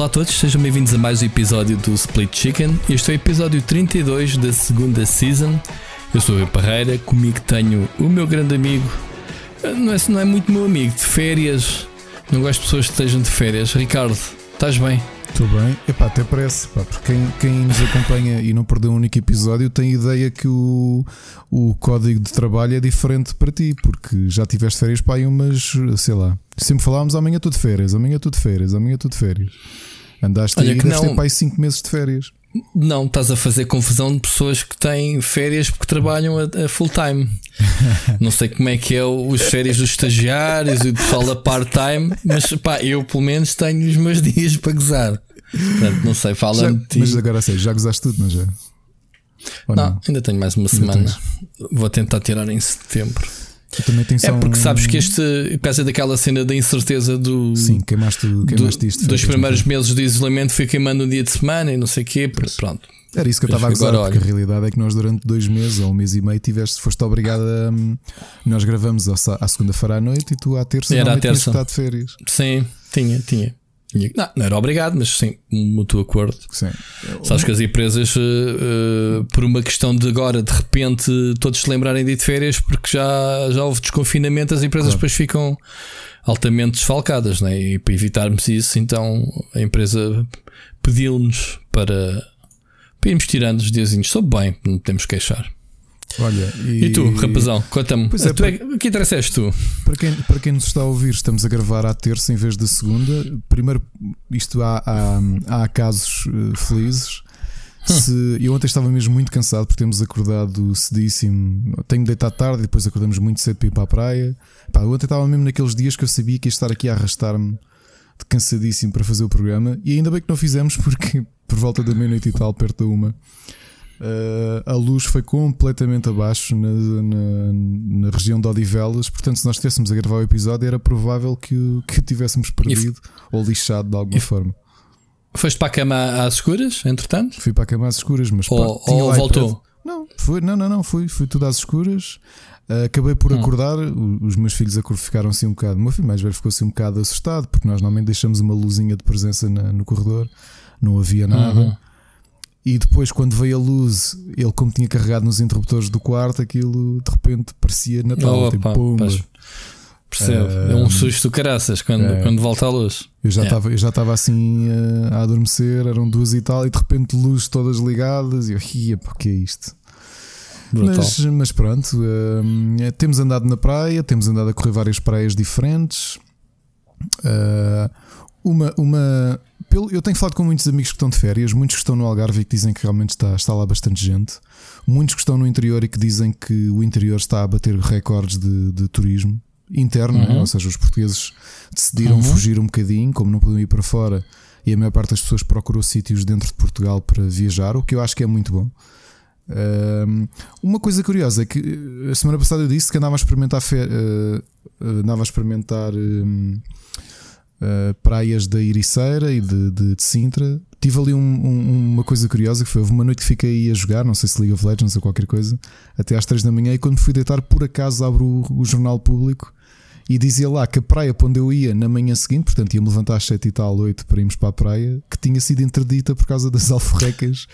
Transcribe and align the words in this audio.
Olá 0.00 0.06
a 0.06 0.08
todos, 0.08 0.34
sejam 0.34 0.62
bem-vindos 0.62 0.94
a 0.94 0.96
mais 0.96 1.20
um 1.20 1.26
episódio 1.26 1.76
do 1.76 1.92
Split 1.92 2.34
Chicken. 2.34 2.80
Este 2.88 3.10
é 3.10 3.12
o 3.12 3.16
episódio 3.16 3.60
32 3.60 4.38
da 4.38 4.50
segunda 4.50 5.04
season. 5.04 5.60
Eu 6.14 6.22
sou 6.22 6.42
o 6.42 6.46
Parreira, 6.46 6.96
comigo 6.96 7.38
tenho 7.42 7.86
o 7.98 8.04
meu 8.04 8.26
grande 8.26 8.54
amigo, 8.54 8.90
não 9.62 9.92
é, 9.92 9.96
não 10.08 10.20
é 10.20 10.24
muito 10.24 10.50
meu 10.50 10.64
amigo, 10.64 10.94
de 10.94 11.02
férias. 11.02 11.86
Não 12.32 12.40
gosto 12.40 12.60
de 12.60 12.64
pessoas 12.64 12.86
que 12.86 12.92
estejam 12.92 13.20
de 13.20 13.28
férias. 13.28 13.74
Ricardo, 13.74 14.16
estás 14.54 14.78
bem? 14.78 15.02
Estou 15.28 15.46
bem. 15.48 15.76
Epá, 15.86 16.06
até 16.06 16.24
parece, 16.24 16.68
pá, 16.68 16.80
porque 16.80 17.12
quem, 17.12 17.32
quem 17.38 17.50
nos 17.50 17.78
acompanha 17.82 18.40
e 18.40 18.54
não 18.54 18.64
perdeu 18.64 18.92
um 18.92 18.94
único 18.94 19.18
episódio 19.18 19.68
tem 19.68 19.92
ideia 19.92 20.30
que 20.30 20.48
o, 20.48 21.04
o 21.50 21.74
código 21.74 22.20
de 22.20 22.32
trabalho 22.32 22.74
é 22.74 22.80
diferente 22.80 23.34
para 23.34 23.52
ti, 23.52 23.74
porque 23.82 24.30
já 24.30 24.46
tiveste 24.46 24.80
férias 24.80 25.02
para 25.02 25.16
aí 25.16 25.26
umas, 25.26 25.72
sei 25.98 26.14
lá. 26.14 26.38
Sempre 26.56 26.84
falávamos 26.84 27.14
amanhã 27.14 27.38
de 27.38 27.58
férias, 27.58 27.94
amanhã 27.94 28.18
de 28.18 28.38
férias, 28.38 28.72
amanhã 28.72 28.96
de 28.96 29.14
férias. 29.14 29.89
Andaste 30.22 30.58
Olha, 30.58 30.72
aí 30.72 30.78
que 30.78 30.86
não... 30.86 31.00
ter 31.00 31.14
para 31.14 31.24
aí 31.24 31.30
5 31.30 31.60
meses 31.60 31.82
de 31.82 31.90
férias. 31.90 32.32
Não, 32.74 33.06
estás 33.06 33.30
a 33.30 33.36
fazer 33.36 33.66
confusão 33.66 34.12
de 34.12 34.20
pessoas 34.22 34.64
que 34.64 34.76
têm 34.76 35.22
férias 35.22 35.70
porque 35.70 35.86
trabalham 35.86 36.36
a, 36.36 36.64
a 36.64 36.68
full 36.68 36.88
time. 36.88 37.30
não 38.20 38.32
sei 38.32 38.48
como 38.48 38.68
é 38.68 38.76
que 38.76 38.94
é 38.96 39.04
os 39.04 39.42
férias 39.42 39.76
dos 39.76 39.90
estagiários 39.90 40.80
e 40.80 40.90
do 40.90 40.98
pessoal 40.98 41.30
a 41.30 41.36
part-time, 41.36 42.12
mas 42.24 42.46
pá, 42.60 42.82
eu 42.82 43.04
pelo 43.04 43.22
menos 43.22 43.54
tenho 43.54 43.88
os 43.88 43.96
meus 43.96 44.20
dias 44.22 44.56
para 44.56 44.72
gozar. 44.72 45.22
Portanto, 45.52 46.04
não 46.04 46.14
sei, 46.14 46.34
fala-me. 46.34 46.84
Mas 46.96 47.16
agora 47.16 47.40
sei, 47.40 47.56
já 47.56 47.72
gozaste 47.72 48.02
tudo, 48.02 48.20
não 48.20 48.30
já? 48.30 48.46
Não, 49.68 49.74
não, 49.74 50.00
ainda 50.06 50.20
tenho 50.20 50.38
mais 50.38 50.56
uma 50.56 50.68
semana. 50.68 51.16
Vou 51.70 51.88
tentar 51.88 52.20
tirar 52.20 52.48
em 52.48 52.60
setembro. 52.60 53.28
É 54.22 54.32
porque 54.32 54.56
sabes 54.56 54.86
que 54.86 54.96
este, 54.96 55.58
causa 55.62 55.84
daquela 55.84 56.16
cena 56.16 56.44
da 56.44 56.54
incerteza 56.54 57.16
do. 57.16 57.54
Sim, 57.54 57.80
queimaste, 57.80 58.26
queimaste 58.48 58.80
do, 58.80 58.86
isto. 58.86 59.06
Dos 59.06 59.24
primeiros 59.24 59.62
meses 59.62 59.94
de 59.94 60.02
isolamento 60.02 60.52
fui 60.52 60.66
queimando 60.66 61.04
um 61.04 61.08
dia 61.08 61.22
de 61.22 61.30
semana 61.30 61.72
e 61.72 61.76
não 61.76 61.86
sei 61.86 62.02
o 62.02 62.06
quê. 62.06 62.28
Pronto. 62.56 62.88
Era 63.14 63.28
isso 63.28 63.40
que 63.40 63.46
eu 63.46 63.48
estava 63.48 63.66
a 63.66 63.70
gozar, 63.70 63.92
porque 63.92 64.18
a 64.18 64.20
realidade 64.20 64.66
é 64.66 64.70
que 64.70 64.78
nós 64.78 64.94
durante 64.94 65.26
dois 65.26 65.48
meses 65.48 65.80
ou 65.80 65.90
um 65.90 65.94
mês 65.94 66.14
e 66.14 66.22
meio 66.22 66.38
tiveste, 66.38 66.80
foste 66.80 67.02
obrigado 67.02 67.42
a. 67.42 67.70
Hum, 67.70 67.96
nós 68.46 68.64
gravamos 68.64 69.08
à 69.08 69.48
segunda-feira 69.48 69.96
à 69.96 70.00
noite 70.00 70.34
e 70.34 70.36
tu 70.36 70.56
à 70.56 70.64
terça 70.64 70.94
Era 70.94 71.14
à 71.14 71.18
terça. 71.18 71.50
de 71.64 71.72
férias. 71.72 72.16
Sim, 72.26 72.64
tinha, 72.92 73.18
tinha. 73.20 73.54
Não, 74.14 74.28
não 74.36 74.46
era 74.46 74.56
obrigado, 74.56 74.96
mas 74.96 75.10
sim, 75.10 75.36
mútuo 75.50 76.00
acordo. 76.00 76.36
Sim. 76.50 76.70
Sabes 77.24 77.42
que 77.42 77.50
as 77.50 77.60
empresas, 77.60 78.14
uh, 78.14 79.24
por 79.32 79.44
uma 79.44 79.62
questão 79.62 79.94
de 79.94 80.08
agora, 80.08 80.42
de 80.42 80.52
repente, 80.52 81.10
todos 81.40 81.60
se 81.60 81.68
lembrarem 81.68 82.04
de 82.04 82.12
ir 82.12 82.16
de 82.16 82.22
férias, 82.22 82.60
porque 82.60 82.96
já, 82.96 83.50
já 83.50 83.64
houve 83.64 83.80
desconfinamento, 83.80 84.54
as 84.54 84.62
empresas 84.62 84.88
claro. 84.90 84.98
depois 84.98 85.12
ficam 85.12 85.56
altamente 86.24 86.72
desfalcadas, 86.72 87.40
né? 87.40 87.58
e 87.58 87.78
para 87.78 87.94
evitarmos 87.94 88.46
isso, 88.48 88.78
então 88.78 89.24
a 89.54 89.60
empresa 89.60 90.26
pediu-nos 90.82 91.58
para, 91.72 92.22
para 93.00 93.10
irmos 93.10 93.26
tirando 93.26 93.60
os 93.60 93.72
diazinhos. 93.72 94.06
Estou 94.06 94.22
bem, 94.22 94.56
não 94.64 94.78
temos 94.78 95.04
que 95.04 95.16
queixar. 95.16 95.50
Olha, 96.18 96.52
e, 96.64 96.86
e 96.86 96.92
tu, 96.92 97.08
rapazão, 97.14 97.62
conta-me. 97.70 98.08
Pois 98.08 98.26
é, 98.26 98.32
tu 98.32 98.44
é, 98.44 98.52
que 98.78 98.88
interessa 98.88 99.16
és 99.16 99.30
tu? 99.30 99.52
Para 99.84 99.96
quem, 99.96 100.12
para 100.14 100.40
quem 100.40 100.52
nos 100.52 100.66
está 100.66 100.80
a 100.80 100.84
ouvir, 100.84 101.10
estamos 101.10 101.44
a 101.44 101.48
gravar 101.48 101.86
à 101.86 101.94
terça 101.94 102.32
em 102.32 102.36
vez 102.36 102.56
da 102.56 102.66
segunda. 102.66 103.24
Primeiro, 103.48 103.80
isto 104.30 104.60
há, 104.62 104.82
há, 104.84 105.62
há 105.62 105.68
casos 105.68 106.26
uh, 106.26 106.56
felizes. 106.56 107.22
Hum. 107.88 107.94
Se, 107.94 108.36
eu 108.40 108.52
ontem 108.52 108.66
estava 108.66 108.88
mesmo 108.90 109.14
muito 109.14 109.30
cansado 109.30 109.66
porque 109.66 109.78
temos 109.78 110.02
acordado 110.02 110.74
cedíssimo. 110.74 111.74
Tenho 111.86 112.04
deitado 112.04 112.34
tarde 112.34 112.58
e 112.58 112.62
depois 112.62 112.86
acordamos 112.86 113.18
muito 113.18 113.40
cedo 113.40 113.56
para 113.56 113.68
ir 113.68 113.70
para 113.70 113.82
a 113.84 113.86
praia. 113.86 114.36
Pá, 114.72 114.80
ontem 114.80 115.06
estava 115.06 115.26
mesmo 115.28 115.44
naqueles 115.44 115.74
dias 115.74 115.96
que 115.96 116.04
eu 116.04 116.08
sabia 116.08 116.38
que 116.38 116.48
ia 116.48 116.50
estar 116.50 116.72
aqui 116.72 116.88
a 116.88 116.94
arrastar-me 116.94 117.58
cansadíssimo 118.28 118.92
para 118.92 119.04
fazer 119.04 119.24
o 119.24 119.28
programa. 119.28 119.78
E 119.84 119.92
ainda 119.92 120.10
bem 120.10 120.20
que 120.20 120.28
não 120.28 120.36
fizemos 120.36 120.76
porque 120.76 121.24
por 121.46 121.58
volta 121.58 121.82
da 121.82 121.94
meia-noite 121.94 122.28
e 122.28 122.32
tal, 122.32 122.52
perto 122.52 122.84
da 122.84 122.90
uma 122.90 123.14
Uh, 124.00 124.62
a 124.64 124.72
luz 124.72 125.04
foi 125.04 125.22
completamente 125.22 126.08
abaixo 126.08 126.56
na, 126.56 126.68
na, 126.70 127.52
na, 127.52 128.10
região 128.10 128.40
de 128.40 128.48
Odivelas. 128.48 129.10
Portanto, 129.10 129.36
se 129.36 129.44
nós 129.44 129.56
estivéssemos 129.56 129.92
a 129.92 129.94
gravar 129.94 130.16
o 130.16 130.22
episódio, 130.22 130.66
era 130.66 130.78
provável 130.78 131.36
que, 131.36 131.54
que 131.86 131.98
o 131.98 132.02
tivéssemos 132.02 132.50
perdido 132.50 132.98
ou 133.30 133.44
lixado 133.44 133.90
de 133.90 133.96
alguma 133.96 134.20
forma. 134.22 134.54
Foste 135.34 135.58
para 135.58 135.68
a 135.68 135.70
cama 135.70 136.24
às 136.24 136.34
escuras, 136.34 136.82
entretanto? 136.86 137.38
Fui 137.42 137.52
para 137.52 137.64
a 137.64 137.66
cama 137.66 137.88
às 137.88 137.96
escuras, 137.96 138.30
mas 138.30 138.50
ou, 138.50 138.80
pá, 138.80 138.90
ou 138.90 139.12
voltou? 139.12 139.62
Não, 139.84 140.08
foi, 140.16 140.40
não, 140.40 140.56
não, 140.56 140.68
não, 140.68 140.82
fui, 140.82 141.06
fui 141.06 141.26
tudo 141.26 141.44
às 141.44 141.56
escuras. 141.56 142.18
Uh, 142.70 142.84
acabei 142.86 143.14
por 143.14 143.32
hum. 143.32 143.38
acordar, 143.38 143.76
os 144.22 144.34
meus 144.34 144.54
filhos 144.54 144.78
ficaram 144.96 145.28
assim 145.28 145.46
um 145.46 145.50
bocado. 145.50 145.78
O 145.78 145.82
meu 145.82 145.92
filho 145.92 146.08
mais 146.08 146.22
velho 146.22 146.32
ficou 146.32 146.48
assim 146.48 146.64
um 146.64 146.68
bocado 146.68 147.00
assustado, 147.00 147.48
porque 147.48 147.68
nós 147.68 147.82
normalmente 147.82 148.06
deixamos 148.06 148.40
uma 148.40 148.54
luzinha 148.54 148.96
de 148.96 149.04
presença 149.04 149.46
na, 149.50 149.70
no 149.70 149.84
corredor, 149.84 150.26
não 150.80 150.98
havia 150.98 151.26
nada. 151.26 151.60
Uhum. 151.60 151.76
E 152.64 152.78
depois, 152.78 153.10
quando 153.10 153.34
veio 153.34 153.56
a 153.56 153.60
luz, 153.60 154.16
ele, 154.36 154.52
como 154.52 154.70
tinha 154.70 154.86
carregado 154.86 155.24
nos 155.24 155.40
interruptores 155.40 155.88
do 155.88 155.98
quarto, 155.98 156.42
aquilo 156.42 157.00
de 157.02 157.10
repente 157.10 157.54
parecia 157.58 158.02
Natal. 158.02 158.46
Oh, 158.46 158.50
tipo, 158.50 158.72
pumba. 158.72 159.08
Percebe? 160.10 160.42
Uh, 160.42 160.72
é 160.72 160.74
um 160.74 160.90
susto 160.90 161.30
caraças 161.30 161.80
quando, 161.80 162.04
é, 162.04 162.22
quando 162.22 162.42
volta 162.42 162.66
a 162.66 162.68
luz. 162.68 163.08
Eu 163.22 163.30
já 163.30 163.44
estava 163.44 163.70
yeah. 163.70 164.12
assim 164.12 164.68
uh, 164.68 165.14
a 165.14 165.22
adormecer, 165.22 165.86
eram 165.86 166.10
duas 166.10 166.34
e 166.34 166.42
tal, 166.42 166.66
e 166.66 166.70
de 166.70 166.76
repente 166.76 167.16
luzes 167.16 167.46
todas 167.46 167.78
ligadas, 167.78 168.48
e 168.48 168.52
eu 168.54 168.58
ria, 168.58 168.98
porque 168.98 169.28
é 169.28 169.32
isto? 169.32 169.76
Mas, 170.72 171.18
mas, 171.26 171.52
pronto, 171.52 171.96
uh, 171.96 172.92
temos 172.98 173.20
andado 173.20 173.46
na 173.48 173.56
praia, 173.56 174.02
temos 174.02 174.28
andado 174.28 174.50
a 174.50 174.52
correr 174.52 174.72
várias 174.72 174.98
praias 174.98 175.34
diferentes. 175.34 176.18
uma, 178.44 178.74
uma, 178.76 179.40
pelo, 179.70 179.90
eu 179.90 180.02
tenho 180.02 180.16
falado 180.16 180.34
com 180.34 180.44
muitos 180.44 180.66
amigos 180.66 180.90
que 180.90 180.96
estão 180.96 181.08
de 181.08 181.16
férias, 181.16 181.52
muitos 181.52 181.76
que 181.76 181.80
estão 181.80 181.94
no 181.94 182.04
Algarve 182.04 182.40
e 182.40 182.44
que 182.44 182.56
dizem 182.56 182.74
que 182.74 182.82
realmente 182.82 183.10
está, 183.10 183.34
está 183.34 183.54
lá 183.54 183.64
bastante 183.64 184.04
gente, 184.04 184.34
muitos 184.86 185.14
que 185.14 185.20
estão 185.20 185.38
no 185.38 185.46
interior 185.46 185.82
e 185.84 185.88
que 185.88 185.98
dizem 185.98 186.32
que 186.32 186.68
o 186.68 186.82
interior 186.82 187.16
está 187.16 187.44
a 187.44 187.46
bater 187.46 187.78
recordes 187.78 188.36
de, 188.36 188.72
de 188.72 188.88
turismo 188.88 189.40
interno, 189.72 190.18
né? 190.18 190.26
uhum. 190.26 190.34
né? 190.34 190.40
ou 190.40 190.46
seja, 190.46 190.68
os 190.68 190.76
portugueses 190.76 191.32
decidiram 191.72 192.16
uhum. 192.16 192.22
fugir 192.22 192.58
um 192.58 192.66
bocadinho, 192.66 193.12
como 193.12 193.30
não 193.30 193.38
podiam 193.38 193.60
ir 193.60 193.68
para 193.68 193.82
fora, 193.82 194.24
e 194.66 194.72
a 194.72 194.76
maior 194.76 194.90
parte 194.90 195.10
das 195.10 195.20
pessoas 195.20 195.42
procurou 195.42 195.82
sítios 195.82 196.24
dentro 196.24 196.48
de 196.48 196.54
Portugal 196.54 197.00
para 197.00 197.22
viajar, 197.22 197.76
o 197.76 197.82
que 197.82 197.94
eu 197.94 198.00
acho 198.00 198.16
que 198.16 198.24
é 198.24 198.26
muito 198.26 198.52
bom. 198.52 198.68
Um, 199.48 200.28
uma 200.62 200.78
coisa 200.78 201.02
curiosa 201.02 201.42
é 201.42 201.46
que 201.46 201.60
a 202.10 202.14
semana 202.14 202.38
passada 202.38 202.62
eu 202.62 202.68
disse 202.68 202.90
que 202.90 202.98
andava 202.98 203.14
a 203.14 203.16
experimentar, 203.16 203.60
uh, 203.60 204.42
andava 204.80 205.22
a 205.22 205.24
experimentar 205.24 205.94
um, 205.94 206.60
uh, 207.60 207.94
praias 208.02 208.46
da 208.46 208.60
Iriceira 208.60 209.32
e 209.32 209.40
de, 209.40 209.70
de, 209.70 209.94
de 209.94 210.02
Sintra. 210.02 210.60
Tive 210.80 210.98
ali 210.98 211.14
um, 211.14 211.18
um, 211.18 211.92
uma 211.92 212.04
coisa 212.04 212.28
curiosa 212.28 212.64
que 212.64 212.70
foi: 212.70 212.80
houve 212.82 212.92
uma 212.92 213.04
noite 213.04 213.18
que 213.18 213.28
fiquei 213.28 213.70
a 213.70 213.74
jogar, 213.74 214.04
não 214.04 214.14
sei 214.14 214.28
se 214.28 214.40
League 214.40 214.52
of 214.52 214.64
Legends 214.64 214.96
ou 214.96 215.02
qualquer 215.02 215.26
coisa, 215.26 215.58
até 215.96 216.16
às 216.16 216.24
3 216.24 216.42
da 216.42 216.50
manhã. 216.50 216.72
E 216.72 216.78
quando 216.78 216.98
fui 216.98 217.12
deitar, 217.12 217.40
por 217.42 217.62
acaso 217.62 218.04
abro 218.04 218.24
o, 218.24 218.60
o 218.60 218.64
jornal 218.64 218.98
público 218.98 219.52
e 220.08 220.18
dizia 220.18 220.48
lá 220.48 220.66
que 220.66 220.80
a 220.80 220.82
praia 220.82 221.14
para 221.14 221.28
onde 221.28 221.38
eu 221.38 221.52
ia 221.52 221.72
na 221.72 221.88
manhã 221.88 222.14
seguinte, 222.16 222.46
portanto 222.46 222.74
ia-me 222.74 222.88
levantar 222.88 223.14
às 223.14 223.24
7 223.24 223.46
e 223.46 223.52
tal, 223.52 223.76
8 223.76 224.06
para 224.06 224.18
irmos 224.18 224.34
para 224.34 224.48
a 224.48 224.52
praia, 224.52 225.00
que 225.08 225.16
tinha 225.16 225.40
sido 225.40 225.62
interdita 225.62 226.16
por 226.16 226.26
causa 226.26 226.50
das 226.50 226.68
alforrecas. 226.72 227.46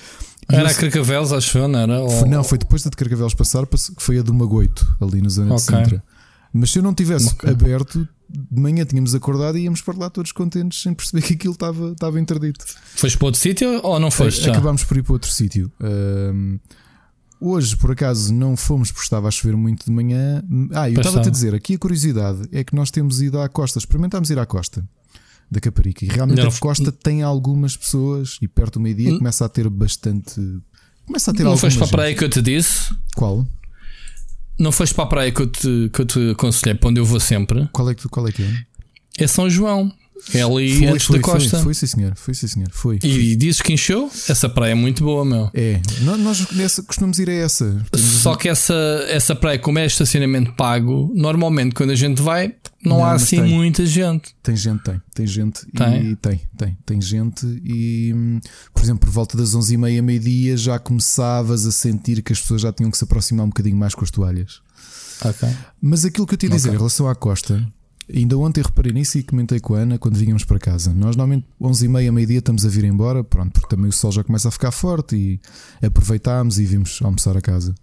Era 0.49 0.71
a 0.71 0.75
Carcavelos, 0.75 1.33
acho 1.33 1.59
eu, 1.59 1.69
não 1.69 1.79
era? 1.79 2.09
Foi, 2.09 2.29
não, 2.29 2.43
foi 2.43 2.57
depois 2.57 2.83
da 2.83 2.89
de 2.89 2.97
Carcavelos 2.97 3.35
passar, 3.35 3.67
foi 3.99 4.19
a 4.19 4.23
do 4.23 4.33
Magoito, 4.33 4.97
ali 5.01 5.21
na 5.21 5.29
zona 5.29 5.55
okay. 5.55 5.77
de 5.77 5.85
Sintra. 5.85 6.05
Mas 6.51 6.71
se 6.71 6.79
eu 6.79 6.83
não 6.83 6.95
tivesse 6.95 7.35
okay. 7.35 7.51
aberto, 7.51 8.09
de 8.37 8.61
manhã 8.61 8.85
tínhamos 8.85 9.15
acordado 9.15 9.59
e 9.59 9.63
íamos 9.63 9.81
para 9.81 9.97
lá 9.97 10.11
todos 10.11 10.33
contentes 10.33 10.83
sem 10.83 10.95
perceber 10.95 11.23
que 11.23 11.35
aquilo 11.35 11.55
estava, 11.55 11.93
estava 11.93 12.21
interdito. 12.21 12.65
Foste 12.95 13.17
para 13.19 13.27
outro 13.27 13.41
sítio 13.41 13.81
ou 13.83 13.99
não 13.99 14.11
foste? 14.11 14.49
Acabámos 14.49 14.85
por 14.85 14.97
ir 14.97 15.03
para 15.03 15.13
outro 15.15 15.31
sítio. 15.31 15.73
Um, 15.81 16.59
hoje, 17.41 17.77
por 17.77 17.91
acaso, 17.91 18.33
não 18.33 18.57
fomos 18.57 18.91
porque 18.91 19.05
estava 19.05 19.29
a 19.29 19.31
chover 19.31 19.57
muito 19.57 19.87
de 19.87 19.91
manhã. 19.91 20.43
Ah, 20.73 20.91
eu 20.91 20.99
estava 20.99 21.21
a 21.21 21.23
te 21.23 21.31
dizer, 21.31 21.55
aqui 21.55 21.75
a 21.75 21.79
curiosidade 21.79 22.49
é 22.53 22.63
que 22.63 22.75
nós 22.75 22.91
temos 22.91 23.21
ido 23.21 23.41
à 23.41 23.49
costa, 23.49 23.79
experimentámos 23.79 24.31
ir 24.31 24.39
à 24.39 24.47
costa 24.47 24.85
da 25.51 25.61
Caparica 25.61 26.05
e 26.05 26.09
realmente 26.09 26.43
não, 26.43 26.49
a 26.49 26.59
costa 26.59 26.91
tem 26.91 27.23
algumas 27.23 27.77
pessoas 27.77 28.37
e 28.43 28.49
perto 28.49 28.75
do 28.75 28.81
meio-dia 28.81 29.15
hum? 29.15 29.19
começa 29.19 29.45
a 29.45 29.49
ter 29.49 29.69
bastante. 29.69 30.41
Começa 31.07 31.31
a 31.31 31.35
ter 31.35 31.45
Não 31.45 31.57
foste 31.57 31.79
para 31.79 31.87
a 31.87 31.91
praia 31.91 32.15
que 32.17 32.25
eu 32.25 32.29
te 32.29 32.43
disse? 32.43 32.93
Qual? 33.15 33.47
Não 34.59 34.73
foste 34.73 34.95
para 34.95 35.05
a 35.05 35.09
praia 35.09 35.33
que 35.33 35.43
eu 35.43 35.47
te, 35.47 35.91
que 35.93 36.01
eu 36.01 36.07
te 36.07 36.31
aconselhei, 36.31 36.75
para 36.75 36.89
onde 36.89 37.01
eu 37.01 37.05
vou 37.05 37.21
sempre. 37.21 37.69
Qual 37.73 37.91
é 37.91 37.95
que, 37.95 38.09
qual 38.09 38.27
é, 38.27 38.33
que 38.33 38.43
é? 38.43 38.67
É 39.19 39.27
São 39.27 39.49
João. 39.51 39.93
Ali 40.35 40.79
foi, 40.79 40.87
antes 40.87 41.07
foi, 41.07 41.19
da 41.19 41.23
costa. 41.23 41.51
Foi, 41.51 41.63
foi, 41.63 41.75
sim, 41.75 41.87
senhor. 41.87 42.13
Foi, 42.17 42.35
sim, 42.35 42.47
senhor. 42.49 42.69
Foi. 42.73 42.99
E 43.03 43.37
dizes 43.37 43.61
que 43.61 43.73
encheu? 43.73 44.11
Essa 44.29 44.49
praia 44.49 44.73
é 44.73 44.75
muito 44.75 45.05
boa, 45.05 45.25
meu. 45.25 45.51
É. 45.55 45.81
Nós 46.01 46.51
nessa, 46.53 46.83
costumamos 46.83 47.19
ir 47.19 47.29
a 47.29 47.33
essa. 47.33 47.85
Só 47.95 48.35
que 48.35 48.49
essa, 48.49 48.75
essa 49.09 49.35
praia, 49.35 49.59
como 49.59 49.79
é 49.79 49.87
estacionamento 49.87 50.53
pago, 50.55 51.13
normalmente 51.15 51.75
quando 51.75 51.91
a 51.91 51.95
gente 51.95 52.21
vai, 52.21 52.55
não, 52.85 52.99
não 52.99 53.05
há 53.05 53.13
assim 53.13 53.41
tem. 53.41 53.55
muita 53.55 53.87
gente. 53.87 54.35
Tem 54.43 54.57
gente, 54.57 54.83
tem. 54.83 55.01
Tem 55.15 55.27
gente. 55.27 55.67
Tem? 55.73 56.11
E 56.11 56.17
tem, 56.17 56.41
tem. 56.57 56.79
Tem 56.85 57.01
gente. 57.01 57.47
E, 57.65 58.15
por 58.73 58.83
exemplo, 58.83 59.07
por 59.07 59.11
volta 59.11 59.37
das 59.37 59.55
11h30, 59.55 60.03
meio-dia, 60.03 60.57
já 60.57 60.79
começavas 60.79 61.67
a 61.67 61.73
sentir 61.73 62.23
que 62.23 62.33
as 62.33 62.41
pessoas 62.41 62.63
já 62.63 62.73
tinham 62.73 62.91
que 62.91 62.99
se 62.99 63.05
aproximar 63.05 63.45
um 63.45 63.49
bocadinho 63.49 63.77
mais 63.77 63.95
com 63.95 64.05
as 64.05 64.11
toalhas. 64.11 64.61
Okay. 65.25 65.49
Mas 65.81 66.05
aquilo 66.05 66.27
que 66.27 66.35
eu 66.35 66.39
te 66.39 66.47
ia 66.47 66.51
dizer 66.51 66.69
okay. 66.69 66.77
em 66.77 66.79
relação 66.79 67.09
à 67.09 67.15
costa 67.15 67.67
ainda 68.13 68.39
ontem 68.39 68.63
reparei 68.63 68.93
nisso 68.93 69.19
e 69.19 69.23
comentei 69.23 69.61
com 69.61 69.75
a 69.75 69.79
Ana 69.81 69.99
quando 69.99 70.17
vínhamos 70.17 70.45
para 70.45 70.59
casa. 70.59 70.93
Nós 70.95 71.17
normalmente 71.17 71.47
11h30, 71.61 72.13
meio-dia 72.13 72.39
estamos 72.39 72.65
a 72.65 72.69
vir 72.69 72.85
embora, 72.85 73.25
pronto, 73.25 73.53
porque 73.53 73.69
também 73.69 73.89
o 73.89 73.93
sol 73.93 74.13
já 74.13 74.23
começa 74.23 74.49
a 74.49 74.51
ficar 74.51 74.71
forte 74.71 75.17
e 75.17 75.41
aproveitámos 75.85 76.59
e 76.59 76.65
vimos 76.65 77.01
almoçar 77.03 77.37
a 77.37 77.41
casa. 77.41 77.75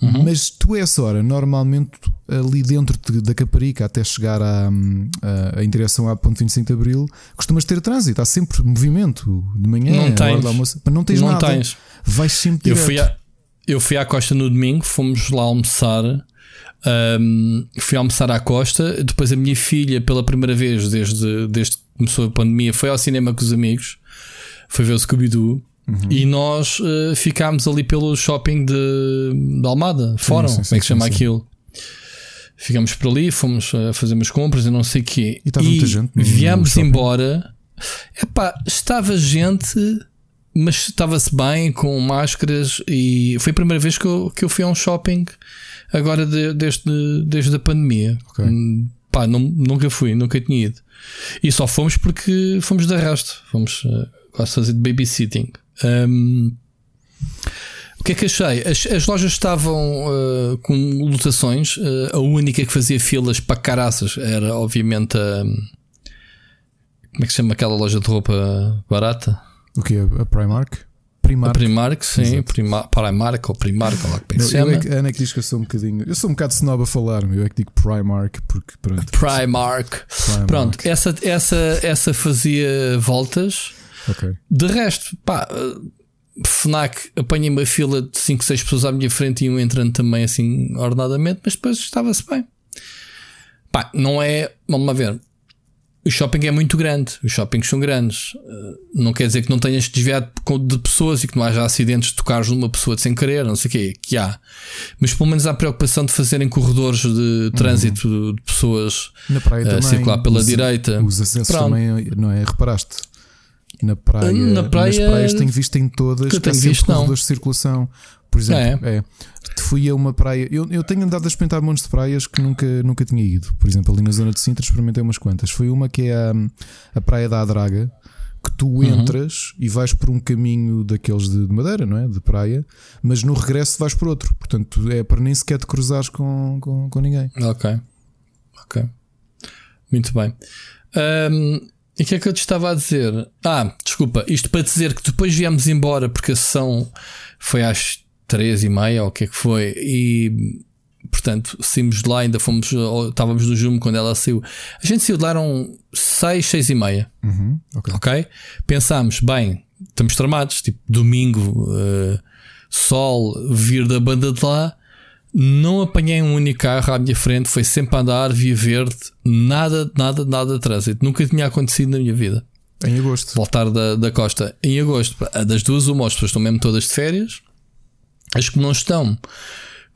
Uhum. 0.00 0.24
Mas 0.24 0.48
tu, 0.48 0.74
essa 0.74 1.02
hora, 1.02 1.22
normalmente 1.22 1.98
ali 2.26 2.62
dentro 2.62 2.98
de, 2.98 3.20
da 3.20 3.34
Caparica 3.34 3.84
até 3.84 4.02
chegar 4.02 4.40
à, 4.40 4.70
à, 4.70 5.62
em 5.62 5.68
direção 5.68 6.08
à 6.08 6.16
Ponte 6.16 6.38
25 6.38 6.66
de 6.66 6.72
Abril, 6.72 7.06
costumas 7.36 7.64
ter 7.64 7.80
trânsito, 7.82 8.22
há 8.22 8.24
sempre 8.24 8.62
movimento 8.62 9.44
de 9.56 9.68
manhã, 9.68 10.08
não 10.08 10.14
tens, 10.14 10.44
almoço, 10.46 10.82
não 10.90 11.04
tens 11.04 11.20
não 11.20 11.28
nada. 11.28 11.46
Tens. 11.48 11.76
Vais 12.02 12.32
sempre 12.32 12.70
eu 12.70 12.76
fui, 12.76 12.98
a, 12.98 13.14
eu 13.66 13.78
fui 13.78 13.98
à 13.98 14.06
costa 14.06 14.34
no 14.34 14.48
domingo, 14.48 14.82
fomos 14.82 15.28
lá 15.28 15.42
almoçar. 15.42 16.02
Um, 17.20 17.66
fui 17.78 17.96
almoçar 17.96 18.30
à 18.30 18.40
costa. 18.40 19.02
Depois, 19.04 19.32
a 19.32 19.36
minha 19.36 19.56
filha, 19.56 20.00
pela 20.00 20.24
primeira 20.24 20.54
vez 20.54 20.88
desde, 20.88 21.46
desde 21.48 21.76
que 21.76 21.82
começou 21.98 22.26
a 22.26 22.30
pandemia, 22.30 22.72
foi 22.72 22.88
ao 22.88 22.98
cinema 22.98 23.34
com 23.34 23.42
os 23.42 23.52
amigos, 23.52 23.98
foi 24.68 24.84
ver 24.84 24.94
o 24.94 24.98
Scooby-Doo. 24.98 25.62
Uhum. 25.86 25.98
E 26.08 26.24
nós 26.24 26.78
uh, 26.80 27.14
ficámos 27.16 27.66
ali 27.66 27.82
pelo 27.82 28.14
shopping 28.16 28.64
de, 28.64 29.32
de 29.60 29.66
Almada, 29.66 30.14
Fórum, 30.18 30.48
sim, 30.48 30.62
sim, 30.62 30.68
como 30.68 30.76
é 30.76 30.78
que 30.78 30.84
se 30.84 30.88
chama 30.88 31.06
aquilo? 31.06 31.46
Ficámos 32.56 32.94
por 32.94 33.08
ali, 33.10 33.30
fomos 33.32 33.72
a 33.74 33.92
fazer 33.92 34.14
umas 34.14 34.30
compras 34.30 34.66
e 34.66 34.70
não 34.70 34.84
sei 34.84 35.00
o 35.00 35.04
quê. 35.04 35.40
E 35.44 35.48
estava 35.48 35.66
muita 35.66 35.86
gente. 35.86 36.10
No, 36.14 36.22
viemos 36.22 36.76
no 36.76 36.82
embora. 36.82 37.54
Epá, 38.22 38.54
estava 38.66 39.16
gente, 39.16 39.78
mas 40.54 40.88
estava-se 40.88 41.34
bem 41.34 41.72
com 41.72 41.98
máscaras. 41.98 42.82
E 42.86 43.38
foi 43.40 43.52
a 43.52 43.54
primeira 43.54 43.80
vez 43.80 43.96
que 43.96 44.04
eu, 44.04 44.30
que 44.36 44.44
eu 44.44 44.48
fui 44.50 44.62
a 44.62 44.68
um 44.68 44.74
shopping 44.74 45.24
agora 45.92 46.26
de, 46.26 46.52
desde, 46.54 47.24
desde 47.24 47.56
a 47.56 47.58
pandemia. 47.58 48.18
Okay. 48.30 48.46
Pá, 49.10 49.26
não, 49.26 49.40
nunca 49.40 49.90
fui, 49.90 50.14
nunca 50.14 50.40
tinha 50.40 50.66
ido. 50.66 50.80
E 51.42 51.50
só 51.50 51.66
fomos 51.66 51.96
porque 51.96 52.58
fomos 52.62 52.86
de 52.86 52.94
arrasto. 52.94 53.42
Fomos 53.50 53.84
uh, 53.84 54.06
quase 54.32 54.54
fazer 54.54 54.72
de 54.72 54.78
babysitting. 54.78 55.52
Um, 55.84 56.52
o 57.98 58.04
que 58.04 58.12
é 58.12 58.14
que 58.14 58.24
achei? 58.26 58.62
As, 58.62 58.86
as 58.86 59.06
lojas 59.06 59.32
estavam 59.32 60.06
uh, 60.06 60.58
com 60.58 60.74
lotações. 61.04 61.76
Uh, 61.76 62.10
a 62.12 62.18
única 62.18 62.64
que 62.64 62.72
fazia 62.72 63.00
filas 63.00 63.40
para 63.40 63.56
caraças 63.56 64.16
era, 64.16 64.54
obviamente, 64.54 65.18
a. 65.18 65.42
Como 65.42 67.24
é 67.24 67.26
que 67.26 67.32
se 67.32 67.38
chama 67.38 67.52
aquela 67.52 67.74
loja 67.74 67.98
de 67.98 68.06
roupa 68.06 68.84
barata? 68.88 69.40
O 69.76 69.82
que? 69.82 69.96
A 69.96 70.24
Primark? 70.24 70.89
Primark. 71.22 71.50
A 71.50 71.58
Primark, 71.58 72.04
sim. 72.04 72.42
Prima, 72.42 72.88
Primark 72.88 73.48
ou 73.48 73.54
Primark, 73.54 74.04
ou 74.04 74.10
lá 74.10 74.16
é 74.16 74.34
que 74.34 74.42
se 74.42 74.52
chama. 74.52 74.72
É 74.72 74.78
que, 74.78 74.88
a 74.88 74.98
Ana 74.98 75.12
que 75.12 75.18
diz 75.18 75.32
que 75.32 75.38
eu 75.38 75.42
sou 75.42 75.58
um 75.58 75.62
bocadinho. 75.62 76.04
Eu 76.06 76.14
sou 76.14 76.30
um 76.30 76.32
bocado 76.32 76.52
snob 76.52 76.82
a 76.82 76.86
falar, 76.86 77.22
eu 77.24 77.44
é 77.44 77.48
que 77.48 77.56
digo 77.56 77.72
Primark, 77.72 78.38
porque 78.48 78.74
pronto. 78.80 79.04
Primark. 79.12 80.06
Primark. 80.06 80.46
Pronto, 80.46 80.78
essa, 80.84 81.14
essa, 81.22 81.80
essa 81.82 82.14
fazia 82.14 82.98
voltas. 82.98 83.72
Okay. 84.08 84.32
De 84.50 84.66
resto, 84.66 85.16
pá, 85.24 85.46
Fnac 86.44 87.10
apanhei 87.16 87.50
uma 87.50 87.66
fila 87.66 88.02
de 88.02 88.16
5, 88.18 88.44
6 88.44 88.62
pessoas 88.62 88.84
à 88.84 88.92
minha 88.92 89.10
frente 89.10 89.42
e 89.42 89.46
iam 89.46 89.58
entrando 89.58 89.92
também 89.92 90.24
assim 90.24 90.74
ordenadamente, 90.76 91.40
mas 91.44 91.54
depois 91.54 91.78
estava-se 91.78 92.24
bem. 92.26 92.46
Pá, 93.70 93.90
não 93.94 94.20
é. 94.20 94.52
Vamos 94.68 94.86
lá 94.86 94.92
ver. 94.92 95.20
O 96.02 96.10
shopping 96.10 96.46
é 96.46 96.50
muito 96.50 96.78
grande, 96.78 97.12
os 97.22 97.30
shoppings 97.30 97.68
são 97.68 97.78
grandes. 97.78 98.32
Eh, 98.34 98.74
não 98.94 99.12
quer 99.12 99.26
dizer 99.26 99.42
que 99.42 99.50
não 99.50 99.58
tenhas 99.58 99.86
desviado 99.86 100.30
de 100.66 100.78
pessoas 100.78 101.22
e 101.22 101.28
que 101.28 101.36
não 101.36 101.44
haja 101.44 101.62
acidentes 101.62 102.08
de 102.10 102.16
tocares 102.16 102.48
numa 102.48 102.70
pessoa 102.70 102.96
sem 102.96 103.14
querer, 103.14 103.44
não 103.44 103.54
sei 103.54 103.68
o 103.68 103.72
quê, 103.72 103.94
que 104.00 104.16
há. 104.16 104.38
Mas 104.98 105.12
pelo 105.12 105.28
menos 105.28 105.44
há 105.44 105.52
preocupação 105.52 106.06
de 106.06 106.12
fazerem 106.12 106.48
corredores 106.48 107.00
de 107.00 107.50
trânsito 107.54 108.08
uhum. 108.08 108.34
de 108.34 108.42
pessoas 108.42 109.10
Na 109.28 109.42
praia 109.42 109.62
uh, 109.62 109.68
também, 109.68 109.82
circular 109.82 110.18
pela 110.22 110.40
os, 110.40 110.46
direita. 110.46 111.02
Os 111.02 111.20
acessos 111.20 111.54
Pronto. 111.54 111.74
também, 111.74 112.10
não 112.16 112.30
é? 112.30 112.44
Reparaste? 112.44 112.96
Na 113.82 113.94
praia, 113.96 114.32
na 114.32 114.62
praia 114.62 115.00
nas 115.00 115.10
praias 115.10 115.34
tenho 115.34 115.50
visto 115.50 115.76
em 115.76 115.88
todas 115.88 116.30
que 116.30 116.40
tenho 116.40 116.56
visto, 116.56 116.84
corredores 116.84 117.20
de 117.20 117.26
circulação. 117.26 117.88
Por 118.30 118.40
exemplo, 118.40 118.86
é. 118.86 118.98
é. 118.98 119.04
fui 119.56 119.88
a 119.88 119.94
uma 119.94 120.12
praia. 120.12 120.48
Eu, 120.50 120.66
eu 120.70 120.84
tenho 120.84 121.02
andado 121.02 121.24
a 121.24 121.28
experimentar 121.28 121.60
montes 121.60 121.84
de 121.84 121.90
praias 121.90 122.26
que 122.26 122.40
nunca, 122.40 122.82
nunca 122.82 123.04
tinha 123.04 123.22
ido. 123.22 123.52
Por 123.58 123.68
exemplo, 123.68 123.92
ali 123.92 124.02
na 124.02 124.12
zona 124.12 124.30
de 124.30 124.40
Sintra 124.40 124.64
experimentei 124.64 125.02
umas 125.02 125.18
quantas. 125.18 125.50
Foi 125.50 125.68
uma 125.68 125.88
que 125.88 126.02
é 126.02 126.14
a, 126.14 126.32
a 126.94 127.00
Praia 127.00 127.28
da 127.28 127.40
Adraga, 127.40 127.90
que 128.42 128.52
tu 128.52 128.68
uhum. 128.68 128.84
entras 128.84 129.52
uhum. 129.52 129.64
e 129.64 129.68
vais 129.68 129.92
por 129.92 130.10
um 130.10 130.18
caminho 130.18 130.84
daqueles 130.84 131.28
de, 131.28 131.46
de, 131.46 131.52
madeira, 131.52 131.84
não 131.84 131.98
é? 131.98 132.08
De 132.08 132.20
praia, 132.20 132.64
mas 133.02 133.22
no 133.22 133.34
regresso 133.34 133.78
vais 133.78 133.94
por 133.94 134.08
outro. 134.08 134.34
Portanto, 134.34 134.90
é 134.90 135.02
para 135.02 135.20
nem 135.20 135.34
sequer 135.34 135.58
te 135.58 135.66
cruzares 135.66 136.08
com, 136.08 136.58
com, 136.60 136.88
com 136.88 137.00
ninguém. 137.00 137.30
Ok. 137.42 137.78
Ok. 138.64 138.88
Muito 139.90 140.14
bem. 140.14 140.34
Um, 141.30 141.60
e 141.98 142.02
o 142.02 142.06
que 142.06 142.14
é 142.14 142.18
que 142.18 142.28
eu 142.28 142.32
te 142.32 142.40
estava 142.40 142.70
a 142.70 142.74
dizer? 142.74 143.30
Ah, 143.44 143.76
desculpa, 143.84 144.24
isto 144.26 144.48
para 144.48 144.62
dizer 144.62 144.94
que 144.94 145.02
depois 145.02 145.34
viemos 145.34 145.66
embora 145.66 146.08
porque 146.08 146.32
a 146.32 146.36
sessão 146.36 146.90
foi 147.38 147.62
às 147.62 148.02
três 148.30 148.64
e 148.64 148.68
meia, 148.68 149.02
ou 149.02 149.08
o 149.08 149.12
que 149.12 149.24
é 149.24 149.26
que 149.26 149.36
foi, 149.36 149.74
e 149.76 150.60
portanto 151.10 151.58
saímos 151.60 152.02
de 152.02 152.08
lá, 152.08 152.20
ainda 152.20 152.38
fomos, 152.38 152.70
estávamos 153.08 153.46
no 153.46 153.56
Jume 153.56 153.78
quando 153.78 153.96
ela 153.96 154.14
saiu. 154.14 154.42
A 154.82 154.86
gente 154.86 155.02
saiu 155.02 155.18
de 155.18 155.22
lá 155.22 155.30
eram 155.30 155.76
seis, 155.92 156.46
seis 156.46 156.70
e 156.70 156.74
meia. 156.74 157.10
Uhum, 157.22 157.58
okay. 157.74 157.94
ok? 157.94 158.26
Pensámos, 158.66 159.20
bem, 159.20 159.64
estamos 159.88 160.14
tramados, 160.14 160.62
tipo 160.62 160.78
domingo, 160.88 161.68
uh, 161.72 162.18
sol, 162.70 163.34
vir 163.52 163.86
da 163.86 163.98
banda 163.98 164.32
de 164.32 164.44
lá 164.44 164.76
não 165.32 165.80
apanhei 165.80 166.20
um 166.22 166.34
único 166.34 166.60
carro 166.60 166.92
à 166.92 166.98
minha 166.98 167.14
frente, 167.14 167.48
foi 167.48 167.62
sempre 167.62 167.96
a 167.96 168.00
andar, 168.00 168.32
via 168.32 168.54
verde, 168.54 168.96
nada, 169.24 169.90
nada, 169.96 170.24
nada 170.24 170.54
de 170.54 170.60
trânsito. 170.60 171.04
Nunca 171.04 171.24
tinha 171.26 171.46
acontecido 171.46 171.90
na 171.90 171.98
minha 171.98 172.14
vida. 172.14 172.44
Em 172.84 172.98
agosto. 172.98 173.34
Voltar 173.34 173.70
da, 173.70 173.94
da 173.94 174.10
costa. 174.10 174.56
Em 174.62 174.80
agosto. 174.80 175.16
Das 175.46 175.62
duas, 175.62 175.86
uma, 175.86 176.06
as 176.06 176.14
pessoas 176.14 176.30
estão 176.30 176.42
mesmo 176.42 176.58
todas 176.58 176.84
de 176.84 176.90
férias. 176.90 177.42
As 178.34 178.48
que 178.48 178.58
não 178.58 178.70
estão, 178.70 179.18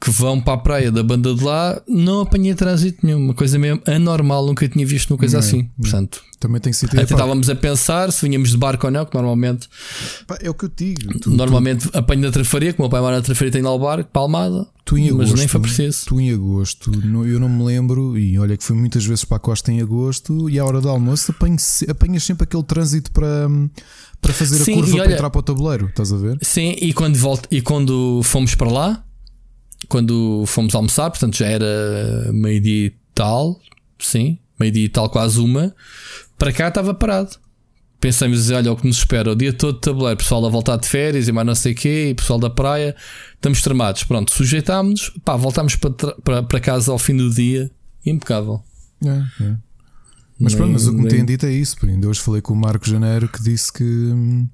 que 0.00 0.10
vão 0.10 0.40
para 0.40 0.54
a 0.54 0.58
praia 0.58 0.92
da 0.92 1.02
banda 1.02 1.34
de 1.34 1.42
lá, 1.42 1.80
não 1.88 2.20
apanhei 2.20 2.54
trânsito 2.54 3.06
nenhum. 3.06 3.18
Uma 3.18 3.34
coisa 3.34 3.58
mesmo 3.58 3.80
anormal, 3.86 4.44
nunca 4.46 4.68
tinha 4.68 4.86
visto 4.86 5.10
uma 5.10 5.18
coisa 5.18 5.38
não, 5.38 5.40
assim. 5.40 5.62
Não. 5.62 5.70
Portanto, 5.80 6.22
também 6.38 6.60
tem 6.60 6.72
que 6.72 6.76
ser 6.76 6.90
Até 6.90 7.02
estávamos 7.02 7.48
a 7.48 7.54
pensar 7.54 8.12
se 8.12 8.26
vinhamos 8.26 8.50
de 8.50 8.58
barco 8.58 8.86
ou 8.86 8.92
não, 8.92 9.06
que 9.06 9.14
normalmente. 9.14 9.66
Pá, 10.26 10.36
é 10.42 10.50
o 10.50 10.54
que 10.54 10.66
eu 10.66 10.72
digo. 10.76 11.18
Tu, 11.20 11.30
normalmente 11.30 11.88
tu... 11.88 11.96
apanho 11.96 12.20
na 12.20 12.30
trafaria, 12.30 12.74
como 12.74 12.86
o 12.86 12.86
meu 12.86 12.90
pai 12.90 13.00
mora 13.00 13.16
na 13.16 13.22
trafaria 13.22 13.50
tem 13.50 13.62
lá 13.62 13.72
o 13.72 13.78
barco, 13.78 14.10
palmada. 14.10 14.66
Tu 14.84 14.98
em 14.98 15.08
agosto, 15.08 15.30
mas 15.30 15.40
nem 15.40 15.48
foi 15.48 15.60
preciso. 15.62 16.04
Tu 16.04 16.20
em 16.20 16.30
agosto, 16.34 16.92
eu 16.92 17.40
não 17.40 17.48
me 17.48 17.64
lembro, 17.64 18.18
e 18.18 18.38
olha 18.38 18.54
que 18.54 18.62
fui 18.62 18.76
muitas 18.76 19.06
vezes 19.06 19.24
para 19.24 19.38
a 19.38 19.40
costa 19.40 19.72
em 19.72 19.80
agosto, 19.80 20.50
e 20.50 20.58
à 20.58 20.64
hora 20.66 20.82
do 20.82 20.90
almoço 20.90 21.30
apanhas, 21.30 21.82
apanhas 21.88 22.22
sempre 22.24 22.44
aquele 22.44 22.62
trânsito 22.62 23.10
para, 23.10 23.48
para 24.24 24.32
fazer 24.32 24.54
Sim, 24.56 24.72
a 24.72 24.74
curva 24.76 24.92
olha, 24.92 25.02
para 25.04 25.12
entrar 25.12 25.30
para 25.30 25.38
o 25.38 25.42
tabuleiro, 25.42 25.86
estás 25.86 26.12
a 26.12 26.16
ver? 26.16 26.38
Sim, 26.42 26.74
e 26.80 26.94
quando, 26.94 27.16
volto, 27.16 27.46
e 27.50 27.60
quando 27.60 28.22
fomos 28.24 28.54
para 28.54 28.70
lá, 28.70 29.04
quando 29.86 30.44
fomos 30.46 30.74
almoçar, 30.74 31.10
portanto 31.10 31.36
já 31.36 31.46
era 31.46 32.32
meio-dia 32.32 32.86
e 32.86 32.94
tal, 33.14 33.60
sim, 33.98 34.38
meio-dia 34.58 34.84
e 34.86 34.88
tal, 34.88 35.10
quase 35.10 35.38
uma. 35.38 35.74
Para 36.38 36.52
cá 36.52 36.68
estava 36.68 36.94
parado. 36.94 37.36
Pensamos 38.00 38.50
olha 38.50 38.70
o 38.70 38.76
que 38.76 38.86
nos 38.86 38.98
espera, 38.98 39.32
o 39.32 39.34
dia 39.34 39.52
todo 39.52 39.76
de 39.76 39.80
tabuleiro, 39.80 40.18
pessoal 40.18 40.44
a 40.44 40.48
voltar 40.50 40.76
de 40.76 40.86
férias 40.86 41.26
e 41.26 41.32
mais 41.32 41.46
não 41.46 41.54
sei 41.54 41.72
o 41.72 41.74
quê, 41.74 42.08
e 42.10 42.14
pessoal 42.14 42.38
da 42.38 42.50
praia, 42.50 42.94
estamos 43.34 43.62
tramados. 43.62 44.04
Pronto, 44.04 44.30
sujeitámos-nos, 44.30 45.10
pá, 45.24 45.36
voltámos 45.36 45.76
para, 45.76 45.90
para, 46.22 46.42
para 46.42 46.60
casa 46.60 46.92
ao 46.92 46.98
fim 46.98 47.16
do 47.16 47.30
dia, 47.30 47.70
impecável. 48.04 48.62
É, 49.02 49.44
é. 49.44 49.56
Mas 50.38 50.52
nem, 50.52 50.62
pronto, 50.62 50.72
mas 50.72 50.86
o 50.86 50.92
que 50.92 51.02
me 51.02 51.08
têm 51.08 51.24
dito 51.24 51.46
é 51.46 51.52
isso. 51.52 51.76
Ainda 51.84 52.08
hoje 52.08 52.20
falei 52.20 52.42
com 52.42 52.52
o 52.52 52.56
Marco 52.56 52.88
Janeiro 52.88 53.28
que 53.28 53.42
disse 53.42 53.72
que 53.72 53.84
hum, 53.84 54.48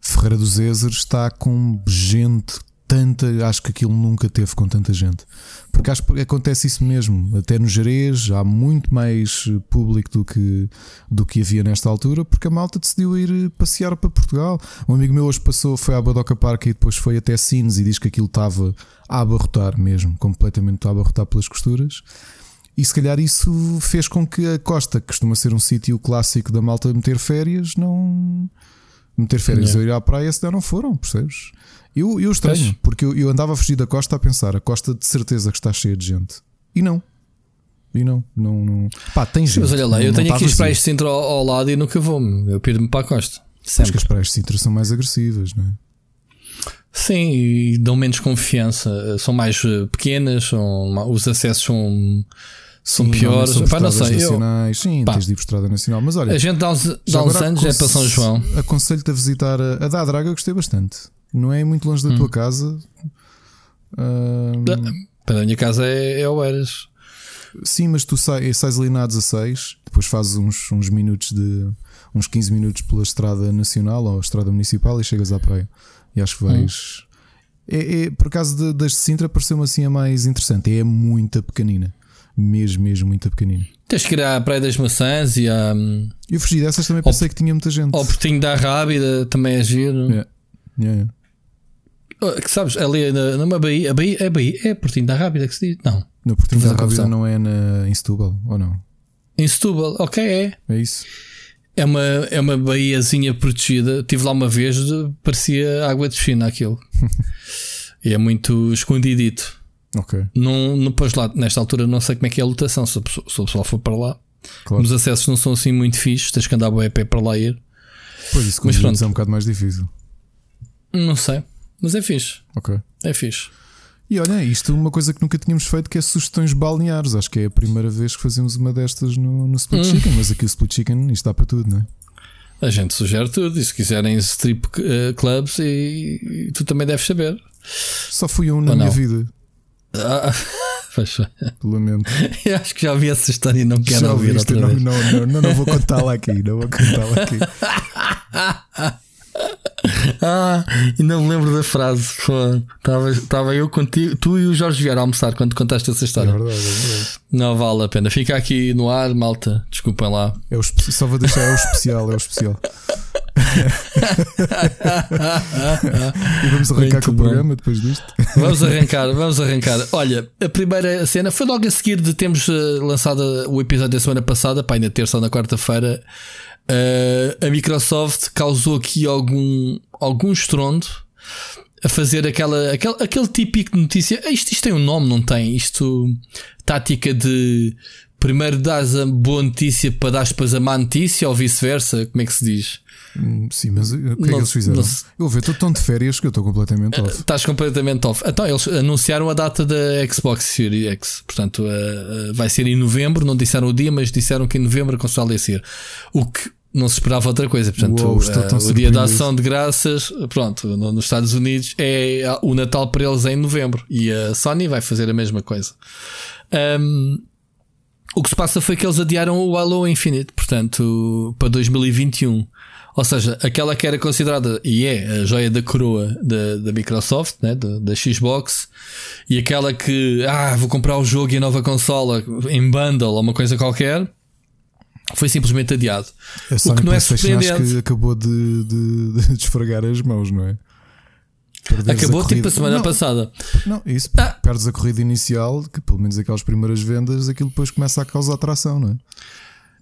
Ferreira 0.00 0.36
dos 0.36 0.58
Ézeres 0.58 0.96
está 0.96 1.30
com 1.30 1.82
gente 1.86 2.60
tanta, 2.88 3.46
acho 3.46 3.62
que 3.62 3.70
aquilo 3.70 3.92
nunca 3.92 4.30
teve 4.30 4.54
com 4.54 4.66
tanta 4.66 4.94
gente. 4.94 5.26
Porque 5.70 5.90
acho 5.90 6.02
que 6.02 6.20
acontece 6.20 6.66
isso 6.66 6.82
mesmo. 6.82 7.36
Até 7.36 7.58
no 7.58 7.68
Jerez 7.68 8.30
há 8.30 8.42
muito 8.42 8.92
mais 8.92 9.44
público 9.68 10.10
do 10.10 10.24
que, 10.24 10.70
do 11.10 11.26
que 11.26 11.42
havia 11.42 11.62
nesta 11.62 11.88
altura, 11.90 12.24
porque 12.24 12.48
a 12.48 12.50
malta 12.50 12.78
decidiu 12.78 13.16
ir 13.18 13.50
passear 13.50 13.94
para 13.94 14.08
Portugal. 14.08 14.58
Um 14.88 14.94
amigo 14.94 15.12
meu 15.12 15.26
hoje 15.26 15.38
passou, 15.38 15.76
foi 15.76 15.94
à 15.94 16.00
Badoca 16.00 16.34
Park 16.34 16.66
e 16.66 16.68
depois 16.70 16.96
foi 16.96 17.18
até 17.18 17.36
Sines 17.36 17.78
e 17.78 17.84
diz 17.84 17.98
que 17.98 18.08
aquilo 18.08 18.26
estava 18.26 18.74
a 19.06 19.20
abarrotar 19.20 19.78
mesmo, 19.78 20.16
completamente 20.18 20.88
a 20.88 20.90
abarrotar 20.90 21.26
pelas 21.26 21.46
costuras. 21.46 22.02
E 22.78 22.84
se 22.84 22.94
calhar 22.94 23.18
isso 23.18 23.78
fez 23.80 24.06
com 24.06 24.24
que 24.24 24.46
a 24.46 24.56
Costa, 24.56 25.00
que 25.00 25.08
costuma 25.08 25.34
ser 25.34 25.52
um 25.52 25.58
sítio 25.58 25.98
clássico 25.98 26.52
da 26.52 26.62
malta 26.62 26.94
meter 26.94 27.18
férias, 27.18 27.74
não. 27.76 28.48
Meter 29.16 29.40
férias 29.40 29.74
ou 29.74 29.82
ir 29.82 29.90
à 29.90 30.00
praia, 30.00 30.30
se 30.30 30.48
não 30.48 30.60
foram, 30.60 30.94
percebes? 30.94 31.50
Eu, 31.96 32.20
eu 32.20 32.30
estranho, 32.30 32.76
porque 32.80 33.04
eu, 33.04 33.16
eu, 33.16 33.28
andava 33.30 33.54
a 33.54 33.56
fugir 33.56 33.74
da 33.74 33.84
costa 33.84 34.14
a 34.14 34.18
pensar, 34.20 34.54
a 34.54 34.60
costa 34.60 34.94
de 34.94 35.04
certeza 35.04 35.50
que 35.50 35.58
está 35.58 35.72
cheia 35.72 35.96
de 35.96 36.06
gente. 36.06 36.36
E 36.72 36.80
não. 36.80 37.02
E 37.92 38.04
não, 38.04 38.22
não, 38.36 38.64
não. 38.64 38.88
Pá, 39.12 39.26
tem 39.26 39.44
gente. 39.44 39.58
Mas 39.58 39.72
olha 39.72 39.84
lá, 39.84 40.00
eu 40.00 40.12
tenho 40.12 40.32
aqui 40.32 40.44
as 40.44 40.54
praias 40.54 40.76
de 40.76 40.84
Sintra 40.84 41.08
ao, 41.08 41.20
ao, 41.20 41.44
lado 41.44 41.68
e 41.72 41.74
nunca 41.74 41.98
vou. 41.98 42.22
Eu 42.48 42.60
pirdo-me 42.60 42.88
para 42.88 43.00
a 43.00 43.04
costa. 43.08 43.40
Sempre. 43.60 43.82
Acho 43.82 43.92
que 43.92 43.98
as 43.98 44.04
praias 44.04 44.28
de 44.28 44.34
Sintra 44.34 44.56
são 44.56 44.70
mais 44.70 44.92
agressivas, 44.92 45.52
não 45.52 45.64
é? 45.64 45.72
Sim, 46.92 47.32
e 47.32 47.78
dão 47.78 47.96
menos 47.96 48.20
confiança. 48.20 49.18
São 49.18 49.34
mais 49.34 49.60
eh, 49.64 49.86
pequenas, 49.90 50.44
são, 50.44 51.10
os 51.10 51.26
acessos 51.26 51.64
são, 51.64 52.24
são 52.90 53.04
Sim, 53.06 53.10
piores. 53.12 53.50
São 53.50 53.68
Pá, 53.68 53.80
não 53.80 53.90
sei. 53.92 54.08
Eu, 54.08 54.12
nacionais. 54.20 54.78
Sim, 54.80 55.04
Pá. 55.04 55.12
tens 55.14 55.26
de 55.26 55.32
ir 55.32 55.34
por 55.36 55.40
estrada 55.42 55.68
nacional. 55.68 56.00
Mas 56.00 56.16
olha, 56.16 56.32
a 56.34 56.38
gente 56.38 56.58
dá 56.58 56.70
uns, 56.70 56.84
dá 57.10 57.22
uns 57.22 57.36
anos 57.36 57.64
é 57.64 57.72
para 57.72 57.88
São 57.88 58.06
João. 58.08 58.42
Aconselho-te 58.56 59.10
a 59.10 59.14
visitar 59.14 59.60
a, 59.60 59.74
a 59.84 59.88
da 59.88 60.04
Draga, 60.04 60.30
gostei 60.30 60.54
bastante. 60.54 60.96
Não 61.32 61.52
é 61.52 61.62
muito 61.64 61.88
longe 61.88 62.02
da 62.02 62.10
Hum. 62.14 62.16
tua 62.16 62.28
casa. 62.30 62.78
Da- 64.64 64.78
Para 65.26 65.40
a 65.40 65.44
minha 65.44 65.56
casa 65.56 65.84
é, 65.84 66.20
é 66.22 66.28
Oeiras. 66.28 66.88
Sim, 67.64 67.88
mas 67.88 68.04
tu 68.04 68.16
sai, 68.16 68.52
sais 68.52 68.78
ali 68.78 68.88
na 68.90 69.06
A16, 69.06 69.76
depois 69.84 70.06
fazes 70.06 70.36
uns, 70.36 70.70
uns 70.70 70.88
minutos 70.90 71.32
de 71.32 71.68
uns 72.14 72.26
15 72.26 72.52
minutos 72.52 72.82
pela 72.82 73.02
estrada 73.02 73.50
nacional 73.52 74.04
ou 74.04 74.20
estrada 74.20 74.50
municipal 74.50 75.00
e 75.00 75.04
chegas 75.04 75.32
à 75.32 75.38
praia. 75.40 75.68
E 76.14 76.20
acho 76.20 76.38
que 76.38 76.44
vais. 76.44 77.04
É, 77.66 78.02
é- 78.04 78.10
por 78.10 78.28
acaso 78.28 78.56
de- 78.56 78.72
das 78.72 78.92
de 78.92 78.98
Sintra 78.98 79.28
pareceu-me 79.28 79.64
assim 79.64 79.84
a 79.84 79.90
mais 79.90 80.26
interessante. 80.26 80.70
É 80.76 80.82
muito 80.84 81.42
pequenina. 81.42 81.94
Mesmo, 82.40 82.84
mesmo 82.84 83.08
muito 83.08 83.28
pequenina. 83.30 83.66
Tens 83.88 84.06
que 84.06 84.14
ir 84.14 84.22
à 84.22 84.40
Praia 84.40 84.60
das 84.60 84.76
Maçãs 84.76 85.36
e 85.36 85.48
à, 85.48 85.74
Eu 86.30 86.38
fugi 86.38 86.60
dessas 86.60 86.86
também 86.86 87.02
pensei 87.02 87.28
que 87.28 87.34
tinha 87.34 87.52
muita 87.52 87.68
gente. 87.68 87.92
ao 87.92 88.06
Portinho 88.06 88.40
da 88.40 88.54
Rábida, 88.54 89.26
também 89.26 89.56
é 89.56 89.64
giro. 89.64 90.08
Yeah. 90.08 90.30
Yeah, 90.78 91.08
yeah. 92.20 92.40
Que 92.40 92.48
sabes, 92.48 92.76
ali 92.76 93.10
na, 93.10 93.36
numa 93.36 93.58
Bahia, 93.58 93.90
a 93.90 93.94
Bahia, 93.94 94.16
é 94.20 94.30
Bahia, 94.30 94.60
é 94.62 94.74
Portinho 94.74 95.06
da 95.06 95.16
Rábida 95.16 95.48
que 95.48 95.54
se 95.54 95.70
diz? 95.74 95.78
Não. 95.84 96.06
No 96.24 96.36
Portinho 96.36 96.60
da 96.60 96.74
Rábida 96.74 97.08
não 97.08 97.26
é 97.26 97.38
na, 97.38 97.88
em 97.88 97.94
Setúbal, 97.94 98.40
ou 98.46 98.56
não? 98.56 98.80
Em 99.36 99.48
Setúbal, 99.48 99.96
ok, 99.98 100.22
é. 100.22 100.52
É 100.68 100.78
isso? 100.78 101.04
É 101.74 101.84
uma, 101.84 102.00
é 102.00 102.40
uma 102.40 102.56
baiazinha 102.56 103.34
protegida. 103.34 104.00
Estive 104.00 104.24
lá 104.24 104.30
uma 104.30 104.48
vez, 104.48 104.76
parecia 105.24 105.86
água 105.86 106.08
de 106.08 106.16
piscina 106.16 106.46
aquilo. 106.46 106.78
e 108.04 108.14
é 108.14 108.18
muito 108.18 108.72
escondidito. 108.72 109.57
Ok, 109.98 110.24
não, 110.34 110.92
pois 110.92 111.12
lá, 111.14 111.30
nesta 111.34 111.60
altura, 111.60 111.86
não 111.86 112.00
sei 112.00 112.14
como 112.16 112.26
é 112.26 112.30
que 112.30 112.40
é 112.40 112.44
a 112.44 112.46
lotação. 112.46 112.86
Se, 112.86 112.98
o 112.98 113.02
pessoal- 113.02 113.26
se 113.28 113.40
o 113.40 113.44
pessoal 113.44 113.64
for 113.64 113.78
para 113.78 113.96
lá, 113.96 114.18
claro. 114.64 114.82
os 114.84 114.92
acessos 114.92 115.26
não 115.26 115.36
são 115.36 115.52
assim 115.52 115.72
muito 115.72 115.98
fixos. 115.98 116.30
Tens 116.32 116.46
que 116.46 116.54
andar 116.54 116.68
a 116.68 116.90
pé 116.90 117.04
para 117.04 117.20
lá 117.20 117.36
ir. 117.36 117.60
Pois 118.32 118.44
isso 118.46 118.60
com 118.60 118.68
Mas 118.68 118.76
os 118.76 118.82
pronto. 118.82 119.02
é 119.02 119.06
um 119.06 119.10
bocado 119.10 119.30
mais 119.30 119.44
difícil. 119.44 119.88
Não 120.92 121.16
sei, 121.16 121.42
mas 121.80 121.94
é 121.94 122.02
fixe. 122.02 122.40
Ok. 122.56 122.78
É 123.04 123.12
fixe. 123.12 123.48
E 124.10 124.18
olha, 124.18 124.42
isto 124.42 124.72
é 124.72 124.74
uma 124.74 124.90
coisa 124.90 125.12
que 125.12 125.20
nunca 125.20 125.36
tínhamos 125.36 125.66
feito 125.66 125.90
que 125.90 125.98
é 125.98 126.00
sugestões 126.00 126.52
balneares. 126.54 127.14
Acho 127.14 127.30
que 127.30 127.40
é 127.40 127.44
a 127.46 127.50
primeira 127.50 127.90
vez 127.90 128.16
que 128.16 128.22
fazemos 128.22 128.56
uma 128.56 128.72
destas 128.72 129.16
no, 129.18 129.46
no 129.46 129.56
Split 129.56 129.82
Hum. 129.86 129.90
Chicken, 129.96 130.12
mas 130.12 130.30
aqui 130.30 130.44
o 130.44 130.46
Split 130.46 130.74
Chicken 130.74 131.12
isto 131.12 131.24
dá 131.24 131.34
para 131.34 131.44
tudo, 131.44 131.68
não 131.70 131.78
é? 131.80 131.86
A 132.66 132.70
gente 132.70 132.94
sugere 132.94 133.28
tudo. 133.28 133.58
E 133.60 133.64
se 133.64 133.72
quiserem 133.74 134.16
strip 134.16 134.66
eh, 134.78 135.12
clubs, 135.12 135.58
e, 135.58 136.48
e 136.48 136.52
tu 136.52 136.64
também 136.64 136.86
deves 136.86 137.04
saber. 137.06 137.36
Só 137.62 138.26
fui 138.26 138.50
um 138.50 138.60
na 138.62 138.70
Ou 138.70 138.76
minha 138.76 138.88
não? 138.88 138.92
vida, 138.94 139.28
Ah, 139.94 140.30
lamento. 141.64 142.10
eu 142.44 142.56
acho 142.56 142.74
que 142.74 142.82
já 142.82 142.92
ouvi 142.92 143.08
essa 143.10 143.30
história 143.30 143.60
e 143.60 143.64
não 143.64 143.82
quero 143.82 144.00
Já 144.00 144.12
ouvir 144.12 144.36
outra 144.36 144.60
Não, 144.60 144.68
vez. 144.68 144.82
não, 144.82 144.92
não, 145.12 145.26
não, 145.26 145.42
não 145.42 145.54
vou 145.54 145.64
contá-la 145.64 146.14
aqui, 146.14 146.42
não 146.42 146.58
vou 146.58 146.68
contá-la 146.68 147.22
aqui. 147.22 147.38
Ah, 150.20 150.64
ainda 150.98 151.16
me 151.18 151.28
lembro 151.28 151.54
da 151.56 151.62
frase. 151.62 152.12
Estava 153.22 153.54
eu 153.54 153.68
contigo, 153.68 154.16
tu 154.16 154.36
e 154.38 154.44
o 154.46 154.52
Jorge 154.54 154.82
Vieira 154.82 155.00
a 155.00 155.02
almoçar 155.02 155.32
quando 155.34 155.54
contaste 155.54 155.88
essa 155.90 156.04
É 156.04 156.06
história. 156.06 156.32
verdade, 156.32 156.50
é 156.56 156.60
verdade. 156.88 157.08
Não 157.30 157.56
vale 157.56 157.84
a 157.84 157.88
pena. 157.88 158.10
Fica 158.10 158.36
aqui 158.36 158.74
no 158.74 158.90
ar, 158.90 159.14
malta. 159.14 159.64
Desculpem 159.70 160.10
lá. 160.10 160.34
É 160.50 160.58
o 160.58 160.62
só 160.62 161.06
vou 161.06 161.18
deixar, 161.18 161.40
é 161.42 161.52
o 161.52 161.54
especial, 161.54 162.10
é 162.10 162.14
o 162.14 162.16
especial. 162.16 162.60
e 166.44 166.48
vamos 166.50 166.70
arrancar 166.70 166.80
Muito 166.80 167.02
com 167.02 167.10
o 167.10 167.14
bom. 167.14 167.22
programa 167.24 167.56
depois 167.56 167.80
disto. 167.80 168.04
Vamos 168.36 168.62
arrancar, 168.62 169.06
vamos 169.12 169.40
arrancar. 169.40 169.78
Olha, 169.92 170.28
a 170.40 170.48
primeira 170.48 171.06
cena 171.06 171.30
foi 171.30 171.46
logo 171.46 171.66
a 171.66 171.70
seguir 171.70 172.00
de 172.00 172.14
termos 172.14 172.48
eh, 172.48 172.52
lançado 172.80 173.20
o 173.48 173.60
episódio 173.60 173.92
da 173.92 174.00
semana 174.00 174.22
passada, 174.22 174.62
pá, 174.62 174.78
na 174.78 174.90
terça 174.90 175.16
ou 175.16 175.20
na 175.20 175.30
quarta-feira. 175.30 176.02
Eh, 176.68 177.38
a 177.40 177.50
Microsoft 177.50 178.28
causou 178.34 178.76
aqui 178.76 179.06
algum, 179.06 179.78
algum 179.92 180.32
estrondo 180.32 180.86
a 181.84 181.88
fazer 181.88 182.26
aquela, 182.26 182.72
aquele, 182.72 182.94
aquele 183.00 183.28
típico 183.28 183.72
de 183.76 183.82
notícia. 183.82 184.20
"Ah, 184.24 184.30
Isto, 184.30 184.52
isto 184.52 184.62
tem 184.64 184.72
um 184.72 184.78
nome, 184.78 185.08
não 185.08 185.22
tem? 185.22 185.54
Isto, 185.54 186.12
tática 186.66 187.14
de 187.14 187.74
primeiro 188.18 188.58
dás 188.58 188.96
a 188.96 189.06
boa 189.06 189.42
notícia 189.44 189.92
para 189.92 190.10
dar 190.10 190.26
depois 190.26 190.52
a 190.52 190.58
má 190.60 190.76
notícia 190.76 191.28
ou 191.28 191.34
vice-versa. 191.34 192.06
Como 192.06 192.20
é 192.20 192.26
que 192.26 192.34
se 192.34 192.44
diz? 192.44 192.80
Hum, 193.16 193.48
Sim, 193.50 193.70
mas 193.70 193.92
o 193.92 193.98
que 194.16 194.24
é 194.24 194.28
que 194.28 194.34
eles 194.34 194.52
fizeram? 194.52 194.76
não 194.82 194.84
Eu 195.18 195.28
vejo, 195.28 195.38
estou 195.38 195.54
tão 195.54 195.72
de 195.72 195.80
férias 195.80 196.18
que 196.20 196.26
eu 196.26 196.30
estou 196.30 196.42
completamente 196.42 197.00
off. 197.00 197.20
Estás 197.20 197.44
completamente 197.46 198.04
off. 198.06 198.22
Então, 198.26 198.44
eles 198.46 198.66
anunciaram 198.68 199.30
a 199.30 199.34
data 199.34 199.64
da 199.64 199.76
Xbox 200.12 200.44
Series 200.44 200.88
X. 200.88 201.22
Portanto, 201.26 201.64
eh, 201.66 201.70
eh, 202.30 202.32
vai 202.34 202.50
ser 202.50 202.66
em 202.66 202.74
novembro. 202.76 203.24
Não 203.24 203.36
disseram 203.36 203.68
o 203.68 203.72
dia, 203.72 203.90
mas 203.92 204.10
disseram 204.10 204.48
que 204.48 204.58
em 204.58 204.62
novembro 204.62 204.96
a 204.96 204.98
console 204.98 205.32
ia 205.32 205.38
ser. 205.38 205.62
O 206.12 206.26
que 206.26 206.50
não 206.78 206.88
se 206.88 206.94
esperava 206.94 207.28
outra 207.28 207.48
coisa. 207.48 207.72
Portanto, 207.72 208.00
Uou, 208.02 208.18
tão 208.48 208.58
o 208.58 208.72
dia 208.72 208.90
da 208.90 209.02
ação 209.02 209.34
de 209.34 209.42
graças, 209.42 210.12
pronto, 210.28 210.66
no- 210.68 210.92
nos 210.92 211.04
Estados 211.04 211.34
Unidos 211.34 211.74
é 211.78 212.24
o 212.42 212.54
Natal 212.54 212.90
para 212.90 213.04
eles 213.04 213.24
é 213.26 213.32
em 213.32 213.36
novembro. 213.36 213.84
E 213.90 214.10
a 214.10 214.34
Sony 214.34 214.68
vai 214.68 214.80
fazer 214.80 215.08
a 215.10 215.12
mesma 215.12 215.42
coisa. 215.42 215.74
Ahm, 216.52 217.18
o 218.14 218.22
que 218.22 218.28
se 218.30 218.36
passa 218.36 218.60
foi 218.60 218.74
que 218.76 218.86
eles 218.86 218.98
adiaram 218.98 219.38
o 219.38 219.56
Halo 219.56 219.86
Infinite, 219.86 220.32
portanto, 220.34 221.34
para 221.38 221.48
2021. 221.48 222.46
Ou 222.96 223.04
seja, 223.04 223.38
aquela 223.42 223.76
que 223.76 223.86
era 223.86 223.96
considerada 223.96 224.60
e 224.64 224.84
é 224.84 225.06
a 225.20 225.24
joia 225.24 225.48
da 225.48 225.62
coroa 225.62 226.16
da, 226.20 226.56
da 226.56 226.72
Microsoft, 226.72 227.36
né, 227.40 227.54
da, 227.54 227.78
da 227.78 227.94
Xbox, 227.94 228.68
e 229.30 229.38
aquela 229.38 229.72
que, 229.72 230.24
ah, 230.28 230.56
vou 230.56 230.68
comprar 230.68 230.98
o 230.98 231.04
jogo 231.04 231.32
e 231.32 231.36
a 231.36 231.40
nova 231.40 231.62
consola 231.62 232.24
em 232.50 232.68
bundle 232.68 233.12
ou 233.14 233.20
uma 233.20 233.32
coisa 233.32 233.56
qualquer, 233.56 234.10
foi 235.14 235.28
simplesmente 235.28 235.74
adiado. 235.74 236.06
A 236.50 236.58
Sony 236.58 236.76
que 236.80 236.84
não 236.86 236.92
é 236.92 237.00
surpreendente. 237.00 237.72
que 237.72 237.78
acabou 237.78 238.14
de, 238.14 238.64
de, 238.64 239.12
de 239.12 239.28
desfregar 239.36 239.84
as 239.84 240.00
mãos, 240.02 240.30
não 240.30 240.44
é? 240.46 240.56
Perderes 241.68 242.02
Acabou 242.02 242.22
corrida- 242.22 242.36
tipo 242.36 242.48
a 242.48 242.50
semana 242.50 242.76
não, 242.76 242.82
passada. 242.82 243.30
Não, 243.66 243.82
isso. 243.84 244.08
Ah. 244.16 244.28
Perdes 244.42 244.66
a 244.66 244.72
corrida 244.72 245.00
inicial, 245.02 245.62
que 245.64 245.80
pelo 245.80 245.98
menos 245.98 246.16
aquelas 246.18 246.42
primeiras 246.42 246.80
vendas, 246.80 247.28
aquilo 247.28 247.50
depois 247.50 247.70
começa 247.70 248.00
a 248.00 248.04
causar 248.06 248.34
atração, 248.34 248.80
não 248.80 248.90
é? 248.92 248.96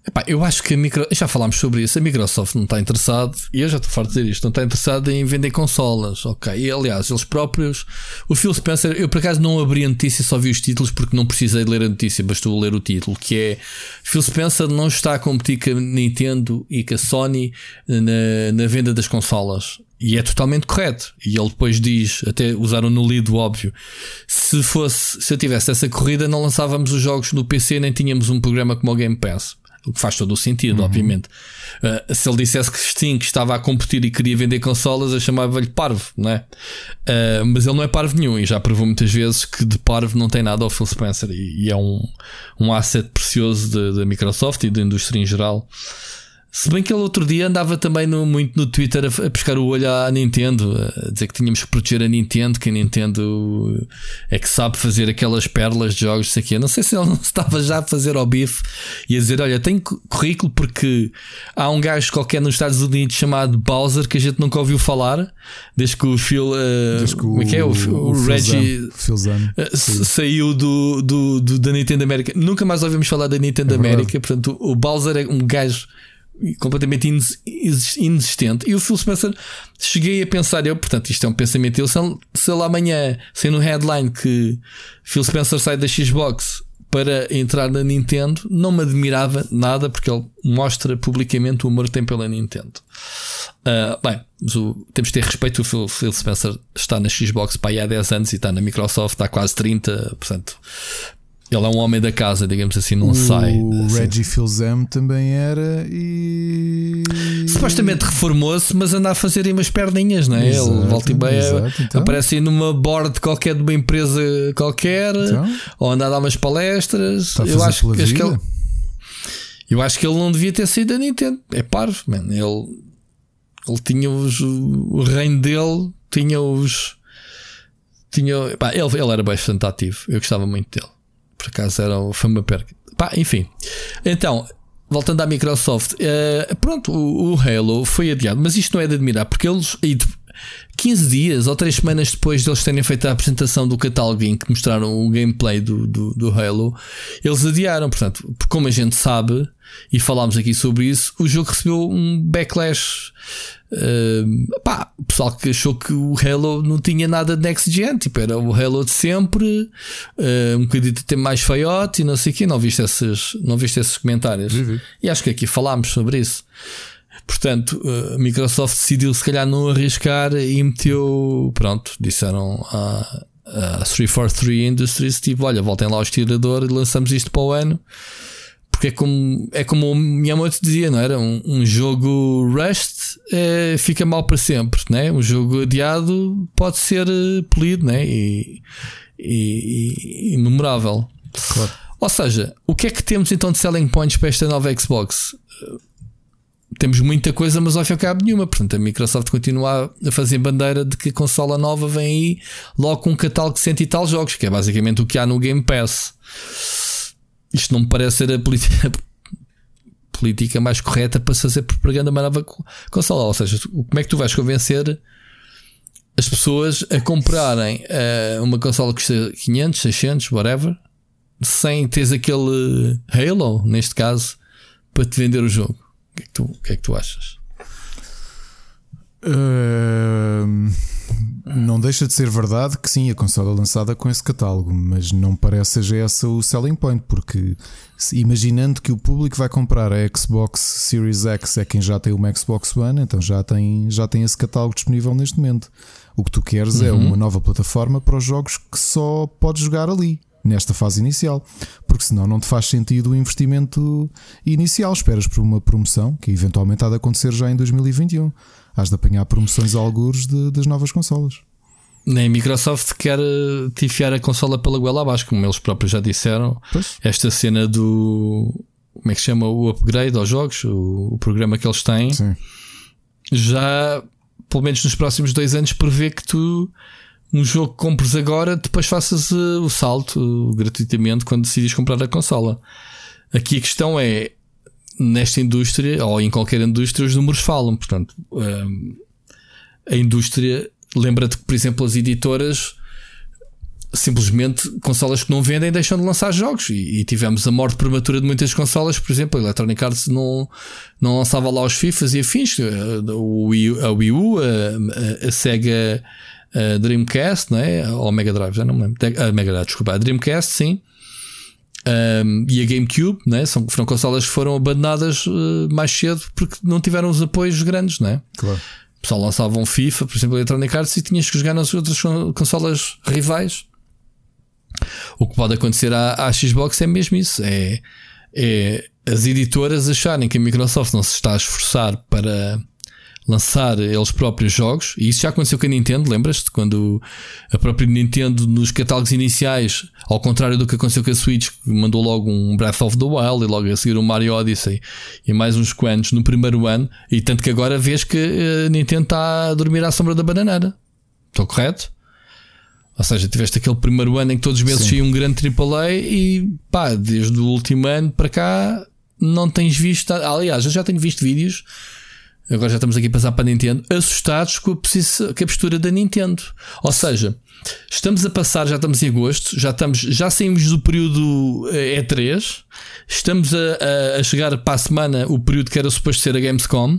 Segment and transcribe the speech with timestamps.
[0.07, 1.05] Epá, eu acho que a micro...
[1.11, 1.97] já falámos sobre isso.
[1.97, 4.63] A Microsoft não está interessada, e eu já estou farto de dizer isto, não está
[4.63, 6.25] interessada em vender consolas.
[6.25, 7.85] Ok, e aliás, eles próprios,
[8.29, 11.15] o Phil Spencer, eu por acaso não abri a notícia, só vi os títulos porque
[11.15, 13.57] não precisei ler a notícia, bastou ler o título, que é
[14.01, 17.51] Phil Spencer não está a competir com a Nintendo e com a Sony
[17.85, 19.79] na, na venda das consolas.
[19.99, 21.11] E é totalmente correto.
[21.25, 23.73] E ele depois diz, até usaram no lido óbvio,
[24.27, 28.29] se fosse, se eu tivesse essa corrida, não lançávamos os jogos no PC, nem tínhamos
[28.29, 29.57] um programa como o Game Pass.
[29.87, 31.29] O que faz todo o sentido, obviamente.
[31.81, 35.19] Uh, se ele dissesse que Steam que estava a competir e queria vender consolas, eu
[35.19, 36.43] chamava-lhe parvo, não é?
[37.07, 40.17] Uh, mas ele não é parvo nenhum e já provou muitas vezes que de parvo
[40.17, 42.01] não tem nada ao Phil Spencer e, e é um,
[42.59, 45.67] um asset precioso da Microsoft e da indústria em geral.
[46.57, 49.57] Se bem que ele outro dia andava também no- muito no Twitter a, a pescar
[49.57, 53.87] o olho à Nintendo, a dizer que tínhamos que proteger a Nintendo, que a Nintendo
[54.31, 56.57] é que sabe fazer aquelas pérolas de jogos, sei quê.
[56.59, 58.63] Não sei se ele não estava já a fazer ao bife
[59.07, 61.11] e a dizer: Olha, tenho cu- currículo porque
[61.55, 65.31] há um gajo qualquer nos Estados Unidos chamado Bowser que a gente nunca ouviu falar,
[65.75, 66.51] desde que o Phil.
[66.51, 67.63] uh, Desde que como é que é?
[67.63, 68.79] O, o, Phil Reggie.
[68.81, 72.31] Uh, Saiu do, do, do- da Nintendo América.
[72.35, 73.77] Nunca mais ouvimos falar da Nintendo É.
[73.77, 74.19] América.
[74.19, 75.87] Portanto, o Bowser é um gajo
[76.59, 78.69] completamente inex- inex- inexistente.
[78.69, 79.33] E o Phil Spencer,
[79.79, 81.97] cheguei a pensar, eu, portanto, isto é um pensamento eu, se
[82.51, 84.57] ele amanhã, sem no headline que
[85.03, 90.23] Phil Spencer sai da Xbox para entrar na Nintendo, não me admirava nada porque ele
[90.43, 92.79] mostra publicamente o amor que tem pela Nintendo.
[93.59, 94.21] Uh, bem,
[94.55, 95.61] o- temos de ter respeito.
[95.61, 98.61] O Phil, Phil Spencer está na Xbox para aí há 10 anos e está na
[98.61, 100.57] Microsoft há quase 30, portanto,
[101.49, 103.53] Ele é um homem da casa, digamos assim, não o sai.
[103.57, 103.99] O assim.
[103.99, 107.05] Reggie Fils-Aime também era e.
[107.47, 110.49] Supostamente reformou-se, mas anda a fazer aí umas perninhas, não é?
[110.49, 112.01] Exato, Ele volta e meia exato, então.
[112.01, 114.19] aparece aí numa board qualquer de uma empresa
[114.55, 115.49] qualquer, Então?
[115.79, 117.23] ou anda a dar umas palestras.
[117.27, 118.37] Está a Eu acho, acho que ele,
[119.69, 121.39] eu acho que ele não devia ter saído da Nintendo.
[121.53, 122.25] É parvo, man.
[122.29, 122.81] Ele,
[123.69, 126.97] ele tinha os, o reino dele, tinha os.
[128.11, 129.99] Tinha, pá, ele, ele era bastante ativo.
[130.09, 130.91] Eu gostava muito dele.
[131.37, 132.75] Por acaso era, foi uma perca.
[132.97, 133.45] Pá, enfim.
[134.03, 134.47] Então,
[134.89, 138.95] voltando à Microsoft, eh, pronto, o, o Halo foi adiado, mas isto não é de
[138.95, 139.77] admirar, porque eles.
[139.83, 140.07] aí de-
[140.77, 144.37] 15 dias ou 3 semanas depois de eles terem feito a apresentação do catálogo em
[144.37, 146.75] que mostraram o gameplay do, do, do Halo,
[147.25, 147.89] eles adiaram.
[147.89, 149.49] Portanto, como a gente sabe,
[149.91, 153.11] e falámos aqui sobre isso, o jogo recebeu um backlash.
[153.71, 157.97] Uh, pá, o pessoal que achou que o Halo não tinha nada de next gen,
[157.97, 159.69] tipo, era o Halo de sempre,
[160.17, 162.47] uh, um bocadinho de ter mais feiote e não sei o quê.
[162.47, 164.53] Não viste esses, não viste esses comentários?
[164.53, 164.81] Vi.
[165.03, 166.45] E acho que aqui falámos sobre isso.
[167.25, 167.81] Portanto,
[168.13, 171.51] a Microsoft decidiu se calhar não arriscar e meteu.
[171.53, 177.29] Pronto, disseram a, a 343 Industries: tipo, olha, voltem lá ao estirador e lançamos isto
[177.29, 177.79] para o ano.
[178.77, 181.17] Porque é como, é como o Miyamoto dizia, não era?
[181.17, 185.11] Um, um jogo Rust eh, fica mal para sempre, né?
[185.11, 188.05] Um jogo adiado pode ser eh, polido, né?
[188.05, 188.61] E,
[189.17, 191.07] e, e memorável.
[191.53, 191.71] Claro.
[191.99, 195.35] Ou seja, o que é que temos então de selling points para esta nova Xbox?
[196.77, 198.45] Temos muita coisa, mas ao fim e ao cabo nenhuma.
[198.45, 202.39] Portanto, a Microsoft continua a fazer bandeira de que a consola nova vem aí
[202.77, 205.25] logo com um catálogo de cento e tal jogos, que é basicamente o que há
[205.25, 206.13] no Game Pass.
[207.53, 208.91] Isto não me parece ser a política,
[210.11, 213.23] política mais correta para se fazer propaganda uma nova co- consola.
[213.23, 214.99] Ou seja, como é que tu vais convencer
[216.17, 220.75] as pessoas a comprarem eh, uma consola que custa 500, 600, whatever,
[221.41, 224.37] sem teres aquele Halo, neste caso,
[224.93, 225.77] para te vender o jogo?
[226.11, 227.37] O que é que tu, que é que tu achas?
[229.23, 230.71] Ahm,
[231.45, 235.11] não deixa de ser verdade que sim, a consola é lançada com esse catálogo, mas
[235.11, 237.55] não parece seja esse o selling point, porque
[238.13, 242.33] imaginando que o público vai comprar a Xbox Series X é quem já tem uma
[242.33, 245.71] Xbox One, então já tem, já tem esse catálogo disponível neste momento.
[246.15, 249.89] O que tu queres é uma nova plataforma para os jogos que só podes jogar
[249.89, 250.19] ali.
[250.43, 251.43] Nesta fase inicial,
[251.85, 254.09] porque senão não te faz sentido o investimento
[254.45, 254.93] inicial.
[254.93, 258.31] Esperas por uma promoção que eventualmente há de acontecer já em 2021.
[258.77, 261.41] Has de apanhar promoções a algures de- das novas consolas.
[262.05, 265.91] Nem a Microsoft quer eh, te enfiar a consola pela goela abaixo, como eles próprios
[265.91, 266.61] já disseram.
[266.71, 266.97] Pois.
[267.03, 268.53] Esta cena do.
[268.93, 269.47] Como é que se chama?
[269.47, 272.35] O upgrade aos jogos, o, o programa que eles têm, Sim.
[273.31, 274.01] já,
[274.49, 276.71] pelo menos nos próximos dois anos, prevê que tu,
[277.33, 282.01] um jogo que compres agora, depois faças eh, o salto eh, gratuitamente quando decides comprar
[282.01, 282.59] a consola.
[283.33, 284.31] Aqui a questão é,
[284.99, 287.75] nesta indústria, ou em qualquer indústria, os números falam.
[287.75, 288.95] Portanto, hum,
[289.89, 292.75] a indústria, lembra-te que, por exemplo, as editoras
[293.93, 298.19] simplesmente consolas que não vendem deixam de lançar jogos e, e tivemos a morte prematura
[298.19, 300.47] de muitas consolas, por exemplo, a Electronic Arts não,
[300.99, 302.65] não lançava lá os FIFAs e afins, eh,
[303.11, 306.03] Wii, U- a Wii U, a, a- a Sega
[306.53, 307.89] a Dreamcast, não é?
[307.91, 310.81] ou a Mega Drive, já não me lembro, a Mega Drive, desculpa, a Dreamcast, sim.
[312.25, 313.45] Um, e a GameCube, né?
[313.45, 317.99] São, foram consolas que foram abandonadas eh, mais cedo porque não tiveram os apoios grandes,
[317.99, 318.21] né?
[318.37, 318.59] Claro.
[318.97, 321.73] O pessoal lançava um FIFA, por exemplo, a Electronic Arts, e tinhas que jogar nas
[321.73, 323.65] outras con- consolas rivais.
[325.17, 327.79] O que pode acontecer à, à Xbox é mesmo isso: é,
[328.35, 332.59] é as editoras acharem que a Microsoft não se está a esforçar para
[333.27, 336.49] lançar eles próprios jogos, e isso já aconteceu com a Nintendo, lembras-te?
[336.49, 337.01] Quando
[337.51, 342.01] a própria Nintendo, nos catálogos iniciais, ao contrário do que aconteceu com a Switch, mandou
[342.01, 344.79] logo um Breath of the Wild e logo a seguir um Mario Odyssey
[345.27, 348.17] e mais uns quantos no primeiro ano, e tanto que agora vês que
[348.65, 350.73] a Nintendo está a dormir à sombra da bananeira.
[351.27, 351.91] Estou correto?
[352.97, 355.93] Ou seja, tiveste aquele primeiro ano em que todos os meses saía um grande AAA
[355.93, 358.87] e pá, desde o último ano para cá
[359.19, 360.11] não tens visto.
[360.13, 361.63] Aliás, eu já tenho visto vídeos
[362.49, 365.77] agora já estamos aqui a passar para a Nintendo, assustados com a, com a postura
[365.79, 366.41] da Nintendo.
[366.83, 367.35] Ou seja,
[367.91, 372.63] estamos a passar, já estamos em agosto, já, estamos, já saímos do período eh, E3,
[373.07, 376.39] estamos a, a- a chegar para a semana o período que era suposto ser a
[376.39, 376.97] Gamescom.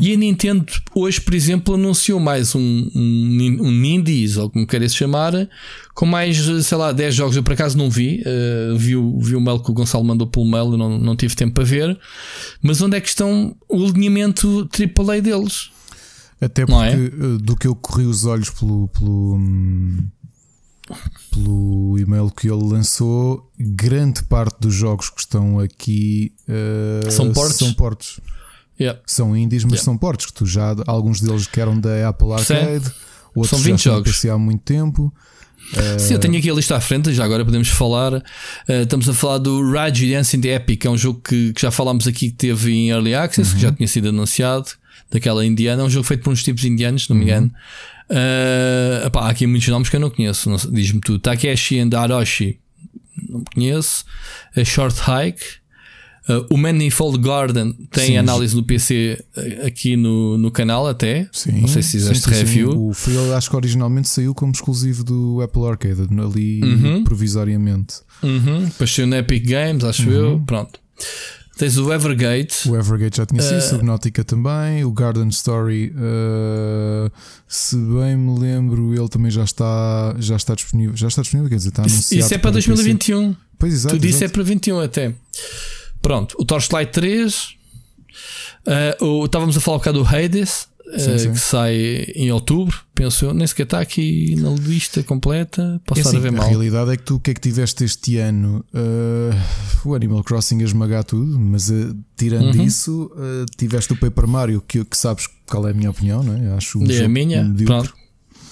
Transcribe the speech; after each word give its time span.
E 0.00 0.14
a 0.14 0.16
Nintendo 0.16 0.64
hoje, 0.94 1.20
por 1.20 1.34
exemplo, 1.34 1.74
anunciou 1.74 2.18
mais 2.18 2.54
um, 2.54 2.60
um, 2.94 3.58
um 3.60 3.70
Nindies, 3.70 4.38
ou 4.38 4.48
como 4.48 4.66
queira 4.66 4.88
se 4.88 4.94
chamar, 4.94 5.34
com 5.94 6.06
mais, 6.06 6.38
sei 6.64 6.78
lá, 6.78 6.92
10 6.92 7.14
jogos. 7.14 7.36
Eu 7.36 7.42
por 7.42 7.52
acaso 7.52 7.76
não 7.76 7.90
vi, 7.90 8.22
eh, 8.24 8.74
vi, 8.76 8.96
o, 8.96 9.18
vi 9.20 9.36
o 9.36 9.40
mail 9.40 9.60
que 9.60 9.70
o 9.70 9.74
Gonçalo 9.74 10.04
mandou 10.04 10.26
pelo 10.26 10.46
mail, 10.46 10.72
eu 10.72 10.78
não, 10.78 10.98
não 10.98 11.16
tive 11.16 11.36
tempo 11.36 11.54
para 11.54 11.64
ver. 11.64 11.98
Mas 12.62 12.80
onde 12.80 12.96
é 12.96 13.00
que 13.00 13.08
estão 13.08 13.54
o 13.68 13.84
alinhamento 13.84 14.68
AAA 14.72 15.20
deles? 15.20 15.70
Até 16.40 16.62
é? 16.62 16.66
porque 16.66 16.82
eh, 16.82 17.38
do 17.40 17.56
que 17.56 17.66
eu 17.66 17.74
corri 17.76 18.04
os 18.04 18.24
olhos 18.24 18.50
pelo, 18.50 18.88
pelo, 18.88 19.36
hum, 19.36 20.04
pelo 21.30 21.98
e-mail 21.98 22.30
que 22.30 22.48
ele 22.48 22.64
lançou, 22.64 23.50
grande 23.58 24.24
parte 24.24 24.56
dos 24.60 24.74
jogos 24.74 25.08
que 25.10 25.20
estão 25.20 25.60
aqui 25.60 26.32
uh, 26.48 27.10
são 27.10 27.32
portos. 27.32 27.58
São, 27.58 27.72
portos. 27.74 28.20
Yeah. 28.80 29.00
são 29.06 29.36
indies, 29.36 29.62
mas 29.62 29.74
yeah. 29.74 29.84
são 29.84 29.96
portos. 29.96 30.26
Que 30.26 30.32
tu 30.32 30.46
já, 30.46 30.74
alguns 30.86 31.20
deles 31.20 31.46
que 31.46 31.60
eram 31.60 31.78
da 31.78 32.08
Apple 32.08 32.32
Arcade, 32.32 32.86
Sim. 32.86 32.92
outros 33.36 33.50
são 33.50 33.58
20 33.60 33.78
já 33.78 33.90
jogos. 33.92 34.24
há 34.24 34.38
muito 34.38 34.62
tempo. 34.64 35.14
Sim, 35.98 36.14
eu 36.14 36.18
tenho 36.18 36.36
aqui 36.36 36.50
a 36.50 36.54
lista 36.54 36.76
à 36.76 36.80
frente, 36.80 37.12
já 37.12 37.24
agora 37.24 37.44
podemos 37.44 37.68
falar. 37.68 38.14
Uh, 38.14 38.22
estamos 38.82 39.08
a 39.08 39.14
falar 39.14 39.38
do 39.38 39.70
Rage 39.70 40.10
Dance 40.10 40.36
in 40.36 40.40
the 40.40 40.54
Epic, 40.54 40.80
que 40.80 40.86
é 40.86 40.90
um 40.90 40.98
jogo 40.98 41.20
que, 41.20 41.52
que 41.52 41.62
já 41.62 41.70
falámos 41.70 42.06
aqui 42.06 42.30
que 42.30 42.36
teve 42.36 42.72
em 42.72 42.90
Early 42.90 43.14
Access, 43.14 43.50
uhum. 43.50 43.56
que 43.56 43.62
já 43.62 43.68
uhum. 43.68 43.74
tinha 43.74 43.88
sido 43.88 44.08
anunciado, 44.08 44.70
daquela 45.10 45.44
indiana. 45.44 45.82
É 45.82 45.84
um 45.84 45.90
jogo 45.90 46.06
feito 46.06 46.22
por 46.22 46.32
uns 46.32 46.42
tipos 46.42 46.64
indianos, 46.64 47.04
se 47.04 47.10
não 47.10 47.16
me 47.16 47.24
engano. 47.24 47.50
Uh, 48.10 49.06
epá, 49.06 49.22
há 49.22 49.30
aqui 49.30 49.46
muitos 49.46 49.68
nomes 49.68 49.88
que 49.88 49.96
eu 49.96 50.00
não 50.00 50.10
conheço, 50.10 50.50
diz-me 50.70 51.00
tudo. 51.00 51.18
Takeshi 51.18 51.78
and 51.78 51.90
Aroshi, 51.96 52.58
não 53.28 53.42
conheço. 53.44 54.04
A 54.54 54.64
Short 54.64 55.00
Hike. 55.00 55.61
Uh, 56.28 56.46
o 56.50 56.56
Manifold 56.56 57.18
Garden 57.18 57.72
tem 57.90 58.08
sim, 58.08 58.16
análise 58.16 58.54
no 58.54 58.62
PC 58.62 59.24
uh, 59.36 59.66
aqui 59.66 59.96
no, 59.96 60.38
no 60.38 60.50
canal 60.52 60.86
até. 60.86 61.28
Sim, 61.32 61.60
não 61.60 61.68
sei 61.68 61.82
se 61.82 61.90
fizeste 61.90 62.28
review. 62.28 62.70
Sim. 62.70 62.78
O 62.78 62.92
Free 62.92 63.32
acho 63.36 63.50
que 63.50 63.56
originalmente 63.56 64.08
saiu 64.08 64.32
como 64.32 64.52
exclusivo 64.52 65.02
do 65.02 65.40
Apple 65.42 65.66
Arcade, 65.66 66.02
ali 66.20 66.62
uhum. 66.62 67.04
provisoriamente. 67.04 67.96
Uhum. 68.22 68.64
Depois 68.66 68.94
saiu 68.94 69.12
Epic 69.14 69.44
Games, 69.48 69.82
acho 69.82 70.08
uhum. 70.08 70.14
eu. 70.14 70.42
Pronto. 70.46 70.78
Tens 71.58 71.76
o 71.76 71.92
Evergate. 71.92 72.68
O 72.68 72.76
Evergate 72.76 73.18
já 73.18 73.26
tinha 73.26 73.42
sido, 73.42 73.58
uh, 73.58 73.62
Subnautica 73.62 74.24
também. 74.24 74.84
O 74.84 74.92
Garden 74.92 75.28
Story, 75.28 75.92
uh, 75.94 77.10
se 77.46 77.76
bem 77.76 78.16
me 78.16 78.38
lembro, 78.38 78.94
ele 78.94 79.08
também 79.08 79.30
já 79.30 79.44
está, 79.44 80.14
já 80.18 80.36
está 80.36 80.54
disponível. 80.54 80.96
Já 80.96 81.08
está 81.08 81.20
disponível, 81.20 81.50
quer 81.50 81.56
dizer, 81.56 81.68
está 81.68 81.82
anunciado. 81.82 82.20
Isso 82.20 82.34
é 82.34 82.38
para 82.38 82.52
2021. 82.52 83.36
Pois 83.58 83.74
exato. 83.74 83.96
Tu 83.96 84.00
disse 84.00 84.24
é 84.24 84.28
para 84.28 84.42
21 84.42 84.80
até. 84.80 85.14
Pronto, 86.02 86.36
o 86.38 86.44
Torchlight 86.44 86.92
3. 86.92 87.56
Uh, 88.66 89.04
o, 89.04 89.24
estávamos 89.24 89.56
a 89.56 89.60
falar 89.60 89.76
um 89.76 89.80
bocado 89.80 90.04
do 90.04 90.08
Hades, 90.08 90.68
sim, 90.98 91.14
uh, 91.14 91.18
sim. 91.18 91.32
que 91.32 91.40
sai 91.40 91.74
em 92.14 92.30
outubro, 92.30 92.76
penso 92.94 93.24
eu. 93.24 93.32
Nem 93.32 93.46
sequer 93.46 93.62
está 93.62 93.80
aqui 93.80 94.36
na 94.36 94.50
lista 94.50 95.02
completa. 95.02 95.80
Posso 95.86 96.00
é 96.00 96.02
estar 96.02 96.10
assim, 96.10 96.18
a 96.18 96.20
ver 96.20 96.32
mal. 96.32 96.44
A 96.44 96.48
realidade 96.48 96.90
é 96.90 96.96
que 96.96 97.02
tu 97.04 97.16
o 97.16 97.20
que 97.20 97.30
é 97.30 97.34
que 97.34 97.40
tiveste 97.40 97.84
este 97.84 98.18
ano? 98.18 98.64
Uh, 98.74 99.88
o 99.88 99.94
Animal 99.94 100.22
Crossing 100.22 100.60
a 100.60 100.64
esmagar 100.64 101.04
tudo, 101.04 101.38
mas 101.38 101.72
tirando 102.16 102.54
uhum. 102.56 102.64
isso, 102.64 103.10
tiveste 103.56 103.92
o 103.92 103.96
Paper 103.96 104.26
Mario, 104.26 104.62
que, 104.66 104.84
que 104.84 104.96
sabes 104.96 105.28
qual 105.46 105.66
é 105.66 105.70
a 105.70 105.74
minha 105.74 105.90
opinião, 105.90 106.22
não 106.22 106.34
é? 106.34 106.54
Acho 106.56 106.78
um 106.78 106.90
é 106.90 107.04
a 107.04 107.08
minha. 107.08 107.52
Pronto. 107.64 108.01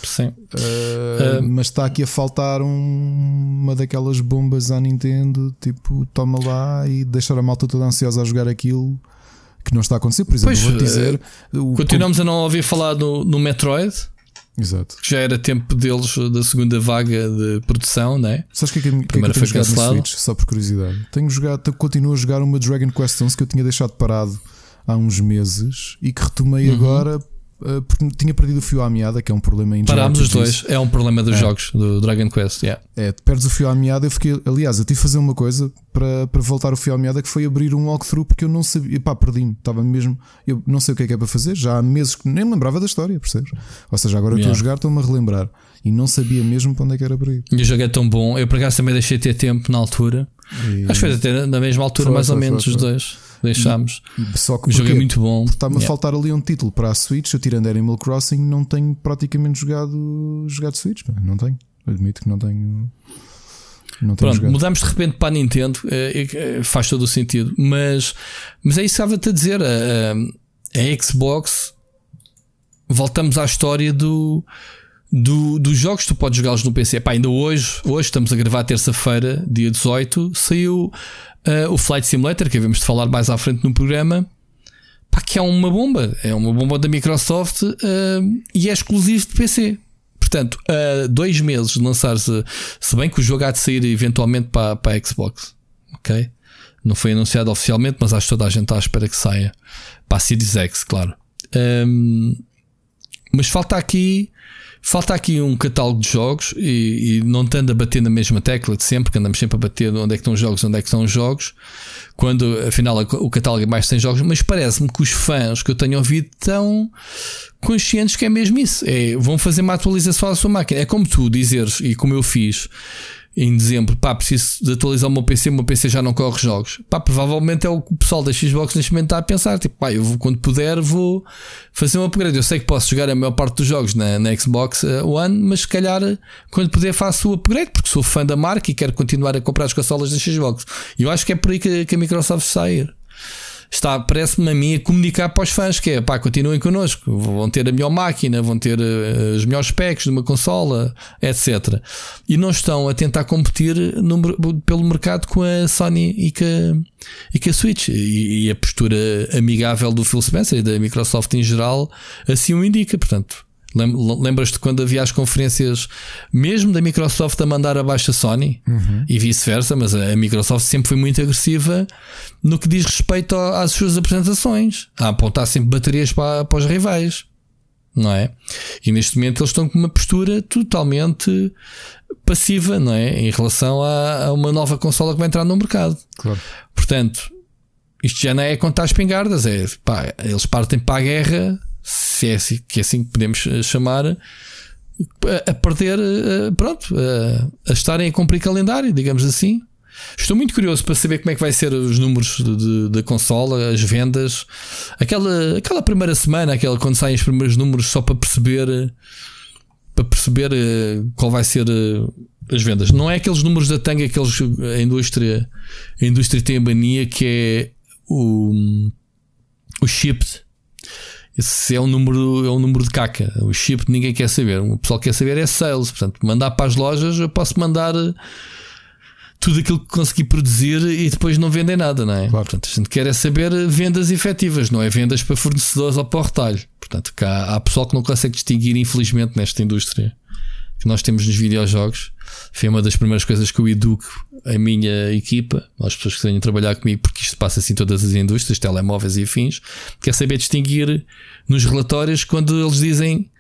Sim. 0.03 0.29
Uh, 0.29 1.41
uh, 1.41 1.43
mas 1.43 1.67
está 1.67 1.85
aqui 1.85 2.03
a 2.03 2.07
faltar 2.07 2.63
um, 2.63 3.61
uma 3.63 3.75
daquelas 3.75 4.21
bombas 4.21 4.71
à 4.71 4.81
Nintendo, 4.81 5.55
tipo, 5.61 6.07
toma 6.15 6.39
lá 6.45 6.89
e 6.89 7.05
deixar 7.05 7.39
a 7.39 7.43
malta 7.43 7.67
toda 7.67 7.85
ansiosa 7.85 8.23
a 8.23 8.25
jogar 8.25 8.49
aquilo 8.49 8.99
que 9.65 9.75
não 9.75 9.81
está 9.81 9.97
a 9.97 9.99
acontecer. 9.99 10.25
Por 10.25 10.35
exemplo, 10.35 10.57
vou 10.57 10.77
dizer. 10.77 11.21
Uh, 11.53 11.75
continuamos 11.75 12.19
a 12.19 12.25
não 12.25 12.35
ouvir 12.35 12.63
falar 12.63 12.95
no, 12.95 13.25
no 13.25 13.39
Metroid. 13.39 13.95
Exato. 14.59 14.97
Que 15.03 15.11
já 15.11 15.19
era 15.19 15.39
tempo 15.39 15.75
deles 15.75 16.15
da 16.33 16.43
segunda 16.43 16.79
vaga 16.81 17.29
de 17.31 17.61
produção, 17.67 18.19
não 18.19 18.29
é? 18.29 18.45
Sabes 18.53 18.71
o 18.71 18.73
que 18.75 18.79
é 18.81 18.83
que, 18.83 18.99
que, 18.99 19.07
Primeiro 19.07 19.35
que, 19.35 19.41
é 19.41 19.43
que 19.43 19.53
foi 19.53 19.59
cancelado. 19.59 19.95
Switch, 19.95 20.15
só 20.15 20.35
por 20.35 20.45
curiosidade. 20.45 21.07
Tenho 21.13 21.31
jogado, 21.31 21.73
continuo 21.75 22.13
a 22.13 22.17
jogar 22.17 22.43
uma 22.43 22.59
Dragon 22.59 22.91
Quest 22.91 23.21
11 23.23 23.37
que 23.37 23.43
eu 23.43 23.47
tinha 23.47 23.63
deixado 23.63 23.93
parado 23.93 24.39
há 24.87 24.97
uns 24.97 25.21
meses 25.21 25.97
e 26.03 26.13
que 26.13 26.23
retomei 26.23 26.69
uhum. 26.69 26.75
agora 26.75 27.21
porque 27.87 28.09
tinha 28.17 28.33
perdido 28.33 28.59
o 28.59 28.63
fio 28.63 28.83
à 28.83 28.89
meada, 28.89 29.21
que 29.21 29.31
é 29.31 29.35
um 29.35 29.41
problema 29.41 29.77
em 29.77 29.85
Parámos 29.85 30.21
os 30.21 30.29
dois, 30.29 30.65
é 30.69 30.79
um 30.79 30.89
problema 30.89 31.23
dos 31.23 31.35
é. 31.35 31.39
jogos 31.39 31.71
do 31.73 32.01
Dragon 32.01 32.29
Quest. 32.29 32.63
Yeah. 32.63 32.83
É, 32.97 33.13
perdes 33.13 33.47
o 33.47 33.51
fio 33.51 33.69
à 33.69 33.75
meada. 33.75 34.07
Eu 34.07 34.11
fiquei, 34.11 34.41
aliás, 34.45 34.79
eu 34.79 34.85
tive 34.85 34.99
que 34.99 35.03
fazer 35.03 35.19
uma 35.19 35.35
coisa 35.35 35.71
para, 35.93 36.27
para 36.27 36.41
voltar 36.41 36.73
o 36.73 36.77
fio 36.77 36.95
à 36.95 36.99
meada 36.99 37.23
que 37.23 37.29
foi 37.29 37.45
abrir 37.45 37.75
um 37.75 37.87
walkthrough 37.87 38.25
porque 38.25 38.45
eu 38.45 38.49
não 38.49 38.63
sabia, 38.63 38.99
pá, 39.01 39.15
perdi-me, 39.15 39.53
estava 39.53 39.83
mesmo, 39.83 40.19
eu 40.47 40.63
não 40.67 40.81
sei 40.81 40.95
o 40.95 40.97
que 40.97 41.03
é 41.03 41.07
que 41.07 41.13
é 41.13 41.17
para 41.17 41.27
fazer. 41.27 41.57
Já 41.57 41.79
há 41.79 41.83
meses 41.83 42.15
que 42.15 42.29
nem 42.29 42.49
lembrava 42.49 42.81
da 42.81 42.87
história, 42.87 43.19
percebes? 43.19 43.51
Ou 43.91 43.99
seja, 43.99 44.19
agora 44.19 44.35
yeah. 44.35 44.49
eu 44.49 44.53
estou 44.53 44.61
a 44.61 44.63
jogar, 44.63 44.75
estou-me 44.77 44.99
a 44.99 45.07
relembrar 45.07 45.49
e 45.85 45.91
não 45.91 46.07
sabia 46.07 46.43
mesmo 46.43 46.75
para 46.75 46.85
onde 46.85 46.95
é 46.95 46.99
que 46.99 47.05
era 47.05 47.17
para 47.17 47.33
ir. 47.33 47.45
E 47.51 47.57
o 47.57 47.65
jogo 47.65 47.83
é 47.83 47.89
tão 47.89 48.09
bom, 48.09 48.39
eu 48.39 48.47
por 48.47 48.59
acaso 48.59 48.77
também 48.77 48.93
deixei 48.95 49.19
ter 49.19 49.35
tempo 49.35 49.71
na 49.73 49.79
altura, 49.79 50.29
e... 50.67 50.85
acho 50.85 51.01
que 51.01 51.01
foi 51.01 51.13
até 51.15 51.47
na 51.47 51.61
mesma 51.61 51.85
altura, 51.85 52.07
foi, 52.07 52.15
mais 52.15 52.27
foi, 52.27 52.35
ou 52.35 52.41
menos, 52.41 52.65
foi, 52.65 52.75
os 52.75 52.81
dois 52.81 53.30
deixámos. 53.43 54.03
Só 54.35 54.59
que 54.59 54.69
o 54.69 54.73
jogo 54.73 54.91
é 54.91 54.95
muito 54.95 55.21
bom. 55.21 55.45
Está-me 55.45 55.75
yeah. 55.75 55.85
a 55.85 55.89
faltar 55.89 56.15
ali 56.15 56.33
um 56.33 56.41
título 56.41 56.71
para 56.71 56.91
a 56.91 56.95
Switch. 56.95 57.33
Eu 57.33 57.41
tirando 57.41 57.67
Animal 57.69 57.97
Crossing, 57.99 58.39
não 58.39 58.65
tenho 58.65 58.95
praticamente 58.95 59.61
jogado, 59.61 60.45
jogado 60.49 60.77
Switch. 60.77 61.03
Não 61.23 61.37
tenho. 61.37 61.59
Admito 61.87 62.23
que 62.23 62.29
não 62.29 62.39
tenho. 62.39 62.91
Não 64.01 64.17
Pronto, 64.17 64.37
jogado. 64.37 64.53
mudamos 64.53 64.79
de 64.81 64.87
repente 64.87 65.17
para 65.19 65.29
a 65.29 65.31
Nintendo, 65.31 65.79
é, 65.91 66.63
faz 66.63 66.89
todo 66.89 67.03
o 67.03 67.09
sentido. 67.09 67.55
Mas, 67.59 68.15
mas 68.63 68.79
é 68.79 68.85
isso 68.85 68.97
que 68.97 69.03
estava-te 69.03 69.29
a 69.29 69.33
dizer. 69.33 69.63
A, 69.63 70.13
a, 70.15 71.03
Xbox, 71.03 71.75
voltamos 72.89 73.37
à 73.37 73.45
história 73.45 73.93
do. 73.93 74.45
Do, 75.13 75.59
dos 75.59 75.77
jogos 75.77 76.07
tu 76.07 76.15
podes 76.15 76.37
jogá-los 76.37 76.63
no 76.63 76.73
PC. 76.73 77.03
Ainda 77.05 77.29
hoje, 77.29 77.81
hoje 77.85 78.07
estamos 78.07 78.33
a 78.33 78.37
gravar 78.37 78.63
terça-feira, 78.65 79.45
dia 79.49 79.71
18, 79.71 80.33
saiu 80.35 80.93
Uh, 81.47 81.73
o 81.73 81.79
Flight 81.79 82.07
Simulator, 82.07 82.51
que 82.51 82.59
havemos 82.59 82.81
de 82.81 82.85
falar 82.85 83.07
mais 83.07 83.31
à 83.31 83.39
frente 83.39 83.65
no 83.65 83.73
programa, 83.73 84.29
pá, 85.11 85.23
que 85.23 85.39
é 85.39 85.43
uma 85.43 85.71
bomba. 85.71 86.15
É 86.23 86.35
uma 86.35 86.53
bomba 86.53 86.79
da 86.79 86.87
Microsoft 86.89 87.63
uh, 87.63 87.77
e 88.55 88.69
é 88.69 88.73
exclusivo 88.73 89.27
de 89.27 89.35
PC. 89.35 89.79
Portanto, 90.19 90.59
uh, 90.69 91.09
dois 91.09 91.41
meses 91.41 91.73
de 91.73 91.81
lançar-se, 91.81 92.45
se 92.79 92.95
bem 92.95 93.09
que 93.09 93.21
o 93.21 93.23
jogo 93.23 93.45
há 93.45 93.51
de 93.51 93.59
sair 93.59 93.83
eventualmente 93.87 94.49
para, 94.49 94.77
para 94.77 94.97
a 94.97 95.01
Xbox. 95.03 95.55
Ok? 95.95 96.31
Não 96.85 96.95
foi 96.95 97.13
anunciado 97.13 97.51
oficialmente, 97.51 97.97
mas 98.01 98.13
acho 98.13 98.27
que 98.27 98.31
toda 98.31 98.45
a 98.45 98.51
gente 98.51 98.65
está 98.65 98.77
à 98.77 98.79
espera 98.79 99.09
que 99.09 99.17
saia. 99.17 99.53
Para 100.07 100.19
a 100.19 100.21
Series 100.21 100.55
X, 100.57 100.85
claro. 100.85 101.15
Um, 101.57 102.37
mas 103.33 103.49
falta 103.49 103.77
aqui 103.77 104.31
Falta 104.83 105.15
aqui 105.15 105.41
um 105.41 105.57
catálogo 105.57 106.01
de 106.01 106.09
jogos 106.09 106.55
e, 106.57 107.19
e, 107.19 107.25
não 107.25 107.43
estando 107.43 107.71
a 107.71 107.75
bater 107.75 108.01
na 108.01 108.09
mesma 108.09 108.41
tecla 108.41 108.77
de 108.77 108.83
sempre, 108.83 109.13
que 109.13 109.19
andamos 109.19 109.39
sempre 109.39 109.57
a 109.57 109.59
bater 109.59 109.95
onde 109.95 110.15
é 110.15 110.17
que 110.17 110.23
estão 110.23 110.33
os 110.33 110.41
jogos, 110.41 110.65
onde 110.65 110.79
é 110.79 110.81
que 110.81 110.89
estão 110.89 111.05
os 111.05 111.11
jogos, 111.11 111.55
quando 112.17 112.59
afinal 112.67 112.97
o 112.99 113.31
catálogo 113.31 113.63
é 113.63 113.67
mais 113.67 113.87
sem 113.87 113.99
jogos, 113.99 114.23
mas 114.23 114.41
parece-me 114.41 114.89
que 114.89 115.03
os 115.03 115.11
fãs 115.11 115.63
que 115.63 115.71
eu 115.71 115.75
tenho 115.75 115.99
ouvido 115.99 116.29
estão 116.33 116.91
conscientes 117.61 118.17
que 118.17 118.25
é 118.25 118.31
mesmo 118.31 118.59
isso. 118.59 118.83
É, 118.87 119.15
vão 119.17 119.37
fazer 119.37 119.61
uma 119.61 119.75
atualização 119.75 120.31
à 120.31 120.35
sua 120.35 120.51
máquina. 120.51 120.81
É 120.81 120.87
como 120.87 121.07
tu 121.07 121.29
dizeres, 121.29 121.81
e 121.81 121.95
como 121.95 122.15
eu 122.15 122.23
fiz 122.23 122.67
em 123.37 123.57
dezembro, 123.57 123.97
pá, 123.97 124.13
preciso 124.15 124.65
de 124.65 124.73
atualizar 124.73 125.09
o 125.09 125.13
meu 125.13 125.23
PC, 125.23 125.51
o 125.51 125.53
meu 125.53 125.65
PC 125.65 125.89
já 125.89 126.03
não 126.03 126.13
corre 126.13 126.41
jogos. 126.41 126.81
Pá, 126.91 126.99
provavelmente 126.99 127.65
é 127.65 127.71
o 127.71 127.81
que 127.81 127.95
o 127.95 127.97
pessoal 127.97 128.23
da 128.25 128.33
Xbox 128.33 128.75
neste 128.75 128.93
momento 128.93 129.07
está 129.07 129.19
a 129.19 129.23
pensar. 129.23 129.59
Tipo, 129.59 129.77
pá, 129.79 129.93
eu 129.93 130.03
vou, 130.03 130.19
quando 130.19 130.39
puder 130.39 130.81
vou 130.81 131.25
fazer 131.73 131.99
um 131.99 132.05
upgrade. 132.05 132.37
Eu 132.37 132.43
sei 132.43 132.59
que 132.59 132.67
posso 132.67 132.91
jogar 132.91 133.09
a 133.09 133.15
maior 133.15 133.33
parte 133.33 133.57
dos 133.57 133.67
jogos 133.67 133.95
na, 133.95 134.19
na 134.19 134.37
Xbox 134.37 134.83
uh, 134.83 135.07
One, 135.07 135.39
mas 135.39 135.61
se 135.61 135.69
calhar 135.69 136.03
quando 136.51 136.71
puder 136.71 136.93
faço 136.93 137.31
o 137.31 137.35
upgrade, 137.35 137.71
porque 137.71 137.89
sou 137.89 138.03
fã 138.03 138.27
da 138.27 138.37
marca 138.37 138.71
e 138.71 138.75
quero 138.75 138.93
continuar 138.93 139.37
a 139.37 139.41
comprar 139.41 139.67
as 139.67 139.73
consolas 139.73 140.11
da 140.11 140.19
Xbox. 140.19 140.65
E 140.99 141.05
eu 141.05 141.11
acho 141.11 141.25
que 141.25 141.33
é 141.33 141.37
por 141.37 141.53
aí 141.53 141.59
que, 141.61 141.85
que 141.85 141.95
a 141.95 141.99
Microsoft 141.99 142.45
ir 142.69 142.93
está, 143.73 144.01
parece-me 144.01 144.51
a 144.51 144.55
mim, 144.55 144.75
a 144.75 144.81
comunicar 144.81 145.29
para 145.29 145.45
os 145.45 145.51
fãs 145.51 145.79
que 145.79 145.91
é 145.91 146.01
pá, 146.01 146.19
continuem 146.19 146.59
connosco, 146.59 147.17
vão 147.17 147.49
ter 147.49 147.69
a 147.69 147.73
melhor 147.73 147.91
máquina, 147.91 148.43
vão 148.43 148.59
ter 148.59 148.79
uh, 148.79 149.37
os 149.37 149.45
melhores 149.45 149.69
specs 149.69 150.05
de 150.05 150.11
uma 150.11 150.23
consola, 150.23 150.95
etc. 151.23 151.81
E 152.29 152.37
não 152.37 152.51
estão 152.51 152.89
a 152.89 152.95
tentar 152.95 153.25
competir 153.25 153.77
no, 154.03 154.21
pelo 154.63 154.85
mercado 154.85 155.27
com 155.29 155.43
a 155.43 155.69
Sony 155.69 156.11
e 156.19 156.33
com 156.33 156.45
a, 156.45 156.83
e 157.35 157.39
com 157.39 157.49
a 157.49 157.53
Switch. 157.53 157.89
E, 157.89 158.47
e 158.47 158.51
a 158.51 158.57
postura 158.57 158.97
amigável 159.33 159.93
do 159.93 160.05
Phil 160.05 160.23
Spencer 160.23 160.59
e 160.59 160.63
da 160.63 160.79
Microsoft 160.79 161.33
em 161.35 161.43
geral 161.43 161.91
assim 162.29 162.55
o 162.55 162.65
indica, 162.65 162.99
portanto. 162.99 163.50
Lembras-te 163.75 164.59
quando 164.59 164.83
havia 164.83 165.03
as 165.03 165.13
conferências, 165.13 165.89
mesmo 166.33 166.73
da 166.73 166.81
Microsoft, 166.81 167.41
a 167.41 167.47
mandar 167.47 167.79
abaixo 167.79 168.11
a 168.11 168.15
Sony 168.15 168.61
uhum. 168.67 169.05
e 169.09 169.19
vice-versa, 169.19 169.77
mas 169.77 169.95
a 169.95 170.17
Microsoft 170.17 170.67
sempre 170.67 170.89
foi 170.89 170.97
muito 170.97 171.21
agressiva 171.21 171.87
no 172.43 172.59
que 172.59 172.67
diz 172.67 172.85
respeito 172.85 173.37
às 173.37 173.71
suas 173.73 173.97
apresentações, 173.97 174.89
a 174.99 175.09
apontar 175.09 175.47
sempre 175.47 175.69
baterias 175.69 176.13
para, 176.13 176.45
para 176.45 176.59
os 176.59 176.67
rivais, 176.67 177.25
não 177.95 178.11
é? 178.11 178.33
E 178.85 178.91
neste 178.91 179.17
momento 179.17 179.41
eles 179.41 179.51
estão 179.51 179.69
com 179.69 179.79
uma 179.79 179.89
postura 179.89 180.43
totalmente 180.43 181.53
passiva, 182.27 182.81
não 182.81 182.93
é? 182.93 183.21
Em 183.21 183.31
relação 183.31 183.83
a, 183.83 184.27
a 184.27 184.33
uma 184.33 184.51
nova 184.51 184.77
consola 184.79 185.13
que 185.13 185.19
vai 185.19 185.29
entrar 185.29 185.45
no 185.45 185.57
mercado. 185.57 185.97
Claro. 186.17 186.41
Portanto, 186.75 187.31
isto 188.03 188.21
já 188.21 188.35
não 188.35 188.43
é 188.43 188.57
contar 188.57 188.85
as 188.85 188.93
pingardas, 188.93 189.47
é 189.47 189.65
pá, 189.85 190.13
eles 190.25 190.47
partem 190.47 190.79
para 190.79 190.97
a 190.97 191.03
guerra 191.03 191.61
se 191.83 192.29
é 192.29 192.35
assim, 192.35 192.59
que 192.69 192.81
é 192.81 192.83
assim 192.83 193.05
que 193.05 193.11
podemos 193.11 193.47
eh, 193.47 193.63
chamar, 193.63 194.07
a, 195.47 195.55
perder, 195.55 195.99
eh, 195.99 196.51
pronto, 196.57 196.95
a, 196.97 197.71
a 197.71 197.73
estarem 197.73 198.09
a 198.09 198.13
cumprir 198.13 198.41
calendário, 198.41 198.93
digamos 198.93 199.25
assim. 199.25 199.63
Estou 200.17 200.37
muito 200.37 200.55
curioso 200.55 200.85
para 200.85 200.95
saber 200.95 201.19
como 201.19 201.31
é 201.31 201.35
que 201.35 201.41
vai 201.41 201.53
ser 201.53 201.73
os 201.73 201.99
números 201.99 202.41
da 202.91 203.03
consola, 203.03 203.71
as 203.71 203.81
vendas, 203.81 204.47
aquela, 204.99 205.59
aquela 205.59 205.83
primeira 205.83 206.15
semana, 206.15 206.55
aquela 206.55 206.79
quando 206.79 206.95
saem 206.95 207.17
os 207.17 207.23
primeiros 207.23 207.57
números, 207.57 207.87
só 207.89 208.01
para 208.01 208.15
perceber 208.15 208.93
para 209.95 210.05
perceber 210.05 210.53
eh, 210.53 211.03
qual 211.17 211.31
vai 211.31 211.45
ser 211.45 211.67
as 212.51 212.63
vendas. 212.63 212.91
Não 212.91 213.11
é 213.11 213.17
aqueles 213.17 213.43
números 213.43 213.69
da 213.69 213.79
tanga 213.79 214.09
que 214.09 214.19
a 214.19 214.81
indústria, 214.81 215.49
a 216.01 216.05
indústria 216.05 216.43
tem 216.43 216.57
a 216.57 216.61
mania 216.61 217.07
que 217.07 217.25
é 217.27 217.71
o, 218.09 218.91
o 219.81 219.87
shipped. 219.87 220.43
Esse 221.37 221.75
é 221.75 221.81
um 221.81 221.87
número, 221.87 222.45
é 222.45 222.51
um 222.51 222.59
número 222.59 222.85
de 222.85 222.91
caca. 222.91 223.33
O 223.43 223.53
chip 223.53 223.85
ninguém 223.89 224.13
quer 224.13 224.29
saber. 224.29 224.61
O 224.61 224.77
pessoal 224.77 225.01
quer 225.01 225.15
saber 225.15 225.39
é 225.39 225.47
sales. 225.47 225.91
Portanto, 225.91 226.19
mandar 226.25 226.51
para 226.53 226.67
as 226.67 226.77
lojas, 226.77 227.19
eu 227.19 227.29
posso 227.29 227.59
mandar 227.59 227.95
tudo 229.39 229.61
aquilo 229.61 229.81
que 229.81 229.87
consegui 229.87 230.25
produzir 230.25 230.83
e 230.83 231.09
depois 231.09 231.39
não 231.39 231.51
vendem 231.51 231.77
nada, 231.77 232.05
não 232.05 232.13
é? 232.13 232.29
Claro. 232.29 232.45
Portanto, 232.45 232.69
a 232.71 232.75
gente 232.77 232.91
quer 232.91 233.07
é 233.07 233.13
saber 233.13 233.51
vendas 233.69 234.11
efetivas, 234.11 234.71
não 234.71 234.83
é 234.83 234.91
vendas 234.91 235.23
para 235.23 235.37
fornecedores 235.37 235.97
ou 235.97 236.05
para 236.05 236.21
o 236.21 236.23
retalho. 236.23 236.61
Portanto, 236.79 237.13
cá, 237.17 237.55
há 237.55 237.61
pessoal 237.61 237.87
que 237.87 237.95
não 237.95 238.03
consegue 238.03 238.35
distinguir, 238.35 238.77
infelizmente, 238.77 239.37
nesta 239.37 239.63
indústria 239.63 240.15
que 240.81 240.89
nós 240.89 241.03
temos 241.03 241.27
nos 241.27 241.37
videojogos. 241.37 242.13
Foi 242.53 242.69
uma 242.69 242.83
das 242.83 242.97
primeiras 242.97 243.25
coisas 243.25 243.51
que 243.51 243.61
eu 243.61 243.69
educo 243.69 244.05
a 244.45 244.59
minha 244.59 245.13
equipa, 245.13 245.69
as 245.81 245.95
pessoas 245.95 246.17
que 246.17 246.23
venham 246.23 246.41
trabalhar 246.41 246.75
comigo, 246.77 247.03
porque 247.03 247.23
isto 247.23 247.37
passa 247.37 247.61
assim 247.61 247.75
todas 247.75 248.03
as 248.03 248.15
indústrias, 248.15 248.59
telemóveis 248.59 249.17
e 249.17 249.25
afins, 249.25 249.61
que 250.01 250.11
é 250.11 250.13
saber 250.13 250.39
distinguir 250.39 251.05
nos 251.49 251.65
relatórios 251.65 252.25
quando 252.25 252.59
eles 252.59 252.79
dizem 252.79 253.31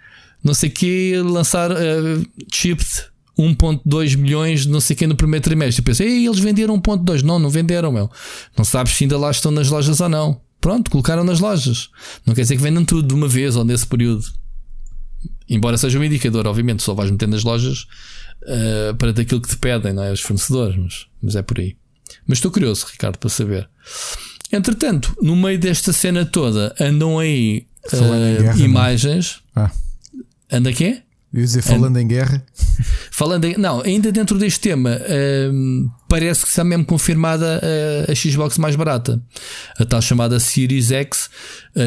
não 0.42 0.55
sei 0.55 0.70
que, 0.70 1.16
lançar 1.18 1.70
uh, 1.70 2.26
chips 2.53 3.05
1.2 3.38 4.16
milhões, 4.16 4.66
não 4.66 4.81
sei 4.81 4.96
quem, 4.96 5.07
no 5.07 5.14
primeiro 5.14 5.42
trimestre. 5.42 5.81
Eu 5.81 5.85
pensei, 5.85 6.26
eles 6.26 6.38
venderam 6.38 6.81
1.2. 6.81 7.22
Não, 7.22 7.38
não 7.38 7.50
venderam, 7.50 7.92
meu. 7.92 8.11
Não 8.57 8.64
sabes 8.64 8.94
se 8.94 9.05
ainda 9.05 9.18
lá 9.18 9.31
estão 9.31 9.50
nas 9.50 9.68
lojas 9.68 10.00
ou 10.00 10.09
não. 10.09 10.40
Pronto, 10.61 10.90
colocaram 10.90 11.24
nas 11.24 11.40
lojas. 11.40 11.88
Não 12.26 12.35
quer 12.35 12.42
dizer 12.42 12.57
que 12.57 12.62
vendam 12.62 12.85
tudo 12.85 13.09
de 13.09 13.14
uma 13.14 13.29
vez 13.29 13.57
ou 13.57 13.64
nesse 13.64 13.87
período. 13.87 14.24
Embora 15.50 15.76
seja 15.76 15.98
um 15.98 16.04
indicador, 16.04 16.46
obviamente, 16.46 16.80
só 16.80 16.94
vais 16.94 17.10
meter 17.10 17.26
nas 17.26 17.42
lojas 17.42 17.88
uh, 18.42 18.94
para 18.96 19.12
daquilo 19.12 19.40
que 19.40 19.48
te 19.48 19.56
pedem, 19.56 19.92
não 19.92 20.04
é? 20.04 20.12
Os 20.12 20.20
fornecedores, 20.20 20.76
mas, 20.76 21.06
mas 21.20 21.34
é 21.34 21.42
por 21.42 21.58
aí. 21.58 21.76
Mas 22.24 22.38
estou 22.38 22.52
curioso, 22.52 22.86
Ricardo, 22.88 23.18
para 23.18 23.28
saber. 23.28 23.68
Entretanto, 24.52 25.16
no 25.20 25.34
meio 25.34 25.58
desta 25.58 25.92
cena 25.92 26.24
toda, 26.24 26.72
andam 26.80 27.18
aí 27.18 27.66
uh, 27.92 28.42
guerra, 28.42 28.58
imagens. 28.60 29.40
Ah. 29.56 29.72
Anda 30.52 30.72
quê? 30.72 31.02
Eu 31.32 31.42
dizer, 31.42 31.62
falando 31.62 31.96
em 31.96 32.06
guerra. 32.06 32.44
Falando 33.12 33.44
em, 33.44 33.56
não, 33.58 33.82
ainda 33.82 34.10
dentro 34.10 34.38
deste 34.38 34.60
tema, 34.60 34.96
uh, 34.96 35.90
parece 36.08 36.44
que 36.44 36.48
está 36.48 36.64
mesmo 36.64 36.84
confirmada 36.86 37.60
a, 38.08 38.10
a, 38.10 38.14
Xbox 38.14 38.56
mais 38.56 38.74
barata. 38.76 39.20
A 39.78 39.84
tal 39.84 40.00
chamada 40.00 40.40
Series 40.40 40.90
X, 40.90 41.28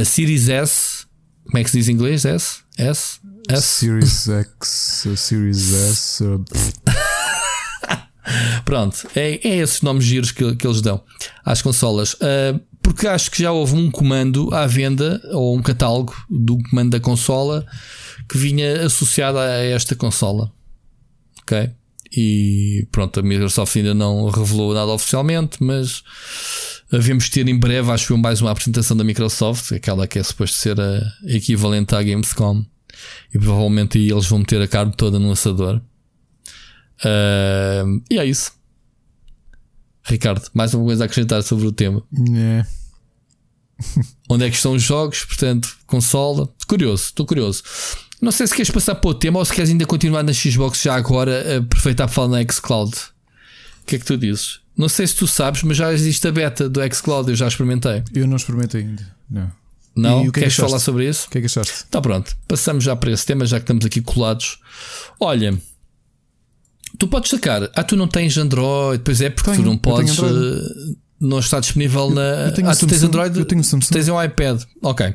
Series 0.06 0.48
S. 0.48 1.06
Como 1.46 1.58
é 1.58 1.64
que 1.64 1.72
se 1.72 1.78
diz 1.80 1.90
em 1.90 1.94
inglês? 1.94 2.24
S? 2.24 2.60
S? 2.78 3.20
S? 3.50 3.68
Series 3.68 4.30
X, 4.30 5.08
Series 5.18 5.74
S. 5.74 6.24
Pronto, 8.66 9.08
é, 9.16 9.48
é 9.48 9.58
esses 9.58 9.82
nomes 9.82 10.06
giros 10.06 10.32
que, 10.32 10.56
que 10.56 10.66
eles 10.66 10.82
dão 10.82 11.04
às 11.44 11.62
consolas. 11.62 12.14
Uh, 12.14 12.60
porque 12.82 13.08
acho 13.08 13.32
que 13.32 13.42
já 13.42 13.52
houve 13.52 13.76
um 13.76 13.90
comando 13.90 14.54
à 14.54 14.68
venda, 14.68 15.22
ou 15.32 15.58
um 15.58 15.62
catálogo 15.62 16.14
do 16.30 16.58
comando 16.70 16.92
da 16.92 17.00
consola 17.00 17.66
que 18.30 18.38
vinha 18.38 18.86
associado 18.86 19.40
a 19.40 19.58
esta 19.58 19.96
consola. 19.96 20.52
Ok? 21.42 21.72
E 22.16 22.88
pronto, 22.92 23.20
a 23.20 23.24
Microsoft 23.24 23.76
ainda 23.76 23.94
não 23.94 24.30
revelou 24.30 24.74
nada 24.74 24.92
oficialmente, 24.92 25.58
mas 25.62 26.04
havemos 26.92 27.28
ter 27.30 27.48
em 27.48 27.58
breve, 27.58 27.90
acho 27.90 28.08
que 28.08 28.14
mais 28.14 28.40
uma 28.40 28.52
apresentação 28.52 28.96
da 28.96 29.04
Microsoft, 29.04 29.72
aquela 29.72 30.06
que 30.06 30.20
é 30.20 30.24
suposto 30.24 30.58
ser 30.58 30.80
a 30.80 31.02
equivalente 31.26 31.96
à 31.96 32.04
Gamescom. 32.04 32.64
E 33.34 33.40
provavelmente 33.40 33.98
aí 33.98 34.10
eles 34.10 34.26
vão 34.26 34.40
meter 34.40 34.62
a 34.62 34.68
carne 34.68 34.94
toda 34.96 35.20
no 35.20 35.30
lançador. 35.30 35.82
Uh, 37.00 38.02
e 38.10 38.20
é 38.20 38.26
isso. 38.26 38.54
Ricardo, 40.04 40.50
mais 40.54 40.74
uma 40.74 40.84
coisa 40.84 41.04
a 41.04 41.06
acrescentar 41.06 41.42
sobre 41.44 41.66
o 41.66 41.72
tema. 41.72 42.04
É. 42.36 42.66
Onde 44.30 44.46
é 44.46 44.50
que 44.50 44.56
estão 44.56 44.74
os 44.74 44.84
jogos? 44.84 45.24
Portanto, 45.26 45.78
consola. 45.88 46.50
Curioso, 46.68 47.06
estou 47.06 47.26
curioso. 47.26 47.64
Não 48.22 48.32
sei 48.32 48.48
se 48.48 48.56
queres 48.56 48.72
passar 48.72 48.96
para 48.96 49.10
o 49.10 49.14
tema 49.14 49.40
ou 49.40 49.46
se 49.46 49.54
queres 49.54 49.70
ainda 49.70 49.86
continuar 49.86 50.24
na 50.24 50.34
Xbox 50.34 50.82
já 50.82 50.96
agora, 50.96 51.58
aproveitar 51.58 52.06
para 52.06 52.14
falar 52.14 52.44
na 52.44 52.52
Xcloud. 52.52 52.94
O 53.82 53.86
que 53.86 53.96
é 53.96 54.00
que 54.00 54.06
tu 54.06 54.18
dizes? 54.18 54.62
Não 54.78 54.88
sei 54.88 55.06
se 55.06 55.16
tu 55.16 55.28
sabes, 55.28 55.62
mas 55.64 55.78
já 55.78 55.92
existe 55.94 56.28
a 56.28 56.32
beta 56.32 56.70
do 56.70 56.80
Xcloud, 56.94 57.30
eu 57.30 57.36
já 57.36 57.48
experimentei. 57.48 58.04
Eu 58.14 58.26
não 58.26 58.38
experimentei 58.38 58.82
ainda. 58.82 59.16
Não. 59.30 59.52
Não? 59.96 60.24
Que 60.32 60.40
é 60.40 60.44
Queres 60.44 60.56
falar 60.56 60.80
sobre 60.80 61.08
isso? 61.08 61.28
O 61.28 61.30
que 61.30 61.38
é 61.38 61.42
que 61.42 61.48
achaste? 61.48 61.74
Está 61.74 62.02
pronto. 62.02 62.36
Passamos 62.48 62.84
já 62.84 62.96
para 62.96 63.12
esse 63.12 63.26
tema, 63.26 63.46
já 63.46 63.60
que 63.60 63.64
estamos 63.64 63.86
aqui 63.86 64.02
colados. 64.02 64.60
Olha, 65.20 65.58
tu 66.98 67.08
podes 67.08 67.30
sacar. 67.30 67.70
Ah, 67.76 67.84
tu 67.84 67.96
não 67.96 68.08
tens 68.08 68.38
Android, 68.38 69.04
pois 69.04 69.22
é, 69.22 69.30
porque 69.30 69.52
tenho, 69.52 69.64
tu 69.64 69.66
não 69.70 69.78
podes. 69.78 70.18
Eh, 70.18 70.96
não 71.22 71.40
está 71.40 71.60
disponível 71.60 72.10
na. 72.10 72.22
Eu, 72.22 72.54
eu 72.58 72.70
ah, 72.70 72.76
tu 72.76 72.88
tens 72.88 73.04
Android? 73.04 73.38
Eu 73.38 73.46
tenho 73.46 73.64
Samsung. 73.64 73.94
Tens 73.94 74.10
um 74.10 74.22
iPad. 74.22 74.64
Ok. 74.82 75.14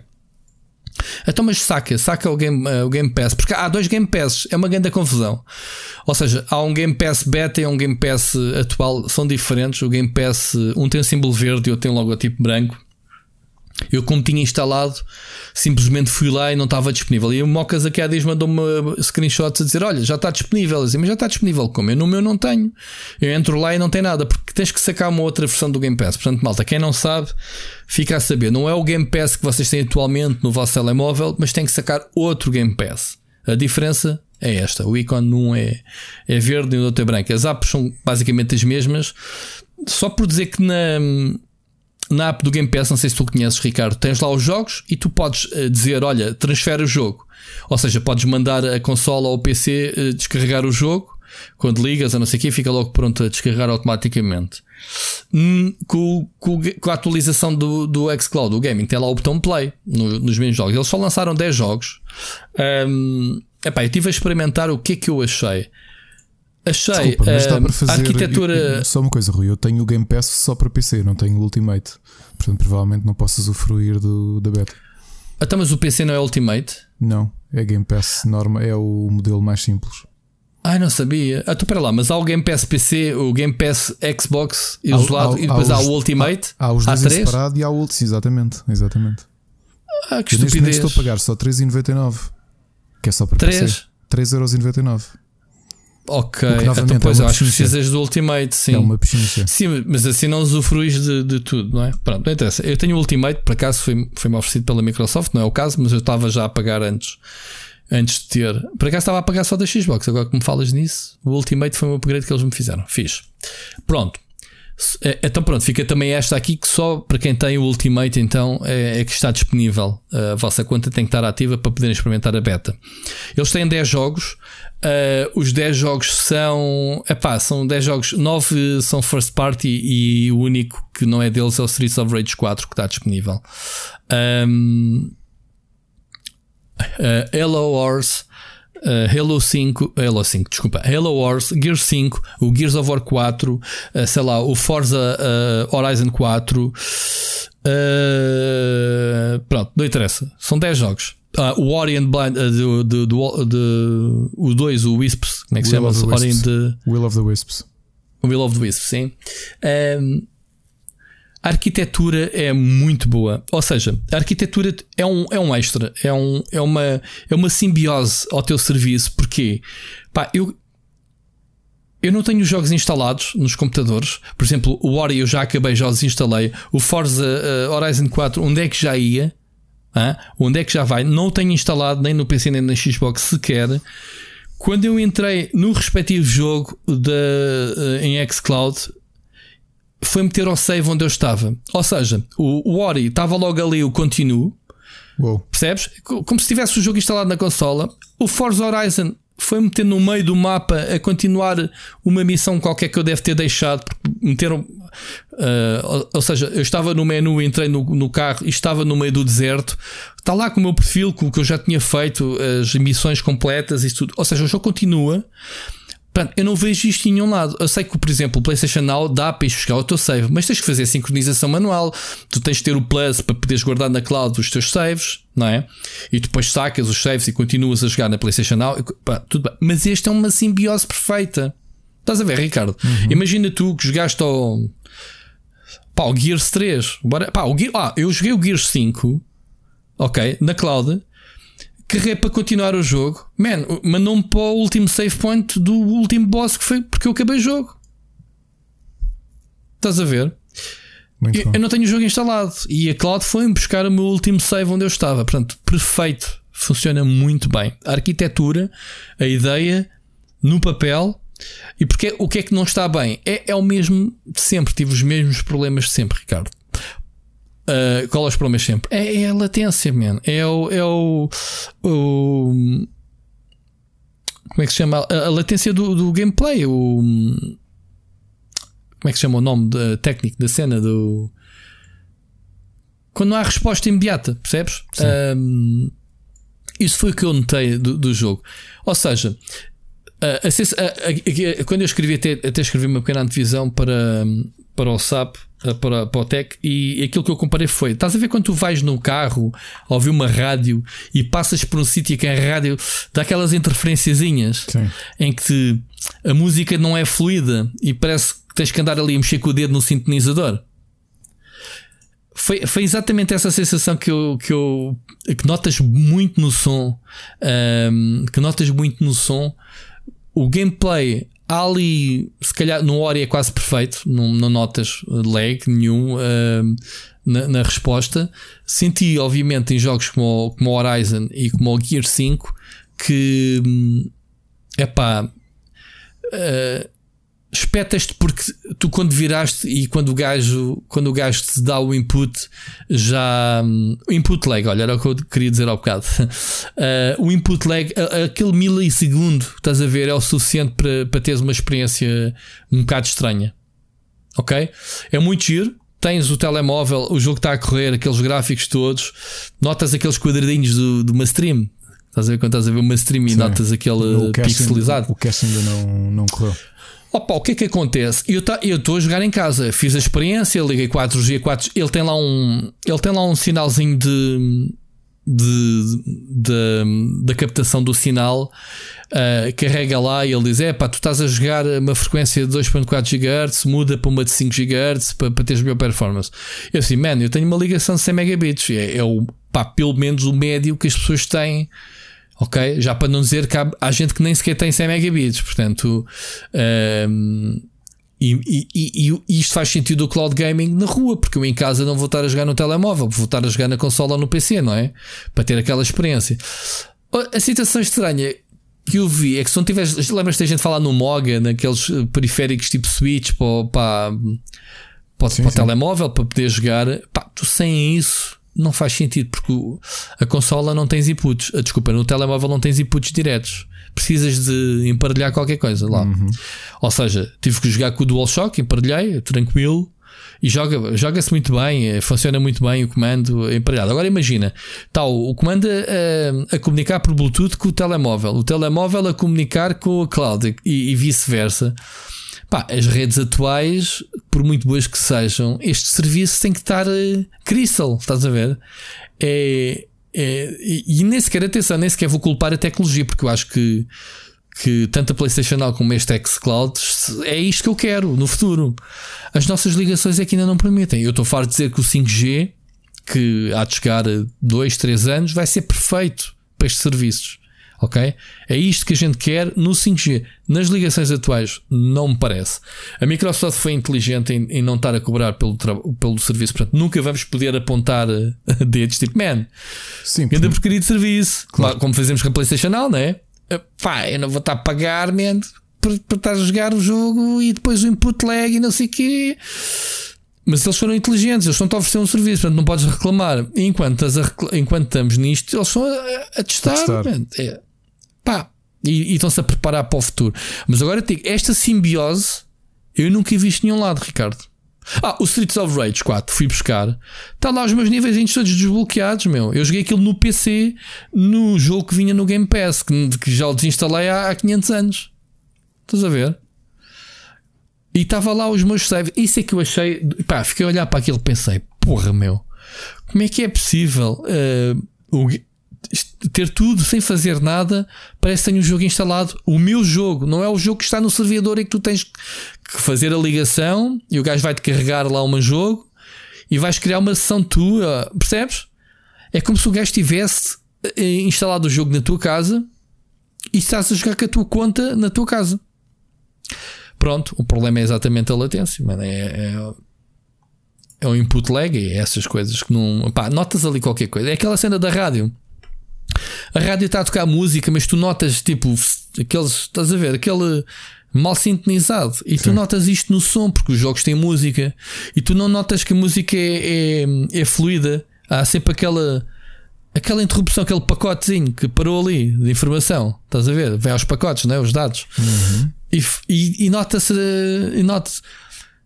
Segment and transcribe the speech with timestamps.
[1.26, 4.48] Então, mas saca, saca o Game, uh, o Game Pass, porque há dois Game Passes,
[4.50, 5.44] é uma grande confusão.
[6.06, 9.80] Ou seja, há um Game Pass beta e um Game Pass atual, são diferentes.
[9.82, 12.76] O Game Pass, um tem um símbolo verde e outro tem um logotipo branco.
[13.90, 14.94] Eu, como tinha instalado,
[15.54, 17.32] simplesmente fui lá e não estava disponível.
[17.32, 18.60] E o Mocas aqui há dias mandou-me
[19.02, 20.80] screenshots a dizer: Olha, já está disponível.
[20.80, 21.90] Eu disse, mas já está disponível como?
[21.90, 22.72] Eu no meu não tenho.
[23.20, 25.78] Eu entro lá e não tem nada, porque tens que sacar uma outra versão do
[25.78, 26.16] Game Pass.
[26.16, 27.30] Portanto, malta, quem não sabe,
[27.86, 28.50] fica a saber.
[28.50, 31.70] Não é o Game Pass que vocês têm atualmente no vosso telemóvel, mas tem que
[31.70, 33.16] sacar outro Game Pass.
[33.46, 35.80] A diferença é esta: o ícone num é,
[36.26, 37.32] é verde e o outro é branco.
[37.32, 39.14] As apps são basicamente as mesmas.
[39.86, 40.98] Só por dizer que na
[42.10, 44.82] na app do Game Pass, não sei se tu conheces, Ricardo, tens lá os jogos
[44.88, 47.26] e tu podes eh, dizer: Olha, transfere o jogo.
[47.68, 51.18] Ou seja, podes mandar a consola ou o PC eh, descarregar o jogo.
[51.56, 54.62] Quando ligas a não sei o que, fica logo pronto a descarregar automaticamente.
[55.32, 59.38] Hum, com, com, com, a atualização do, do Xcloud, o gaming, tem lá o botão
[59.38, 60.74] play no, nos mesmos jogos.
[60.74, 62.00] Eles só lançaram 10 jogos.
[62.88, 65.68] Um, epá, eu estive a experimentar o que é que eu achei.
[66.70, 68.56] Achei Desculpa, mas dá para fazer, arquitetura.
[68.56, 69.48] Eu, eu, só uma coisa, Rui.
[69.48, 71.92] Eu tenho o Game Pass só para PC, não tenho o Ultimate.
[72.36, 74.72] Portanto, provavelmente não posso usufruir do, da beta.
[75.36, 76.76] Até então, mas o PC não é Ultimate?
[77.00, 80.04] Não, é Game Pass norma, é o modelo mais simples.
[80.64, 81.44] Ai, não sabia.
[81.46, 85.34] Ah, tu para lá, mas há o Game Pass PC, o Game Pass Xbox isolado
[85.34, 86.54] há, há, e depois há, há, o Ultimate.
[86.58, 87.28] Há, há os dois há três?
[87.28, 89.22] separado e há o Ultimate, exatamente, exatamente.
[90.10, 90.76] Ah, que estupidez.
[90.76, 92.30] estou a pagar só 3,99.
[93.02, 93.60] Que é só para 3?
[93.60, 93.82] PC.
[94.10, 95.02] 3,99€.
[96.08, 98.74] Ok, então, é pois é acho que precisas do Ultimate, sim.
[98.74, 99.44] É uma pechincha.
[99.46, 101.92] Sim, mas assim não usufruis de, de tudo, não é?
[102.02, 102.62] Pronto, não interessa.
[102.64, 105.80] Eu tenho o Ultimate, por acaso foi-me foi oferecido pela Microsoft, não é o caso,
[105.80, 107.18] mas eu estava já a pagar antes,
[107.90, 108.54] antes de ter.
[108.78, 111.76] Por acaso estava a pagar só da Xbox, agora que me falas nisso, o Ultimate
[111.76, 112.84] foi um upgrade que eles me fizeram.
[112.88, 113.22] Fiz.
[113.86, 114.18] Pronto.
[115.02, 118.60] É, então pronto, fica também esta aqui que só para quem tem o Ultimate então
[118.64, 120.00] é, é, que está disponível.
[120.12, 122.76] A vossa conta tem que estar ativa para poderem experimentar a beta.
[123.36, 124.36] Eles têm 10 jogos.
[124.78, 127.02] Uh, os 10 jogos são.
[127.08, 128.12] Epá, são 10 jogos.
[128.12, 132.12] 9 são first party e o único que não é deles é o Streets of
[132.12, 133.42] Rage 4 que está disponível.
[134.46, 135.10] Um,
[136.80, 138.28] uh, Hello Horse
[138.78, 143.54] Uh, Halo 5, Halo 5, desculpa, Halo Wars, Gears 5, o Gears of War 4,
[143.54, 145.18] uh, sei lá, o Forza
[145.72, 146.72] Horizon 4.
[149.48, 150.30] pronto, não interessa.
[150.38, 151.16] São 10 jogos.
[151.56, 155.68] O Ori and Blind, do, do, do, do, o 2, o Wisps, como é que
[155.68, 155.88] se chama?
[155.88, 156.74] Ori the...
[156.86, 157.64] Will of the Wisps.
[158.22, 159.12] Will of the Wisps, sim.
[160.00, 160.26] Um,
[161.42, 163.44] a arquitetura é muito boa.
[163.52, 167.48] Ou seja, a arquitetura é um, é um extra, é, um, é, uma, é uma
[167.48, 169.12] simbiose ao teu serviço.
[169.16, 169.62] Porque,
[170.12, 170.56] pá, eu,
[172.02, 174.18] eu não tenho jogos instalados nos computadores.
[174.36, 176.52] Por exemplo, o Ori eu já acabei, já os instalei.
[176.72, 179.32] O Forza uh, Horizon 4, onde é que já ia?
[180.38, 181.04] Onde é que já vai?
[181.04, 183.68] Não o tenho instalado nem no PC nem na Xbox sequer.
[184.58, 187.12] Quando eu entrei no respectivo jogo da,
[187.76, 188.76] uh, em xCloud,
[190.00, 191.56] foi meter ao save onde eu estava.
[191.72, 194.52] Ou seja, o, o Ori estava logo ali o continuo.
[195.18, 195.40] Uou.
[195.50, 195.90] Percebes?
[196.02, 197.88] Como se tivesse o jogo instalado na consola.
[198.18, 201.56] O Forza Horizon foi meter no meio do mapa a continuar
[202.04, 203.84] uma missão qualquer que eu deve ter deixado.
[204.20, 204.52] Meter,
[205.32, 209.12] uh, ou, seja, eu estava no menu, entrei no, no, carro e estava no meio
[209.12, 209.76] do deserto.
[210.18, 213.20] Está lá com o meu perfil, com o que eu já tinha feito, as missões
[213.20, 214.14] completas e tudo.
[214.16, 215.24] Ou seja, o jogo continua.
[216.36, 217.56] Eu não vejo isto em nenhum lado.
[217.60, 220.28] Eu sei que, por exemplo, o PlayStation Now dá para ir buscar o teu save,
[220.30, 221.94] mas tens que fazer a sincronização manual.
[222.30, 225.46] Tu tens de ter o Plus para poderes guardar na cloud os teus saves, não
[225.46, 225.66] é?
[226.10, 228.82] E depois sacas os saves e continuas a jogar na PlayStation Now.
[229.04, 229.58] Pá, tudo bem.
[229.60, 231.54] Mas este é uma simbiose perfeita.
[232.08, 232.74] Estás a ver, Ricardo?
[232.82, 233.10] Uhum.
[233.10, 234.66] Imagina tu que jogaste ao.
[235.94, 237.00] Pá, o Gears 3.
[237.30, 237.70] Pá, o Gear...
[237.74, 239.22] ah, eu joguei o Gears 5,
[239.98, 241.02] ok, na cloud
[241.88, 243.30] carreguei para continuar o jogo.
[243.36, 247.38] Man, mandou-me para o último save point do último boss que foi porque eu acabei
[247.38, 247.78] o jogo.
[249.76, 250.34] Estás a ver?
[251.22, 254.40] Eu, eu, não tenho o jogo instalado e a cloud foi-me buscar o meu último
[254.40, 255.24] save onde eu estava.
[255.24, 256.40] Portanto, perfeito.
[256.52, 257.72] Funciona muito bem.
[257.84, 258.70] A arquitetura,
[259.18, 259.88] a ideia,
[260.42, 261.20] no papel.
[261.78, 263.20] E porque o que é que não está bem?
[263.24, 264.74] É, é o mesmo de sempre.
[264.74, 266.50] Tive os mesmos problemas de sempre, Ricardo.
[267.68, 268.88] Uh, qual é os problemas sempre?
[268.90, 270.20] É, é, a latência, man.
[270.24, 271.28] É o, é o,
[271.82, 272.86] o.
[274.48, 275.06] Como é que se chama?
[275.10, 276.64] A, a latência do, do, gameplay.
[276.64, 277.02] O.
[279.00, 280.80] Como é que se chama o nome da técnico da cena?
[280.80, 281.30] Do.
[283.12, 284.82] Quando não há resposta imediata, percebes?
[285.36, 285.90] Um,
[286.80, 288.42] isso foi o que eu notei do, do jogo.
[288.86, 289.36] Ou seja,
[290.20, 294.24] a, a, quando eu escrevi, até, até escrevi uma pequena antevisão para,
[294.74, 295.36] para o SAP
[295.80, 298.54] para, para o tech e aquilo que eu comparei foi: estás a ver quando tu
[298.54, 299.52] vais no carro
[299.88, 302.76] a ouvir uma rádio e passas por um sítio que é a rádio
[303.12, 304.66] dá aquelas interferenciazinhas
[305.18, 305.80] em que
[306.24, 309.50] a música não é fluida e parece que tens que andar ali a mexer com
[309.50, 310.62] o dedo no sintonizador.
[312.36, 316.96] Foi, foi exatamente essa sensação que eu, que eu que notas muito no som,
[317.92, 319.52] um, que notas muito no som.
[320.38, 326.14] O gameplay ali, se calhar, no Ori é quase perfeito, não, não notas lag nenhum
[326.14, 326.76] uh,
[327.26, 328.30] na, na, resposta.
[328.64, 332.54] Senti, obviamente, em jogos como, como Horizon e como o Gear 5
[333.04, 333.60] que
[334.76, 335.28] é pá.
[336.26, 336.97] Uh,
[337.50, 338.42] espetas-te porque
[338.78, 342.32] tu quando viraste e quando o gajo quando o gajo te dá o input
[342.90, 347.22] já hum, o input lag, olha, era o que eu queria dizer ao bocado uh,
[347.22, 347.92] o input lag,
[348.24, 352.34] aquele milissegundo estás a ver, é o suficiente para, para teres uma experiência
[352.70, 353.54] um bocado estranha
[354.36, 354.70] ok?
[355.10, 359.12] É muito giro tens o telemóvel, o jogo está a correr, aqueles gráficos todos,
[359.60, 361.68] notas aqueles quadradinhos do, de uma stream.
[362.08, 363.36] Estás a ver quando estás a ver uma stream e Sim.
[363.36, 365.12] notas aquele pixelizado.
[365.12, 366.54] O cast ainda não, não correu.
[367.12, 368.22] Opa, o que é que acontece?
[368.28, 372.02] Eu tá, estou a jogar em casa, fiz a experiência, liguei 4G, 4 ele tem
[372.02, 374.68] lá um, ele tem lá um sinalzinho de,
[377.22, 378.50] da captação do sinal,
[379.12, 382.52] uh, carrega lá e ele diz: É pá, tu estás a jogar uma frequência de
[382.56, 386.30] 2.4 GHz, muda para uma de 5 GHz para, para teres melhor performance.
[386.72, 389.94] Eu assim, man, eu tenho uma ligação de 100 megabits, é, é o, pá, pelo
[389.94, 391.68] menos o médio que as pessoas têm
[392.38, 392.80] ok?
[392.80, 396.06] Já para não dizer que há, há gente que nem sequer tem 100 megabits, portanto.
[397.08, 397.60] Um,
[398.20, 401.84] e, e, e, isto faz sentido do cloud gaming na rua, porque eu em casa
[401.84, 404.26] não vou estar a jogar no telemóvel, vou estar a jogar na consola ou no
[404.26, 404.92] PC, não é?
[405.34, 406.36] Para ter aquela experiência.
[407.32, 408.34] A situação estranha
[408.84, 410.08] que eu vi é que se não tiveres.
[410.10, 414.16] Lembras-te a gente falar no Moga, naqueles eh, periféricos tipo Switch para, para,
[415.16, 419.30] para, sim, para o telemóvel, para poder jogar, pá, tu sem isso não faz sentido
[419.30, 419.52] porque
[420.20, 421.52] a consola não tens inputs.
[421.54, 423.66] Ah, desculpa, no telemóvel não tens inputs diretos.
[423.94, 426.02] Precisas de emparelhar qualquer coisa lá.
[426.02, 426.30] Uhum.
[426.82, 429.90] Ou seja, tive que jogar com o DualShock, emparelhei, tranquilo.
[430.42, 433.90] e joga, joga-se muito bem, eh, funciona muito bem o comando emparelhado.
[433.90, 434.52] Agora imagina,
[434.92, 439.74] tal o comando a, a, comunicar por Bluetooth com o telemóvel, o telemóvel a comunicar
[439.74, 441.74] com a cloud e, e vice-versa.
[442.50, 447.26] Pá, as redes atuais, por muito boas que sejam, este serviço tem que estar uh,
[448.00, 448.58] estás a ver?
[449.20, 453.28] É, é, e, e nem sequer, atenção, nem sequer vou culpar a tecnologia, porque eu
[453.28, 453.86] acho que
[454.60, 456.80] que tanto a PlayStation Now como este xCloud
[457.24, 458.74] é isto que eu quero no futuro.
[459.32, 461.00] As nossas ligações é que ainda não permitem.
[461.00, 462.50] Eu estou farto de dizer que o 5G,
[463.06, 467.38] que há de chegar a 2, 3 anos, vai ser perfeito para estes serviços.
[467.80, 468.14] Ok?
[468.48, 470.24] É isto que a gente quer no 5G.
[470.48, 472.60] Nas ligações atuais, não me parece.
[473.00, 476.54] A Microsoft foi inteligente em, em não estar a cobrar pelo, pelo serviço.
[476.54, 478.08] Portanto, nunca vamos poder apontar
[478.66, 479.46] dedos tipo, man,
[480.04, 481.46] Sim, ainda porcaria de serviço.
[481.52, 481.78] Claro.
[481.78, 483.20] Como fazemos com a PlayStation Now, não é?
[483.80, 485.40] pá, eu não vou estar a pagar, man,
[485.80, 488.90] para, estar a jogar o jogo e depois o input lag e não sei o
[488.90, 489.38] quê.
[490.44, 493.46] Mas eles foram inteligentes, eles estão a oferecer um serviço, portanto não podes reclamar.
[493.54, 494.06] E enquanto,
[494.52, 496.72] enquanto estamos nisto, eles estão a, a testar.
[496.72, 497.26] A testar.
[497.38, 497.60] É,
[498.28, 498.50] pá,
[498.84, 500.34] e, e estão-se a preparar para o futuro.
[500.66, 502.42] Mas agora digo, esta simbiose
[502.94, 504.36] eu nunca vi visto nenhum lado, Ricardo.
[505.02, 506.98] Ah, o Streets of Rage 4 fui buscar.
[507.34, 509.54] Está lá os meus níveis todos desbloqueados, meu.
[509.54, 510.74] Eu joguei aquilo no PC,
[511.12, 514.70] no jogo que vinha no Game Pass, que, que já o desinstalei há, há 500
[514.70, 515.12] anos.
[515.82, 516.38] Estás a ver?
[517.94, 519.12] E estava lá os meus saves.
[519.16, 520.06] Isso é que eu achei.
[520.26, 522.40] Pá, fiquei a olhar para aquilo e pensei: porra, meu,
[523.06, 525.28] como é que é possível uh, o,
[526.32, 527.86] ter tudo sem fazer nada?
[528.20, 529.38] Parece que tenho o jogo instalado.
[529.46, 532.04] O meu jogo, não é o jogo que está no servidor e que tu tens
[532.04, 535.88] que fazer a ligação e o gajo vai-te carregar lá um jogo
[536.50, 538.66] e vais criar uma sessão tua, percebes?
[539.32, 540.56] É como se o gajo tivesse
[540.96, 542.64] eh, instalado o jogo na tua casa
[543.52, 545.60] e estás a jogar com a tua conta na tua casa.
[546.98, 549.02] Pronto, o problema é exatamente a latência, mano.
[549.02, 549.72] É, é,
[551.00, 553.10] é um input lag e é essas coisas que não.
[553.12, 554.30] Pá, notas ali qualquer coisa.
[554.30, 555.32] É aquela cena da rádio.
[556.54, 558.74] A rádio está a tocar música, mas tu notas tipo
[559.18, 559.52] aqueles.
[559.52, 560.14] Estás a ver?
[560.14, 560.64] Aquele
[561.12, 562.16] mal sintonizado.
[562.26, 562.44] E Sim.
[562.44, 564.74] tu notas isto no som, porque os jogos têm música.
[565.14, 568.04] E tu não notas que a música é, é, é fluida.
[568.28, 569.26] Há sempre aquela
[569.94, 573.18] aquela interrupção, aquele pacotezinho que parou ali de informação.
[573.24, 573.76] Estás a ver?
[573.78, 574.58] Vem aos pacotes, né?
[574.58, 575.06] os dados.
[575.18, 575.70] Uhum.
[575.90, 577.12] E, e, e nota-se
[577.82, 578.10] nota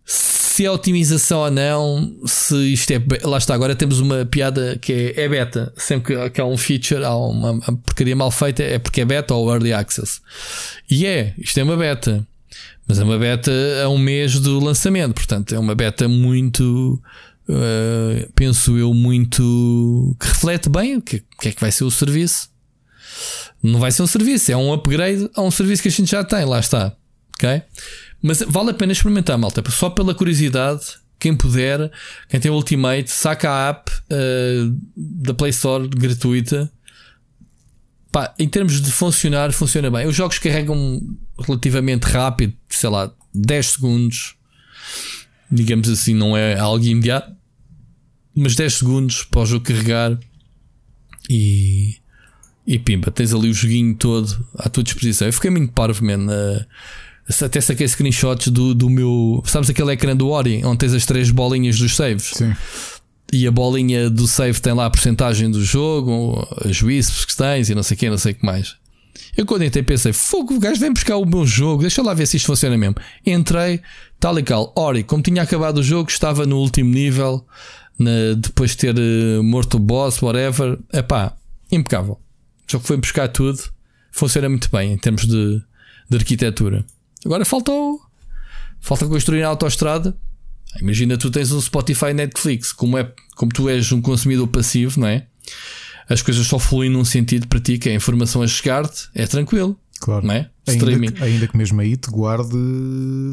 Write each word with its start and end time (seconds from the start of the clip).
se 0.05 0.65
é 0.65 0.69
otimização 0.69 1.39
ou 1.39 1.51
não, 1.51 2.15
se 2.25 2.55
isto 2.73 2.91
é. 2.91 3.01
Lá 3.23 3.37
está, 3.37 3.53
agora 3.53 3.75
temos 3.75 3.99
uma 3.99 4.25
piada 4.25 4.77
que 4.81 4.91
é, 4.91 5.23
é 5.23 5.29
beta. 5.29 5.73
Sempre 5.77 6.15
que, 6.15 6.29
que 6.31 6.41
há 6.41 6.45
um 6.45 6.57
feature, 6.57 7.03
há 7.03 7.15
uma, 7.15 7.51
uma, 7.51 7.77
porcaria 7.77 8.15
mal 8.15 8.31
feita, 8.31 8.61
é 8.63 8.77
porque 8.77 9.01
é 9.01 9.05
beta 9.05 9.33
ou 9.33 9.49
early 9.49 9.71
access. 9.71 10.19
E 10.89 11.05
é, 11.05 11.33
isto 11.37 11.57
é 11.59 11.63
uma 11.63 11.77
beta. 11.77 12.25
Mas 12.85 12.99
é 12.99 13.03
uma 13.03 13.17
beta 13.17 13.51
a 13.83 13.87
um 13.87 13.97
mês 13.97 14.37
do 14.39 14.59
lançamento, 14.59 15.13
portanto, 15.13 15.55
é 15.55 15.59
uma 15.59 15.73
beta 15.73 16.07
muito. 16.07 17.01
Uh, 17.47 18.29
penso 18.35 18.77
eu, 18.77 18.93
muito. 18.93 20.15
que 20.19 20.27
reflete 20.27 20.67
bem 20.67 20.97
o 20.97 21.01
que, 21.01 21.23
que 21.39 21.47
é 21.47 21.51
que 21.53 21.61
vai 21.61 21.71
ser 21.71 21.85
o 21.85 21.91
serviço. 21.91 22.49
Não 23.61 23.79
vai 23.79 23.91
ser 23.91 24.01
um 24.01 24.07
serviço, 24.07 24.51
é 24.51 24.57
um 24.57 24.73
upgrade 24.73 25.29
a 25.33 25.41
um 25.41 25.49
serviço 25.49 25.81
que 25.81 25.87
a 25.87 25.91
gente 25.91 26.11
já 26.11 26.25
tem, 26.25 26.43
lá 26.43 26.59
está. 26.59 26.93
Ok? 27.37 27.61
Mas 28.23 28.39
vale 28.47 28.69
a 28.69 28.73
pena 28.73 28.93
experimentar, 28.93 29.37
malta. 29.37 29.61
Só 29.69 29.89
pela 29.89 30.15
curiosidade, 30.15 30.81
quem 31.19 31.35
puder, 31.35 31.91
quem 32.29 32.39
tem 32.39 32.49
o 32.49 32.55
Ultimate, 32.55 33.11
saca 33.11 33.51
a 33.51 33.69
app 33.69 33.91
uh, 33.91 34.79
da 34.95 35.33
Play 35.33 35.49
Store 35.49 35.85
gratuita. 35.89 36.71
Pá, 38.13 38.33
em 38.39 38.47
termos 38.47 38.81
de 38.81 38.89
funcionar, 38.89 39.51
funciona 39.51 39.91
bem. 39.91 40.07
Os 40.07 40.15
jogos 40.15 40.37
carregam 40.37 41.01
relativamente 41.37 42.03
rápido, 42.03 42.53
sei 42.69 42.89
lá, 42.89 43.13
10 43.35 43.65
segundos. 43.65 44.35
Digamos 45.51 45.89
assim, 45.89 46.13
não 46.13 46.37
é 46.37 46.57
algo 46.57 46.85
imediato. 46.85 47.35
Mas 48.33 48.55
10 48.55 48.73
segundos 48.73 49.23
para 49.23 49.41
o 49.41 49.45
jogo 49.45 49.65
carregar 49.65 50.17
e, 51.29 51.97
e 52.65 52.79
pimba, 52.79 53.11
tens 53.11 53.33
ali 53.33 53.49
o 53.49 53.53
joguinho 53.53 53.95
todo 53.95 54.47
à 54.57 54.69
tua 54.69 54.83
disposição. 54.83 55.27
Eu 55.27 55.33
fiquei 55.33 55.49
muito 55.49 55.73
parvo. 55.73 56.05
Uh, 56.05 56.65
até 57.41 57.61
saquei 57.61 57.87
screenshots 57.87 58.49
do, 58.49 58.75
do 58.75 58.89
meu. 58.89 59.41
Sabes 59.45 59.69
aquele 59.69 59.91
ecrã 59.91 60.15
do 60.15 60.29
Ori 60.29 60.61
onde 60.65 60.79
tens 60.79 60.93
as 60.93 61.05
três 61.05 61.31
bolinhas 61.31 61.77
dos 61.77 61.95
saves? 61.95 62.31
Sim. 62.35 62.53
E 63.31 63.47
a 63.47 63.51
bolinha 63.51 64.09
do 64.09 64.27
save 64.27 64.59
tem 64.59 64.73
lá 64.73 64.85
a 64.85 64.89
porcentagem 64.89 65.49
do 65.49 65.63
jogo, 65.63 66.47
as 66.63 66.81
wisps 66.81 67.25
que 67.25 67.35
tens 67.35 67.69
e 67.69 67.75
não 67.75 67.81
sei 67.81 67.95
o 67.95 67.97
que, 67.97 68.09
não 68.09 68.17
sei 68.17 68.33
o 68.33 68.35
que 68.35 68.45
mais. 68.45 68.75
Eu 69.35 69.45
quando 69.45 69.63
entrei 69.63 69.81
pensei, 69.81 70.13
fogo, 70.13 70.53
o 70.53 70.59
gajo 70.59 70.79
vem 70.79 70.93
buscar 70.93 71.17
o 71.17 71.25
meu 71.25 71.45
jogo, 71.45 71.81
deixa 71.81 72.03
lá 72.03 72.13
ver 72.13 72.27
se 72.27 72.37
isto 72.37 72.45
funciona 72.45 72.77
mesmo. 72.77 72.95
Entrei, 73.25 73.81
tal 74.19 74.37
e 74.37 74.43
qual. 74.43 74.71
Ori, 74.75 75.03
como 75.03 75.23
tinha 75.23 75.41
acabado 75.41 75.79
o 75.79 75.83
jogo, 75.83 76.09
estava 76.09 76.45
no 76.45 76.57
último 76.59 76.93
nível, 76.93 77.43
na, 77.97 78.33
depois 78.37 78.71
de 78.71 78.77
ter 78.77 78.95
uh, 78.95 79.43
morto 79.43 79.77
o 79.77 79.79
boss, 79.79 80.21
whatever. 80.21 80.77
Epá, 80.91 81.35
impecável. 81.71 82.19
O 82.67 82.71
jogo 82.71 82.85
foi 82.85 82.97
buscar 82.97 83.27
tudo, 83.29 83.59
funciona 84.11 84.47
muito 84.47 84.69
bem 84.69 84.93
em 84.93 84.97
termos 84.97 85.25
de, 85.25 85.61
de 86.09 86.17
arquitetura. 86.17 86.85
Agora 87.25 87.45
faltou. 87.45 88.01
Falta 88.79 89.07
construir 89.07 89.43
a 89.43 89.47
autoestrada. 89.47 90.15
Imagina 90.81 91.17
tu 91.17 91.29
tens 91.29 91.51
um 91.51 91.61
Spotify 91.61 92.13
Netflix, 92.13 92.71
como, 92.71 92.97
é, 92.97 93.11
como 93.35 93.51
tu 93.51 93.69
és 93.69 93.91
um 93.91 94.01
consumidor 94.01 94.47
passivo, 94.47 94.99
não 94.99 95.07
é? 95.07 95.27
As 96.09 96.21
coisas 96.21 96.45
só 96.45 96.59
fluem 96.59 96.89
num 96.89 97.05
sentido 97.05 97.47
para 97.47 97.59
ti, 97.59 97.77
que 97.77 97.89
é 97.89 97.93
a 97.93 97.95
informação 97.95 98.41
a 98.41 98.47
chegar-te, 98.47 99.09
é 99.13 99.25
tranquilo. 99.25 99.79
Claro. 99.99 100.27
Não 100.27 100.33
é? 100.33 100.49
Ainda 100.67 100.85
que, 100.85 101.23
ainda 101.23 101.47
que, 101.47 101.57
mesmo 101.57 101.79
aí 101.79 101.95
te 101.95 102.09
guarde, 102.09 102.57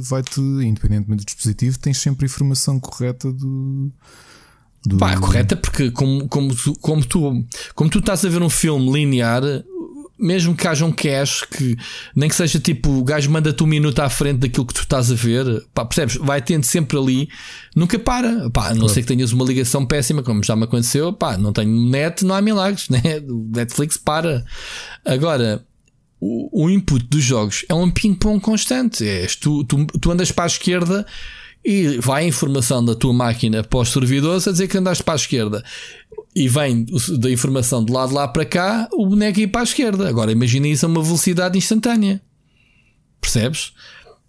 vai-te, 0.03 0.41
independentemente 0.41 1.25
do 1.25 1.27
dispositivo, 1.27 1.79
tens 1.79 1.99
sempre 1.99 2.25
a 2.25 2.29
informação 2.29 2.79
correta 2.79 3.33
do. 3.33 3.91
do... 4.87 4.99
Pá, 4.99 5.17
correta, 5.17 5.57
porque 5.57 5.91
como, 5.91 6.29
como, 6.29 6.55
tu, 6.55 6.75
como, 6.75 7.05
tu, 7.05 7.45
como 7.75 7.91
tu 7.91 7.99
estás 7.99 8.25
a 8.25 8.29
ver 8.29 8.41
um 8.41 8.51
filme 8.51 8.93
linear, 8.93 9.43
mesmo 10.21 10.55
que 10.55 10.67
haja 10.67 10.85
um 10.85 10.93
cache 10.93 11.47
que 11.47 11.77
nem 12.15 12.29
que 12.29 12.35
seja 12.35 12.61
tipo 12.61 12.91
o 12.91 13.03
gajo 13.05 13.31
manda-te 13.31 13.63
um 13.63 13.67
minuto 13.67 14.01
à 14.01 14.11
frente 14.11 14.39
daquilo 14.39 14.67
que 14.67 14.75
tu 14.75 14.83
estás 14.83 15.11
a 15.11 15.15
ver, 15.15 15.65
pá, 15.75 15.85
percebes? 15.85 16.17
Vai 16.17 16.43
tendo 16.43 16.65
sempre 16.65 16.99
ali, 16.99 17.29
nunca 17.75 17.99
para, 17.99 18.51
pá, 18.51 18.67
a 18.67 18.71
não 18.71 18.81
claro. 18.81 18.89
ser 18.95 19.03
que 19.03 19.09
tenhas 19.09 19.33
uma 19.33 19.45
ligação 19.45 19.87
péssima, 19.87 20.23
como 20.23 20.45
já 20.45 20.55
me 20.55 20.65
aconteceu, 20.65 21.13
pá, 21.13 21.37
não 21.37 21.53
tenho 21.53 21.71
net, 21.89 22.25
não 22.25 22.35
há 22.35 22.43
milagres, 22.43 22.89
né? 22.91 23.01
O 23.29 23.49
Netflix 23.55 23.97
para. 23.97 24.45
Agora, 25.05 25.65
o, 26.21 26.65
o 26.65 26.71
input 26.71 27.07
dos 27.07 27.23
jogos 27.23 27.65
é 27.69 27.75
um 27.75 27.91
ping-pong 27.91 28.41
constante. 28.41 29.07
É, 29.07 29.27
tu, 29.41 29.65
tu, 29.65 29.87
tu 29.87 30.11
andas 30.11 30.31
para 30.31 30.45
a 30.45 30.47
esquerda 30.47 31.07
e 31.65 31.99
vai 31.99 32.25
a 32.25 32.29
informação 32.29 32.85
da 32.85 32.95
tua 32.95 33.13
máquina 33.13 33.63
para 33.63 33.81
os 33.81 33.91
servidores 33.91 34.49
a 34.49 34.53
dizer 34.53 34.69
que 34.69 34.79
andaste 34.79 35.05
para 35.05 35.15
a 35.15 35.17
esquerda 35.17 35.65
e 36.35 36.49
vem 36.49 36.87
da 37.19 37.31
informação 37.31 37.85
de 37.85 37.93
lado 37.93 38.15
lá 38.15 38.27
para 38.29 38.45
cá, 38.45 38.89
o 38.93 39.07
boneco 39.07 39.41
ir 39.41 39.49
para 39.49 39.63
a 39.63 39.65
esquerda. 39.65 40.09
Agora 40.09 40.31
imagina 40.31 40.69
isso 40.69 40.87
a 40.87 40.89
uma 40.89 41.03
velocidade 41.03 41.59
instantânea. 41.59 42.21
Percebes? 43.21 43.73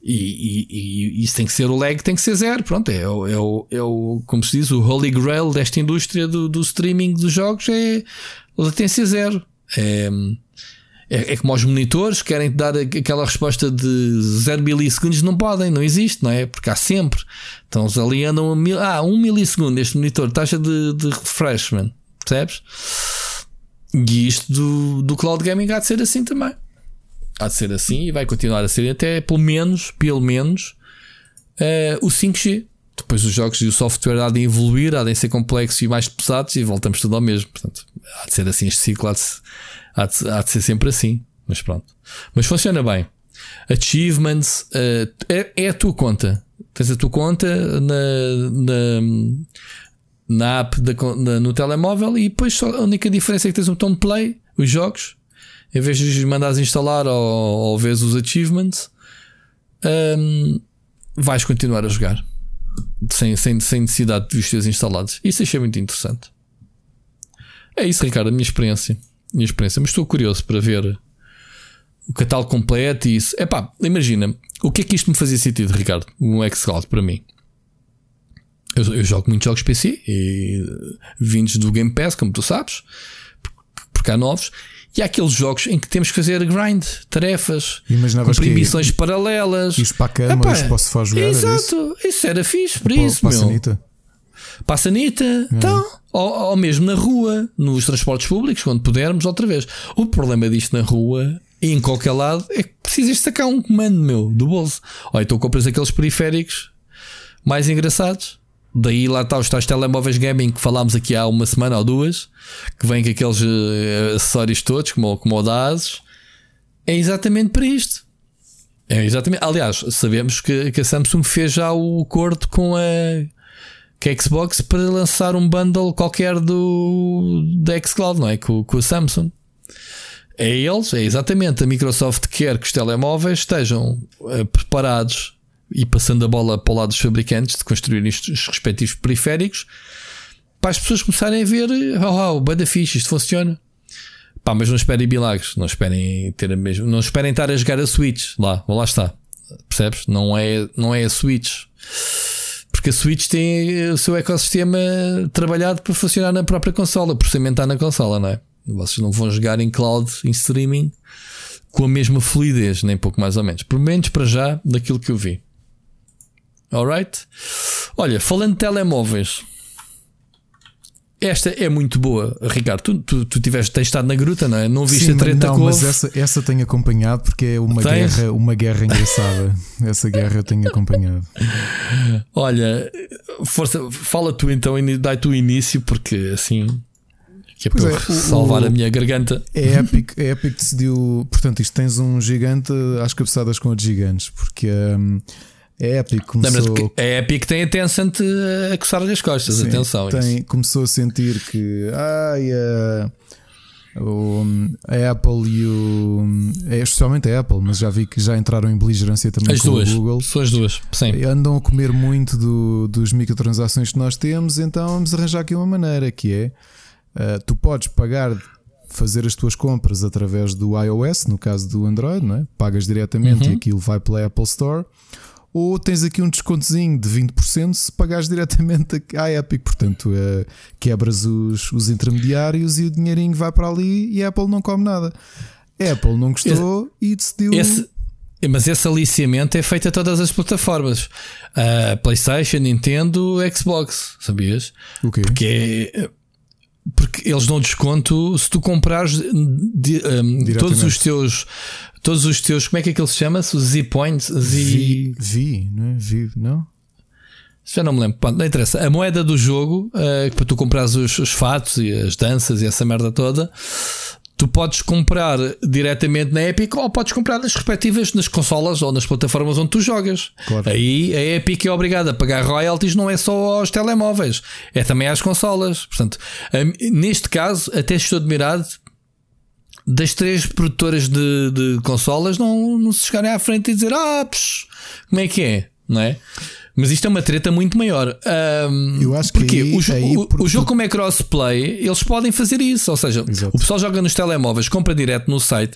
E, 0.03 0.13
e, 0.13 0.67
e, 0.69 1.23
isso 1.23 1.35
tem 1.35 1.45
que 1.45 1.51
ser 1.51 1.69
o 1.69 1.75
lag, 1.75 2.01
tem 2.03 2.15
que 2.15 2.21
ser 2.21 2.35
zero. 2.35 2.63
Pronto, 2.63 2.89
é, 2.89 3.01
é, 3.01 3.07
o, 3.07 3.67
é 3.69 3.81
o, 3.81 4.21
como 4.25 4.43
se 4.43 4.57
diz, 4.57 4.71
o 4.71 4.81
holy 4.81 5.11
grail 5.11 5.51
desta 5.51 5.79
indústria 5.79 6.27
do, 6.27 6.49
do 6.49 6.61
streaming 6.61 7.13
dos 7.13 7.31
jogos 7.31 7.69
é 7.69 8.03
latência 8.57 9.05
zero. 9.05 9.43
É, 9.77 10.09
é, 11.11 11.33
é 11.33 11.37
como 11.37 11.53
os 11.53 11.65
monitores 11.65 12.21
querem 12.21 12.49
dar 12.49 12.73
aquela 12.77 13.25
resposta 13.25 13.69
de 13.69 14.21
0 14.39 14.63
milissegundos, 14.63 15.21
não 15.21 15.35
podem, 15.35 15.69
não 15.69 15.83
existe, 15.83 16.23
não 16.23 16.31
é? 16.31 16.45
Porque 16.45 16.69
há 16.69 16.75
sempre. 16.75 17.19
Então 17.67 17.81
eles 17.81 17.97
ali 17.97 18.23
andam 18.23 18.49
a 18.49 18.55
mil, 18.55 18.79
ah, 18.79 19.01
1 19.01 19.11
um 19.11 19.17
milissegundo 19.17 19.77
este 19.81 19.97
monitor, 19.97 20.31
taxa 20.31 20.57
de, 20.57 20.93
de 20.93 21.09
refreshment, 21.09 21.91
percebes? 22.25 22.63
E 23.93 24.25
isto 24.25 24.53
do, 24.53 25.01
do 25.01 25.17
cloud 25.17 25.43
gaming 25.43 25.69
há 25.73 25.79
de 25.79 25.85
ser 25.85 26.01
assim 26.01 26.23
também. 26.23 26.55
Há 27.37 27.47
de 27.49 27.55
ser 27.55 27.73
assim 27.73 28.03
e 28.07 28.11
vai 28.13 28.25
continuar 28.25 28.63
a 28.63 28.69
ser 28.69 28.89
até 28.89 29.19
pelo 29.19 29.39
menos, 29.39 29.91
pelo 29.99 30.21
menos, 30.21 30.77
uh, 31.59 32.05
o 32.05 32.07
5G. 32.07 32.67
Depois 32.95 33.25
os 33.25 33.33
jogos 33.33 33.59
e 33.59 33.65
o 33.65 33.71
software 33.71 34.21
há 34.21 34.29
de 34.29 34.43
evoluir, 34.43 34.95
há 34.95 35.03
de 35.03 35.13
ser 35.13 35.27
complexos 35.27 35.81
e 35.81 35.87
mais 35.89 36.07
pesados 36.07 36.55
e 36.55 36.63
voltamos 36.63 37.01
tudo 37.01 37.15
ao 37.15 37.21
mesmo. 37.21 37.49
Portanto, 37.49 37.85
há 38.21 38.27
de 38.27 38.33
ser 38.33 38.47
assim 38.47 38.67
este 38.67 38.79
ciclo, 38.79 39.09
há 39.09 39.13
de, 39.13 39.19
há 39.95 40.05
de, 40.05 40.29
há 40.29 40.41
de 40.41 40.49
ser 40.49 40.61
sempre 40.61 40.89
assim. 40.89 41.23
Mas 41.47 41.61
pronto. 41.61 41.93
Mas 42.33 42.45
funciona 42.45 42.81
bem. 42.81 43.05
Achievements 43.69 44.67
uh, 44.73 45.11
é, 45.27 45.51
é, 45.55 45.69
a 45.69 45.73
tua 45.73 45.93
conta. 45.93 46.43
Tens 46.73 46.91
a 46.91 46.95
tua 46.95 47.09
conta 47.09 47.81
na, 47.81 47.93
na, 48.51 49.01
na 50.29 50.59
app 50.59 50.79
da, 50.79 50.93
na, 51.15 51.39
no 51.39 51.53
telemóvel 51.53 52.17
e 52.17 52.29
depois 52.29 52.53
só, 52.53 52.69
a 52.69 52.81
única 52.81 53.09
diferença 53.09 53.47
é 53.47 53.51
que 53.51 53.55
tens 53.55 53.67
um 53.67 53.73
botão 53.73 53.91
de 53.91 53.97
play, 53.97 54.39
os 54.57 54.69
jogos, 54.69 55.17
em 55.73 55.81
vez 55.81 55.97
de 55.97 56.25
mandares 56.25 56.57
instalar 56.57 57.07
ou, 57.07 57.13
ou 57.13 57.77
vês 57.77 58.01
os 58.01 58.15
achievements, 58.15 58.89
um, 60.17 60.61
vais 61.15 61.43
continuar 61.43 61.83
a 61.83 61.89
jogar 61.89 62.23
sem, 63.09 63.35
sem, 63.35 63.59
sem 63.59 63.81
necessidade 63.81 64.27
de 64.29 64.37
os 64.37 64.49
teus 64.49 64.65
instalados. 64.65 65.19
Isso 65.23 65.41
achei 65.41 65.59
muito 65.59 65.77
interessante. 65.79 66.31
É 67.75 67.85
isso, 67.85 68.03
Ricardo, 68.03 68.27
a 68.27 68.31
minha 68.31 68.43
experiência. 68.43 68.97
Minha 69.33 69.45
experiência. 69.45 69.79
Mas 69.79 69.91
estou 69.91 70.05
curioso 70.05 70.43
para 70.45 70.59
ver 70.59 70.99
o 72.07 72.13
catálogo 72.13 72.49
completo 72.49 73.07
e 73.07 73.15
isso. 73.15 73.35
Epá, 73.39 73.71
imagina, 73.81 74.35
o 74.61 74.71
que 74.71 74.81
é 74.81 74.83
que 74.83 74.95
isto 74.95 75.09
me 75.09 75.15
fazia 75.15 75.37
sentido, 75.37 75.71
Ricardo? 75.71 76.05
Um 76.19 76.47
Xcloud 76.49 76.87
para 76.87 77.01
mim. 77.01 77.23
Eu, 78.75 78.95
eu, 78.95 79.03
jogo 79.03 79.29
muitos 79.29 79.45
jogos 79.45 79.63
PC 79.63 80.01
e 80.07 80.63
vindos 81.19 81.57
do 81.57 81.71
Game 81.71 81.93
Pass, 81.93 82.15
como 82.15 82.31
tu 82.31 82.41
sabes, 82.41 82.83
porque 83.93 84.11
há 84.11 84.17
novos. 84.17 84.51
E 84.95 85.01
há 85.01 85.05
aqueles 85.05 85.31
jogos 85.31 85.67
em 85.67 85.79
que 85.79 85.87
temos 85.87 86.09
que 86.09 86.15
fazer 86.15 86.43
grind, 86.45 86.83
tarefas, 87.09 87.81
cumprir 88.25 88.53
missões 88.53 88.91
paralelas. 88.91 89.77
Isso 89.77 89.95
para 89.95 90.05
a 90.05 90.09
cama, 90.09 90.51
Epá, 90.51 90.67
posso 90.67 90.91
fazer 90.91 91.09
jogar. 91.11 91.29
Exato, 91.29 91.95
isso? 91.97 92.07
isso? 92.07 92.27
era 92.27 92.43
fixe 92.43 92.79
para 92.79 92.95
isso. 92.95 93.21
Para 93.21 93.90
sanita, 94.77 95.23
é. 95.23 95.47
então, 95.51 95.85
ou, 96.11 96.49
ou 96.49 96.57
mesmo 96.57 96.85
na 96.85 96.95
rua, 96.95 97.49
nos 97.57 97.85
transportes 97.85 98.27
públicos, 98.27 98.63
quando 98.63 98.81
pudermos, 98.81 99.25
outra 99.25 99.47
vez. 99.47 99.67
O 99.95 100.05
problema 100.05 100.49
disto 100.49 100.75
na 100.75 100.83
rua 100.83 101.39
e 101.61 101.71
em 101.71 101.79
qualquer 101.79 102.11
lado 102.11 102.45
é 102.49 102.63
que 102.63 102.73
precisas 102.81 103.19
sacar 103.19 103.47
um 103.47 103.61
comando 103.61 103.99
meu 103.99 104.29
do 104.29 104.47
bolso. 104.47 104.81
Ou 105.13 105.21
então 105.21 105.37
compras 105.37 105.67
aqueles 105.67 105.91
periféricos 105.91 106.71
mais 107.43 107.69
engraçados 107.69 108.41
Daí 108.73 109.07
lá 109.07 109.21
está 109.21 109.37
os 109.37 109.49
tais 109.49 109.65
telemóveis 109.65 110.17
gaming 110.17 110.49
que 110.49 110.59
falámos 110.59 110.95
aqui 110.95 111.13
há 111.13 111.27
uma 111.27 111.45
semana 111.45 111.77
ou 111.77 111.83
duas, 111.83 112.29
que 112.79 112.87
vêm 112.87 113.03
com 113.03 113.09
aqueles 113.09 113.41
uh, 113.41 114.15
acessórios 114.15 114.61
todos, 114.61 114.93
como, 114.93 115.17
como 115.17 115.35
o 115.35 115.43
da 115.43 115.67
Asus. 115.67 116.01
É 116.87 116.95
exatamente 116.95 117.49
para 117.49 117.65
isto. 117.65 118.05
É 118.87 119.03
exatamente. 119.03 119.43
Aliás, 119.43 119.83
sabemos 119.89 120.39
que, 120.39 120.71
que 120.71 120.81
a 120.81 120.85
Samsung 120.85 121.23
fez 121.23 121.51
já 121.51 121.73
o 121.73 122.01
acordo 122.01 122.47
com 122.47 122.75
a, 122.75 122.79
com 124.01 124.09
a 124.09 124.21
Xbox 124.21 124.61
para 124.61 124.79
lançar 124.79 125.35
um 125.35 125.47
bundle 125.47 125.93
qualquer 125.93 126.39
do 126.39 127.43
da 127.57 127.79
Xcloud, 127.79 128.19
não 128.19 128.27
é? 128.27 128.37
Com, 128.37 128.63
com 128.63 128.77
a 128.77 128.81
Samsung. 128.81 129.31
É 130.37 130.49
eles, 130.49 130.93
é 130.93 131.03
exatamente. 131.03 131.63
A 131.63 131.67
Microsoft 131.67 132.27
quer 132.27 132.57
que 132.57 132.65
os 132.65 132.71
telemóveis 132.71 133.39
estejam 133.39 134.01
uh, 134.19 134.45
preparados 134.45 135.37
e 135.71 135.85
passando 135.85 136.25
a 136.25 136.27
bola 136.27 136.57
para 136.57 136.73
o 136.73 136.77
lado 136.77 136.89
dos 136.89 136.99
fabricantes 136.99 137.57
de 137.57 137.63
construir 137.63 138.03
os 138.03 138.47
respectivos 138.47 138.95
periféricos 138.95 139.67
para 140.59 140.71
as 140.71 140.79
pessoas 140.79 141.01
começarem 141.01 141.43
a 141.43 141.45
ver 141.45 141.69
oh, 141.99 142.35
oh 142.35 142.39
bada 142.39 142.65
fixe, 142.65 142.97
isto 142.97 143.09
funciona. 143.09 143.59
Pá, 144.43 144.55
mas 144.55 144.69
não 144.69 144.75
esperem 144.75 145.07
milagres, 145.07 145.55
não 145.55 145.65
esperem 145.65 146.31
ter 146.31 146.51
a 146.51 146.55
mesma, 146.55 146.85
não 146.87 146.99
esperem 146.99 147.31
estar 147.31 147.51
a 147.51 147.55
jogar 147.55 147.79
a 147.79 147.85
Switch 147.85 148.33
lá, 148.39 148.63
lá 148.67 148.83
está. 148.83 149.13
Percebes? 149.67 150.07
Não 150.07 150.35
é, 150.37 150.67
não 150.75 150.95
é 150.95 151.03
a 151.03 151.09
Switch. 151.09 151.65
Porque 152.81 152.89
a 152.89 152.93
Switch 152.93 153.27
tem 153.27 153.91
o 153.91 153.97
seu 153.97 154.15
ecossistema 154.15 154.79
trabalhado 155.31 155.83
para 155.83 155.93
funcionar 155.93 156.31
na 156.31 156.43
própria 156.43 156.73
consola, 156.73 157.15
procedimentar 157.15 157.67
na 157.67 157.77
consola, 157.77 158.19
não 158.19 158.29
é? 158.29 158.41
Vocês 158.65 158.97
não 158.97 159.11
vão 159.11 159.29
jogar 159.29 159.59
em 159.59 159.69
cloud, 159.69 160.11
em 160.25 160.31
streaming, 160.31 160.91
com 161.69 161.85
a 161.85 161.87
mesma 161.87 162.19
fluidez, 162.19 162.81
nem 162.81 162.97
pouco 162.97 163.21
mais 163.21 163.37
ou 163.37 163.43
menos. 163.43 163.61
Pelo 163.61 163.79
menos 163.79 164.09
para 164.09 164.25
já, 164.25 164.59
daquilo 164.65 164.99
que 164.99 165.11
eu 165.11 165.15
vi. 165.15 165.43
Alright? 166.71 167.27
Olha, 167.95 168.19
falando 168.19 168.53
de 168.53 168.57
telemóveis, 168.57 169.43
esta 171.21 171.49
é 171.49 171.69
muito 171.69 171.99
boa, 171.99 172.35
Ricardo. 172.41 172.81
Tu, 172.81 172.97
tu, 172.99 173.25
tu 173.25 173.39
tiveste, 173.39 173.71
tens 173.71 173.87
estado 173.87 174.07
na 174.07 174.15
gruta, 174.15 174.47
não 174.47 174.57
é? 174.57 174.67
Não 174.67 174.85
viste 174.87 175.05
Sim, 175.05 175.13
a 175.13 175.17
treta 175.17 175.47
não, 175.47 175.59
mas 175.59 175.83
essa, 175.83 176.11
essa 176.15 176.41
tenho 176.41 176.63
acompanhado 176.63 177.23
porque 177.23 177.45
é 177.45 177.59
uma 177.59 177.81
guerra, 177.81 178.31
uma 178.31 178.55
guerra 178.55 178.85
engraçada. 178.85 179.55
essa 179.85 180.09
guerra 180.09 180.37
eu 180.37 180.43
tenho 180.43 180.67
acompanhado. 180.67 181.25
Olha, 182.33 182.91
força, 183.45 183.79
fala 183.91 184.33
tu 184.33 184.49
então 184.49 184.77
e 184.77 184.97
dai 184.97 185.15
tu 185.15 185.29
o 185.29 185.35
início, 185.35 185.79
porque 185.81 186.31
assim 186.33 186.67
que 187.61 187.67
é 187.67 187.71
para 187.71 187.93
é, 187.93 187.99
salvar 187.99 188.63
o, 188.63 188.65
a 188.65 188.69
minha 188.71 188.89
garganta. 188.89 189.43
É 189.53 189.75
Epic, 189.75 190.13
é 190.17 190.31
Epic 190.31 190.55
decidiu. 190.57 191.27
Portanto, 191.29 191.59
isto 191.59 191.73
tens 191.73 191.99
um 191.99 192.19
gigante 192.19 192.73
às 193.03 193.13
cabeçadas 193.13 193.59
com 193.59 193.69
os 193.69 193.81
gigantes, 193.81 194.29
porque. 194.31 194.67
Um, 194.67 195.21
é 195.81 195.97
Epic 195.97 196.23
começou. 196.27 196.93
A 196.95 197.01
Epic 197.01 197.43
tem 197.47 197.63
a 197.63 197.67
Tencent 197.67 198.19
a 198.71 198.77
coçar-lhe 198.77 199.11
as 199.11 199.19
costas, 199.19 199.55
Sim, 199.55 199.67
atenção. 199.67 200.09
Tem, 200.09 200.43
começou 200.43 200.83
a 200.83 200.87
sentir 200.87 201.39
que 201.49 201.89
ai, 201.91 202.51
a, 202.51 203.11
o, 203.99 204.45
a 204.87 205.09
Apple 205.09 205.49
e 205.49 205.65
o. 205.65 206.27
É, 206.67 206.77
especialmente 206.77 207.27
a 207.31 207.39
Apple, 207.39 207.57
mas 207.61 207.79
já 207.79 207.89
vi 207.89 208.05
que 208.05 208.21
já 208.21 208.37
entraram 208.37 208.69
em 208.69 208.77
beligerância 208.77 209.31
também 209.31 209.55
as 209.55 209.61
com 209.61 209.71
duas, 209.71 209.91
o 209.91 209.95
Google. 209.95 210.21
São 210.21 210.43
as 210.43 210.51
duas, 210.51 210.79
sim. 210.91 211.23
Andam 211.23 211.57
a 211.57 211.61
comer 211.61 211.91
muito 211.91 212.37
do, 212.37 212.87
dos 212.87 213.11
microtransações 213.11 213.91
que 213.91 213.97
nós 213.97 214.15
temos, 214.15 214.59
então 214.59 214.87
vamos 214.87 215.11
arranjar 215.15 215.39
aqui 215.39 215.55
uma 215.55 215.65
maneira 215.65 216.11
que 216.11 216.31
é. 216.31 216.51
Uh, 217.13 217.43
tu 217.43 217.55
podes 217.55 217.87
pagar 217.87 218.37
fazer 218.87 219.25
as 219.25 219.35
tuas 219.35 219.55
compras 219.55 220.03
através 220.03 220.53
do 220.53 220.79
iOS, 220.79 221.25
no 221.25 221.37
caso 221.37 221.67
do 221.67 221.85
Android, 221.85 222.23
não 222.23 222.35
é? 222.35 222.47
pagas 222.57 222.85
diretamente 222.85 223.45
uhum. 223.47 223.53
e 223.53 223.55
aquilo 223.55 223.79
vai 223.79 223.99
pela 223.99 224.25
Apple 224.25 224.43
Store 224.43 224.85
ou 225.53 225.77
tens 225.77 226.03
aqui 226.03 226.21
um 226.21 226.29
descontozinho 226.29 226.99
de 226.99 227.09
20% 227.09 227.73
se 227.73 227.91
pagares 227.91 228.29
diretamente 228.29 229.01
à 229.15 229.31
Epic. 229.31 229.61
Portanto, 229.63 230.11
é, 230.15 230.45
quebras 230.79 231.25
os, 231.25 231.71
os 231.71 231.89
intermediários 231.89 232.79
e 232.79 232.85
o 232.85 232.91
dinheirinho 232.91 233.35
vai 233.35 233.51
para 233.51 233.67
ali 233.67 234.11
e 234.11 234.23
a 234.23 234.29
Apple 234.29 234.47
não 234.47 234.61
come 234.61 234.83
nada. 234.83 235.13
A 235.79 235.91
Apple 235.91 236.17
não 236.17 236.31
gostou 236.31 236.91
esse, 237.01 237.11
e 237.11 237.15
decidiu. 237.15 237.53
Esse, 237.53 237.89
mas 238.49 238.67
esse 238.67 238.87
aliciamento 238.87 239.57
é 239.57 239.63
feito 239.63 239.87
a 239.87 239.91
todas 239.91 240.19
as 240.19 240.31
plataformas: 240.31 241.05
uh, 241.05 241.97
PlayStation, 242.01 242.57
Nintendo, 242.57 243.37
Xbox. 243.53 244.15
Sabias? 244.19 244.73
O 245.03 245.11
quê? 245.11 245.21
Porque 245.21 245.91
é 245.93 246.09
porque 246.95 247.29
eles 247.29 247.45
dão 247.45 247.59
desconto 247.59 248.37
se 248.37 248.49
tu 248.49 248.59
comprares 248.59 249.11
de, 249.13 250.01
um, 250.05 250.43
todos 250.57 250.83
os 250.83 250.97
teus 250.97 251.45
todos 252.01 252.25
os 252.25 252.41
teus 252.41 252.67
como 252.67 252.79
é 252.79 252.81
que 252.81 252.89
ele 252.89 253.07
se 253.07 253.15
chama 253.15 253.41
-se? 253.41 253.59
Z 253.59 253.83
points 253.83 254.27
Z 254.27 255.13
V, 255.19 255.67
não 255.73 255.85
é? 255.85 255.95
V, 255.97 256.29
não 256.35 256.67
já 257.63 257.83
não 257.83 257.93
me 257.93 257.99
lembro, 258.01 258.17
Pronto, 258.17 258.37
não 258.37 258.45
interessa. 258.45 258.85
A 258.85 258.89
moeda 258.89 259.23
do 259.23 259.37
jogo, 259.37 259.91
uh, 259.93 260.35
para 260.35 260.45
tu 260.45 260.55
comprares 260.55 260.95
os, 260.95 261.17
os 261.19 261.31
fatos 261.31 261.77
e 261.77 261.91
as 261.91 262.15
danças 262.15 262.61
e 262.61 262.65
essa 262.65 262.83
merda 262.83 263.11
toda, 263.11 263.51
tu 264.35 264.47
podes 264.47 264.81
comprar 264.81 265.37
diretamente 265.61 266.33
na 266.33 266.41
Epic 266.41 266.75
ou 266.75 266.89
podes 266.89 267.13
comprar 267.13 267.37
nas 267.37 267.53
respectivas 267.53 268.13
nas 268.13 268.27
consolas 268.27 268.81
ou 268.81 268.91
nas 268.91 269.05
plataformas 269.05 269.59
onde 269.59 269.69
tu 269.69 269.79
jogas. 269.79 270.31
Claro. 270.47 270.67
Aí 270.67 271.15
a 271.15 271.35
Epic 271.35 271.65
é 271.65 271.71
obrigada 271.71 272.09
a 272.09 272.13
pagar 272.13 272.43
royalties, 272.43 272.95
não 272.95 273.07
é 273.07 273.15
só 273.15 273.59
aos 273.59 273.69
telemóveis, 273.69 274.41
é 274.73 274.83
também 274.83 275.07
às 275.07 275.21
consolas. 275.21 275.85
Portanto, 275.85 276.17
neste 276.91 277.29
caso, 277.29 277.71
até 277.77 277.93
estou 277.95 278.17
admirado 278.17 278.65
das 279.85 280.13
três 280.13 280.45
produtoras 280.45 281.07
de, 281.07 281.51
de 281.51 281.79
consolas 281.83 282.37
não, 282.37 282.77
não 282.77 282.91
se 282.91 283.07
chegarem 283.07 283.31
à 283.31 283.39
frente 283.39 283.71
e 283.71 283.73
dizer 283.73 283.93
ah, 283.93 284.25
psh, 284.25 284.67
como 285.09 285.21
é 285.21 285.27
que 285.27 285.41
é, 285.41 285.69
não 285.87 286.01
é? 286.01 286.17
Mas 286.75 286.89
isto 286.89 287.05
é 287.05 287.09
uma 287.09 287.21
treta 287.21 287.51
muito 287.51 287.77
maior. 287.77 288.17
Um, 288.69 289.01
eu 289.01 289.15
acho 289.15 289.33
que 289.33 289.39
porque 289.39 289.57
aí, 289.57 289.73
o, 289.73 289.93
aí, 289.93 290.17
o, 290.17 290.27
o, 290.43 290.47
jogo, 290.47 290.65
como 290.65 290.81
é 290.81 290.87
crossplay, 290.87 291.85
eles 291.85 292.01
podem 292.01 292.31
fazer 292.31 292.61
isso. 292.61 292.89
Ou 292.91 292.97
seja, 292.97 293.25
Exato. 293.27 293.55
o 293.55 293.59
pessoal 293.59 293.77
joga 293.77 294.01
nos 294.01 294.13
telemóveis, 294.13 294.69
compra 294.69 294.95
direto 294.95 295.29
no 295.29 295.39
site. 295.39 295.75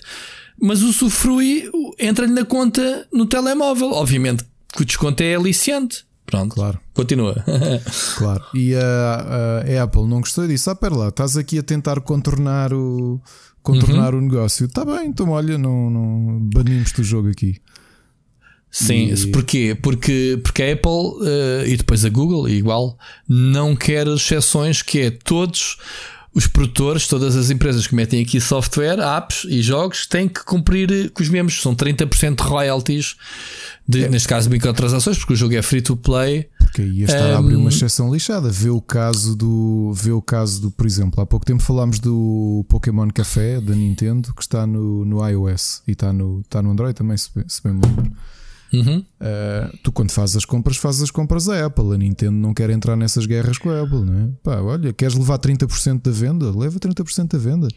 mas 0.60 0.82
o 0.82 0.88
usufrui 0.88 1.70
entra-lhe 1.98 2.32
na 2.32 2.44
conta 2.44 3.06
no 3.12 3.26
telemóvel. 3.26 3.92
Obviamente 3.92 4.44
que 4.74 4.82
o 4.82 4.84
desconto 4.84 5.22
é 5.22 5.34
aliciante. 5.34 6.04
Pronto, 6.24 6.54
claro. 6.54 6.80
Continua. 6.92 7.44
claro. 8.18 8.44
E 8.52 8.74
a, 8.74 9.62
a, 9.78 9.82
Apple 9.84 10.06
não 10.06 10.20
gostou 10.20 10.46
disso. 10.48 10.68
Ah, 10.70 10.74
pera 10.74 10.94
lá, 10.96 11.08
estás 11.08 11.36
aqui 11.36 11.58
a 11.58 11.62
tentar 11.62 12.00
contornar 12.00 12.72
o, 12.72 13.20
contornar 13.66 14.14
uhum. 14.14 14.20
o 14.20 14.22
negócio. 14.22 14.66
Está 14.66 14.84
bem, 14.84 15.08
então 15.08 15.30
olha, 15.30 15.58
não, 15.58 15.90
não 15.90 16.38
banimos-te 16.54 17.00
o 17.00 17.04
jogo 17.04 17.28
aqui. 17.28 17.56
Sim, 18.70 19.12
e... 19.12 19.30
porquê? 19.32 19.76
Porque, 19.80 20.38
porque 20.42 20.62
a 20.62 20.72
Apple 20.72 20.90
uh, 20.90 21.66
e 21.66 21.76
depois 21.76 22.04
a 22.04 22.08
Google, 22.08 22.48
igual, 22.48 22.96
não 23.28 23.74
quer 23.74 24.06
exceções 24.06 24.82
que 24.82 25.00
é 25.00 25.10
todos 25.10 25.78
os 26.36 26.46
produtores, 26.46 27.06
todas 27.06 27.34
as 27.34 27.48
empresas 27.48 27.86
que 27.86 27.94
metem 27.94 28.20
aqui 28.20 28.38
software, 28.42 28.98
apps 29.00 29.46
e 29.48 29.62
jogos 29.62 30.06
têm 30.06 30.28
que 30.28 30.44
cumprir 30.44 31.10
com 31.12 31.22
os 31.22 31.30
mesmos. 31.30 31.62
São 31.62 31.74
30% 31.74 32.36
de 32.36 32.42
royalties, 32.42 33.16
de, 33.88 34.04
é. 34.04 34.08
neste 34.10 34.28
caso 34.28 34.50
microtransações, 34.50 35.16
porque 35.16 35.32
o 35.32 35.36
jogo 35.36 35.54
é 35.54 35.62
free 35.62 35.80
to 35.80 35.96
play. 35.96 36.46
Porque 36.58 36.82
aí 36.82 37.04
está 37.04 37.28
um, 37.28 37.34
a 37.34 37.38
abrir 37.38 37.56
uma 37.56 37.70
exceção 37.70 38.12
lixada. 38.12 38.50
Vê 38.50 38.68
o 38.68 38.82
caso 38.82 39.34
do. 39.34 39.94
Vê 39.94 40.10
o 40.10 40.20
caso 40.20 40.60
do, 40.60 40.70
por 40.70 40.84
exemplo, 40.84 41.22
há 41.22 41.26
pouco 41.26 41.46
tempo 41.46 41.62
falámos 41.62 42.00
do 42.00 42.66
Pokémon 42.68 43.08
Café 43.08 43.58
da 43.58 43.74
Nintendo 43.74 44.34
que 44.34 44.42
está 44.42 44.66
no, 44.66 45.06
no 45.06 45.26
iOS 45.26 45.82
e 45.88 45.92
está 45.92 46.12
no, 46.12 46.40
está 46.40 46.60
no 46.60 46.70
Android 46.70 46.94
também, 46.94 47.16
se, 47.16 47.30
se 47.48 47.62
bem 47.62 47.72
me 47.72 47.80
lembro. 47.80 48.12
Uhum. 48.72 48.98
Uh, 48.98 49.76
tu, 49.82 49.92
quando 49.92 50.10
fazes 50.10 50.36
as 50.36 50.44
compras, 50.44 50.76
fazes 50.76 51.02
as 51.02 51.10
compras 51.10 51.48
à 51.48 51.66
Apple. 51.66 51.94
A 51.94 51.96
Nintendo 51.96 52.36
não 52.36 52.52
quer 52.52 52.70
entrar 52.70 52.96
nessas 52.96 53.26
guerras 53.26 53.58
com 53.58 53.70
a 53.70 53.82
Apple, 53.82 54.00
não 54.00 54.18
é? 54.18 54.28
Pá, 54.42 54.60
olha, 54.60 54.92
queres 54.92 55.14
levar 55.14 55.38
30% 55.38 56.02
da 56.02 56.10
venda? 56.10 56.56
Leva 56.56 56.78
30% 56.78 57.32
da 57.32 57.38
venda. 57.38 57.68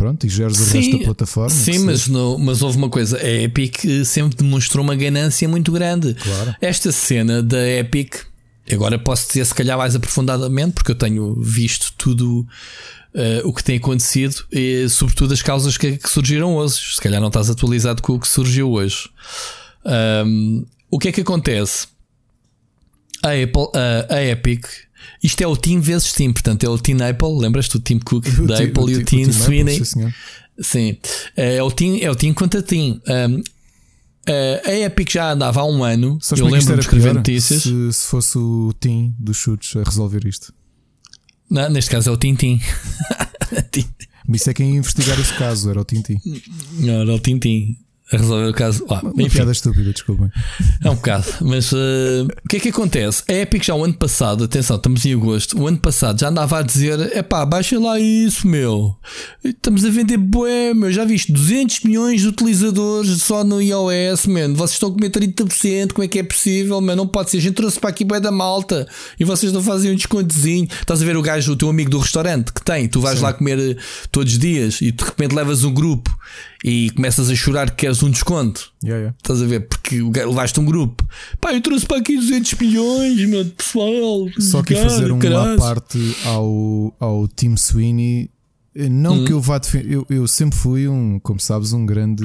Pronto, 0.00 0.26
e 0.26 0.30
geres 0.30 0.72
resto 0.72 0.98
da 0.98 1.04
plataforma. 1.04 1.50
Sim, 1.50 1.80
mas, 1.80 2.06
não, 2.06 2.38
mas 2.38 2.62
houve 2.62 2.78
uma 2.78 2.88
coisa: 2.88 3.18
a 3.18 3.42
Epic 3.42 3.84
sempre 4.06 4.34
demonstrou 4.34 4.82
uma 4.82 4.96
ganância 4.96 5.46
muito 5.46 5.70
grande. 5.70 6.14
Claro. 6.14 6.54
Esta 6.58 6.90
cena 6.90 7.42
da 7.42 7.68
Epic, 7.68 8.14
agora 8.72 8.98
posso 8.98 9.26
dizer 9.26 9.44
se 9.44 9.54
calhar 9.54 9.76
mais 9.76 9.94
aprofundadamente, 9.94 10.72
porque 10.72 10.92
eu 10.92 10.96
tenho 10.96 11.34
visto 11.40 11.92
tudo. 11.98 12.46
Uh, 13.12 13.42
o 13.42 13.52
que 13.52 13.64
tem 13.64 13.76
acontecido 13.76 14.44
e, 14.52 14.88
sobretudo, 14.88 15.34
as 15.34 15.42
causas 15.42 15.76
que, 15.76 15.96
que 15.96 16.08
surgiram 16.08 16.54
hoje. 16.54 16.76
Se 16.94 17.00
calhar 17.00 17.20
não 17.20 17.26
estás 17.26 17.50
atualizado 17.50 18.00
com 18.00 18.12
o 18.12 18.20
que 18.20 18.28
surgiu 18.28 18.70
hoje. 18.70 19.10
Um, 19.84 20.66
o 20.90 20.98
que 20.98 21.08
é 21.08 21.12
que 21.12 21.20
acontece? 21.20 21.88
A, 23.22 23.28
Apple, 23.28 23.68
a, 23.74 24.14
a 24.14 24.24
Epic, 24.24 24.66
isto 25.22 25.40
é 25.42 25.46
o 25.46 25.56
Team 25.56 25.80
vezes 25.80 26.12
Team, 26.12 26.32
portanto 26.32 26.64
é 26.64 26.68
o 26.68 26.78
Team 26.78 26.98
Apple, 27.06 27.38
lembras-te 27.38 27.72
do 27.72 27.80
Team 27.84 28.00
Cook 28.00 28.26
o 28.26 28.46
da 28.46 28.56
Apple 28.56 28.82
o 28.82 28.90
e 28.90 28.96
o 28.96 29.04
Team, 29.04 29.22
team 29.22 29.32
Sweeney? 29.32 29.76
Apple, 29.76 30.14
sim, 30.60 30.96
é, 31.36 31.56
é 31.56 31.62
o 31.62 31.70
Team, 31.70 31.98
é 32.00 32.10
o 32.10 32.14
Team 32.14 32.32
contra 32.34 32.62
Team. 32.62 33.00
Um, 33.06 33.42
a 34.64 34.72
Epic 34.72 35.12
já 35.12 35.32
andava 35.32 35.60
há 35.60 35.64
um 35.64 35.82
ano. 35.82 36.18
Sabes 36.20 36.40
eu 36.40 36.48
lembro 36.48 36.74
de 36.74 36.80
escrever 36.80 37.14
notícias. 37.14 37.62
Se, 37.62 37.92
se, 37.92 38.06
fosse 38.06 38.38
o 38.38 38.72
Team 38.78 39.14
dos 39.18 39.36
chutes 39.36 39.74
a 39.76 39.82
resolver 39.82 40.24
isto, 40.24 40.54
não, 41.50 41.68
neste 41.68 41.90
caso 41.90 42.08
é 42.08 42.12
o 42.12 42.16
Team 42.16 42.36
Team. 42.36 42.60
Isso 44.32 44.48
é 44.48 44.54
quem 44.54 44.72
ia 44.72 44.78
investigar 44.78 45.18
esse 45.18 45.32
caso, 45.34 45.68
era 45.70 45.80
o 45.80 45.84
Tintin. 45.84 46.20
Não, 46.78 47.00
era 47.00 47.14
o 47.14 47.18
Tintin 47.18 47.76
a 48.12 48.16
resolver 48.16 48.48
o 48.48 48.52
caso. 48.52 48.84
Ah, 48.88 49.00
uma 49.02 49.22
enfim. 49.22 49.30
piada 49.30 49.52
estúpida, 49.52 49.92
desculpem. 49.92 50.30
É 50.82 50.90
um 50.90 50.96
bocado, 50.96 51.26
mas 51.42 51.70
uh, 51.72 52.26
o 52.44 52.48
que 52.48 52.56
é 52.56 52.60
que 52.60 52.68
acontece? 52.68 53.22
A 53.28 53.32
Epic 53.32 53.64
já 53.64 53.74
o 53.74 53.84
ano 53.84 53.94
passado, 53.94 54.44
atenção, 54.44 54.76
estamos 54.76 55.04
em 55.04 55.14
agosto, 55.14 55.60
o 55.60 55.66
ano 55.66 55.78
passado 55.78 56.18
já 56.18 56.28
andava 56.28 56.58
a 56.58 56.62
dizer: 56.62 56.98
é 57.14 57.22
pá, 57.22 57.44
baixa 57.44 57.78
lá 57.78 57.98
isso, 58.00 58.46
meu. 58.46 58.96
Estamos 59.44 59.84
a 59.84 59.90
vender 59.90 60.16
bué, 60.16 60.74
meu. 60.74 60.90
Já 60.92 61.04
viste 61.04 61.32
200 61.32 61.80
milhões 61.84 62.22
de 62.22 62.28
utilizadores 62.28 63.22
só 63.22 63.44
no 63.44 63.62
iOS, 63.62 64.26
mano. 64.26 64.54
Vocês 64.56 64.72
estão 64.72 64.88
a 64.88 64.92
comer 64.92 65.10
30%, 65.10 65.92
como 65.92 66.04
é 66.04 66.08
que 66.08 66.18
é 66.18 66.22
possível, 66.22 66.80
mano? 66.80 67.02
Não 67.02 67.06
pode 67.06 67.30
ser. 67.30 67.38
A 67.38 67.40
gente 67.40 67.54
trouxe 67.54 67.78
para 67.78 67.90
aqui 67.90 68.04
bué 68.04 68.20
da 68.20 68.32
malta 68.32 68.88
e 69.18 69.24
vocês 69.24 69.52
não 69.52 69.62
fazem 69.62 69.92
um 69.92 69.94
descontozinho. 69.94 70.68
Estás 70.80 71.00
a 71.00 71.04
ver 71.04 71.16
o 71.16 71.22
gajo, 71.22 71.52
o 71.52 71.56
teu 71.56 71.68
amigo 71.68 71.90
do 71.90 71.98
restaurante 71.98 72.52
que 72.52 72.62
tem, 72.62 72.88
tu 72.88 73.00
vais 73.00 73.18
Sim. 73.18 73.24
lá 73.24 73.32
comer 73.32 73.58
eh, 73.58 73.76
todos 74.10 74.32
os 74.32 74.38
dias 74.38 74.80
e 74.80 74.90
de 74.90 75.04
repente 75.04 75.34
levas 75.34 75.64
um 75.64 75.72
grupo 75.72 76.10
e 76.62 76.90
começas 76.90 77.30
a 77.30 77.34
chorar 77.34 77.70
que 77.70 77.76
queres 77.76 78.02
um 78.02 78.10
desconto. 78.10 78.72
Yeah, 78.82 78.98
yeah. 78.98 79.16
Estás 79.16 79.40
a 79.42 79.46
ver? 79.46 79.66
Porque 79.66 80.00
levaste 80.00 80.60
um 80.60 80.64
grupo. 80.64 81.06
Pá, 81.40 81.54
eu 81.54 81.60
trouxe 81.62 81.86
para 81.86 81.98
aqui 81.98 82.16
200 82.16 82.54
milhões, 82.54 83.28
meu 83.28 83.44
pessoal. 83.46 84.28
Só 84.38 84.62
que 84.62 84.74
cara, 84.74 84.88
fazer 84.88 85.10
uma 85.10 85.56
parte 85.56 85.98
ao, 86.24 86.94
ao 87.00 87.28
Tim 87.28 87.56
Sweeney. 87.56 88.30
Não 88.74 89.14
hum. 89.14 89.24
que 89.24 89.32
eu 89.32 89.40
vá 89.40 89.58
defender. 89.58 89.90
Eu, 89.90 90.06
eu 90.10 90.28
sempre 90.28 90.56
fui 90.56 90.86
um, 90.86 91.18
como 91.20 91.40
sabes, 91.40 91.72
um 91.72 91.84
grande. 91.86 92.24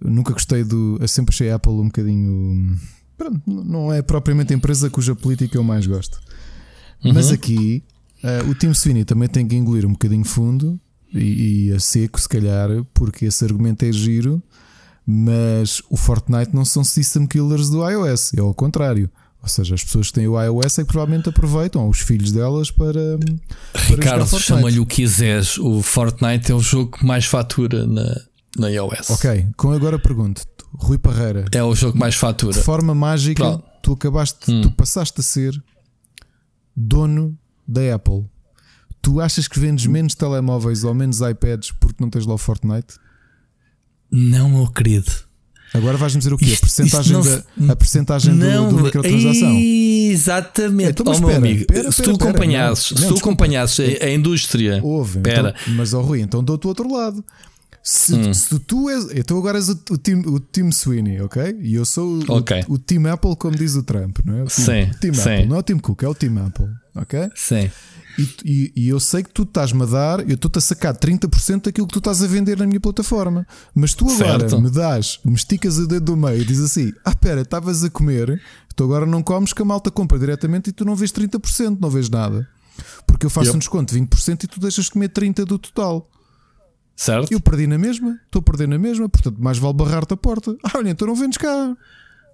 nunca 0.00 0.32
gostei 0.32 0.62
do. 0.62 0.98
Eu 1.00 1.08
sempre 1.08 1.34
achei 1.34 1.50
a 1.50 1.56
Apple 1.56 1.72
um 1.72 1.86
bocadinho. 1.86 2.76
Pronto, 3.16 3.40
não 3.46 3.92
é 3.92 4.02
propriamente 4.02 4.52
a 4.52 4.56
empresa 4.56 4.90
cuja 4.90 5.14
política 5.14 5.56
eu 5.56 5.64
mais 5.64 5.86
gosto. 5.86 6.20
Uhum. 7.04 7.14
Mas 7.14 7.30
aqui. 7.32 7.82
Uh, 8.22 8.50
o 8.50 8.54
Tim 8.54 8.72
Sweeney 8.72 9.04
também 9.04 9.28
tem 9.28 9.44
que 9.44 9.56
engolir 9.56 9.84
um 9.84 9.90
bocadinho 9.90 10.24
fundo 10.24 10.80
e, 11.12 11.68
e 11.68 11.72
a 11.72 11.80
seco, 11.80 12.20
se 12.20 12.28
calhar, 12.28 12.68
porque 12.94 13.26
esse 13.26 13.44
argumento 13.44 13.84
é 13.84 13.92
giro, 13.92 14.42
mas 15.06 15.82
o 15.90 15.96
Fortnite 15.96 16.54
não 16.54 16.64
são 16.64 16.84
system 16.84 17.26
killers 17.26 17.68
do 17.68 17.88
iOS, 17.88 18.34
é 18.34 18.40
ao 18.40 18.54
contrário. 18.54 19.10
Ou 19.42 19.48
seja, 19.48 19.74
as 19.74 19.82
pessoas 19.82 20.06
que 20.06 20.12
têm 20.14 20.28
o 20.28 20.40
iOS 20.40 20.78
é 20.78 20.82
que 20.82 20.88
provavelmente 20.88 21.28
aproveitam, 21.28 21.88
os 21.88 21.98
filhos 21.98 22.30
delas, 22.30 22.70
para. 22.70 23.18
para 23.72 23.82
Ricardo, 23.82 24.38
chama-lhe 24.38 24.78
o 24.78 24.86
que 24.86 25.02
quiseres. 25.02 25.58
O 25.58 25.82
Fortnite 25.82 26.52
é 26.52 26.54
o 26.54 26.60
jogo 26.60 26.96
que 26.96 27.04
mais 27.04 27.24
fatura 27.24 27.84
na, 27.84 28.20
na 28.56 28.68
iOS. 28.68 29.10
Ok, 29.10 29.48
com 29.56 29.72
agora 29.72 29.98
pergunto, 29.98 30.42
Rui 30.74 30.96
Parreira. 30.96 31.44
É 31.50 31.62
o 31.62 31.74
jogo 31.74 31.94
que 31.94 31.98
mais 31.98 32.14
fatura. 32.14 32.52
De 32.52 32.62
forma 32.62 32.94
mágica, 32.94 33.42
Pronto. 33.42 33.64
tu 33.82 33.92
acabaste, 33.94 34.50
hum. 34.50 34.62
tu 34.62 34.70
passaste 34.70 35.20
a 35.20 35.24
ser 35.24 35.60
dono 36.76 37.36
da 37.66 37.96
Apple. 37.96 38.24
Tu 39.02 39.20
achas 39.20 39.48
que 39.48 39.58
vendes 39.58 39.86
menos 39.86 40.14
telemóveis 40.14 40.84
ou 40.84 40.94
menos 40.94 41.20
iPads 41.20 41.72
porque 41.72 41.96
não 42.00 42.08
tens 42.08 42.24
lá 42.24 42.34
o 42.34 42.38
Fortnite? 42.38 42.94
Não, 44.10 44.48
meu 44.48 44.68
querido. 44.68 45.10
Agora 45.74 45.96
vais-me 45.96 46.18
dizer 46.18 46.32
o 46.32 46.36
quê? 46.36 46.44
Isto, 46.44 46.64
a 46.64 46.66
percentagem, 46.66 47.22
da, 47.56 47.72
a 47.72 47.76
percentagem 47.76 48.34
não, 48.34 48.68
do, 48.68 48.76
do 48.76 48.82
microtransação. 48.84 49.58
Exatamente. 49.58 50.90
Então, 50.90 51.14
oh, 51.14 51.18
meu 51.18 51.36
amigo, 51.36 51.66
pera, 51.66 51.90
se, 51.90 52.02
tu 52.02 52.10
acompanhasses, 52.10 52.90
não, 52.92 52.98
se 53.00 53.08
tu 53.08 53.18
acompanhasses 53.18 54.02
a, 54.02 54.04
a 54.04 54.10
indústria. 54.10 54.80
Ouve, 54.82 55.18
então, 55.18 55.52
mas, 55.68 55.94
oh, 55.94 56.02
Rui, 56.02 56.20
então 56.20 56.44
dou-te 56.44 56.66
o 56.66 56.68
outro 56.68 56.92
lado. 56.92 57.24
Se, 57.82 58.14
hum. 58.14 58.32
se, 58.32 58.58
tu 58.60 58.88
és. 58.88 59.08
Então 59.12 59.36
agora 59.38 59.58
és 59.58 59.68
o, 59.70 59.80
o, 59.90 59.98
team, 59.98 60.20
o 60.20 60.38
Team 60.38 60.70
Sweeney, 60.70 61.20
ok? 61.20 61.58
E 61.60 61.74
eu 61.74 61.84
sou 61.84 62.18
o, 62.18 62.36
okay. 62.36 62.62
o, 62.68 62.74
o 62.74 62.78
Team 62.78 63.06
Apple, 63.06 63.34
como 63.34 63.56
diz 63.56 63.74
o 63.74 63.82
Trump, 63.82 64.18
não 64.24 64.34
é? 64.34 64.42
O 64.42 64.46
team, 64.46 64.50
sim. 64.50 64.90
Team 65.00 65.14
sim. 65.14 65.30
Apple, 65.30 65.46
não 65.46 65.56
é 65.56 65.58
o 65.58 65.62
Team 65.62 65.78
Cook, 65.80 66.02
é 66.02 66.08
o 66.08 66.14
Team 66.14 66.46
Apple, 66.46 66.68
ok? 66.94 67.30
Sim. 67.34 67.70
E, 68.18 68.28
e, 68.44 68.72
e, 68.76 68.88
eu 68.88 69.00
sei 69.00 69.22
que 69.22 69.30
tu 69.30 69.42
estás-me 69.42 69.82
a 69.82 69.86
dar, 69.86 70.20
eu 70.28 70.34
estou-te 70.34 70.58
a 70.58 70.60
sacar 70.60 70.96
30% 70.96 71.64
daquilo 71.64 71.86
que 71.86 71.92
tu 71.92 71.98
estás 71.98 72.22
a 72.22 72.26
vender 72.26 72.58
na 72.58 72.66
minha 72.66 72.80
plataforma. 72.80 73.46
Mas 73.74 73.94
tu 73.94 74.06
agora 74.06 74.40
certo. 74.40 74.60
me 74.60 74.70
dás, 74.70 75.18
me 75.24 75.34
esticas 75.34 75.78
o 75.78 75.86
dedo 75.86 76.06
do 76.06 76.16
meio 76.16 76.42
e 76.42 76.44
dizes 76.44 76.66
assim: 76.66 76.92
Ah, 77.04 77.14
pera, 77.14 77.42
estavas 77.42 77.82
a 77.84 77.90
comer, 77.90 78.40
tu 78.76 78.84
agora 78.84 79.06
não 79.06 79.22
comes 79.22 79.52
que 79.52 79.62
a 79.62 79.64
malta 79.64 79.90
compra 79.90 80.18
diretamente 80.18 80.70
e 80.70 80.72
tu 80.72 80.84
não 80.84 80.94
vês 80.94 81.12
30%, 81.12 81.78
não 81.80 81.90
vês 81.90 82.08
nada. 82.08 82.48
Porque 83.06 83.26
eu 83.26 83.30
faço 83.30 83.48
yep. 83.48 83.56
um 83.56 83.58
desconto 83.58 83.94
de 83.94 84.00
20% 84.00 84.44
e 84.44 84.46
tu 84.46 84.60
deixas 84.60 84.88
comer 84.88 85.10
30% 85.10 85.44
do 85.44 85.58
total. 85.58 86.08
Certo? 86.96 87.32
Eu 87.32 87.40
perdi 87.40 87.66
na 87.66 87.78
mesma, 87.78 88.18
estou 88.26 88.40
a 88.40 88.42
perder 88.42 88.68
na 88.68 88.78
mesma, 88.78 89.08
portanto, 89.08 89.36
mais 89.38 89.58
vale 89.58 89.74
barrar-te 89.74 90.14
a 90.14 90.16
porta. 90.16 90.54
Ah, 90.64 90.78
olha, 90.78 90.90
então 90.90 91.06
não 91.08 91.14
vendes 91.14 91.38
cá. 91.38 91.76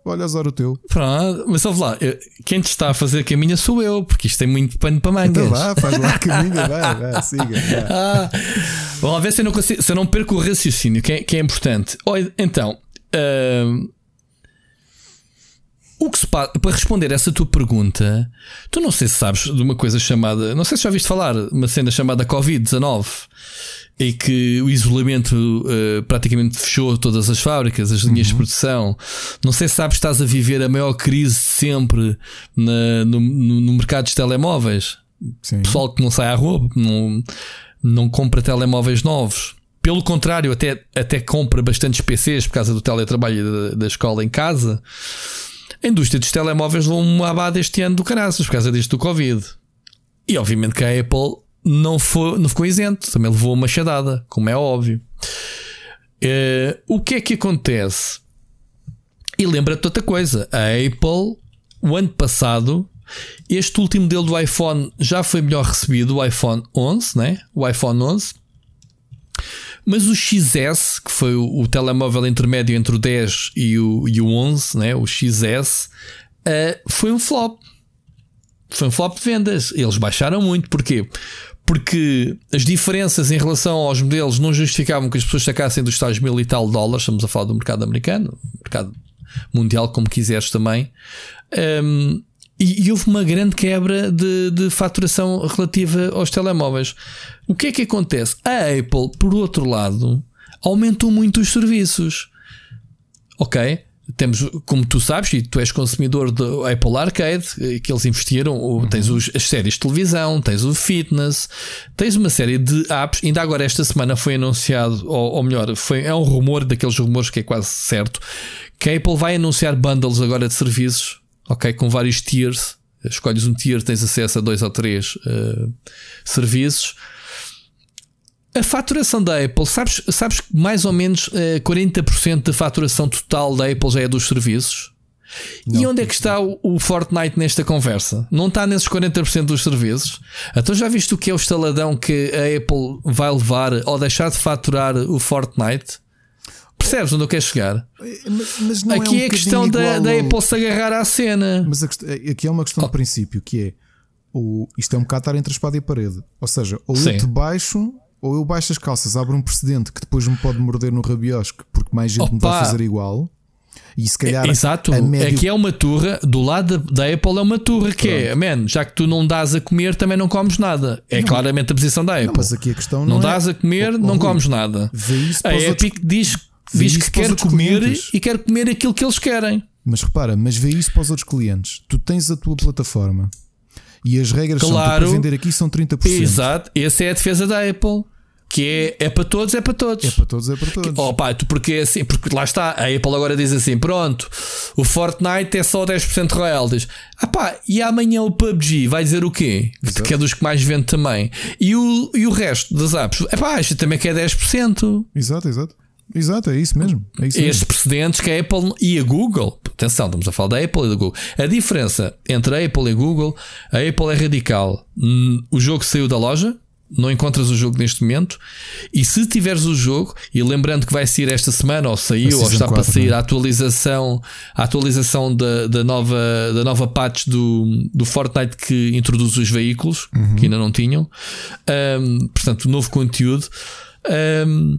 Olha, 0.09 0.25
azar 0.25 0.47
o 0.47 0.53
teu. 0.53 0.79
Pronto, 0.89 1.45
mas 1.49 1.65
ouve 1.65 1.81
lá, 1.81 1.99
quem 2.45 2.61
te 2.61 2.67
está 2.67 2.91
a 2.91 2.95
fazer 2.95 3.21
a 3.21 3.25
caminha 3.25 3.57
sou 3.57 3.83
eu, 3.83 4.03
porque 4.05 4.27
isto 4.27 4.39
tem 4.39 4.49
muito 4.49 4.79
pano 4.79 5.01
para 5.01 5.13
mangas. 5.13 5.47
Então 5.47 5.49
vá, 5.49 5.75
faz 5.75 5.99
lá 5.99 6.11
a 6.11 6.19
caminha, 6.19 6.67
vai, 6.69 6.95
vai, 6.95 7.23
siga. 7.23 7.45
Vai. 7.45 7.87
Ah, 7.91 8.31
vamos 9.01 9.23
ver 9.23 9.33
se 9.33 9.41
eu 9.41 9.45
não, 9.45 9.53
consigo, 9.53 9.83
se 9.83 9.93
eu 9.93 9.97
não 9.97 10.07
perco 10.07 10.35
o 10.35 10.39
raciocínio, 10.41 11.03
que 11.03 11.13
é, 11.13 11.23
que 11.23 11.37
é 11.37 11.41
importante. 11.41 11.97
Olha, 12.07 12.33
então, 12.39 12.79
o 15.99 16.11
que 16.11 16.19
se 16.19 16.27
para 16.27 16.51
responder 16.67 17.11
essa 17.13 17.33
tua 17.33 17.47
pergunta, 17.47 18.31
tu 18.71 18.81
não 18.81 18.93
sei 18.93 19.09
se 19.09 19.15
sabes 19.15 19.43
de 19.43 19.63
uma 19.63 19.75
coisa 19.75 19.99
chamada, 19.99 20.55
não 20.55 20.65
sei 20.65 20.77
se 20.77 20.85
já 20.85 20.89
ouviste 20.89 21.09
falar, 21.09 21.35
uma 21.37 21.67
cena 21.67 21.91
chamada 21.91 22.25
Covid-19 22.25 23.07
e 23.99 24.13
que 24.13 24.63
o 24.63 24.71
isolamento 24.71 25.35
uh, 25.35 26.03
praticamente 26.05 26.57
fechou 26.57 26.97
todas 26.97 27.29
as 27.29 27.41
fábricas, 27.41 27.91
as 27.91 28.03
linhas 28.03 28.29
uhum. 28.29 28.33
de 28.33 28.37
produção. 28.37 28.97
Não 29.43 29.51
sei 29.51 29.67
se 29.67 29.75
sabes, 29.75 29.97
estás 29.97 30.23
a 30.23 30.25
viver 30.25 30.63
a 30.63 30.69
maior 30.69 30.93
crise 30.95 31.35
sempre 31.35 32.17
na, 32.57 33.05
no, 33.05 33.19
no, 33.19 33.73
mercado 33.73 34.05
dos 34.05 34.15
telemóveis. 34.15 34.99
Sim. 35.43 35.63
Pessoal 35.63 35.93
que 35.93 36.03
não 36.03 36.11
sai 36.13 36.29
à 36.29 36.35
rua, 36.37 36.69
não, 36.77 37.23
não 37.83 38.09
compra 38.09 38.41
telemóveis 38.41 39.03
novos. 39.03 39.57
Pelo 39.83 40.03
contrário, 40.03 40.53
até, 40.53 40.85
até 40.95 41.19
compra 41.19 41.61
bastantes 41.61 42.01
PCs 42.01 42.47
por 42.47 42.55
causa 42.55 42.73
do 42.73 42.81
teletrabalho 42.81 43.71
da, 43.71 43.77
da 43.77 43.87
escola 43.89 44.23
em 44.23 44.29
casa. 44.29 44.81
A 45.83 45.89
indústria 45.89 46.21
dos 46.21 46.31
telemóveis 46.31 46.87
levou 46.87 47.03
uma 47.03 47.31
abada 47.31 47.59
este 47.59 47.83
ano 47.83 47.97
do 47.97 48.05
caraças 48.05 48.47
por 48.47 48.53
causa 48.53 48.71
disto 48.71 48.91
do 48.91 48.99
Covid. 48.99 49.45
E 50.27 50.37
obviamente 50.39 50.75
que 50.75 50.85
a 50.85 51.01
Apple 51.01 51.48
não, 51.65 51.99
foi, 51.99 52.39
não 52.39 52.49
ficou 52.49 52.67
isento, 52.67 53.11
também 53.11 53.31
levou 53.31 53.53
uma 53.53 53.63
machadada, 53.63 54.25
como 54.29 54.49
é 54.49 54.57
óbvio. 54.57 55.01
Uh, 56.23 56.79
o 56.89 57.01
que 57.01 57.15
é 57.15 57.21
que 57.21 57.35
acontece? 57.35 58.21
E 59.39 59.47
lembra-te 59.47 59.85
outra 59.85 60.03
coisa: 60.03 60.49
a 60.51 60.67
Apple, 60.75 61.37
o 61.81 61.97
ano 61.97 62.09
passado, 62.09 62.89
este 63.49 63.81
último 63.81 64.03
modelo 64.03 64.25
do 64.25 64.39
iPhone 64.39 64.93
já 64.99 65.23
foi 65.23 65.41
melhor 65.41 65.65
recebido, 65.65 66.17
o 66.17 66.25
iPhone 66.25 66.63
11, 66.75 67.19
né? 67.19 67.39
o 67.55 67.67
iPhone 67.69 68.03
11. 68.03 68.35
Mas 69.87 70.07
o 70.07 70.15
XS, 70.15 70.99
que 70.99 71.11
foi 71.11 71.35
o, 71.35 71.61
o 71.61 71.67
telemóvel 71.67 72.27
intermédio 72.27 72.77
entre 72.77 72.95
o 72.95 72.99
10 72.99 73.53
e 73.57 73.79
o, 73.79 74.07
e 74.09 74.21
o 74.21 74.29
11, 74.29 74.79
né? 74.79 74.95
o 74.95 75.07
XS, 75.07 75.89
uh, 76.47 76.91
foi 76.91 77.13
um 77.13 77.19
flop. 77.19 77.59
Foi 78.69 78.89
um 78.89 78.91
flop 78.91 79.17
de 79.17 79.25
vendas. 79.25 79.73
Eles 79.73 79.97
baixaram 79.97 80.43
muito. 80.43 80.69
Porquê? 80.69 81.09
Porque 81.69 82.35
as 82.51 82.64
diferenças 82.64 83.31
em 83.31 83.37
relação 83.37 83.77
aos 83.77 84.01
modelos 84.01 84.39
não 84.39 84.55
justificavam 84.55 85.11
que 85.11 85.19
as 85.19 85.25
pessoas 85.25 85.43
sacassem 85.43 85.85
dos 85.85 85.99
tais 85.99 86.19
mil 86.19 86.41
e 86.41 86.45
tal 86.47 86.66
dólares. 86.66 87.03
Estamos 87.03 87.23
a 87.23 87.29
falar 87.29 87.45
do 87.45 87.55
mercado 87.55 87.85
americano, 87.85 88.39
mercado 88.64 88.91
mundial, 89.53 89.93
como 89.93 90.09
quiseres 90.09 90.51
também. 90.51 90.91
Um, 91.85 92.23
e, 92.59 92.87
e, 92.87 92.91
houve 92.91 93.07
uma 93.07 93.23
grande 93.23 93.55
quebra 93.55 94.11
de, 94.11 94.51
de, 94.51 94.71
faturação 94.71 95.47
relativa 95.47 96.09
aos 96.14 96.31
telemóveis. 96.31 96.95
O 97.47 97.55
que 97.55 97.66
é 97.66 97.73
que 97.73 97.83
acontece? 97.83 98.37
A 98.43 98.71
Apple, 98.79 99.12
por 99.19 99.35
outro 99.35 99.69
lado, 99.69 100.25
aumentou 100.62 101.11
muito 101.11 101.39
os 101.39 101.53
serviços. 101.53 102.31
Ok? 103.39 103.85
Temos, 104.17 104.41
como 104.65 104.87
tu 104.87 105.01
sabes, 105.01 105.33
e 105.35 105.43
tu 105.43 105.61
és 105.61 105.71
consumidor 105.71 106.31
do 106.31 106.65
Apple 106.65 106.97
Arcade, 106.97 107.45
eh, 107.61 107.79
que 107.79 107.93
eles 107.93 108.05
investiram, 108.07 108.57
uhum. 108.57 108.89
tens 108.89 109.09
os, 109.09 109.31
as 109.35 109.43
séries 109.45 109.75
de 109.75 109.81
televisão, 109.81 110.41
tens 110.41 110.65
o 110.65 110.75
fitness, 110.75 111.49
tens 111.95 112.17
uma 112.17 112.31
série 112.31 112.57
de 112.57 112.91
apps. 112.91 113.21
Ainda 113.23 113.43
agora, 113.43 113.65
esta 113.65 113.85
semana, 113.85 114.17
foi 114.17 114.37
anunciado, 114.37 115.07
ou, 115.07 115.33
ou 115.35 115.43
melhor, 115.43 115.75
foi, 115.77 116.05
é 116.05 116.15
um 116.15 116.23
rumor 116.23 116.65
daqueles 116.65 116.99
rumores 116.99 117.29
que 117.29 117.41
é 117.41 117.43
quase 117.43 117.69
certo, 117.69 118.19
que 118.81 118.89
a 118.89 118.97
Apple 118.97 119.17
vai 119.17 119.37
anunciar 119.37 119.77
bundles 119.77 120.21
agora 120.21 120.49
de 120.49 120.55
serviços, 120.55 121.21
ok? 121.49 121.73
Com 121.75 121.91
vários 121.91 122.23
tiers. 122.23 122.79
Escolhes 123.05 123.47
um 123.47 123.55
tier, 123.55 123.81
tens 123.83 124.03
acesso 124.03 124.39
a 124.39 124.43
dois 124.43 124.61
ou 124.61 124.71
três 124.71 125.15
uh, 125.17 125.73
serviços. 126.25 126.97
A 128.59 128.63
faturação 128.63 129.23
da 129.23 129.45
Apple, 129.45 129.67
sabes, 129.67 130.03
sabes 130.11 130.41
que 130.41 130.57
mais 130.57 130.85
ou 130.85 130.93
menos 130.93 131.29
uh, 131.29 131.57
eh, 131.57 131.61
40% 131.61 132.43
da 132.43 132.53
faturação 132.53 133.09
total 133.09 133.55
da 133.55 133.67
Apple 133.71 133.91
já 133.91 134.01
é 134.01 134.09
dos 134.09 134.27
serviços? 134.27 134.93
Não, 135.67 135.81
e 135.81 135.87
onde 135.87 136.03
é 136.03 136.07
que 136.07 136.15
está 136.15 136.41
o, 136.41 136.59
o, 136.63 136.81
Fortnite 136.81 137.39
nesta 137.39 137.63
conversa? 137.63 138.27
Não 138.31 138.49
está 138.49 138.67
nesses 138.67 138.89
40% 138.89 139.45
dos 139.45 139.63
serviços? 139.63 140.21
Então 140.57 140.75
já 140.75 140.89
viste 140.89 141.15
o 141.15 141.19
que 141.19 141.31
é 141.31 141.33
o 141.33 141.37
estaladão 141.37 141.97
que 141.97 142.33
a 142.35 142.57
Apple 142.57 142.99
vai 143.05 143.31
levar 143.31 143.73
ao 143.87 143.99
deixar 143.99 144.31
de 144.31 144.37
faturar 144.37 144.97
o 144.97 145.21
Fortnite? 145.21 146.01
Percebes 146.77 147.13
onde 147.13 147.25
eu 147.25 147.29
quero 147.29 147.43
chegar? 147.43 147.87
Mas, 148.27 148.83
mas 148.83 149.01
aqui 149.01 149.15
é, 149.15 149.19
um 149.19 149.23
é 149.23 149.27
a 149.27 149.31
questão 149.31 149.69
da, 149.69 149.99
da 149.99 150.19
Apple 150.19 150.43
se 150.43 150.55
agarrar 150.55 150.93
à 151.01 151.05
cena. 151.05 151.65
Mas 151.69 151.83
aqui 151.83 152.47
é 152.47 152.51
uma 152.51 152.65
questão 152.65 152.85
oh. 152.85 152.87
de 152.87 152.93
princípio 152.93 153.43
que 153.43 153.61
é 153.61 153.73
o, 154.33 154.69
isto 154.79 154.95
é 154.95 154.99
um 154.99 155.03
bocado 155.03 155.21
estar 155.23 155.35
entre 155.35 155.53
a 155.53 155.55
espada 155.55 155.77
e 155.77 155.81
a 155.81 155.83
parede. 155.83 156.23
Ou 156.41 156.49
seja, 156.49 156.81
ou 156.87 156.97
Sim. 156.97 157.11
eu 157.11 157.19
te 157.19 157.27
baixo, 157.27 157.93
ou 158.21 158.35
eu 158.35 158.45
baixo 158.45 158.73
as 158.73 158.79
calças, 158.79 159.16
abro 159.16 159.37
um 159.37 159.43
precedente 159.43 159.93
que 159.93 160.01
depois 160.01 160.27
me 160.27 160.37
pode 160.37 160.59
morder 160.59 160.93
no 160.93 161.01
rabiosque 161.01 161.62
porque 161.73 161.91
mais 161.95 162.12
gente 162.12 162.23
Opa. 162.35 162.49
me 162.49 162.55
a 162.55 162.64
fazer 162.64 162.81
igual. 162.81 163.29
E 163.97 164.09
se 164.09 164.16
calhar. 164.16 164.47
É, 164.47 164.51
exato, 164.51 164.91
médio... 165.03 165.37
aqui 165.37 165.49
é 165.49 165.53
uma 165.53 165.73
turra, 165.73 166.21
do 166.23 166.41
lado 166.41 166.79
da, 166.79 167.05
da 167.05 167.12
Apple 167.12 167.39
é 167.39 167.43
uma 167.43 167.59
turra 167.59 167.93
que 167.93 168.09
é, 168.09 168.29
Pronto. 168.29 168.45
é, 168.45 168.57
man, 168.57 168.69
já 168.69 168.85
que 168.85 168.95
tu 168.95 169.07
não 169.07 169.27
dás 169.27 169.55
a 169.55 169.61
comer, 169.61 169.95
também 169.95 170.16
não 170.16 170.29
comes 170.29 170.59
nada. 170.59 171.03
É 171.11 171.21
não, 171.21 171.29
claramente 171.29 171.73
a 171.73 171.75
posição 171.75 172.05
da 172.05 172.14
Apple. 172.14 172.27
Não, 172.29 172.35
mas 172.37 172.53
aqui 172.53 172.71
a 172.71 172.75
questão 172.75 173.01
não, 173.01 173.14
não 173.14 173.19
é... 173.19 173.23
dás 173.23 173.49
a 173.49 173.55
comer, 173.55 173.95
oh, 173.95 173.99
não 173.99 174.16
oh, 174.16 174.19
comes 174.19 174.47
nada. 174.47 174.91
A 175.45 175.55
Epic 175.55 175.95
outros... 175.95 176.09
diz 176.09 176.49
diz 176.75 176.97
que 176.97 177.11
quer 177.11 177.35
comer 177.35 177.81
clientes. 177.81 178.11
e 178.12 178.21
quer 178.21 178.39
comer 178.39 178.69
aquilo 178.69 178.93
que 178.93 179.05
eles 179.05 179.19
querem. 179.19 179.62
Mas 179.85 180.03
repara, 180.03 180.37
mas 180.37 180.57
vê 180.57 180.69
isso 180.69 180.93
para 180.93 181.03
os 181.03 181.11
outros 181.11 181.27
clientes. 181.27 181.83
Tu 181.89 181.99
tens 181.99 182.31
a 182.31 182.37
tua 182.37 182.57
plataforma 182.57 183.31
e 184.09 184.19
as 184.19 184.33
regras 184.33 184.63
claro, 184.63 185.05
são 185.05 185.13
para 185.13 185.23
vender 185.23 185.35
aqui 185.35 185.53
são 185.53 185.69
30%. 185.69 186.07
Exato, 186.07 186.71
essa 186.75 187.05
é 187.05 187.11
a 187.11 187.13
defesa 187.13 187.47
da 187.47 187.69
Apple. 187.69 188.05
Que 188.51 188.97
é, 188.99 189.05
é 189.05 189.11
para 189.11 189.25
todos, 189.25 189.53
é 189.55 189.61
para 189.61 189.75
todos. 189.75 190.07
É 190.07 190.11
para 190.11 190.25
todos, 190.25 190.49
é 190.49 190.57
para 190.57 190.71
todos. 190.71 190.95
Oh, 190.97 191.13
pá, 191.13 191.35
tu 191.35 191.45
porque 191.45 191.75
é 191.75 191.81
assim, 191.83 192.03
porque 192.03 192.35
lá 192.35 192.45
está, 192.45 192.71
a 192.71 192.85
Apple 192.85 193.15
agora 193.15 193.37
diz 193.37 193.53
assim: 193.53 193.77
pronto, 193.77 194.27
o 194.75 194.87
Fortnite 194.87 195.59
é 195.59 195.63
só 195.63 195.85
10% 195.85 196.33
royalties. 196.33 196.89
Ah 197.19 197.27
pá, 197.27 197.57
e 197.69 197.83
amanhã 197.83 198.23
o 198.23 198.31
PUBG 198.31 198.89
vai 198.89 199.05
dizer 199.05 199.23
o 199.23 199.31
quê? 199.31 199.71
Exato. 199.83 200.05
Que 200.05 200.15
é 200.15 200.17
dos 200.17 200.33
que 200.33 200.43
mais 200.43 200.63
vende 200.63 200.87
também. 200.87 201.31
E 201.61 201.77
o, 201.77 202.11
e 202.15 202.27
o 202.27 202.31
resto 202.31 202.75
das 202.75 202.95
apps? 202.95 203.27
É 203.31 203.37
pá, 203.37 203.61
isto 203.61 203.77
também 203.77 203.99
quer 203.99 204.15
10%. 204.15 205.05
Exato, 205.15 205.47
exato. 205.47 205.77
Exato, 206.15 206.51
é 206.51 206.59
isso 206.59 206.79
mesmo. 206.79 207.05
É 207.21 207.27
isso 207.27 207.41
Estes 207.41 207.65
precedentes 207.65 208.21
que 208.21 208.31
a 208.31 208.41
Apple 208.41 208.73
e 208.81 208.99
a 208.99 209.03
Google, 209.03 209.61
atenção, 209.67 210.07
estamos 210.07 210.27
a 210.27 210.33
falar 210.33 210.49
da 210.49 210.61
Apple 210.61 210.83
e 210.83 210.89
da 210.89 210.95
Google. 210.95 211.15
A 211.37 211.47
diferença 211.47 212.15
entre 212.29 212.55
a 212.55 212.65
Apple 212.65 212.85
e 212.85 212.91
a 212.91 212.95
Google, 212.95 213.37
a 213.73 213.79
Apple 213.79 214.11
é 214.11 214.15
radical. 214.15 214.87
Hum, 214.97 215.43
o 215.51 215.61
jogo 215.61 215.85
saiu 215.85 216.09
da 216.09 216.17
loja, 216.17 216.57
não 216.91 217.11
encontras 217.11 217.51
o 217.51 217.57
jogo 217.57 217.77
neste 217.79 218.03
momento. 218.03 218.39
E 218.93 219.05
se 219.05 219.27
tiveres 219.27 219.65
o 219.65 219.75
jogo, 219.75 220.15
e 220.35 220.43
lembrando 220.43 220.87
que 220.87 220.93
vai 220.93 221.07
sair 221.07 221.31
esta 221.31 221.53
semana, 221.53 221.89
ou 221.89 221.97
saiu, 221.97 222.39
ou 222.39 222.45
está 222.45 222.67
4, 222.67 222.75
para 222.75 222.83
sair 222.83 223.11
é? 223.11 223.15
a 223.15 223.19
atualização, 223.19 224.23
a 224.55 224.65
atualização 224.65 225.35
da, 225.35 225.67
da, 225.67 225.85
nova, 225.85 226.17
da 226.55 226.65
nova 226.65 226.87
patch 226.89 227.27
do, 227.27 227.89
do 227.93 228.07
Fortnite 228.07 228.57
que 228.57 228.97
introduz 228.97 229.37
os 229.37 229.51
veículos, 229.51 230.09
uhum. 230.15 230.37
que 230.37 230.47
ainda 230.47 230.59
não 230.59 230.73
tinham. 230.73 231.09
Um, 232.01 232.29
portanto, 232.29 232.69
novo 232.69 232.89
conteúdo. 232.91 233.47
Um, 234.47 234.79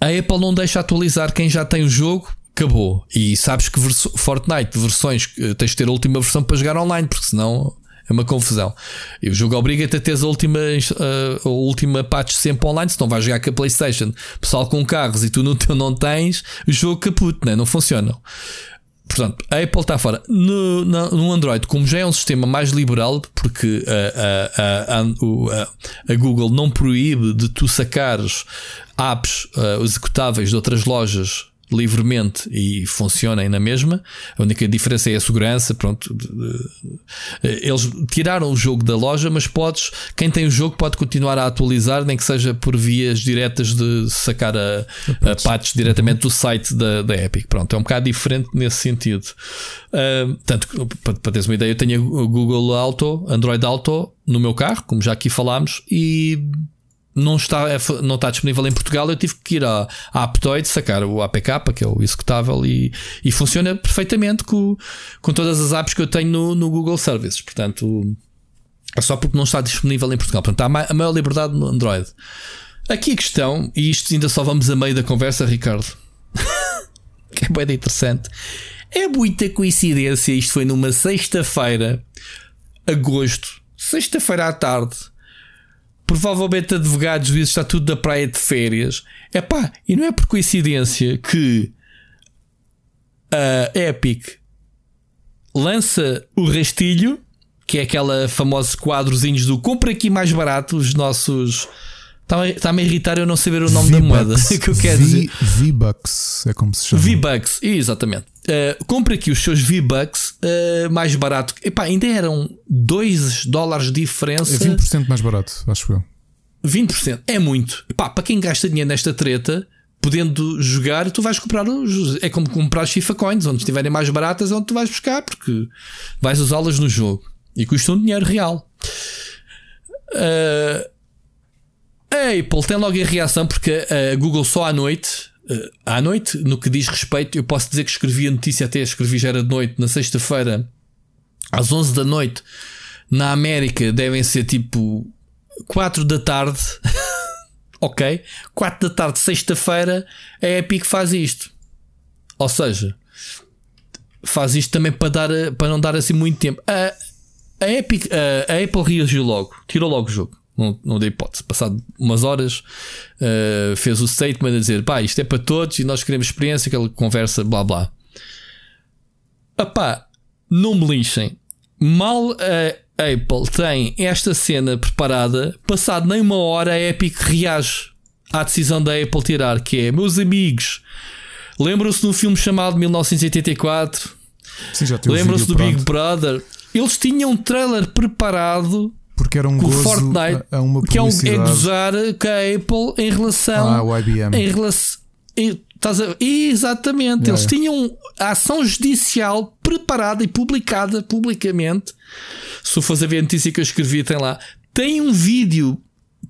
a 0.00 0.06
Apple 0.06 0.38
não 0.38 0.54
deixa 0.54 0.80
atualizar 0.80 1.32
quem 1.32 1.48
já 1.48 1.64
tem 1.64 1.82
o 1.82 1.88
jogo, 1.88 2.28
acabou. 2.54 3.04
E 3.14 3.36
sabes 3.36 3.68
que 3.68 3.80
Fortnite, 3.80 4.78
versões, 4.78 5.28
tens 5.56 5.70
de 5.70 5.76
ter 5.76 5.88
a 5.88 5.90
última 5.90 6.20
versão 6.20 6.42
para 6.42 6.56
jogar 6.56 6.76
online, 6.76 7.06
porque 7.08 7.26
senão 7.26 7.74
é 8.08 8.12
uma 8.12 8.24
confusão. 8.24 8.74
E 9.22 9.30
o 9.30 9.34
jogo 9.34 9.54
obriga-te 9.56 9.96
a 9.96 10.00
ter 10.00 10.20
a 10.20 10.26
última, 10.26 10.58
a 11.44 11.48
última 11.48 12.02
patch 12.02 12.32
sempre 12.32 12.66
online, 12.66 12.90
se 12.90 13.00
não 13.00 13.08
vais 13.08 13.24
jogar 13.24 13.40
com 13.40 13.50
a 13.50 13.52
PlayStation. 13.52 14.12
Pessoal 14.40 14.68
com 14.68 14.84
carros 14.84 15.22
e 15.22 15.30
tu 15.30 15.42
no 15.42 15.54
teu 15.54 15.76
não 15.76 15.94
tens, 15.94 16.42
o 16.66 16.72
jogo 16.72 17.00
caput, 17.00 17.38
né? 17.44 17.54
não 17.54 17.64
funciona. 17.64 18.16
Portanto, 19.10 19.44
a 19.50 19.56
Apple 19.56 19.80
está 19.80 19.98
fora. 19.98 20.22
No, 20.28 20.84
no, 20.84 21.32
Android, 21.32 21.66
como 21.66 21.84
já 21.84 21.98
é 21.98 22.06
um 22.06 22.12
sistema 22.12 22.46
mais 22.46 22.70
liberal, 22.70 23.20
porque 23.34 23.84
a, 23.84 24.62
a, 24.62 25.00
a, 25.00 26.12
a 26.12 26.14
Google 26.14 26.48
não 26.48 26.70
proíbe 26.70 27.34
de 27.34 27.48
tu 27.48 27.66
sacares 27.66 28.44
apps 28.96 29.48
uh, 29.56 29.82
executáveis 29.82 30.50
de 30.50 30.56
outras 30.56 30.84
lojas 30.84 31.49
livremente 31.72 32.48
e 32.50 32.86
funcionem 32.86 33.48
na 33.48 33.60
mesma. 33.60 34.02
A 34.38 34.42
única 34.42 34.66
diferença 34.66 35.10
é 35.10 35.16
a 35.16 35.20
segurança. 35.20 35.74
Pronto, 35.74 36.16
eles 37.42 37.90
tiraram 38.12 38.50
o 38.50 38.56
jogo 38.56 38.84
da 38.84 38.96
loja, 38.96 39.30
mas 39.30 39.46
podes, 39.46 39.90
quem 40.16 40.30
tem 40.30 40.46
o 40.46 40.50
jogo 40.50 40.76
pode 40.76 40.96
continuar 40.96 41.38
a 41.38 41.46
atualizar, 41.46 42.04
nem 42.04 42.16
que 42.16 42.24
seja 42.24 42.54
por 42.54 42.76
vias 42.76 43.20
diretas 43.20 43.74
de 43.74 44.08
sacar 44.08 44.56
a, 44.56 44.86
a 45.22 45.36
patch 45.42 45.74
diretamente 45.74 46.20
do 46.20 46.30
site 46.30 46.74
da, 46.74 47.02
da 47.02 47.14
Epic. 47.14 47.46
Pronto, 47.48 47.74
é 47.74 47.78
um 47.78 47.82
bocado 47.82 48.06
diferente 48.06 48.48
nesse 48.54 48.76
sentido. 48.76 49.24
Uh, 49.88 50.36
tanto 50.44 50.66
para, 51.02 51.14
para 51.14 51.32
teres 51.32 51.46
uma 51.46 51.54
ideia, 51.54 51.70
eu 51.70 51.76
tenho 51.76 52.04
o 52.04 52.28
Google 52.28 52.74
Auto, 52.74 53.24
Android 53.28 53.64
Auto 53.64 54.12
no 54.26 54.38
meu 54.38 54.54
carro, 54.54 54.84
como 54.86 55.02
já 55.02 55.12
aqui 55.12 55.28
falámos, 55.28 55.82
e 55.90 56.38
não 57.14 57.36
está, 57.36 57.66
não 58.02 58.14
está 58.14 58.30
disponível 58.30 58.66
em 58.66 58.72
Portugal, 58.72 59.08
eu 59.10 59.16
tive 59.16 59.34
que 59.42 59.56
ir 59.56 59.64
à, 59.64 59.88
à 60.12 60.24
Aptoid 60.24 60.66
sacar 60.68 61.02
o 61.02 61.20
APK, 61.22 61.72
que 61.74 61.84
é 61.84 61.86
o 61.86 62.02
executável, 62.02 62.64
e, 62.64 62.92
e 63.24 63.32
funciona 63.32 63.74
perfeitamente 63.74 64.44
com, 64.44 64.76
com 65.20 65.32
todas 65.32 65.60
as 65.60 65.72
apps 65.72 65.94
que 65.94 66.02
eu 66.02 66.06
tenho 66.06 66.30
no, 66.30 66.54
no 66.54 66.70
Google 66.70 66.96
Services. 66.96 67.40
Portanto, 67.40 68.16
é 68.96 69.00
só 69.00 69.16
porque 69.16 69.36
não 69.36 69.44
está 69.44 69.60
disponível 69.60 70.12
em 70.12 70.16
Portugal. 70.16 70.42
Portanto, 70.42 70.60
há 70.76 70.86
a 70.90 70.94
maior 70.94 71.12
liberdade 71.12 71.52
no 71.52 71.66
Android. 71.66 72.06
Aqui 72.88 73.12
a 73.12 73.16
questão, 73.16 73.70
e 73.74 73.90
isto 73.90 74.12
ainda 74.12 74.28
só 74.28 74.42
vamos 74.42 74.70
a 74.70 74.76
meio 74.76 74.94
da 74.94 75.02
conversa, 75.02 75.44
Ricardo, 75.44 75.86
que 77.32 77.44
é 77.46 77.64
bem 77.66 77.76
interessante. 77.76 78.28
É 78.90 79.06
muita 79.06 79.48
coincidência, 79.50 80.32
isto 80.32 80.52
foi 80.52 80.64
numa 80.64 80.92
sexta-feira, 80.92 82.04
agosto, 82.86 83.60
sexta-feira 83.76 84.48
à 84.48 84.52
tarde 84.52 84.96
provavelmente 86.10 86.74
advogados, 86.74 87.28
juízes, 87.28 87.50
está 87.50 87.62
tudo 87.62 87.86
da 87.86 87.96
praia 87.96 88.26
de 88.26 88.36
férias. 88.36 89.04
É 89.32 89.40
pá, 89.40 89.72
e 89.86 89.94
não 89.94 90.04
é 90.04 90.10
por 90.10 90.26
coincidência 90.26 91.16
que 91.18 91.72
a 93.30 93.78
Epic 93.78 94.26
lança 95.54 96.26
o 96.34 96.50
rastilho, 96.50 97.20
que 97.64 97.78
é 97.78 97.82
aquela 97.82 98.28
famosa 98.28 98.76
quadrozinhos 98.76 99.46
do 99.46 99.60
compra 99.60 99.92
aqui 99.92 100.10
mais 100.10 100.32
barato, 100.32 100.76
os 100.76 100.94
nossos. 100.94 101.68
Está-me 102.28 102.82
a 102.82 102.84
irritar 102.84 103.16
eu 103.16 103.26
não 103.26 103.36
saber 103.36 103.62
o 103.62 103.70
nome 103.70 103.92
da 103.92 104.00
moeda. 104.00 104.34
que 104.60 104.68
eu 104.68 104.74
quero 104.74 104.98
dizer. 104.98 105.30
V-Bucks 105.40 106.44
é 106.48 106.52
como 106.52 106.74
se 106.74 106.86
chama. 106.86 107.02
V-Bucks, 107.02 107.60
exatamente. 107.62 108.26
Uh, 108.48 108.84
compra 108.86 109.14
aqui 109.14 109.30
os 109.30 109.42
seus 109.42 109.60
V-Bucks 109.60 110.30
uh, 110.30 110.90
mais 110.90 111.14
barato. 111.14 111.54
Epá, 111.62 111.84
ainda 111.84 112.06
eram 112.06 112.48
2 112.68 113.46
dólares 113.46 113.86
de 113.86 114.00
diferença. 114.00 114.64
É 114.64 114.68
20% 114.68 115.08
mais 115.08 115.20
barato, 115.20 115.64
acho 115.66 115.92
eu. 115.92 116.04
20% 116.64 117.20
é 117.26 117.38
muito. 117.38 117.84
Epá, 117.88 118.08
para 118.08 118.24
quem 118.24 118.40
gasta 118.40 118.68
dinheiro 118.68 118.88
nesta 118.88 119.12
treta, 119.12 119.66
podendo 120.00 120.60
jogar, 120.60 121.10
tu 121.10 121.20
vais 121.22 121.38
comprar 121.38 121.68
os. 121.68 122.22
É 122.22 122.28
como 122.28 122.48
comprar 122.48 122.86
FIFA 122.86 123.14
Coins, 123.14 123.46
onde 123.46 123.58
estiverem 123.58 123.90
mais 123.90 124.08
baratas, 124.08 124.50
é 124.50 124.54
onde 124.54 124.66
tu 124.66 124.74
vais 124.74 124.88
buscar, 124.88 125.22
porque 125.22 125.68
vais 126.20 126.40
usá-las 126.40 126.78
no 126.78 126.88
jogo 126.88 127.22
e 127.56 127.66
custam 127.66 127.98
dinheiro 127.98 128.24
real. 128.24 128.68
Uh, 130.14 130.88
a 132.12 132.38
Apple 132.38 132.66
tem 132.66 132.76
logo 132.76 133.00
a 133.00 133.04
reação 133.04 133.46
porque 133.46 133.86
a 133.88 134.16
Google 134.16 134.44
só 134.44 134.64
à 134.64 134.72
noite, 134.72 135.30
à 135.84 136.00
noite, 136.00 136.38
no 136.38 136.58
que 136.58 136.70
diz 136.70 136.86
respeito, 136.86 137.36
eu 137.36 137.44
posso 137.44 137.68
dizer 137.70 137.84
que 137.84 137.90
escrevi 137.90 138.28
a 138.28 138.30
notícia 138.30 138.66
até 138.66 138.80
escrevi 138.80 139.18
já 139.18 139.30
era 139.30 139.42
de 139.42 139.48
noite, 139.48 139.74
na 139.78 139.88
sexta-feira, 139.88 140.68
às 141.50 141.72
11 141.72 141.94
da 141.94 142.04
noite, 142.04 142.42
na 143.10 143.32
América 143.32 143.92
devem 143.92 144.22
ser 144.22 144.44
tipo 144.44 145.06
4 145.66 146.04
da 146.04 146.18
tarde. 146.18 146.60
ok? 147.80 148.22
4 148.54 148.88
da 148.88 148.94
tarde, 148.94 149.18
sexta-feira, 149.18 150.06
a 150.40 150.46
Epic 150.46 150.84
faz 150.84 151.12
isto. 151.12 151.50
Ou 152.38 152.48
seja, 152.48 152.94
faz 154.22 154.54
isto 154.54 154.70
também 154.70 154.92
para, 154.92 155.08
dar, 155.08 155.28
para 155.56 155.68
não 155.68 155.80
dar 155.80 155.96
assim 155.96 156.12
muito 156.12 156.38
tempo. 156.38 156.62
A, 156.66 156.94
a, 157.64 157.72
Epic, 157.72 158.06
a, 158.12 158.52
a 158.52 158.64
Apple 158.64 158.82
reagiu 158.82 159.22
logo, 159.22 159.54
tirou 159.66 159.90
logo 159.90 160.08
o 160.08 160.12
jogo. 160.12 160.39
Não, 160.60 160.78
não 160.84 160.98
dei 160.98 161.08
hipótese. 161.08 161.42
Passado 161.42 161.82
umas 161.98 162.22
horas, 162.22 162.62
uh, 163.20 163.76
fez 163.76 164.00
o 164.00 164.06
statement 164.06 164.56
a 164.56 164.58
dizer: 164.58 164.84
pá, 164.84 165.02
isto 165.02 165.20
é 165.20 165.24
para 165.24 165.38
todos 165.38 165.78
e 165.78 165.84
nós 165.84 166.04
queremos 166.04 166.26
experiência. 166.26 166.68
Aquela 166.68 166.88
conversa, 166.88 167.42
blá 167.42 167.64
blá. 167.64 167.90
Apá, 169.56 170.06
não 170.50 170.74
me 170.74 170.86
lixem. 170.86 171.38
Mal 171.78 172.32
a 172.32 172.90
Apple 173.02 173.50
tem 173.50 173.94
esta 173.98 174.34
cena 174.34 174.76
preparada, 174.76 175.58
passado 175.66 176.06
nem 176.06 176.20
uma 176.20 176.36
hora, 176.36 176.72
a 176.72 176.78
Epic 176.78 177.18
reage 177.22 177.92
à 178.30 178.42
decisão 178.42 178.82
da 178.82 178.92
Apple 179.00 179.22
tirar, 179.22 179.60
que 179.60 179.78
é, 179.78 179.90
meus 179.90 180.18
amigos, 180.18 180.82
lembram-se 181.58 182.02
de 182.02 182.06
um 182.06 182.12
filme 182.12 182.36
chamado 182.36 182.76
1984? 182.76 184.14
Lembram-se 185.06 185.46
do 185.46 185.54
Big 185.54 185.82
Brother? 185.82 186.42
Eles 186.74 186.98
tinham 186.98 187.30
um 187.30 187.36
trailer 187.36 187.88
preparado 187.88 188.94
porque 189.30 189.38
era 189.38 189.48
um 189.48 189.56
gozo 189.58 189.72
Fortnite, 189.74 190.42
a, 190.50 190.56
a 190.56 190.60
uma 190.60 190.82
que 190.82 190.98
é, 190.98 191.02
um, 191.02 191.08
é 191.08 191.36
gozar 191.36 191.92
com 191.92 192.26
a 192.28 192.56
Apple 192.56 193.04
em 193.04 193.10
relação 193.10 193.68
Ah, 193.68 193.82
o 193.82 193.96
IBM. 193.96 194.36
em 194.36 194.48
relação 194.48 194.98
em- 195.36 195.60
estás 195.76 196.00
a- 196.00 196.16
exatamente, 196.18 197.28
Yeah. 197.28 197.28
eles 197.30 197.46
tinham 197.46 197.96
a 198.18 198.30
ação 198.32 198.64
judicial 198.64 199.56
preparada 199.62 200.24
e 200.24 200.26
publicada 200.26 201.00
publicamente. 201.02 201.92
Se 202.64 202.74
tu 202.74 202.82
fores 202.82 203.02
a 203.02 203.06
ver 203.06 203.18
a 203.18 203.22
notícia 203.22 203.52
que 203.52 203.60
eu 203.60 203.62
escrevi, 203.62 204.02
tem 204.02 204.18
lá. 204.18 204.38
Tem 204.74 205.00
um 205.00 205.12
vídeo 205.12 205.80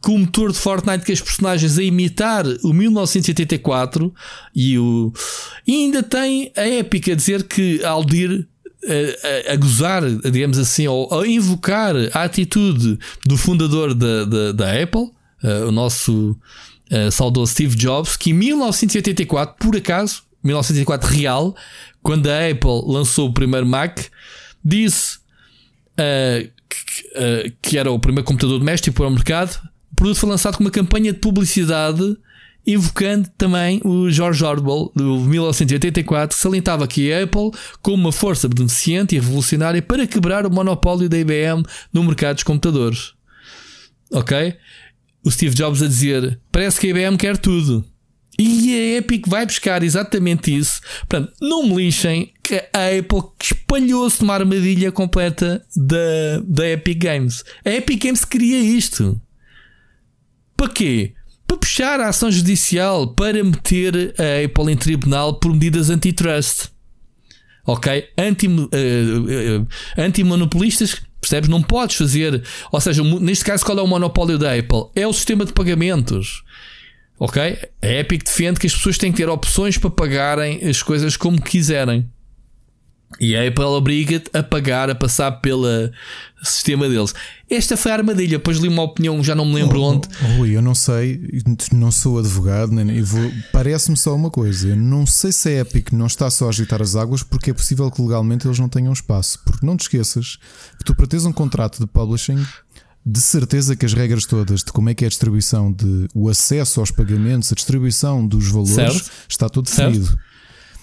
com 0.02 0.14
o 0.14 0.18
motor 0.20 0.52
de 0.52 0.58
Fortnite 0.58 1.04
que 1.04 1.12
as 1.12 1.20
personagens 1.20 1.78
a 1.78 1.82
imitar 1.82 2.44
o 2.62 2.72
1984 2.72 4.14
e 4.54 4.78
o 4.78 5.12
e 5.66 5.72
ainda 5.84 6.02
tem 6.02 6.52
a 6.56 6.62
épica 6.68 7.12
a 7.12 7.16
dizer 7.16 7.42
que 7.48 7.82
Aldir 7.84 8.46
a, 8.84 9.52
a, 9.52 9.56
gozar, 9.56 10.02
digamos 10.30 10.58
assim, 10.58 10.86
ou 10.86 11.20
a 11.20 11.26
invocar 11.26 11.94
a 12.12 12.22
atitude 12.24 12.98
do 13.24 13.36
fundador 13.36 13.94
da, 13.94 14.24
da, 14.24 14.52
da 14.52 14.82
Apple, 14.82 15.10
eh, 15.42 15.64
o 15.64 15.72
nosso 15.72 16.36
eh, 16.90 17.10
saudoso 17.10 17.52
Steve 17.52 17.76
Jobs, 17.76 18.16
que 18.16 18.30
em 18.30 18.34
1984, 18.34 19.56
por 19.58 19.76
acaso, 19.76 20.22
1984 20.42 21.08
real, 21.08 21.54
quando 22.02 22.28
a 22.28 22.48
Apple 22.48 22.82
lançou 22.86 23.28
o 23.28 23.32
primeiro 23.32 23.66
Mac, 23.66 24.00
disse 24.64 25.18
eh, 25.96 26.48
que, 26.68 27.54
que 27.62 27.78
era 27.78 27.90
o 27.90 27.98
primeiro 27.98 28.26
computador 28.26 28.58
doméstico 28.58 28.96
para 28.96 29.06
o 29.06 29.10
mercado. 29.10 29.60
O 29.92 29.96
produto 29.96 30.18
foi 30.18 30.28
lançado 30.30 30.56
com 30.56 30.64
uma 30.64 30.70
campanha 30.70 31.12
de 31.12 31.18
publicidade 31.18 32.16
invocando 32.66 33.28
também 33.36 33.80
o 33.84 34.10
George 34.10 34.44
Orwell 34.44 34.92
do 34.94 35.20
1984, 35.20 36.36
salientava 36.36 36.86
que 36.86 37.12
a 37.12 37.22
Apple 37.22 37.50
como 37.82 38.04
uma 38.04 38.12
força 38.12 38.48
beneficente 38.48 39.14
e 39.14 39.18
revolucionária 39.18 39.82
para 39.82 40.06
quebrar 40.06 40.46
o 40.46 40.50
monopólio 40.50 41.08
da 41.08 41.18
IBM 41.18 41.64
no 41.92 42.04
mercado 42.04 42.36
dos 42.36 42.44
computadores. 42.44 43.12
Ok? 44.12 44.56
O 45.24 45.30
Steve 45.30 45.54
Jobs 45.54 45.82
a 45.82 45.86
dizer: 45.86 46.40
parece 46.50 46.80
que 46.80 46.86
a 46.86 46.90
IBM 46.90 47.16
quer 47.16 47.36
tudo. 47.36 47.84
E 48.38 48.74
a 48.74 48.98
Epic 48.98 49.26
vai 49.28 49.44
buscar 49.44 49.82
exatamente 49.82 50.56
isso. 50.56 50.80
Portanto, 51.00 51.30
não 51.42 51.62
me 51.68 51.76
lixem 51.76 52.32
que 52.42 52.54
a 52.54 52.98
Apple 52.98 53.28
espalhou-se 53.38 54.22
numa 54.22 54.32
armadilha 54.32 54.90
completa 54.90 55.62
da, 55.76 56.40
da 56.42 56.70
Epic 56.70 57.02
Games. 57.02 57.44
A 57.62 57.70
Epic 57.70 58.02
Games 58.02 58.24
queria 58.24 58.58
isto. 58.58 59.20
Para 60.56 60.70
quê? 60.70 61.12
Para 61.50 61.56
puxar 61.56 61.98
a 61.98 62.08
ação 62.08 62.30
judicial 62.30 63.08
para 63.08 63.42
meter 63.42 64.14
a 64.16 64.44
Apple 64.44 64.72
em 64.72 64.76
tribunal 64.76 65.34
por 65.34 65.52
medidas 65.52 65.90
antitrust. 65.90 66.68
Ok? 67.66 68.08
Anti, 68.16 68.46
uh, 68.46 68.62
uh, 68.62 69.68
Anti-monopolistas, 69.98 70.94
percebes? 71.20 71.50
Não 71.50 71.60
podes 71.60 71.96
fazer. 71.96 72.40
Ou 72.70 72.80
seja, 72.80 73.02
neste 73.02 73.44
caso, 73.44 73.66
qual 73.66 73.76
é 73.80 73.82
o 73.82 73.86
monopólio 73.88 74.38
da 74.38 74.54
Apple? 74.54 74.90
É 74.94 75.08
o 75.08 75.12
sistema 75.12 75.44
de 75.44 75.52
pagamentos. 75.52 76.44
Ok? 77.18 77.42
A 77.82 77.86
Epic 77.88 78.22
defende 78.22 78.60
que 78.60 78.68
as 78.68 78.76
pessoas 78.76 78.96
têm 78.96 79.10
que 79.10 79.18
ter 79.18 79.28
opções 79.28 79.76
para 79.76 79.90
pagarem 79.90 80.64
as 80.64 80.84
coisas 80.84 81.16
como 81.16 81.42
quiserem. 81.42 82.08
E 83.18 83.34
a 83.36 83.46
Apple 83.46 83.64
obriga-te 83.64 84.30
a 84.32 84.42
pagar, 84.42 84.88
a 84.88 84.94
passar 84.94 85.32
pelo 85.40 85.66
sistema 86.42 86.88
deles. 86.88 87.12
Esta 87.50 87.76
foi 87.76 87.90
a 87.90 87.94
armadilha. 87.94 88.38
Depois 88.38 88.58
li 88.58 88.68
uma 88.68 88.82
opinião, 88.82 89.22
já 89.22 89.34
não 89.34 89.44
me 89.44 89.54
lembro 89.56 89.80
Oh, 89.80 89.90
onde. 89.92 90.08
Rui, 90.36 90.56
eu 90.56 90.62
não 90.62 90.74
sei, 90.74 91.20
não 91.72 91.90
sou 91.90 92.18
advogado, 92.20 92.72
parece-me 93.52 93.96
só 93.96 94.14
uma 94.14 94.30
coisa. 94.30 94.68
Eu 94.68 94.76
não 94.76 95.06
sei 95.06 95.32
se 95.32 95.48
a 95.48 95.60
Epic 95.60 95.92
não 95.92 96.06
está 96.06 96.30
só 96.30 96.46
a 96.46 96.48
agitar 96.50 96.80
as 96.80 96.94
águas 96.94 97.22
porque 97.22 97.50
é 97.50 97.54
possível 97.54 97.90
que 97.90 98.00
legalmente 98.00 98.46
eles 98.46 98.58
não 98.58 98.68
tenham 98.68 98.92
espaço. 98.92 99.40
Porque 99.44 99.66
não 99.66 99.76
te 99.76 99.82
esqueças 99.82 100.38
que 100.78 100.84
tu 100.84 100.94
para 100.94 101.06
teres 101.06 101.26
um 101.26 101.32
contrato 101.32 101.80
de 101.80 101.86
publishing, 101.88 102.42
de 103.04 103.20
certeza 103.20 103.74
que 103.74 103.84
as 103.84 103.92
regras 103.92 104.24
todas 104.24 104.62
de 104.62 104.72
como 104.72 104.88
é 104.88 104.94
que 104.94 105.04
é 105.04 105.06
a 105.06 105.10
distribuição, 105.10 105.72
de 105.72 106.06
o 106.14 106.28
acesso 106.28 106.80
aos 106.80 106.90
pagamentos, 106.90 107.50
a 107.50 107.54
distribuição 107.54 108.24
dos 108.26 108.48
valores, 108.48 108.74
Certo. 108.74 109.10
está 109.28 109.48
tudo 109.48 109.68
Certo. 109.68 110.16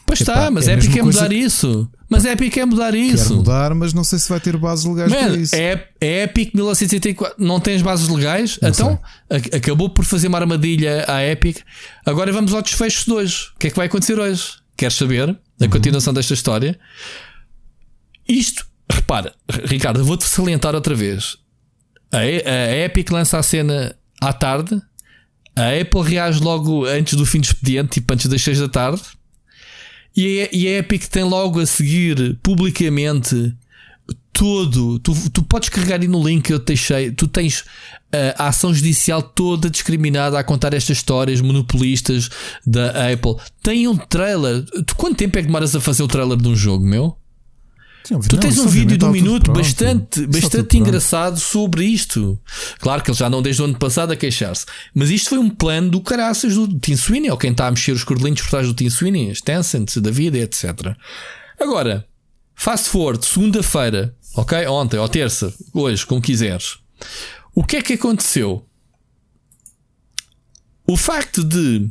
Pois 0.07 0.21
Epá, 0.21 0.31
está, 0.31 0.51
mas 0.51 0.67
é 0.69 0.71
a 0.71 0.77
Epic 0.77 0.91
quer 0.93 1.01
coisa 1.03 1.21
mudar 1.23 1.35
isso. 1.35 1.91
Mas 2.09 2.25
a 2.25 2.31
Epic 2.31 2.53
quer 2.53 2.65
mudar 2.65 2.93
Quer 2.93 2.97
isso. 2.99 3.35
mudar, 3.35 3.75
mas 3.75 3.93
não 3.93 4.05
sei 4.05 4.17
se 4.17 4.29
vai 4.29 4.39
ter 4.39 4.55
bases 4.55 4.85
legais 4.85 5.11
Man, 5.11 5.17
para 5.17 5.35
isso. 5.35 5.53
é, 5.55 5.87
é 5.99 6.23
Epic 6.23 6.53
1984 6.53 7.35
não 7.37 7.59
tem 7.59 7.75
as 7.75 7.81
bases 7.81 8.07
legais, 8.07 8.57
então 8.63 8.97
a- 9.29 9.57
acabou 9.57 9.89
por 9.89 10.05
fazer 10.05 10.27
uma 10.29 10.37
armadilha 10.39 11.03
à 11.09 11.21
Epic. 11.25 11.57
Agora 12.05 12.31
vamos 12.31 12.53
ao 12.53 12.61
desfecho 12.61 13.03
de 13.05 13.11
hoje. 13.11 13.47
O 13.55 13.59
que 13.59 13.67
é 13.67 13.69
que 13.69 13.75
vai 13.75 13.87
acontecer 13.87 14.17
hoje? 14.17 14.53
Queres 14.77 14.95
saber 14.95 15.37
a 15.59 15.67
continuação 15.67 16.13
desta 16.13 16.33
história? 16.33 16.79
Isto, 18.27 18.65
repara, 18.89 19.33
Ricardo, 19.65 20.03
vou-te 20.03 20.23
salientar 20.23 20.73
outra 20.75 20.95
vez. 20.95 21.37
A, 22.11 22.19
a 22.19 22.77
Epic 22.85 23.09
lança 23.11 23.37
a 23.37 23.43
cena 23.43 23.95
à 24.21 24.31
tarde, 24.31 24.81
a 25.55 25.69
Apple 25.81 26.01
reage 26.03 26.39
logo 26.41 26.85
antes 26.85 27.15
do 27.15 27.25
fim 27.25 27.39
do 27.39 27.45
expediente, 27.45 27.89
tipo 27.93 28.13
antes 28.13 28.27
das 28.27 28.41
6 28.41 28.59
da 28.59 28.69
tarde. 28.69 29.01
E 30.17 30.41
a, 30.41 30.49
e 30.51 30.67
a 30.67 30.79
Epic 30.79 31.05
tem 31.05 31.23
logo 31.23 31.59
a 31.59 31.65
seguir 31.67 32.39
publicamente 32.41 33.55
todo. 34.33 34.97
Tu, 34.99 35.13
tu 35.31 35.43
podes 35.43 35.69
carregar 35.69 36.01
aí 36.01 36.07
no 36.07 36.27
link 36.27 36.45
que 36.45 36.53
eu 36.53 36.59
te 36.59 36.65
deixei. 36.65 37.11
Tu 37.11 37.27
tens 37.27 37.61
uh, 37.61 38.33
a 38.35 38.47
ação 38.47 38.73
judicial 38.73 39.21
toda 39.21 39.69
discriminada 39.69 40.39
a 40.39 40.43
contar 40.43 40.73
estas 40.73 40.97
histórias 40.97 41.39
monopolistas 41.39 42.29
da 42.65 43.11
Apple. 43.11 43.35
Tem 43.61 43.87
um 43.87 43.95
trailer. 43.95 44.63
Tu, 44.63 44.95
quanto 44.95 45.17
tempo 45.17 45.37
é 45.37 45.41
que 45.41 45.47
demoras 45.47 45.75
a 45.75 45.79
fazer 45.79 46.01
o 46.01 46.07
trailer 46.07 46.37
de 46.37 46.47
um 46.47 46.55
jogo, 46.55 46.83
meu? 46.83 47.15
Sim, 48.03 48.19
Tu 48.19 48.35
não, 48.35 48.41
tens 48.41 48.57
um 48.57 48.67
vídeo 48.67 48.95
obviamente 48.95 48.99
de 48.99 49.05
um 49.05 49.11
minuto 49.11 49.51
bastante, 49.51 50.21
tudo 50.21 50.39
bastante 50.39 50.77
engraçado 50.77 51.39
sobre 51.39 51.83
isto. 51.85 52.39
Claro 52.79 53.03
que 53.03 53.11
ele 53.11 53.17
já 53.17 53.29
não 53.29 53.41
desde 53.41 53.61
o 53.61 53.65
ano 53.65 53.77
passado 53.77 54.11
a 54.11 54.15
queixar-se. 54.15 54.65
Mas 54.93 55.09
isto 55.09 55.29
foi 55.29 55.37
um 55.37 55.49
plano 55.49 55.89
do 55.89 56.01
caraças 56.01 56.55
do 56.55 56.79
Tim 56.79 56.95
Sweeney, 56.95 57.29
ou 57.29 57.37
quem 57.37 57.51
está 57.51 57.67
a 57.67 57.71
mexer 57.71 57.91
os 57.91 58.03
cordelinhos 58.03 58.41
por 58.41 58.49
trás 58.49 58.67
do 58.67 58.73
Tim 58.73 58.89
Sweeney, 58.89 59.31
as 59.31 59.41
Tencent, 59.41 59.97
da 59.97 60.09
vida, 60.09 60.37
etc. 60.37 60.95
Agora, 61.59 62.07
fast 62.55 62.89
forward, 62.89 63.25
segunda-feira, 63.25 64.15
ok? 64.35 64.65
Ontem, 64.67 64.97
ou 64.97 65.09
terça, 65.09 65.53
hoje, 65.73 66.05
como 66.05 66.21
quiseres. 66.21 66.77
O 67.53 67.63
que 67.63 67.75
é 67.75 67.81
que 67.81 67.93
aconteceu? 67.93 68.65
O 70.87 70.95
facto 70.95 71.43
de 71.43 71.89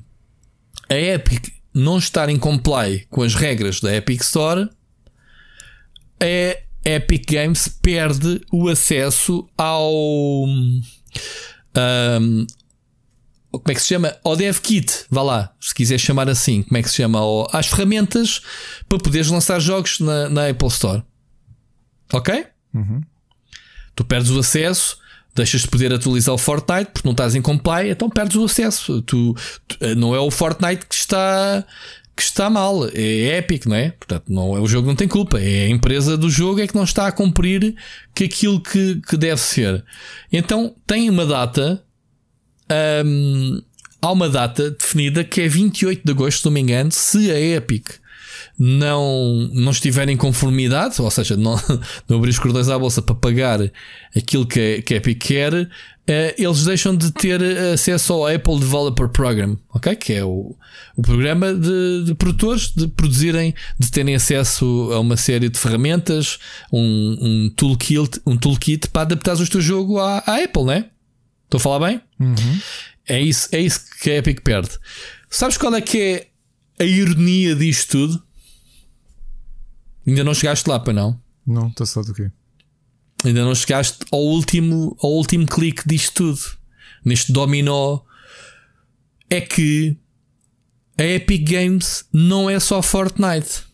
a 0.89 0.95
Epic 0.95 1.49
não 1.75 1.99
estar 1.99 2.29
em 2.29 2.39
comply 2.39 3.07
com 3.11 3.23
as 3.23 3.35
regras 3.35 3.81
da 3.81 3.95
Epic 3.95 4.23
Store 4.23 4.71
a 6.21 6.89
Epic 6.89 7.29
Games 7.31 7.69
perde 7.83 8.41
o 8.53 8.69
acesso 8.69 9.49
ao. 9.57 10.45
ahm, 11.75 12.47
como 13.51 13.65
é 13.69 13.75
que 13.75 13.81
se 13.81 13.89
chama? 13.89 14.15
Ao 14.23 14.37
Dev 14.37 14.59
Kit, 14.59 15.05
vá 15.11 15.23
lá, 15.23 15.55
se 15.61 15.75
quiser 15.75 15.99
chamar 15.99 16.29
assim, 16.29 16.63
como 16.63 16.77
é 16.77 16.83
que 16.83 16.91
se 16.91 16.97
chama? 16.97 17.19
Ao- 17.21 17.49
às 17.57 17.67
ferramentas 17.69 18.41
para 18.89 18.99
poderes 18.99 19.29
lançar 19.29 19.59
jogos 19.61 19.99
na, 20.01 20.29
na 20.29 20.49
Apple 20.49 20.69
Store. 20.69 21.03
Ok? 22.13 22.47
Uhum. 22.75 23.01
Tu 23.95 24.05
perdes 24.05 24.31
o 24.31 24.39
acesso, 24.41 24.99
deixas 25.35 25.63
de 25.63 25.69
poder 25.69 25.91
atualizar 25.93 26.35
o 26.35 26.39
Fortnite 26.39 26.91
porque 26.93 27.09
não 27.09 27.13
estás 27.13 27.35
em 27.35 27.41
comply, 27.41 27.89
então 27.91 28.11
perdes 28.11 28.37
o 28.37 28.45
acesso. 28.45 29.01
Tu, 29.03 29.33
tu, 29.67 29.77
eh, 29.81 29.95
não 29.95 30.15
é 30.15 30.19
o 30.21 30.31
Fortnite 30.31 30.85
que 30.87 30.95
está 30.95 31.65
que 32.17 32.23
está 32.23 32.49
mal, 32.49 32.89
é 32.95 33.37
Epic, 33.37 33.67
não 33.67 33.77
é? 33.77 33.91
Portanto, 33.91 34.25
não 34.29 34.57
é 34.57 34.61
o 34.61 34.67
jogo 34.67 34.89
não 34.89 34.97
tem 34.97 35.07
culpa, 35.07 35.39
é 35.39 35.67
a 35.67 35.69
empresa 35.69 36.17
do 36.17 36.31
jogo 36.31 36.61
é 36.61 36.67
que 36.67 36.75
não 36.75 36.85
está 36.85 37.07
a 37.07 37.13
cumprir 37.13 37.77
que 38.15 38.25
aquilo 38.25 38.59
que, 38.59 39.03
que 39.07 39.19
deve 39.19 39.41
ser. 39.41 39.85
Então 40.33 40.75
tem 40.87 41.11
uma 41.11 41.27
data, 41.27 41.85
hum, 43.05 43.61
há 44.01 44.11
uma 44.11 44.31
data 44.31 44.71
definida 44.71 45.23
que 45.23 45.43
é 45.43 45.49
28 45.49 46.03
de 46.03 46.11
agosto, 46.11 46.39
se 46.39 46.45
não 46.47 46.53
me 46.53 46.61
engano, 46.61 46.91
se 46.91 47.31
a 47.31 47.39
Epic 47.39 47.87
não, 48.59 49.49
não 49.53 49.71
estiver 49.71 50.09
em 50.09 50.17
conformidade, 50.17 51.01
ou 51.01 51.11
seja, 51.11 51.37
não, 51.37 51.57
não 52.09 52.19
abrir 52.19 52.31
os 52.31 52.39
cordões 52.39 52.69
à 52.69 52.79
bolsa 52.79 53.03
para 53.03 53.15
pagar 53.15 53.61
aquilo 54.17 54.47
que, 54.47 54.83
que 54.83 54.95
a 54.95 54.97
Epic 54.97 55.23
quer, 55.23 55.69
eles 56.39 56.65
deixam 56.65 56.97
de 56.97 57.13
ter 57.13 57.43
acesso 57.75 58.13
ao 58.13 58.27
Apple 58.27 58.61
Developer 58.61 59.09
Program, 59.09 59.59
ok? 59.75 59.95
Que 59.97 60.13
é 60.15 60.25
o, 60.25 60.55
o 60.97 61.03
programa 61.03 61.53
de, 61.53 62.05
de, 62.05 62.15
produtores 62.15 62.73
de 62.75 62.87
produzirem, 62.87 63.55
de 63.79 63.91
terem 63.91 64.15
acesso 64.15 64.91
a 64.93 65.01
uma 65.01 65.17
série 65.17 65.49
de 65.49 65.59
ferramentas, 65.59 66.39
um, 66.73 67.17
um, 67.21 67.51
toolkit, 67.51 68.21
um 68.25 68.37
toolkit 68.37 68.89
para 68.89 69.03
adaptar 69.03 69.35
o 69.35 69.49
teu 69.49 69.61
jogo 69.61 69.99
à, 69.99 70.19
à 70.19 70.45
Apple, 70.45 70.65
né? 70.65 70.87
Estou 71.45 71.59
a 71.59 71.61
falar 71.61 71.89
bem? 71.89 72.01
Uhum. 72.21 72.61
É, 73.09 73.21
isso, 73.21 73.49
é 73.51 73.61
isso 73.61 73.81
que 74.01 74.11
a 74.11 74.17
Epic 74.17 74.43
perde. 74.43 74.71
Sabes 75.29 75.57
qual 75.57 75.75
é 75.75 75.81
que 75.81 75.99
é 75.99 76.27
a 76.79 76.85
ironia 76.85 77.55
disto 77.57 77.91
tudo? 77.91 78.26
Ainda 80.07 80.23
não 80.23 80.35
chegaste 80.35 80.69
lá, 80.69 80.79
para 80.79 80.93
não? 80.93 81.21
Não, 81.47 81.69
está 81.69 81.85
só 81.85 82.03
do 82.03 82.15
quê? 82.15 82.31
Ainda 83.25 83.45
não 83.45 83.55
chegaste 83.55 83.99
ao 84.13 84.21
último, 84.21 84.97
ao 85.03 85.11
último 85.13 85.47
clique 85.47 85.83
disto 85.87 86.15
tudo. 86.15 86.41
Neste 87.05 87.33
dominó. 87.33 88.01
É 89.29 89.41
que 89.41 89.97
a 90.97 91.03
Epic 91.03 91.49
Games 91.51 92.05
não 92.13 92.49
é 92.49 92.61
só 92.61 92.81
Fortnite. 92.81 93.65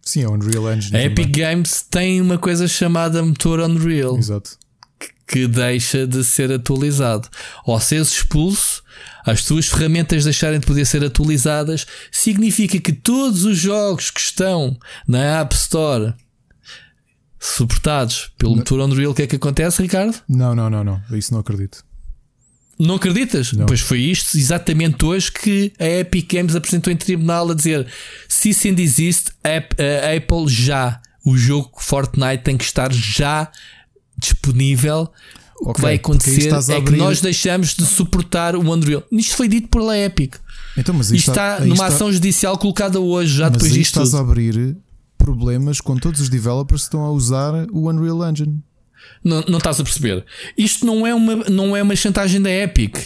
Sim, 0.00 0.22
é 0.22 0.28
Unreal 0.28 0.72
Engine. 0.72 0.96
A 0.96 1.04
Epic 1.04 1.30
Games 1.30 1.86
tem 1.90 2.20
uma 2.20 2.38
coisa 2.38 2.66
chamada 2.66 3.22
motor 3.22 3.60
Unreal. 3.60 4.16
Exato. 4.16 4.58
Que 5.26 5.46
deixa 5.46 6.06
de 6.06 6.24
ser 6.24 6.52
atualizado. 6.52 7.28
Ou 7.64 7.80
seres 7.80 8.12
expulso, 8.12 8.82
as 9.24 9.42
tuas 9.42 9.66
ferramentas 9.66 10.24
deixarem 10.24 10.60
de 10.60 10.66
poder 10.66 10.84
ser 10.84 11.02
atualizadas, 11.04 11.86
significa 12.10 12.78
que 12.78 12.92
todos 12.92 13.44
os 13.44 13.58
jogos 13.58 14.10
que 14.10 14.20
estão 14.20 14.78
na 15.08 15.40
App 15.40 15.54
Store 15.54 16.14
suportados 17.40 18.32
pelo 18.38 18.56
motor 18.56 18.80
Unreal, 18.80 19.12
o 19.12 19.14
que 19.14 19.22
é 19.22 19.26
que 19.26 19.36
acontece, 19.36 19.82
Ricardo? 19.82 20.16
Não, 20.28 20.54
não, 20.54 20.70
não, 20.70 20.82
não. 20.82 21.02
Isso 21.12 21.32
não 21.32 21.40
acredito. 21.40 21.84
Não 22.78 22.96
acreditas? 22.96 23.52
Não. 23.52 23.66
Pois 23.66 23.80
foi 23.80 24.00
isto 24.00 24.36
exatamente 24.36 25.04
hoje 25.04 25.30
que 25.30 25.72
a 25.78 25.86
Epic 26.00 26.32
Games 26.32 26.56
apresentou 26.56 26.92
em 26.92 26.96
tribunal 26.96 27.50
a 27.50 27.54
dizer: 27.54 27.86
se 28.28 28.48
isso 28.50 28.66
ainda 28.66 28.82
existe, 28.82 29.30
a 29.44 30.16
Apple 30.16 30.48
já, 30.48 31.00
o 31.24 31.36
jogo 31.36 31.70
Fortnite 31.78 32.42
tem 32.42 32.56
que 32.56 32.64
estar 32.64 32.92
já 32.92 33.50
disponível. 34.32 35.10
O 35.60 35.70
okay, 35.70 35.74
que 35.74 35.80
vai 35.80 35.94
acontecer 35.94 36.52
é 36.52 36.80
que 36.80 36.90
nós 36.96 37.20
deixamos 37.20 37.74
de 37.74 37.86
suportar 37.86 38.56
o 38.56 38.60
Unreal. 38.60 39.04
Isto 39.10 39.36
foi 39.36 39.48
dito 39.48 39.68
pela 39.68 39.96
Epic. 39.96 40.34
Então, 40.76 40.94
mas 40.94 41.10
isto 41.10 41.30
está, 41.30 41.54
está 41.54 41.64
numa 41.64 41.74
está... 41.74 41.86
ação 41.86 42.12
judicial 42.12 42.58
colocada 42.58 43.00
hoje, 43.00 43.36
já 43.36 43.44
mas 43.44 43.52
depois 43.52 43.72
disto. 43.72 43.90
Estás 43.90 44.10
tudo. 44.10 44.18
a 44.18 44.20
abrir 44.20 44.76
problemas 45.16 45.80
com 45.80 45.96
todos 45.96 46.20
os 46.20 46.28
developers 46.28 46.82
que 46.82 46.86
estão 46.88 47.02
a 47.02 47.10
usar 47.10 47.66
o 47.70 47.88
Unreal 47.88 48.28
Engine. 48.28 48.62
Não, 49.22 49.42
não 49.48 49.58
estás 49.58 49.80
a 49.80 49.84
perceber? 49.84 50.24
Isto 50.56 50.84
não 50.84 51.06
é, 51.06 51.14
uma, 51.14 51.36
não 51.48 51.76
é 51.76 51.82
uma 51.82 51.96
chantagem 51.96 52.42
da 52.42 52.50
Epic. 52.50 52.96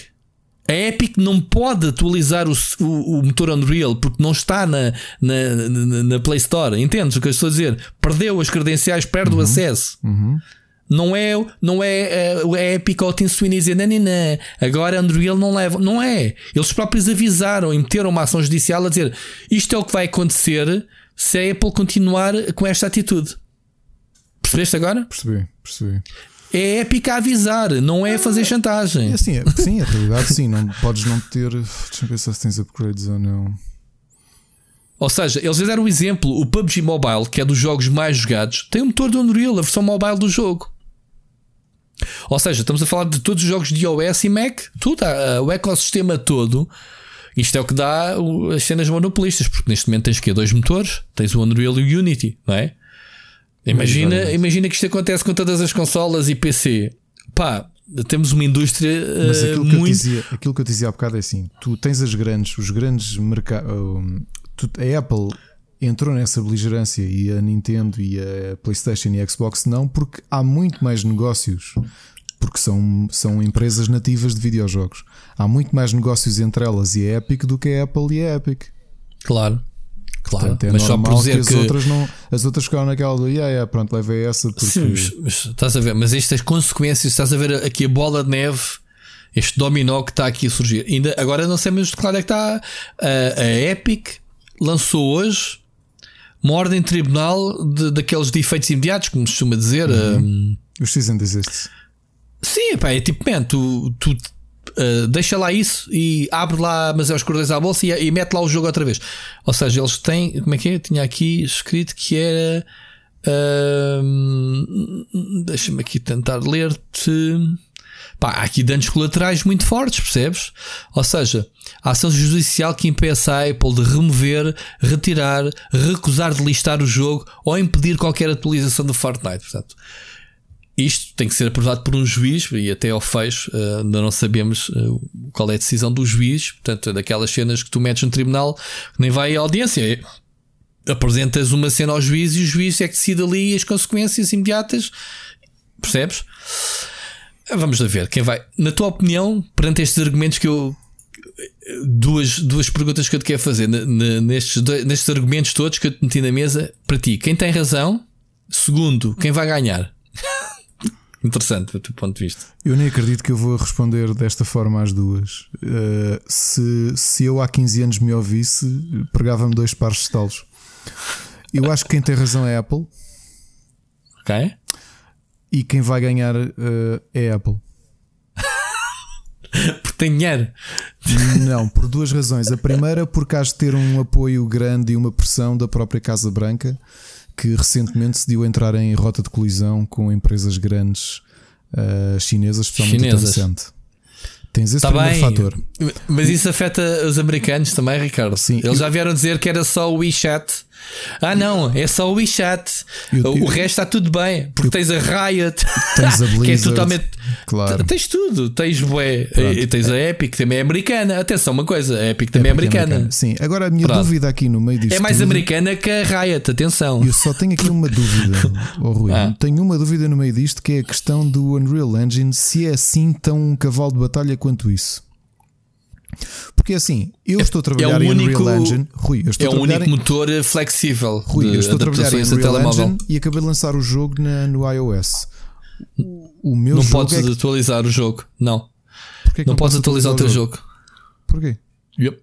A 0.69 0.73
Epic 0.73 1.17
não 1.17 1.41
pode 1.41 1.87
atualizar 1.87 2.47
o, 2.47 2.53
o, 2.81 3.19
o 3.19 3.23
motor 3.23 3.51
Unreal 3.51 3.97
porque 3.97 4.23
não 4.23 4.33
está 4.33 4.67
na, 4.67 4.93
na, 5.21 5.55
na, 5.69 6.03
na, 6.03 6.21
Play 6.21 6.37
Store. 6.37 6.81
Entendes 6.81 7.17
o 7.17 7.21
que 7.21 7.29
eu 7.29 7.31
estou 7.31 7.47
a 7.47 7.51
dizer? 7.51 7.79
Perdeu 8.01 8.41
as 8.41 8.51
credenciais, 8.51 9.05
perde 9.05 9.33
uhum. 9.33 9.39
o 9.39 9.43
acesso. 9.43 9.99
Uhum. 10.05 10.39
Não 10.91 11.15
é, 11.15 11.35
não 11.61 11.83
é 11.83 12.33
a, 12.35 12.57
a 12.57 12.75
Epic 12.75 13.03
ou 13.03 13.11
o 13.11 13.13
Team 13.13 13.29
Sweeney 13.29 13.59
dizer, 13.59 13.77
não, 13.77 13.87
não, 13.87 13.99
não, 13.99 14.39
agora 14.61 15.01
Unreal 15.01 15.37
não 15.37 15.55
leva. 15.55 15.79
Não 15.79 16.03
é. 16.03 16.35
Eles 16.55 16.73
próprios 16.73 17.09
avisaram 17.09 17.75
e 17.75 17.79
meteram 17.79 18.11
uma 18.11 18.23
ação 18.23 18.43
judicial 18.43 18.85
a 18.87 18.89
dizer 18.89 19.15
isto 19.51 19.75
é 19.75 19.79
o 19.79 19.85
que 19.85 19.93
vai 19.93 20.07
acontecer 20.07 20.87
se 21.15 21.39
a 21.39 21.53
Apple 21.53 21.73
continuar 21.73 22.33
com 22.55 22.67
esta 22.67 22.87
atitude. 22.87 23.37
Percebeste 24.41 24.77
agora? 24.77 25.05
Percebi, 25.05 25.47
percebi. 25.63 26.03
É 26.53 26.79
épica 26.79 27.15
a 27.15 27.17
avisar, 27.19 27.71
não 27.83 28.07
é 28.07 28.17
fazer 28.17 28.45
chantagem. 28.45 29.11
É 29.11 29.15
assim, 29.15 29.37
é, 29.37 29.45
sim, 29.51 29.81
a 29.83 29.85
realidade 29.85 30.25
sim, 30.25 30.49
não, 30.49 30.67
podes 30.81 31.05
não 31.05 31.21
ter. 31.21 31.51
Deixa-me 31.51 32.09
pensar 32.09 32.33
se 32.33 32.41
tens 32.41 32.59
upgrades 32.59 33.07
ou 33.07 33.19
não. 33.19 33.55
Ou 34.99 35.11
seja, 35.11 35.41
eles 35.43 35.59
deram 35.59 35.85
o 35.85 35.89
exemplo: 35.89 36.31
o 36.41 36.47
PUBG 36.47 36.81
Mobile, 36.81 37.29
que 37.31 37.41
é 37.41 37.45
dos 37.45 37.59
jogos 37.59 37.89
mais 37.89 38.17
jogados, 38.17 38.67
tem 38.71 38.81
um 38.81 38.87
motor 38.87 39.11
do 39.11 39.21
Unreal, 39.21 39.59
a 39.59 39.63
versão 39.63 39.83
mobile 39.83 40.19
do 40.19 40.29
jogo. 40.29 40.71
Ou 42.29 42.39
seja, 42.39 42.61
estamos 42.61 42.83
a 42.83 42.87
falar 42.87 43.05
de 43.05 43.21
todos 43.21 43.43
os 43.43 43.49
jogos 43.49 43.69
de 43.69 43.85
iOS 43.85 44.25
e 44.25 44.29
Mac, 44.29 44.61
tudo, 44.81 45.05
o 45.45 45.53
ecossistema 45.53 46.17
todo 46.17 46.69
isto 47.39 47.57
é 47.57 47.61
o 47.61 47.65
que 47.65 47.73
dá 47.73 48.17
as 48.53 48.65
cenas 48.65 48.89
monopolistas, 48.89 49.47
porque 49.47 49.71
neste 49.71 49.87
momento 49.87 50.07
tens 50.07 50.19
que 50.19 50.33
dois 50.33 50.53
motores, 50.53 51.03
tens 51.15 51.37
o 51.37 51.41
Unreal 51.41 51.79
e 51.79 51.95
o 51.95 52.01
Unity, 52.01 52.37
não 52.45 52.53
é? 52.53 52.75
Imagina, 53.65 54.33
imagina 54.33 54.69
que 54.69 54.75
isto 54.75 54.87
acontece 54.87 55.23
com 55.23 55.33
todas 55.33 55.61
as 55.61 55.73
consolas 55.73 56.29
e 56.29 56.35
PC. 56.35 56.93
Pá, 57.37 57.71
temos 58.09 58.33
uma 58.33 58.43
indústria 58.43 59.05
Mas 59.29 59.45
aquilo, 59.45 59.63
uh, 59.63 59.69
que 59.69 59.77
muito... 59.77 59.87
eu 59.87 59.93
dizia, 59.93 60.25
aquilo 60.33 60.53
que 60.53 60.61
eu 60.63 60.65
dizia 60.65 60.89
há 60.89 60.91
bocado 60.91 61.15
é 61.15 61.21
assim: 61.21 61.49
tu 61.61 61.77
tens 61.77 62.03
as 62.03 62.13
grandes, 62.13 62.59
os 62.59 62.71
grandes 62.71 63.17
mercados. 63.17 63.71
a 63.71 64.99
Apple 64.99 65.29
entrou 65.81 66.15
nessa 66.15 66.43
beligerância 66.43 67.03
e 67.03 67.31
a 67.31 67.41
Nintendo 67.41 68.01
e 68.01 68.19
a 68.19 68.57
PlayStation 68.63 69.11
e 69.11 69.21
a 69.21 69.27
Xbox 69.27 69.65
não, 69.65 69.87
porque 69.87 70.23
há 70.31 70.43
muito 70.43 70.83
mais 70.83 71.05
negócios 71.05 71.75
porque 72.41 72.59
são, 72.59 73.09
são 73.11 73.43
empresas 73.43 73.89
nativas 73.89 74.35
de 74.35 74.41
videojogos. 74.41 75.05
Há 75.37 75.49
muito 75.49 75.75
mais 75.75 75.93
negócios 75.93 76.39
entre 76.39 76.65
elas 76.65 76.95
e 76.95 77.09
a 77.09 77.17
Epic 77.17 77.45
do 77.45 77.59
que 77.59 77.75
a 77.75 77.83
Apple 77.83 78.15
e 78.15 78.23
a 78.23 78.37
Epic. 78.37 78.67
Claro. 79.25 79.61
Claro, 80.23 80.49
Portanto, 80.49 80.65
é 80.65 80.73
mas 80.73 80.83
normal 80.83 81.05
só 81.05 81.11
por 81.11 81.19
dizer 81.19 81.35
que 81.35 81.41
as 81.41 81.49
que... 81.49 81.55
outras 81.55 81.87
não, 81.87 82.09
as 82.31 82.45
outras 82.45 82.65
ficaram 82.67 82.87
naquela 82.87 83.17
do 83.17 83.29
yeah, 83.29 83.49
yeah, 83.49 83.67
pronto, 83.67 83.95
levei 83.95 84.27
essa. 84.27 84.49
Porque... 84.53 84.67
Sim, 84.67 84.91
mas, 84.91 85.13
mas, 85.21 85.47
estás 85.47 85.75
a 85.75 85.81
ver, 85.81 85.95
mas 85.95 86.13
estas 86.13 86.43
consequências, 86.43 87.13
estás 87.13 87.33
a 87.33 87.37
ver 87.37 87.55
aqui 87.65 87.87
a 87.87 87.89
bola 87.89 88.23
de 88.23 88.29
neve, 88.29 88.61
este 89.35 89.59
dominó 89.59 90.03
que 90.03 90.11
está 90.11 90.27
aqui 90.27 90.47
a 90.47 90.51
surgir. 90.51 90.85
Ainda, 90.87 91.15
agora 91.17 91.47
não 91.49 91.57
sei 91.57 91.73
mesmo 91.73 91.93
de 91.93 91.97
claro 91.97 92.19
é 92.19 92.23
que 92.23 92.31
está 92.31 92.61
a, 93.01 93.41
a 93.41 93.71
Epic 93.71 94.19
lançou 94.61 95.15
hoje 95.15 95.61
uma 96.43 96.55
ordem 96.55 96.81
de 96.81 96.89
tribunal 96.89 97.65
de, 97.65 97.91
daqueles 97.91 98.31
defeitos 98.31 98.71
imediatos, 98.71 99.09
como 99.09 99.27
se 99.27 99.33
costuma 99.33 99.57
dizer. 99.57 99.89
Uhum. 99.89 100.19
Um, 100.19 100.57
Os 100.81 100.93
season 100.93 101.17
desistes. 101.17 101.69
Sim, 102.41 102.77
pá, 102.77 102.93
é 102.93 103.01
tipo, 103.01 103.29
man, 103.29 103.43
tu, 103.43 103.93
tu 103.99 104.11
uh, 104.13 105.09
deixa 105.09 105.37
lá 105.37 105.53
isso 105.53 105.93
e 105.93 106.29
abre 106.31 106.61
lá, 106.61 106.95
mas 106.97 107.11
é 107.11 107.15
os 107.15 107.23
cordões 107.23 107.51
à 107.51 107.59
bolsa 107.59 107.87
e, 107.87 108.07
e, 108.07 108.11
mete 108.11 108.33
lá 108.33 108.41
o 108.41 108.49
jogo 108.49 108.67
outra 108.67 108.85
vez. 108.85 109.01
Ou 109.45 109.53
seja, 109.53 109.81
eles 109.81 109.99
têm, 109.99 110.41
como 110.41 110.55
é 110.55 110.59
que 110.59 110.69
é? 110.69 110.79
Tinha 110.79 111.03
aqui 111.03 111.43
escrito 111.43 111.95
que 111.95 112.17
era. 112.17 112.65
Uh, 113.27 115.05
Deixa-me 115.45 115.81
aqui 115.81 115.99
tentar 115.99 116.39
ler-te. 116.39 117.37
Pá, 118.19 118.31
há 118.31 118.43
aqui 118.43 118.65
danos 118.65 118.89
colaterais 118.89 119.45
muito 119.45 119.63
fortes, 119.63 120.01
percebes? 120.01 120.53
Ou 120.95 121.05
seja, 121.05 121.47
a 121.83 121.91
ação 121.91 122.11
judicial 122.11 122.75
que 122.75 122.89
impeça 122.89 123.33
a 123.33 123.49
Apple 123.49 123.75
de 123.75 123.83
remover, 123.83 124.57
retirar, 124.81 125.45
recusar 125.73 126.35
de 126.35 126.43
listar 126.43 126.83
o 126.83 126.87
jogo 126.87 127.25
ou 127.45 127.57
impedir 127.57 127.97
qualquer 127.97 128.29
atualização 128.29 128.85
do 128.85 128.93
Fortnite. 128.93 129.45
Portanto, 129.45 129.77
isto 130.77 131.15
tem 131.15 131.29
que 131.29 131.35
ser 131.35 131.49
aprovado 131.49 131.83
por 131.83 131.95
um 131.95 132.05
juiz 132.05 132.49
e 132.53 132.71
até 132.71 132.91
ao 132.91 133.01
fecho 133.01 133.51
uh, 133.53 133.79
ainda 133.79 134.03
não 134.03 134.11
sabemos 134.11 134.69
uh, 134.71 135.01
qual 135.33 135.51
é 135.51 135.55
a 135.55 135.59
decisão 135.59 135.93
do 135.93 136.05
juiz. 136.05 136.53
Portanto, 136.53 136.91
é 136.91 136.93
daquelas 136.93 137.31
cenas 137.31 137.63
que 137.63 137.71
tu 137.71 137.81
metes 137.81 138.03
no 138.03 138.11
tribunal 138.11 138.55
que 138.55 139.01
nem 139.01 139.11
vai 139.11 139.37
à 139.37 139.41
audiência. 139.41 139.81
É, 139.81 140.01
apresentas 140.91 141.53
uma 141.53 141.71
cena 141.71 141.93
ao 141.93 142.01
juiz 142.01 142.35
e 142.35 142.43
o 142.43 142.47
juiz 142.47 142.81
é 142.81 142.89
que 142.89 142.95
decide 142.95 143.23
ali 143.23 143.55
as 143.55 143.63
consequências 143.63 144.33
imediatas. 144.33 144.91
Percebes? 145.81 146.25
Vamos 147.57 147.79
ver 147.81 148.09
quem 148.09 148.23
vai. 148.23 148.45
Na 148.57 148.73
tua 148.73 148.89
opinião, 148.89 149.43
perante 149.57 149.83
estes 149.83 150.03
argumentos 150.03 150.39
que 150.39 150.47
eu. 150.47 150.77
Duas, 151.85 152.41
duas 152.41 152.71
perguntas 152.71 153.09
que 153.09 153.17
eu 153.17 153.21
te 153.21 153.25
quero 153.25 153.39
fazer 153.39 153.69
nestes, 153.69 154.63
nestes 154.63 155.09
argumentos 155.11 155.53
todos 155.53 155.79
que 155.79 155.87
eu 155.87 155.93
te 155.93 155.99
meti 156.03 156.21
na 156.21 156.33
mesa. 156.33 156.73
Para 156.87 156.99
ti, 156.99 157.17
quem 157.19 157.37
tem 157.37 157.51
razão? 157.51 158.05
Segundo, 158.51 159.15
quem 159.17 159.31
vai 159.31 159.47
ganhar? 159.47 159.93
interessante 161.23 161.73
do 161.73 161.81
teu 161.81 161.95
ponto 161.95 162.17
de 162.17 162.25
vista. 162.25 162.47
Eu 162.65 162.77
nem 162.77 162.89
acredito 162.89 163.23
que 163.23 163.33
eu 163.33 163.37
vou 163.37 163.57
responder 163.57 164.15
desta 164.15 164.45
forma 164.45 164.83
às 164.83 164.93
duas. 164.93 165.49
Uh, 165.63 166.21
se, 166.27 166.97
se 166.97 167.25
eu 167.25 167.41
há 167.41 167.49
15 167.49 167.83
anos 167.83 167.99
me 167.99 168.13
ouvisse, 168.13 168.67
pregava-me 169.13 169.55
dois 169.55 169.75
pares 169.75 170.05
de 170.05 170.11
talos. 170.11 170.45
Eu 171.53 171.71
acho 171.71 171.85
que 171.85 171.91
quem 171.91 172.03
tem 172.03 172.15
razão 172.15 172.47
é 172.47 172.57
a 172.57 172.61
Apple. 172.61 172.87
Ok. 174.21 174.55
E 175.51 175.65
quem 175.65 175.81
vai 175.81 176.01
ganhar 176.01 176.37
uh, 176.37 177.01
é 177.13 177.31
a 177.31 177.37
Apple. 177.37 177.57
porque 179.83 179.97
tem 179.97 180.17
dinheiro. 180.17 180.49
Não, 181.41 181.69
por 181.69 181.89
duas 181.89 182.13
razões. 182.13 182.53
A 182.53 182.57
primeira, 182.57 183.07
porque 183.07 183.41
de 183.41 183.55
ter 183.55 183.75
um 183.75 184.01
apoio 184.01 184.47
grande 184.47 184.93
e 184.93 184.97
uma 184.97 185.11
pressão 185.11 185.57
da 185.57 185.67
própria 185.67 186.01
Casa 186.01 186.31
Branca, 186.31 186.79
que 187.37 187.55
recentemente 187.55 188.19
decidiu 188.19 188.45
entrar 188.45 188.75
em 188.75 188.95
rota 188.95 189.23
de 189.23 189.31
colisão 189.31 189.87
com 189.87 190.13
empresas 190.13 190.59
grandes 190.59 191.23
uh, 191.73 192.19
chinesas, 192.21 192.67
especialmente 192.67 193.17
chinesas. 193.17 193.73
Tens 194.53 194.75
esse 194.75 194.81
tá 194.81 194.91
primeiro 194.91 195.13
bem, 195.13 195.21
fator. 195.21 195.55
Mas 196.09 196.29
isso 196.29 196.49
afeta 196.49 197.07
os 197.07 197.19
americanos 197.19 197.73
também, 197.73 198.01
Ricardo. 198.01 198.37
Sim. 198.37 198.61
Eles 198.65 198.79
já 198.79 198.89
vieram 198.89 199.15
dizer 199.15 199.39
que 199.39 199.49
era 199.49 199.65
só 199.65 199.93
o 199.93 199.99
WeChat. 199.99 200.69
Ah, 201.21 201.35
não, 201.35 201.71
é 201.75 201.87
só 201.87 202.11
o 202.11 202.15
WeChat. 202.15 202.85
Eu, 203.13 203.33
o 203.33 203.47
resto 203.47 203.81
está 203.81 203.87
tudo 203.87 204.11
bem. 204.11 204.51
Porque 204.55 204.69
eu, 204.69 204.71
tens 204.71 204.91
a 204.91 204.99
Riot, 204.99 205.57
tens 205.97 206.23
a 206.23 206.27
Blizzard, 206.27 206.41
que 206.45 206.51
é 206.51 206.57
totalmente. 206.57 207.09
Claro. 207.47 207.85
Tens 207.85 208.07
tudo. 208.07 208.51
Tens, 208.51 208.81
bué, 208.81 209.29
e 209.57 209.67
tens 209.67 209.89
a 209.89 209.99
Epic, 209.99 210.37
também 210.37 210.59
é 210.59 210.61
americana. 210.61 211.19
Atenção, 211.19 211.53
uma 211.53 211.65
coisa: 211.65 211.99
a 211.99 212.11
Epic 212.11 212.31
também 212.31 212.49
é, 212.49 212.51
é 212.51 212.53
americana. 212.53 212.85
americana. 212.85 213.11
Sim, 213.11 213.37
agora 213.41 213.67
a 213.67 213.71
minha 213.71 213.87
Pronto. 213.87 213.99
dúvida 213.99 214.29
aqui 214.29 214.49
no 214.49 214.61
meio 214.61 214.79
disto. 214.79 214.95
É 214.95 215.01
mais 215.01 215.17
tudo, 215.17 215.25
americana 215.25 215.77
que 215.77 215.91
a 215.91 216.23
Riot, 216.23 216.51
atenção. 216.51 217.05
Eu 217.05 217.13
só 217.13 217.35
tenho 217.35 217.53
aqui 217.53 217.69
uma 217.69 217.89
dúvida, 217.89 218.39
oh, 218.81 218.93
Rui. 218.93 219.13
Ah. 219.13 219.35
Tenho 219.39 219.63
uma 219.63 219.77
dúvida 219.77 220.09
no 220.09 220.17
meio 220.17 220.33
disto 220.33 220.63
que 220.63 220.73
é 220.73 220.79
a 220.79 220.85
questão 220.85 221.29
do 221.29 221.55
Unreal 221.57 222.01
Engine, 222.01 222.33
se 222.33 222.67
é 222.67 222.71
assim 222.71 223.13
tão 223.13 223.51
um 223.51 223.57
cavalo 223.57 223.93
de 223.93 223.99
batalha 223.99 224.37
quanto 224.39 224.71
isso. 224.71 225.03
Porque 226.57 226.75
assim, 226.75 227.13
eu 227.25 227.41
estou 227.41 227.61
a 227.61 227.63
trabalhar 227.63 228.01
é 228.01 228.05
em 228.05 228.11
único, 228.11 228.43
Unreal 228.43 228.61
Engine. 228.61 228.89
Rui, 228.95 229.23
eu 229.25 229.31
estou 229.31 229.47
é 229.47 229.51
um 229.57 229.61
único 229.61 229.85
em, 229.85 229.89
motor 229.89 230.29
flexível. 230.43 231.19
Rui, 231.19 231.49
eu 231.55 231.61
estou 231.61 231.77
a 231.77 231.79
trabalhar 231.79 232.13
em 232.13 232.23
Unreal 232.23 232.69
Engine 232.69 232.99
e 233.09 233.17
acabei 233.17 233.41
de 233.41 233.47
lançar 233.47 233.77
o 233.77 233.81
jogo 233.81 234.21
na, 234.21 234.47
no 234.47 234.71
iOS. 234.71 235.29
O 236.43 236.57
meu 236.57 236.77
não 236.77 236.85
podes 236.85 237.15
é 237.15 237.23
que... 237.23 237.33
atualizar 237.33 237.85
o 237.87 237.91
jogo, 237.91 238.25
não. 238.39 238.69
Não, 239.37 239.45
não 239.47 239.57
podes 239.57 239.77
atualizar 239.77 240.13
o 240.13 240.17
teu 240.17 240.29
jogo? 240.29 240.57
jogo. 240.57 240.69
Porquê? 241.27 241.57
Yep. 241.99 242.21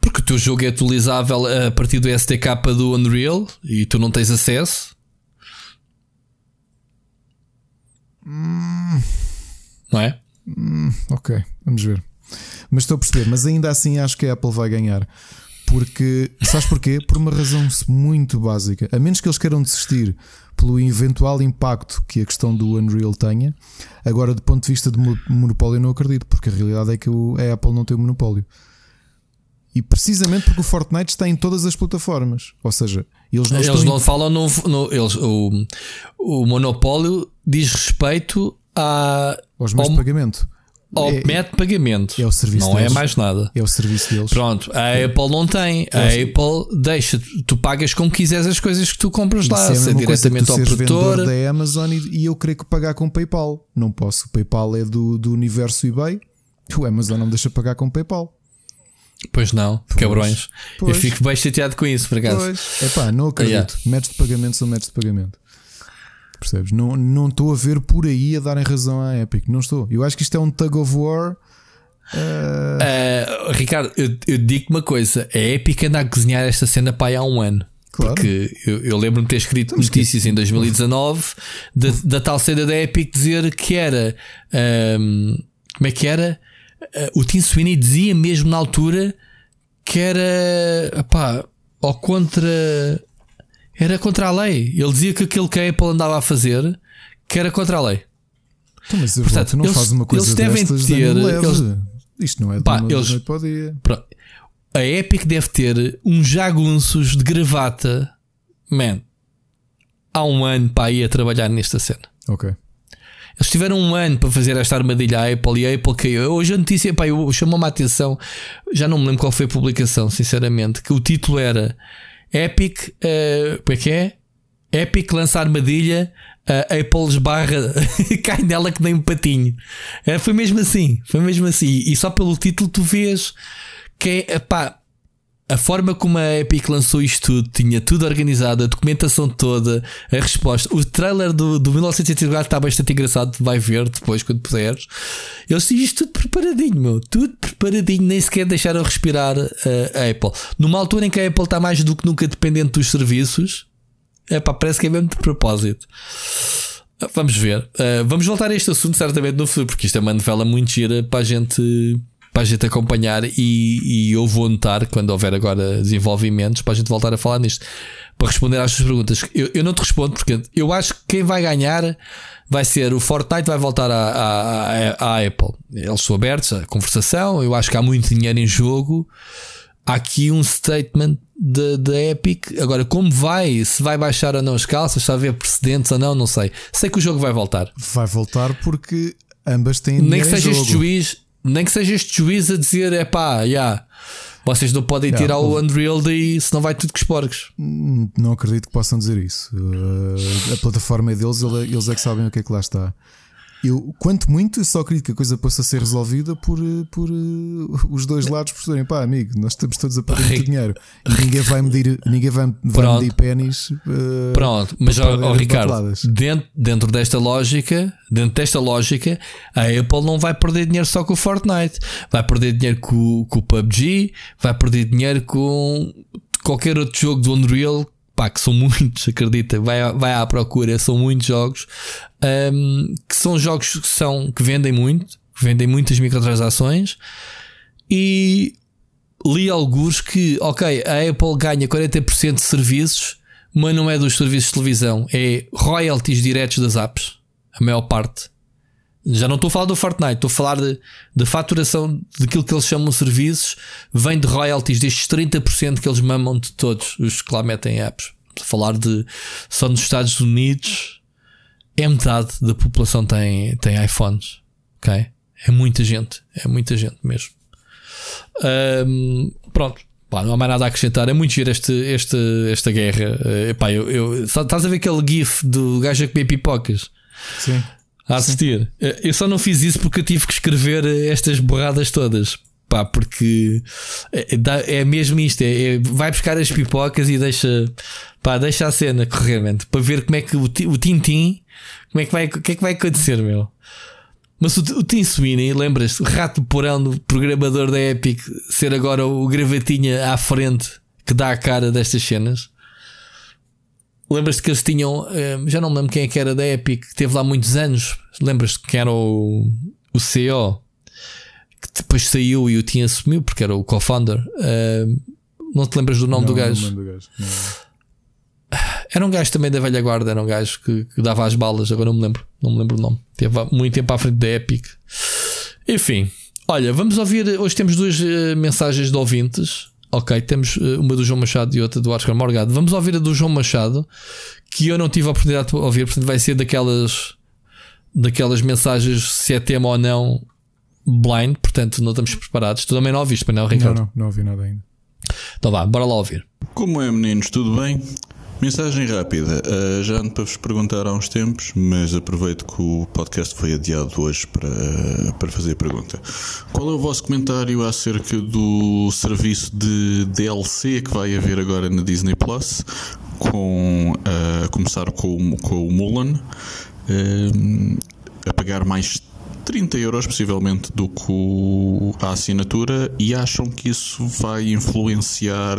Porque 0.00 0.20
o 0.20 0.24
teu 0.24 0.38
jogo 0.38 0.64
é 0.64 0.68
atualizável 0.68 1.46
a 1.66 1.70
partir 1.70 2.00
do 2.00 2.08
SDK 2.08 2.74
do 2.76 2.94
Unreal 2.94 3.46
e 3.62 3.86
tu 3.86 3.98
não 3.98 4.10
tens 4.10 4.30
acesso. 4.30 4.96
Hum. 8.26 9.00
Não 9.92 10.00
é? 10.00 10.20
Hum, 10.46 10.92
ok, 11.10 11.42
vamos 11.64 11.82
ver. 11.82 12.02
Mas 12.70 12.84
estou 12.84 12.96
a 12.96 12.98
perceber, 12.98 13.28
mas 13.28 13.46
ainda 13.46 13.70
assim 13.70 13.98
acho 13.98 14.16
que 14.16 14.26
a 14.26 14.32
Apple 14.32 14.50
vai 14.50 14.68
ganhar. 14.68 15.08
Porque, 15.66 16.30
sabes 16.42 16.66
porquê? 16.66 16.98
Por 17.00 17.16
uma 17.16 17.30
razão 17.30 17.66
muito 17.88 18.38
básica. 18.38 18.88
A 18.92 18.98
menos 18.98 19.20
que 19.20 19.26
eles 19.26 19.36
queiram 19.36 19.60
desistir 19.60 20.16
pelo 20.56 20.80
eventual 20.80 21.42
impacto 21.42 22.02
que 22.06 22.22
a 22.22 22.24
questão 22.24 22.54
do 22.54 22.78
Unreal 22.78 23.14
tenha. 23.14 23.54
Agora, 24.04 24.32
do 24.32 24.40
ponto 24.42 24.64
de 24.64 24.72
vista 24.72 24.90
de 24.90 24.98
monopólio, 25.28 25.76
eu 25.76 25.80
não 25.80 25.90
acredito, 25.90 26.24
porque 26.26 26.48
a 26.48 26.52
realidade 26.52 26.92
é 26.92 26.96
que 26.96 27.10
a 27.10 27.52
Apple 27.52 27.72
não 27.72 27.84
tem 27.84 27.96
o 27.96 28.00
monopólio. 28.00 28.46
E 29.74 29.82
precisamente 29.82 30.46
porque 30.46 30.60
o 30.60 30.64
Fortnite 30.64 31.10
está 31.10 31.28
em 31.28 31.36
todas 31.36 31.66
as 31.66 31.76
plataformas. 31.76 32.54
Ou 32.62 32.72
seja, 32.72 33.04
eles 33.30 33.50
não, 33.50 33.60
eles 33.60 33.84
não 33.84 33.96
em... 33.98 34.00
falam 34.00 34.30
no, 34.30 34.46
no, 34.66 34.90
eles, 34.90 35.16
o, 35.16 35.66
o 36.18 36.46
monopólio 36.46 37.30
diz 37.46 37.72
respeito 37.72 38.56
a, 38.76 39.36
aos 39.58 39.72
meios 39.72 39.88
ao, 39.88 39.96
de 39.96 40.04
pagamento 40.04 40.48
ao 40.94 41.10
é, 41.10 41.22
método 41.24 41.50
de 41.50 41.56
pagamento. 41.56 42.20
É 42.20 42.26
o 42.26 42.32
serviço 42.32 42.68
Não 42.68 42.76
deles. 42.76 42.90
é 42.90 42.94
mais 42.94 43.16
nada. 43.16 43.50
É 43.54 43.62
o 43.62 43.66
serviço 43.66 44.14
deles. 44.14 44.30
Pronto, 44.30 44.70
a 44.74 44.88
é. 44.88 45.04
Apple 45.04 45.28
não 45.28 45.46
tem. 45.46 45.88
A 45.92 46.12
é 46.12 46.22
Apple 46.22 46.80
deixa, 46.80 47.20
tu 47.46 47.56
pagas 47.56 47.92
como 47.92 48.10
quiseres 48.10 48.46
as 48.46 48.60
coisas 48.60 48.90
que 48.90 48.98
tu 48.98 49.10
compras 49.10 49.48
lá, 49.48 49.72
é 49.72 49.94
diretamente 49.94 50.50
ao 50.50 50.58
produtor. 50.58 51.26
da 51.26 51.50
Amazon 51.50 51.92
e, 51.92 52.20
e, 52.20 52.24
eu 52.24 52.36
creio 52.36 52.56
que 52.56 52.64
pagar 52.64 52.94
com 52.94 53.08
PayPal. 53.08 53.66
Não 53.74 53.90
posso. 53.90 54.26
O 54.26 54.28
PayPal 54.30 54.76
é 54.76 54.84
do, 54.84 55.18
do 55.18 55.32
universo 55.32 55.86
eBay. 55.86 56.20
O 56.76 56.84
Amazon 56.84 57.18
não 57.18 57.26
me 57.26 57.32
deixa 57.32 57.50
pagar 57.50 57.74
com 57.74 57.88
PayPal. 57.88 58.32
Pois 59.32 59.52
não, 59.52 59.78
pois, 59.88 60.00
cabrões. 60.00 60.48
Pois. 60.78 60.90
Eu 60.90 61.00
fico 61.10 61.24
bem 61.24 61.34
chateado 61.34 61.74
com 61.74 61.86
isso, 61.86 62.08
por 62.08 62.18
acaso. 62.18 62.36
Pois. 62.36 62.82
Epá, 62.82 63.10
não 63.10 63.28
acredito. 63.28 63.54
Yeah. 63.54 63.72
Métodos 63.86 64.10
de 64.10 64.16
pagamento 64.16 64.56
são 64.56 64.68
métodos 64.68 64.88
de 64.88 64.92
pagamento. 64.92 65.38
Percebes? 66.38 66.72
Não, 66.72 66.96
não 66.96 67.28
estou 67.28 67.52
a 67.52 67.56
ver 67.56 67.80
por 67.80 68.06
aí 68.06 68.36
a 68.36 68.40
darem 68.40 68.64
razão 68.64 69.00
à 69.00 69.16
Epic. 69.18 69.48
Não 69.48 69.60
estou. 69.60 69.86
Eu 69.90 70.04
acho 70.04 70.16
que 70.16 70.22
isto 70.22 70.36
é 70.36 70.40
um 70.40 70.50
tug 70.50 70.78
of 70.78 70.94
war. 70.94 71.36
Uh... 72.14 73.48
Uh, 73.48 73.52
Ricardo, 73.52 73.90
eu, 73.96 74.16
eu 74.26 74.38
digo 74.38 74.66
uma 74.70 74.82
coisa: 74.82 75.28
a 75.34 75.38
Epic 75.38 75.82
anda 75.84 76.00
a 76.00 76.04
cozinhar 76.04 76.42
esta 76.44 76.66
cena 76.66 76.92
para 76.92 77.08
aí 77.08 77.16
há 77.16 77.22
um 77.22 77.40
ano. 77.40 77.64
Claro. 77.92 78.14
Porque 78.14 78.54
eu, 78.66 78.78
eu 78.84 78.96
lembro-me 78.96 79.26
de 79.26 79.30
ter 79.30 79.36
escrito 79.36 79.70
Estamos 79.70 79.86
notícias 79.86 80.22
que... 80.22 80.28
em 80.28 80.34
2019 80.34 81.24
da, 81.74 81.88
da 82.04 82.20
tal 82.20 82.38
cena 82.38 82.66
da 82.66 82.76
Epic 82.76 83.12
dizer 83.12 83.54
que 83.56 83.74
era. 83.74 84.14
Um, 85.00 85.36
como 85.76 85.88
é 85.88 85.90
que 85.90 86.06
era? 86.06 86.38
Uh, 86.82 87.20
o 87.20 87.24
Tim 87.24 87.40
Sweeney 87.40 87.76
dizia 87.76 88.14
mesmo 88.14 88.50
na 88.50 88.58
altura 88.58 89.14
que 89.84 89.98
era. 89.98 91.04
Pá, 91.10 91.44
ou 91.80 91.94
contra 91.94 93.00
era 93.78 93.98
contra 93.98 94.28
a 94.28 94.30
lei. 94.30 94.72
Ele 94.76 94.92
dizia 94.92 95.14
que 95.14 95.24
aquilo 95.24 95.48
que 95.48 95.60
a 95.60 95.68
Apple 95.68 95.86
andava 95.86 96.18
a 96.18 96.22
fazer 96.22 96.78
que 97.28 97.38
era 97.38 97.50
contra 97.50 97.76
a 97.76 97.80
lei. 97.80 98.02
Então, 98.86 99.00
mas 99.00 99.14
Portanto, 99.14 99.56
não 99.56 99.64
eles, 99.64 99.76
faz 99.76 99.90
uma 99.90 100.06
coisa 100.06 100.24
eles 100.24 100.34
devem 100.34 100.64
ter. 100.64 101.16
Eles, 101.16 101.78
Isto 102.20 102.42
não 102.42 102.52
é 102.52 102.58
de 102.58 102.62
pá, 102.62 102.80
uma 102.80 102.92
eles, 102.92 103.18
para 103.18 103.34
o 103.34 103.38
dia. 103.38 103.76
A 104.74 104.84
Epic 104.84 105.24
deve 105.24 105.48
ter 105.48 105.98
uns 106.04 106.26
jagunços 106.26 107.16
de 107.16 107.24
gravata, 107.24 108.10
man, 108.70 109.00
há 110.12 110.24
um 110.24 110.44
ano 110.44 110.68
para 110.68 110.90
ir 110.90 111.04
a 111.04 111.08
trabalhar 111.08 111.48
nesta 111.48 111.78
cena. 111.78 112.00
Ok. 112.28 112.50
Eles 113.38 113.50
tiveram 113.50 113.78
um 113.78 113.94
ano 113.94 114.18
para 114.18 114.30
fazer 114.30 114.56
esta 114.56 114.76
armadilha 114.76 115.20
à 115.20 115.32
Apple 115.32 115.60
e 115.60 115.66
a 115.66 115.74
Apple 115.74 115.94
caiu. 115.94 116.32
Hoje 116.32 116.54
a 116.54 116.58
notícia 116.58 116.94
pá, 116.94 117.04
chamou-me 117.32 117.64
a 117.64 117.68
atenção, 117.68 118.18
já 118.72 118.86
não 118.88 118.98
me 118.98 119.06
lembro 119.06 119.20
qual 119.20 119.32
foi 119.32 119.44
a 119.46 119.48
publicação, 119.48 120.08
sinceramente, 120.08 120.82
que 120.82 120.92
o 120.92 121.00
título 121.00 121.38
era 121.38 121.76
Epic, 122.44 122.88
uh, 122.88 123.62
como 123.62 123.72
é 123.72 123.76
que 123.76 123.90
é? 123.90 124.16
Epic 124.72 125.12
lança 125.12 125.40
armadilha, 125.40 126.12
uh, 126.48 126.80
Apple 126.80 127.08
esbarra, 127.08 127.74
cai 128.24 128.42
nela 128.42 128.70
que 128.70 128.82
nem 128.82 128.94
um 128.94 129.00
patinho. 129.00 129.54
Uh, 130.06 130.18
foi 130.18 130.32
mesmo 130.32 130.58
assim, 130.58 131.00
foi 131.06 131.20
mesmo 131.20 131.46
assim. 131.46 131.82
E 131.86 131.96
só 131.96 132.10
pelo 132.10 132.36
título 132.36 132.68
tu 132.68 132.82
vês 132.82 133.32
que 133.98 134.26
é, 134.28 134.38
pá, 134.38 134.78
a 135.48 135.56
forma 135.56 135.94
como 135.94 136.18
a 136.18 136.40
Epic 136.40 136.68
lançou 136.68 137.00
isto 137.00 137.26
tudo, 137.26 137.48
tinha 137.50 137.80
tudo 137.80 138.04
organizado, 138.04 138.64
a 138.64 138.66
documentação 138.66 139.28
toda, 139.28 139.82
a 140.10 140.16
resposta. 140.16 140.74
O 140.74 140.84
trailer 140.84 141.32
do, 141.32 141.58
do 141.58 141.70
1984 141.70 142.46
está 142.46 142.58
bastante 142.58 142.92
engraçado, 142.92 143.36
vai 143.38 143.58
ver 143.58 143.88
depois 143.88 144.24
quando 144.24 144.40
puderes. 144.40 144.88
Eu 145.48 145.60
sei 145.60 145.78
isto 145.78 146.04
tudo 146.04 146.18
preparadinho, 146.18 146.80
meu. 146.80 147.00
Tudo 147.00 147.36
preparadinho, 147.36 148.02
nem 148.02 148.20
sequer 148.20 148.44
deixaram 148.44 148.82
respirar 148.82 149.38
uh, 149.38 149.50
a 149.94 150.10
Apple. 150.10 150.30
Numa 150.58 150.78
altura 150.80 151.06
em 151.06 151.10
que 151.10 151.20
a 151.20 151.28
Apple 151.28 151.44
está 151.44 151.60
mais 151.60 151.84
do 151.84 151.94
que 151.94 152.04
nunca 152.04 152.26
dependente 152.26 152.72
dos 152.72 152.90
serviços, 152.90 153.66
é 154.28 154.40
pá, 154.40 154.52
parece 154.52 154.80
que 154.80 154.88
é 154.88 154.90
mesmo 154.90 155.08
de 155.08 155.16
propósito. 155.16 155.86
Vamos 157.14 157.36
ver. 157.36 157.58
Uh, 157.58 158.04
vamos 158.04 158.26
voltar 158.26 158.50
a 158.50 158.54
este 158.54 158.70
assunto 158.72 158.96
certamente 158.96 159.36
no 159.36 159.46
futuro, 159.46 159.66
porque 159.66 159.86
isto 159.86 159.96
é 159.96 160.00
uma 160.00 160.14
novela 160.14 160.44
muito 160.44 160.72
gira 160.72 161.04
para 161.04 161.20
a 161.20 161.24
gente 161.24 162.00
para 162.36 162.42
a 162.42 162.44
gente 162.44 162.66
acompanhar 162.66 163.24
e, 163.24 163.30
e, 163.38 164.12
eu 164.12 164.26
vou 164.26 164.46
notar 164.46 164.86
quando 164.88 165.08
houver 165.08 165.32
agora 165.32 165.78
desenvolvimentos 165.78 166.60
para 166.60 166.74
a 166.74 166.76
gente 166.76 166.86
voltar 166.86 167.14
a 167.14 167.16
falar 167.16 167.38
nisto. 167.38 167.64
Para 168.18 168.28
responder 168.28 168.58
às 168.58 168.72
suas 168.72 168.86
perguntas, 168.86 169.24
eu, 169.34 169.50
eu 169.54 169.64
não 169.64 169.72
te 169.72 169.78
respondo 169.78 170.12
porque 170.12 170.42
eu 170.54 170.70
acho 170.70 170.92
que 170.92 171.00
quem 171.08 171.22
vai 171.22 171.40
ganhar 171.40 171.96
vai 172.46 172.62
ser 172.62 172.92
o 172.92 173.00
Fortnite, 173.00 173.48
vai 173.48 173.56
voltar 173.56 173.90
à, 173.90 175.26
Apple. 175.26 175.48
Eles 175.72 176.00
estão 176.00 176.14
abertos 176.14 176.52
à 176.52 176.66
conversação. 176.66 177.42
Eu 177.42 177.54
acho 177.54 177.70
que 177.70 177.76
há 177.78 177.80
muito 177.80 178.14
dinheiro 178.14 178.38
em 178.38 178.46
jogo. 178.46 179.08
Há 179.86 179.94
aqui 179.94 180.30
um 180.30 180.44
statement 180.44 181.16
da 181.40 181.98
Epic. 181.98 182.58
Agora, 182.60 182.84
como 182.84 183.10
vai? 183.10 183.64
Se 183.64 183.82
vai 183.82 183.96
baixar 183.96 184.36
ou 184.36 184.42
não 184.42 184.54
as 184.54 184.66
calças, 184.66 185.04
se 185.04 185.10
haver 185.10 185.32
precedentes 185.32 185.90
ou 185.90 185.98
não, 185.98 186.14
não 186.14 186.26
sei. 186.26 186.52
Sei 186.70 186.90
que 186.90 186.98
o 186.98 187.00
jogo 187.00 187.18
vai 187.18 187.32
voltar. 187.32 187.72
Vai 187.94 188.06
voltar 188.06 188.52
porque 188.62 189.16
ambas 189.46 189.80
têm 189.80 190.02
Nem 190.02 190.20
que 190.20 190.26
seja 190.26 190.50
este 190.50 190.72
juiz, 190.72 191.25
nem 191.46 191.64
que 191.64 191.70
seja 191.70 191.94
este 191.94 192.16
juiz 192.16 192.50
a 192.50 192.56
dizer: 192.56 192.92
é 192.92 193.04
pá, 193.04 193.38
já. 193.38 193.44
Yeah, 193.44 193.86
vocês 194.46 194.72
não 194.72 194.82
podem 194.82 195.10
tirar 195.10 195.34
yeah, 195.34 195.38
o 195.38 195.58
Unreal 195.58 196.00
daí, 196.00 196.40
senão 196.40 196.62
vai 196.62 196.72
tudo 196.72 196.92
com 196.92 196.98
os 196.98 197.02
porcos. 197.02 197.50
Hum, 197.58 198.08
não 198.16 198.30
acredito 198.30 198.68
que 198.68 198.72
possam 198.72 198.96
dizer 198.96 199.18
isso. 199.18 199.50
Uh, 199.56 200.54
a 200.54 200.56
plataforma 200.58 201.10
é 201.10 201.16
deles, 201.16 201.42
eles 201.42 201.88
é 201.88 201.94
que 201.96 202.00
sabem 202.00 202.26
o 202.26 202.30
que 202.30 202.38
é 202.38 202.42
que 202.44 202.52
lá 202.52 202.60
está. 202.60 202.94
Eu, 203.66 203.94
quanto 203.98 204.30
muito, 204.30 204.64
só 204.64 204.80
acredito 204.80 205.06
que 205.06 205.12
a 205.12 205.14
coisa 205.14 205.36
possa 205.36 205.62
ser 205.62 205.80
resolvida 205.80 206.36
por, 206.36 206.58
eh, 206.58 206.86
por 206.90 207.10
uh, 207.10 207.88
os 207.90 208.06
dois 208.06 208.28
lados 208.28 208.52
por 208.52 208.62
serem 208.62 208.84
pá, 208.84 209.02
amigo, 209.02 209.32
nós 209.36 209.52
estamos 209.52 209.76
todos 209.76 209.98
a 209.98 210.02
perder 210.02 210.28
muito 210.28 210.44
dinheiro 210.44 210.74
e 211.08 211.14
ninguém 211.14 211.40
vai 211.40 211.62
medir, 211.62 211.98
ninguém 212.06 212.30
vai, 212.30 212.54
vai 212.62 212.94
medir 212.94 213.12
pênis. 213.14 213.70
Uh, 213.70 214.32
Pronto, 214.34 214.76
mas 214.78 214.98
ó, 214.98 215.16
ó, 215.16 215.32
Ricardo, 215.32 215.92
dentro, 216.04 216.46
dentro 216.54 216.92
desta 216.92 217.18
lógica, 217.18 217.92
dentro 218.10 218.34
desta 218.34 218.60
lógica, 218.60 219.18
a 219.54 219.62
Apple 219.62 220.02
não 220.02 220.18
vai 220.18 220.32
perder 220.32 220.66
dinheiro 220.66 220.86
só 220.86 221.02
com 221.02 221.14
o 221.14 221.16
Fortnite, 221.16 221.80
vai 222.10 222.22
perder 222.22 222.52
dinheiro 222.52 222.80
com, 222.80 223.26
com 223.28 223.38
o 223.40 223.42
PUBG, 223.42 224.12
vai 224.40 224.56
perder 224.56 224.84
dinheiro 224.84 225.22
com 225.22 225.92
qualquer 226.44 226.78
outro 226.78 226.98
jogo 226.98 227.20
do 227.20 227.32
Unreal 227.32 227.84
pá, 228.16 228.30
que 228.30 228.40
são 228.40 228.52
muitos, 228.54 229.08
acredita, 229.08 229.60
vai, 229.60 229.92
vai 229.92 230.14
à 230.14 230.26
procura, 230.26 230.78
são 230.78 230.98
muitos 230.98 231.26
jogos, 231.26 231.66
um, 232.52 232.94
que 233.08 233.14
são 233.14 233.38
jogos 233.38 233.74
que, 233.74 233.88
são, 233.88 234.32
que 234.32 234.42
vendem 234.42 234.72
muito, 234.72 235.18
vendem 235.40 235.66
muitas 235.66 236.00
microtransações 236.00 236.96
e 237.90 238.54
li 239.24 239.50
alguns 239.50 240.00
que, 240.00 240.38
ok, 240.40 240.82
a 240.86 241.10
Apple 241.10 241.36
ganha 241.38 241.68
40% 241.68 242.34
de 242.34 242.42
serviços, 242.42 243.18
mas 243.54 243.74
não 243.74 243.90
é 243.90 243.98
dos 243.98 244.16
serviços 244.16 244.48
de 244.48 244.54
televisão, 244.54 245.06
é 245.12 245.46
royalties 245.54 246.22
diretos 246.22 246.58
das 246.58 246.76
apps, 246.76 247.18
a 247.52 247.62
maior 247.62 247.82
parte. 247.82 248.30
Já 249.08 249.28
não 249.28 249.36
estou 249.36 249.46
a 249.46 249.50
falar 249.52 249.64
do 249.66 249.76
Fortnite, 249.76 250.14
estou 250.14 250.26
a 250.26 250.30
falar 250.30 250.56
de, 250.56 250.80
de 251.14 251.24
faturação 251.24 252.00
daquilo 252.18 252.42
que 252.42 252.52
eles 252.52 252.64
chamam 252.64 252.88
de 252.88 252.96
serviços, 252.96 253.54
vem 253.94 254.18
de 254.18 254.26
royalties 254.26 254.80
destes 254.80 255.06
30% 255.06 255.78
que 255.78 255.88
eles 255.88 256.00
mamam 256.00 256.40
de 256.40 256.50
todos 256.52 256.98
os 256.98 257.22
que 257.22 257.32
lá 257.32 257.42
metem 257.42 257.80
apps. 257.80 258.12
Estou 258.30 258.42
a 258.42 258.46
falar 258.46 258.76
de 258.76 259.06
só 259.48 259.68
nos 259.68 259.80
Estados 259.80 260.20
Unidos 260.20 261.00
é 261.76 261.86
metade 261.88 262.32
da 262.40 262.54
população 262.54 263.04
tem, 263.06 263.56
tem 263.58 263.82
iPhones. 263.84 264.40
Ok? 264.78 265.06
É 265.46 265.50
muita 265.52 265.84
gente, 265.84 266.22
é 266.34 266.48
muita 266.48 266.76
gente 266.76 266.96
mesmo. 267.04 267.30
Um, 268.86 269.30
pronto, 269.52 269.80
pá, 270.10 270.24
não 270.24 270.32
há 270.32 270.36
mais 270.36 270.50
nada 270.50 270.64
a 270.64 270.68
acrescentar. 270.68 271.08
É 271.08 271.12
muito 271.12 271.32
giro 271.32 271.50
este, 271.50 271.72
este, 271.72 272.16
esta 272.50 272.72
guerra. 272.72 273.20
Uh, 273.24 273.50
epá, 273.50 273.70
eu, 273.70 273.88
eu, 273.88 274.24
estás 274.24 274.64
a 274.64 274.68
ver 274.68 274.76
aquele 274.76 275.06
GIF 275.06 275.46
do 275.46 275.78
gajo 275.78 276.04
a 276.04 276.08
comer 276.08 276.24
pipocas? 276.24 276.90
Sim 277.38 277.62
a 278.08 278.16
assistir. 278.16 278.70
Eh, 278.80 279.00
eu 279.04 279.14
só 279.14 279.26
não 279.26 279.38
fiz 279.38 279.62
isso 279.62 279.78
porque 279.78 280.00
eu 280.00 280.04
tive 280.04 280.26
que 280.26 280.32
escrever 280.32 280.84
eh, 280.84 281.08
estas 281.08 281.40
borradas 281.40 281.90
todas. 281.90 282.38
Pá, 282.68 282.84
porque 282.84 283.62
é, 284.12 284.78
é 284.78 284.84
mesmo 284.84 285.20
isto: 285.20 285.42
é, 285.42 285.74
é, 285.74 285.78
vai 285.78 286.10
buscar 286.10 286.36
as 286.36 286.50
pipocas 286.50 287.08
e 287.08 287.16
deixa, 287.16 287.66
pá, 288.22 288.38
deixa 288.38 288.66
a 288.66 288.72
cena 288.72 289.06
correr, 289.06 289.40
para 289.70 289.80
ver 289.80 290.04
como 290.04 290.16
é 290.16 290.22
que 290.22 290.36
o, 290.36 290.42
o 290.42 290.76
Tintim, 290.76 291.42
como 291.92 292.02
é 292.02 292.06
que 292.06 292.12
vai, 292.12 292.26
o 292.26 292.40
que 292.40 292.52
é 292.52 292.54
que 292.56 292.62
vai 292.62 292.72
acontecer, 292.72 293.18
meu. 293.18 293.48
Mas 294.40 294.56
o, 294.56 294.78
o 294.78 294.82
Tim 294.82 295.02
Sweeney, 295.02 295.54
lembras-te, 295.54 296.02
rato 296.02 296.42
porão 296.42 296.82
do 296.82 297.00
programador 297.00 297.70
da 297.70 297.80
Epic, 297.80 298.20
ser 298.50 298.74
agora 298.74 299.06
o 299.06 299.26
gravatinha 299.28 300.12
à 300.12 300.18
frente 300.18 300.68
que 301.06 301.14
dá 301.14 301.30
a 301.30 301.36
cara 301.36 301.70
destas 301.70 302.02
cenas? 302.02 302.50
Lembras-te 304.08 304.42
que 304.42 304.50
eles 304.50 304.62
tinham, 304.62 305.06
eh, 305.10 305.38
já 305.46 305.60
não 305.60 305.68
me 305.68 305.76
lembro 305.76 305.92
quem 305.92 306.02
é 306.02 306.08
que 306.08 306.18
era 306.18 306.34
da 306.34 306.46
Epic, 306.46 306.84
que 306.84 306.94
teve 306.94 307.14
lá 307.14 307.24
muitos 307.24 307.56
anos. 307.56 307.98
Lembras-te 308.20 308.60
que 308.60 308.76
era 308.76 308.90
o, 308.90 309.50
o 309.92 310.00
CEO 310.00 310.62
que 311.60 311.82
depois 311.82 312.08
saiu 312.08 312.48
e 312.48 312.56
o 312.56 312.62
tinha 312.62 312.84
assumiu 312.84 313.22
porque 313.22 313.42
era 313.42 313.54
o 313.54 313.64
co-founder. 313.64 314.18
Uh, 314.18 315.16
não 315.54 315.66
te 315.66 315.76
lembras 315.76 315.98
do 315.98 316.06
nome 316.06 316.26
não, 316.26 316.34
do 316.34 316.34
gajo? 316.34 316.70
Do 316.70 316.84
gajo. 316.84 317.08
Era 318.94 319.04
um 319.04 319.10
gajo 319.10 319.30
também 319.32 319.50
da 319.50 319.58
velha 319.58 319.80
guarda, 319.80 320.10
era 320.10 320.22
um 320.22 320.26
gajo 320.26 320.60
que, 320.64 320.84
que, 320.84 321.02
dava 321.02 321.26
as 321.26 321.34
balas, 321.34 321.72
agora 321.72 321.86
não 321.86 321.96
me 321.96 322.02
lembro, 322.02 322.24
não 322.40 322.52
me 322.52 322.58
lembro 322.58 322.78
o 322.78 322.80
nome. 322.80 323.00
Teve 323.16 323.36
muito 323.50 323.74
tempo 323.74 323.92
à 323.92 323.98
frente 323.98 324.16
da 324.16 324.28
Epic. 324.28 324.64
Enfim, 325.66 326.10
olha, 326.46 326.72
vamos 326.72 326.96
ouvir. 326.96 327.28
Hoje 327.40 327.54
temos 327.54 327.74
duas 327.74 327.98
uh, 328.00 328.36
mensagens 328.36 328.90
de 328.90 328.96
ouvintes. 328.96 329.68
Ok, 329.90 330.20
temos 330.22 330.58
eh, 330.60 330.78
uma 330.78 330.96
do 330.96 331.04
João 331.04 331.20
Machado 331.20 331.56
e 331.56 331.60
outra 331.60 331.80
do 331.80 331.90
Oscar 331.90 332.14
Morgado. 332.14 332.52
Vamos 332.52 332.72
ouvir 332.72 332.96
a 332.96 332.98
do 332.98 333.14
João 333.14 333.30
Machado, 333.30 333.86
que 334.50 334.68
eu 334.68 334.76
não 334.76 334.88
tive 334.88 335.08
a 335.08 335.10
oportunidade 335.10 335.48
de 335.48 335.56
ouvir, 335.56 335.86
portanto 335.86 336.04
vai 336.04 336.18
ser 336.18 336.34
daquelas 336.34 337.14
daquelas 337.94 338.42
mensagens 338.42 339.10
se 339.10 339.32
é 339.32 339.40
tema 339.40 339.68
ou 339.68 339.78
não 339.78 340.20
blind, 340.86 341.36
portanto 341.36 341.82
não 341.82 341.90
estamos 341.92 342.14
preparados. 342.14 342.64
Tu 342.64 342.74
também 342.74 342.92
não 342.92 343.00
ouviste, 343.00 343.30
não, 343.32 343.46
Ricardo? 343.46 343.76
Não, 343.76 343.84
não, 343.84 343.92
não 343.94 344.06
ouvi 344.06 344.22
nada 344.22 344.42
ainda. 344.42 344.62
Então 345.38 345.50
vá, 345.50 345.64
bora 345.64 345.84
lá 345.84 345.94
ouvir. 345.94 346.26
Como 346.54 346.80
é, 346.80 346.90
meninos? 346.90 347.30
Tudo 347.30 347.56
bem? 347.60 347.82
Mensagem 348.40 348.86
rápida. 348.86 349.42
Uh, 349.46 349.82
já 349.82 349.94
ando 349.94 350.10
para 350.10 350.24
vos 350.24 350.36
perguntar 350.36 350.86
há 350.86 350.92
uns 350.92 351.08
tempos, 351.08 351.52
mas 351.54 351.94
aproveito 351.94 352.44
que 352.44 352.60
o 352.60 352.86
podcast 352.92 353.34
foi 353.34 353.54
adiado 353.54 353.98
hoje 353.98 354.26
para, 354.26 354.48
para 355.18 355.32
fazer 355.32 355.52
a 355.52 355.56
pergunta. 355.56 355.98
Qual 356.52 356.68
é 356.68 356.72
o 356.72 356.78
vosso 356.78 357.04
comentário 357.04 357.66
acerca 357.66 358.20
do 358.20 358.90
serviço 358.92 359.56
de 359.56 360.04
DLC 360.14 360.82
que 360.82 360.92
vai 360.92 361.16
haver 361.16 361.40
agora 361.40 361.70
na 361.70 361.82
Disney 361.82 362.14
Plus? 362.14 362.62
Com, 363.18 363.92
uh, 363.92 364.44
a 364.44 364.48
começar 364.48 364.92
com, 364.92 365.34
com 365.38 365.66
o 365.66 365.72
Mulan, 365.72 366.12
uh, 366.12 367.78
a 368.28 368.34
pagar 368.34 368.66
mais 368.66 369.00
30 369.46 369.78
euros 369.78 370.06
possivelmente 370.06 370.70
do 370.74 370.88
que 370.90 372.04
a 372.04 372.10
assinatura 372.10 372.92
e 372.98 373.14
acham 373.14 373.46
que 373.46 373.70
isso 373.70 374.06
vai 374.06 374.52
influenciar 374.52 375.56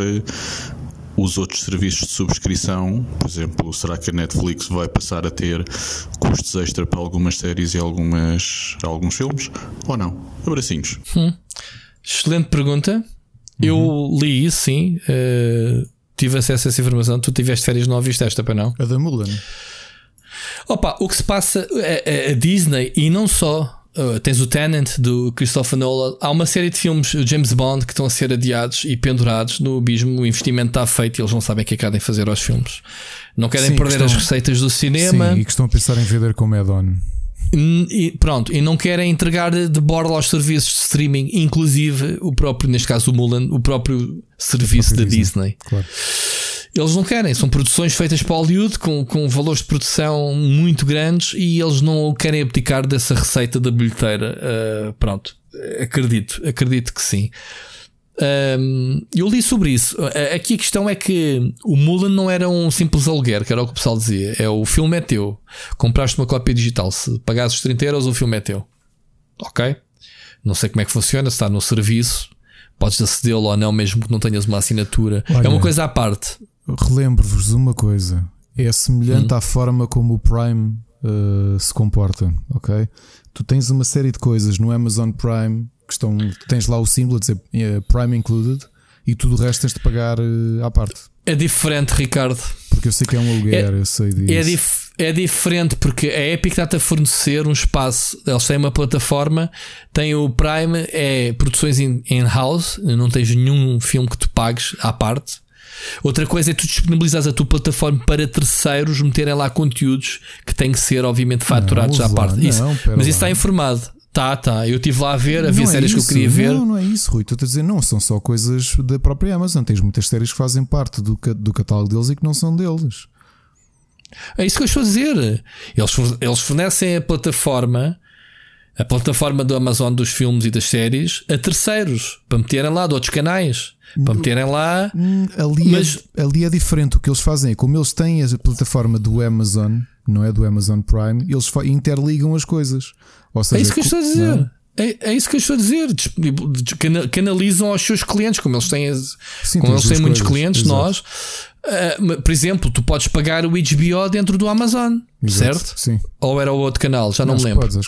os 1.18 1.36
outros 1.36 1.62
serviços 1.62 2.06
de 2.08 2.14
subscrição, 2.14 3.04
por 3.18 3.28
exemplo, 3.28 3.72
será 3.74 3.98
que 3.98 4.10
a 4.10 4.12
Netflix 4.12 4.68
vai 4.68 4.88
passar 4.88 5.26
a 5.26 5.30
ter 5.30 5.64
custos 6.20 6.54
extra 6.54 6.86
para 6.86 7.00
algumas 7.00 7.36
séries 7.36 7.74
e 7.74 7.78
algumas, 7.78 8.76
alguns 8.84 9.16
filmes? 9.16 9.50
Ou 9.86 9.96
não? 9.96 10.16
Abracinhos. 10.46 10.98
Hum. 11.16 11.32
Excelente 12.04 12.48
pergunta. 12.48 13.04
Uhum. 13.60 13.66
Eu 13.66 14.18
li 14.20 14.44
isso, 14.44 14.58
sim. 14.58 15.00
Uh, 15.08 15.88
tive 16.16 16.38
acesso 16.38 16.68
a 16.68 16.70
essa 16.70 16.80
informação. 16.80 17.18
Tu 17.18 17.32
tiveste 17.32 17.66
férias, 17.66 17.88
não 17.88 17.96
ouviste 17.96 18.22
esta 18.22 18.44
para 18.44 18.54
não? 18.54 18.72
A 18.78 18.84
da 18.84 18.98
Mulan. 18.98 19.28
Opa, 20.68 20.96
o 21.00 21.08
que 21.08 21.16
se 21.16 21.24
passa, 21.24 21.66
a, 21.66 22.30
a 22.30 22.34
Disney 22.34 22.92
e 22.94 23.10
não 23.10 23.26
só 23.26 23.77
Uh, 23.98 24.20
tens 24.20 24.40
o 24.40 24.46
Tenant 24.46 24.96
do 24.98 25.32
Christopher 25.32 25.76
Nolan. 25.76 26.16
Há 26.20 26.30
uma 26.30 26.46
série 26.46 26.70
de 26.70 26.76
filmes 26.76 27.08
James 27.26 27.52
Bond 27.52 27.84
que 27.84 27.92
estão 27.92 28.06
a 28.06 28.10
ser 28.10 28.32
adiados 28.32 28.84
e 28.84 28.96
pendurados 28.96 29.58
no 29.58 29.78
abismo. 29.78 30.20
O 30.20 30.26
investimento 30.26 30.68
está 30.68 30.86
feito 30.86 31.18
e 31.18 31.22
eles 31.22 31.32
não 31.32 31.40
sabem 31.40 31.64
o 31.64 31.66
que 31.66 31.74
é 31.74 31.76
que 31.76 31.84
há 31.84 31.90
de 31.90 31.98
fazer 31.98 32.28
aos 32.28 32.40
filmes. 32.40 32.80
Não 33.36 33.48
querem 33.48 33.70
sim, 33.70 33.76
perder 33.76 33.94
estão, 33.94 34.06
as 34.06 34.14
receitas 34.14 34.60
do 34.60 34.70
cinema. 34.70 35.34
Sim, 35.34 35.40
e 35.40 35.44
que 35.44 35.50
estão 35.50 35.66
a 35.66 35.68
pensar 35.68 35.98
em 35.98 36.04
vender 36.04 36.32
como 36.34 36.54
add-on. 36.54 36.94
E, 37.52 38.14
pronto, 38.20 38.52
e 38.52 38.60
não 38.60 38.76
querem 38.76 39.10
entregar 39.10 39.50
de 39.50 39.80
borla 39.80 40.16
aos 40.16 40.28
serviços 40.28 40.72
de 40.72 40.78
streaming, 40.80 41.30
inclusive 41.32 42.18
o 42.20 42.32
próprio, 42.32 42.70
neste 42.70 42.86
caso 42.86 43.10
o 43.10 43.14
Mulan, 43.14 43.48
o 43.50 43.58
próprio 43.58 44.22
serviço 44.38 44.94
da 44.94 45.04
Disney. 45.04 45.18
Disney. 45.18 45.56
Claro. 45.64 45.86
Eles 46.78 46.94
não 46.94 47.02
querem, 47.02 47.34
são 47.34 47.48
produções 47.48 47.94
feitas 47.94 48.22
para 48.22 48.36
Hollywood 48.36 48.78
com, 48.78 49.04
com 49.04 49.28
valores 49.28 49.62
de 49.62 49.66
produção 49.66 50.32
muito 50.32 50.86
grandes 50.86 51.34
e 51.34 51.60
eles 51.60 51.80
não 51.80 52.14
querem 52.14 52.42
abdicar 52.42 52.86
dessa 52.86 53.16
receita 53.16 53.58
da 53.58 53.70
bilheteira. 53.70 54.38
Uh, 54.38 54.92
pronto, 54.92 55.36
acredito, 55.80 56.40
acredito 56.46 56.94
que 56.94 57.02
sim. 57.02 57.30
Um, 58.58 59.00
eu 59.14 59.28
li 59.28 59.42
sobre 59.42 59.70
isso. 59.70 59.96
Aqui 60.34 60.54
a 60.54 60.58
questão 60.58 60.88
é 60.88 60.94
que 60.94 61.52
o 61.64 61.76
Mulan 61.76 62.10
não 62.10 62.30
era 62.30 62.48
um 62.48 62.70
simples 62.70 63.08
aluguer, 63.08 63.44
que 63.44 63.52
era 63.52 63.62
o 63.62 63.66
que 63.66 63.72
o 63.72 63.74
pessoal 63.74 63.96
dizia. 63.96 64.36
É 64.38 64.48
o 64.48 64.64
filme 64.64 64.96
é 64.96 65.00
teu. 65.00 65.36
Compraste 65.76 66.18
uma 66.18 66.26
cópia 66.26 66.54
digital. 66.54 66.92
Se 66.92 67.18
pagasses 67.20 67.60
30 67.60 67.84
euros, 67.86 68.06
o 68.06 68.14
filme 68.14 68.36
é 68.36 68.40
teu. 68.40 68.66
Ok? 69.40 69.76
Não 70.44 70.54
sei 70.54 70.68
como 70.68 70.80
é 70.80 70.84
que 70.84 70.92
funciona, 70.92 71.28
se 71.28 71.34
está 71.34 71.48
no 71.48 71.60
serviço, 71.60 72.30
podes 72.78 73.00
acedê-lo 73.00 73.42
ou 73.42 73.56
não, 73.56 73.72
mesmo 73.72 74.04
que 74.04 74.10
não 74.10 74.20
tenhas 74.20 74.46
uma 74.46 74.58
assinatura. 74.58 75.24
Olha, 75.28 75.46
é 75.46 75.48
uma 75.48 75.60
coisa 75.60 75.84
à 75.84 75.88
parte 75.88 76.38
relembro-vos 76.76 77.46
de 77.46 77.54
uma 77.54 77.74
coisa: 77.74 78.24
é 78.56 78.70
semelhante 78.72 79.32
hum. 79.32 79.36
à 79.36 79.40
forma 79.40 79.86
como 79.86 80.14
o 80.14 80.18
Prime 80.18 80.76
uh, 81.02 81.58
se 81.58 81.72
comporta, 81.72 82.32
ok? 82.50 82.88
Tu 83.32 83.44
tens 83.44 83.70
uma 83.70 83.84
série 83.84 84.10
de 84.10 84.18
coisas 84.18 84.58
no 84.58 84.70
Amazon 84.70 85.10
Prime 85.10 85.68
que 85.86 85.92
estão, 85.92 86.16
tens 86.48 86.66
lá 86.66 86.78
o 86.78 86.86
símbolo 86.86 87.16
a 87.16 87.20
dizer 87.20 87.34
uh, 87.34 87.82
Prime 87.82 88.16
Included 88.16 88.66
e 89.06 89.14
tudo 89.14 89.36
o 89.36 89.38
resto 89.38 89.62
tens 89.62 89.72
de 89.72 89.80
pagar 89.80 90.18
uh, 90.20 90.64
à 90.64 90.70
parte. 90.70 91.00
É 91.24 91.34
diferente, 91.34 91.90
Ricardo. 91.90 92.42
Porque 92.70 92.88
eu 92.88 92.92
sei 92.92 93.06
que 93.06 93.16
é 93.16 93.18
um 93.18 93.30
aluguer, 93.30 93.54
é, 93.54 93.68
eu 93.68 93.84
sei 93.84 94.10
disso. 94.10 94.32
É, 94.32 94.42
dif 94.42 94.90
é 94.98 95.12
diferente 95.12 95.76
porque 95.76 96.08
a 96.08 96.32
Epic 96.32 96.52
está-te 96.52 96.76
a 96.76 96.80
fornecer 96.80 97.46
um 97.46 97.52
espaço. 97.52 98.18
Eles 98.26 98.46
têm 98.46 98.56
uma 98.56 98.70
plataforma, 98.70 99.50
tem 99.92 100.14
o 100.14 100.30
Prime, 100.30 100.86
é 100.90 101.32
produções 101.32 101.78
in-house, 101.80 102.78
in 102.78 102.96
não 102.96 103.10
tens 103.10 103.34
nenhum 103.34 103.78
filme 103.80 104.08
que 104.08 104.16
tu 104.16 104.30
pagues 104.30 104.74
à 104.80 104.92
parte. 104.92 105.40
Outra 106.02 106.26
coisa 106.26 106.50
é 106.50 106.54
tu 106.54 106.66
disponibilizares 106.66 107.26
a 107.26 107.32
tua 107.32 107.46
plataforma 107.46 108.04
para 108.06 108.26
terceiros 108.26 109.00
meterem 109.00 109.34
lá 109.34 109.48
conteúdos 109.50 110.20
que 110.46 110.54
têm 110.54 110.72
que 110.72 110.80
ser, 110.80 111.04
obviamente, 111.04 111.42
faturados 111.42 111.98
não, 111.98 112.06
à 112.06 112.08
parte. 112.08 112.36
Não, 112.36 112.48
isso, 112.48 112.62
mas 112.96 113.06
isso 113.06 113.10
está 113.10 113.30
informado. 113.30 113.82
Tá, 114.12 114.36
tá. 114.36 114.66
Eu 114.66 114.76
estive 114.76 115.00
lá 115.00 115.12
a 115.12 115.16
ver, 115.16 115.46
havia 115.46 115.64
não 115.64 115.70
é 115.70 115.72
séries 115.72 115.90
é 115.90 115.94
que 115.94 116.00
eu 116.00 116.04
queria 116.04 116.28
ver. 116.28 116.52
Não, 116.52 116.66
não 116.66 116.76
é 116.76 116.82
isso, 116.82 117.10
Rui. 117.10 117.22
Estou 117.22 117.36
a 117.36 117.44
dizer, 117.44 117.62
não, 117.62 117.80
são 117.80 118.00
só 118.00 118.18
coisas 118.18 118.74
da 118.76 118.98
própria 118.98 119.34
Amazon. 119.34 119.62
Tens 119.62 119.80
muitas 119.80 120.08
séries 120.08 120.32
que 120.32 120.38
fazem 120.38 120.64
parte 120.64 121.00
do, 121.00 121.18
do 121.36 121.52
catálogo 121.52 121.88
deles 121.88 122.10
e 122.10 122.16
que 122.16 122.24
não 122.24 122.34
são 122.34 122.56
deles. 122.56 123.06
É 124.36 124.44
isso 124.44 124.56
que 124.56 124.62
eu 124.62 124.66
estou 124.66 124.82
a 124.82 124.84
dizer. 124.84 125.44
Eles, 125.76 125.96
eles 126.20 126.40
fornecem 126.40 126.96
a 126.96 127.00
plataforma, 127.00 127.98
a 128.78 128.84
plataforma 128.84 129.44
do 129.44 129.56
Amazon 129.56 129.92
dos 129.92 130.12
filmes 130.12 130.44
e 130.44 130.50
das 130.50 130.68
séries, 130.68 131.24
a 131.28 131.36
terceiros, 131.36 132.20
para 132.28 132.38
meterem 132.38 132.70
lá 132.70 132.86
de 132.86 132.94
outros 132.94 133.10
canais 133.10 133.76
para 134.04 134.14
meterem 134.14 134.44
lá. 134.44 134.90
Hum, 134.94 135.26
ali, 135.36 135.68
é 135.68 135.78
mas... 135.78 135.98
é, 136.16 136.22
ali 136.22 136.44
é 136.44 136.50
diferente. 136.50 136.96
O 136.96 137.00
que 137.00 137.08
eles 137.08 137.20
fazem 137.20 137.52
é 137.52 137.54
como 137.54 137.76
eles 137.76 137.92
têm 137.92 138.22
a 138.22 138.38
plataforma 138.38 138.98
do 138.98 139.22
Amazon, 139.22 139.78
não 140.06 140.24
é 140.24 140.32
do 140.32 140.44
Amazon 140.44 140.80
Prime, 140.80 141.24
eles 141.28 141.50
interligam 141.64 142.34
as 142.34 142.44
coisas. 142.44 142.92
Ou 143.32 143.44
seja, 143.44 143.60
é 143.60 143.62
isso 143.62 143.72
que 143.72 143.80
eu 143.80 143.84
estou 143.84 143.98
a 143.98 144.02
dizer. 144.02 144.50
É, 144.76 145.10
é, 145.10 145.12
isso 145.12 145.28
que 145.28 145.36
eu 145.36 145.38
estou 145.38 145.54
a 145.54 145.56
dizer. 145.56 145.88
Canalizam 147.10 147.72
aos 147.72 147.82
seus 147.82 148.04
clientes, 148.04 148.38
como 148.40 148.54
eles 148.54 148.68
têm, 148.68 148.94
Sim, 149.42 149.58
como 149.60 149.72
eles 149.72 149.88
têm 149.88 149.98
muitos 149.98 150.22
clientes, 150.22 150.62
Exato. 150.62 150.76
nós 150.76 151.02
Uh, 151.68 152.22
por 152.22 152.30
exemplo, 152.30 152.70
tu 152.70 152.82
podes 152.82 153.08
pagar 153.08 153.44
o 153.44 153.50
HBO 153.50 154.08
dentro 154.10 154.38
do 154.38 154.48
Amazon, 154.48 154.98
Exato, 155.22 155.58
certo? 155.58 155.74
Sim. 155.78 156.00
Ou 156.20 156.40
era 156.40 156.50
o 156.50 156.56
outro 156.56 156.80
canal, 156.80 157.12
já 157.12 157.26
não, 157.26 157.34
não 157.34 157.42
me 157.42 157.44
lembro. 157.44 157.68
Podes, 157.68 157.86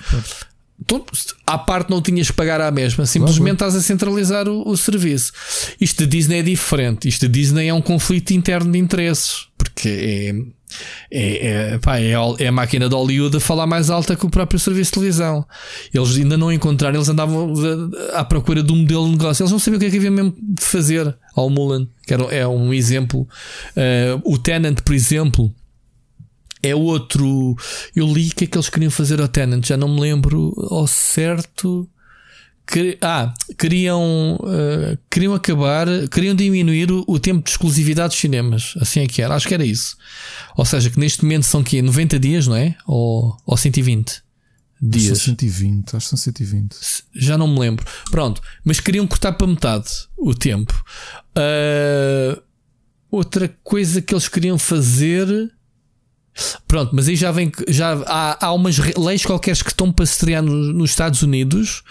à 1.47 1.59
parte 1.59 1.91
não 1.91 2.01
tinhas 2.01 2.29
que 2.29 2.33
pagar 2.35 2.61
à 2.61 2.71
mesma, 2.71 3.07
simplesmente 3.07 3.55
estás 3.55 3.75
a 3.75 3.83
centralizar 3.83 4.49
o, 4.49 4.69
o, 4.69 4.77
serviço. 4.77 5.33
Isto 5.81 6.05
de 6.05 6.19
Disney 6.19 6.39
é 6.39 6.43
diferente. 6.43 7.09
Isto 7.09 7.29
de 7.29 7.41
Disney 7.41 7.69
é 7.69 7.75
um 7.75 7.83
conflito 7.83 8.31
interno 8.33 8.73
de 8.73 8.79
interesses, 8.79 9.47
porque 9.59 9.89
é, 9.89 10.35
é, 11.11 11.73
é, 11.73 11.79
pá, 11.79 11.99
é, 11.99 12.13
é 12.39 12.47
a 12.49 12.53
máquina 12.53 12.89
de 12.89 12.95
Hollywood 12.95 13.37
a 13.37 13.41
falar 13.41 13.67
mais 13.67 13.91
alta 13.91 14.17
que 14.17 14.25
o 14.25 14.31
próprio 14.31 14.59
serviço 14.59 14.91
de 14.91 14.95
televisão. 14.95 15.45
Eles 15.93 16.17
ainda 16.17 16.37
não 16.37 16.53
encontraram, 16.53 16.97
eles 16.97 17.09
andavam 17.09 17.53
à 18.15 18.25
procura 18.25 18.63
de 18.63 18.73
um 18.73 18.77
modelo 18.77 19.07
de 19.07 19.13
negócio. 19.13 19.43
Eles 19.43 19.53
não 19.53 19.59
sabiam 19.59 19.77
o 19.77 19.81
que 19.81 19.87
é 19.87 19.91
que 19.91 19.97
havia 19.97 20.11
mesmo 20.11 20.35
de 20.41 20.65
fazer 20.65 21.15
ao 21.35 21.51
Mulan, 21.51 21.87
que 22.07 22.15
era, 22.15 22.25
é 22.35 22.47
um 22.47 22.73
exemplo. 22.73 23.23
Uh, 23.77 24.21
o 24.25 24.39
Tenant, 24.39 24.81
por 24.83 24.95
exemplo 24.95 25.55
é 26.63 26.75
outro. 26.75 27.57
Eu 27.95 28.07
li 28.13 28.29
o 28.29 28.35
que 28.35 28.45
é 28.45 28.47
que 28.47 28.57
eles 28.57 28.69
queriam 28.69 28.91
fazer 28.91 29.21
ao 29.21 29.29
Tenant, 29.29 29.67
já 29.67 29.77
não 29.77 29.89
me 29.89 30.01
lembro 30.01 30.55
ao 30.71 30.87
certo. 30.87 31.89
Ah, 33.01 33.35
queriam, 33.59 34.37
uh, 34.37 34.97
queriam 35.11 35.35
acabar, 35.35 35.89
queriam 36.09 36.37
diminuir 36.37 36.93
o, 36.93 37.05
o, 37.05 37.19
tempo 37.19 37.43
de 37.43 37.51
exclusividade 37.51 38.11
dos 38.11 38.21
cinemas. 38.21 38.75
Assim 38.81 39.01
é 39.01 39.07
que 39.09 39.21
era, 39.21 39.35
acho 39.35 39.49
que 39.49 39.55
era 39.55 39.65
isso. 39.65 39.97
Ou 40.57 40.65
seja, 40.65 40.89
que 40.89 41.01
neste 41.01 41.25
momento 41.25 41.47
são 41.47 41.65
que 41.65 41.83
90 41.83 42.21
dias, 42.21 42.47
não 42.47 42.55
é? 42.55 42.77
Ou, 42.87 43.37
ou 43.45 43.57
120 43.57 44.23
dias? 44.81 45.19
São 45.19 45.35
120, 45.35 45.97
acho 45.97 46.07
que 46.07 46.11
são 46.11 46.17
120. 46.17 46.77
Já 47.17 47.37
não 47.37 47.49
me 47.49 47.59
lembro. 47.59 47.85
Pronto, 48.09 48.41
mas 48.65 48.79
queriam 48.79 49.07
cortar 49.07 49.33
para 49.33 49.49
metade 49.49 49.89
o 50.17 50.33
tempo. 50.33 50.73
Uh, 51.37 52.41
outra 53.11 53.49
coisa 53.65 54.01
que 54.01 54.15
eles 54.15 54.29
queriam 54.29 54.57
fazer 54.57 55.53
Pronto, 56.67 56.95
mas 56.95 57.09
aí 57.09 57.17
já 57.17 57.33
vem 57.33 57.51
já 57.69 57.93
há, 58.07 58.47
há 58.47 58.53
umas 58.53 58.79
leis 58.97 59.25
qualquer 59.27 59.57
que 59.57 59.71
estão 59.71 59.93
para 59.93 60.05
estrear 60.05 60.43
no, 60.43 60.73
nos 60.73 60.91
Estados 60.91 61.23
Unidos 61.23 61.83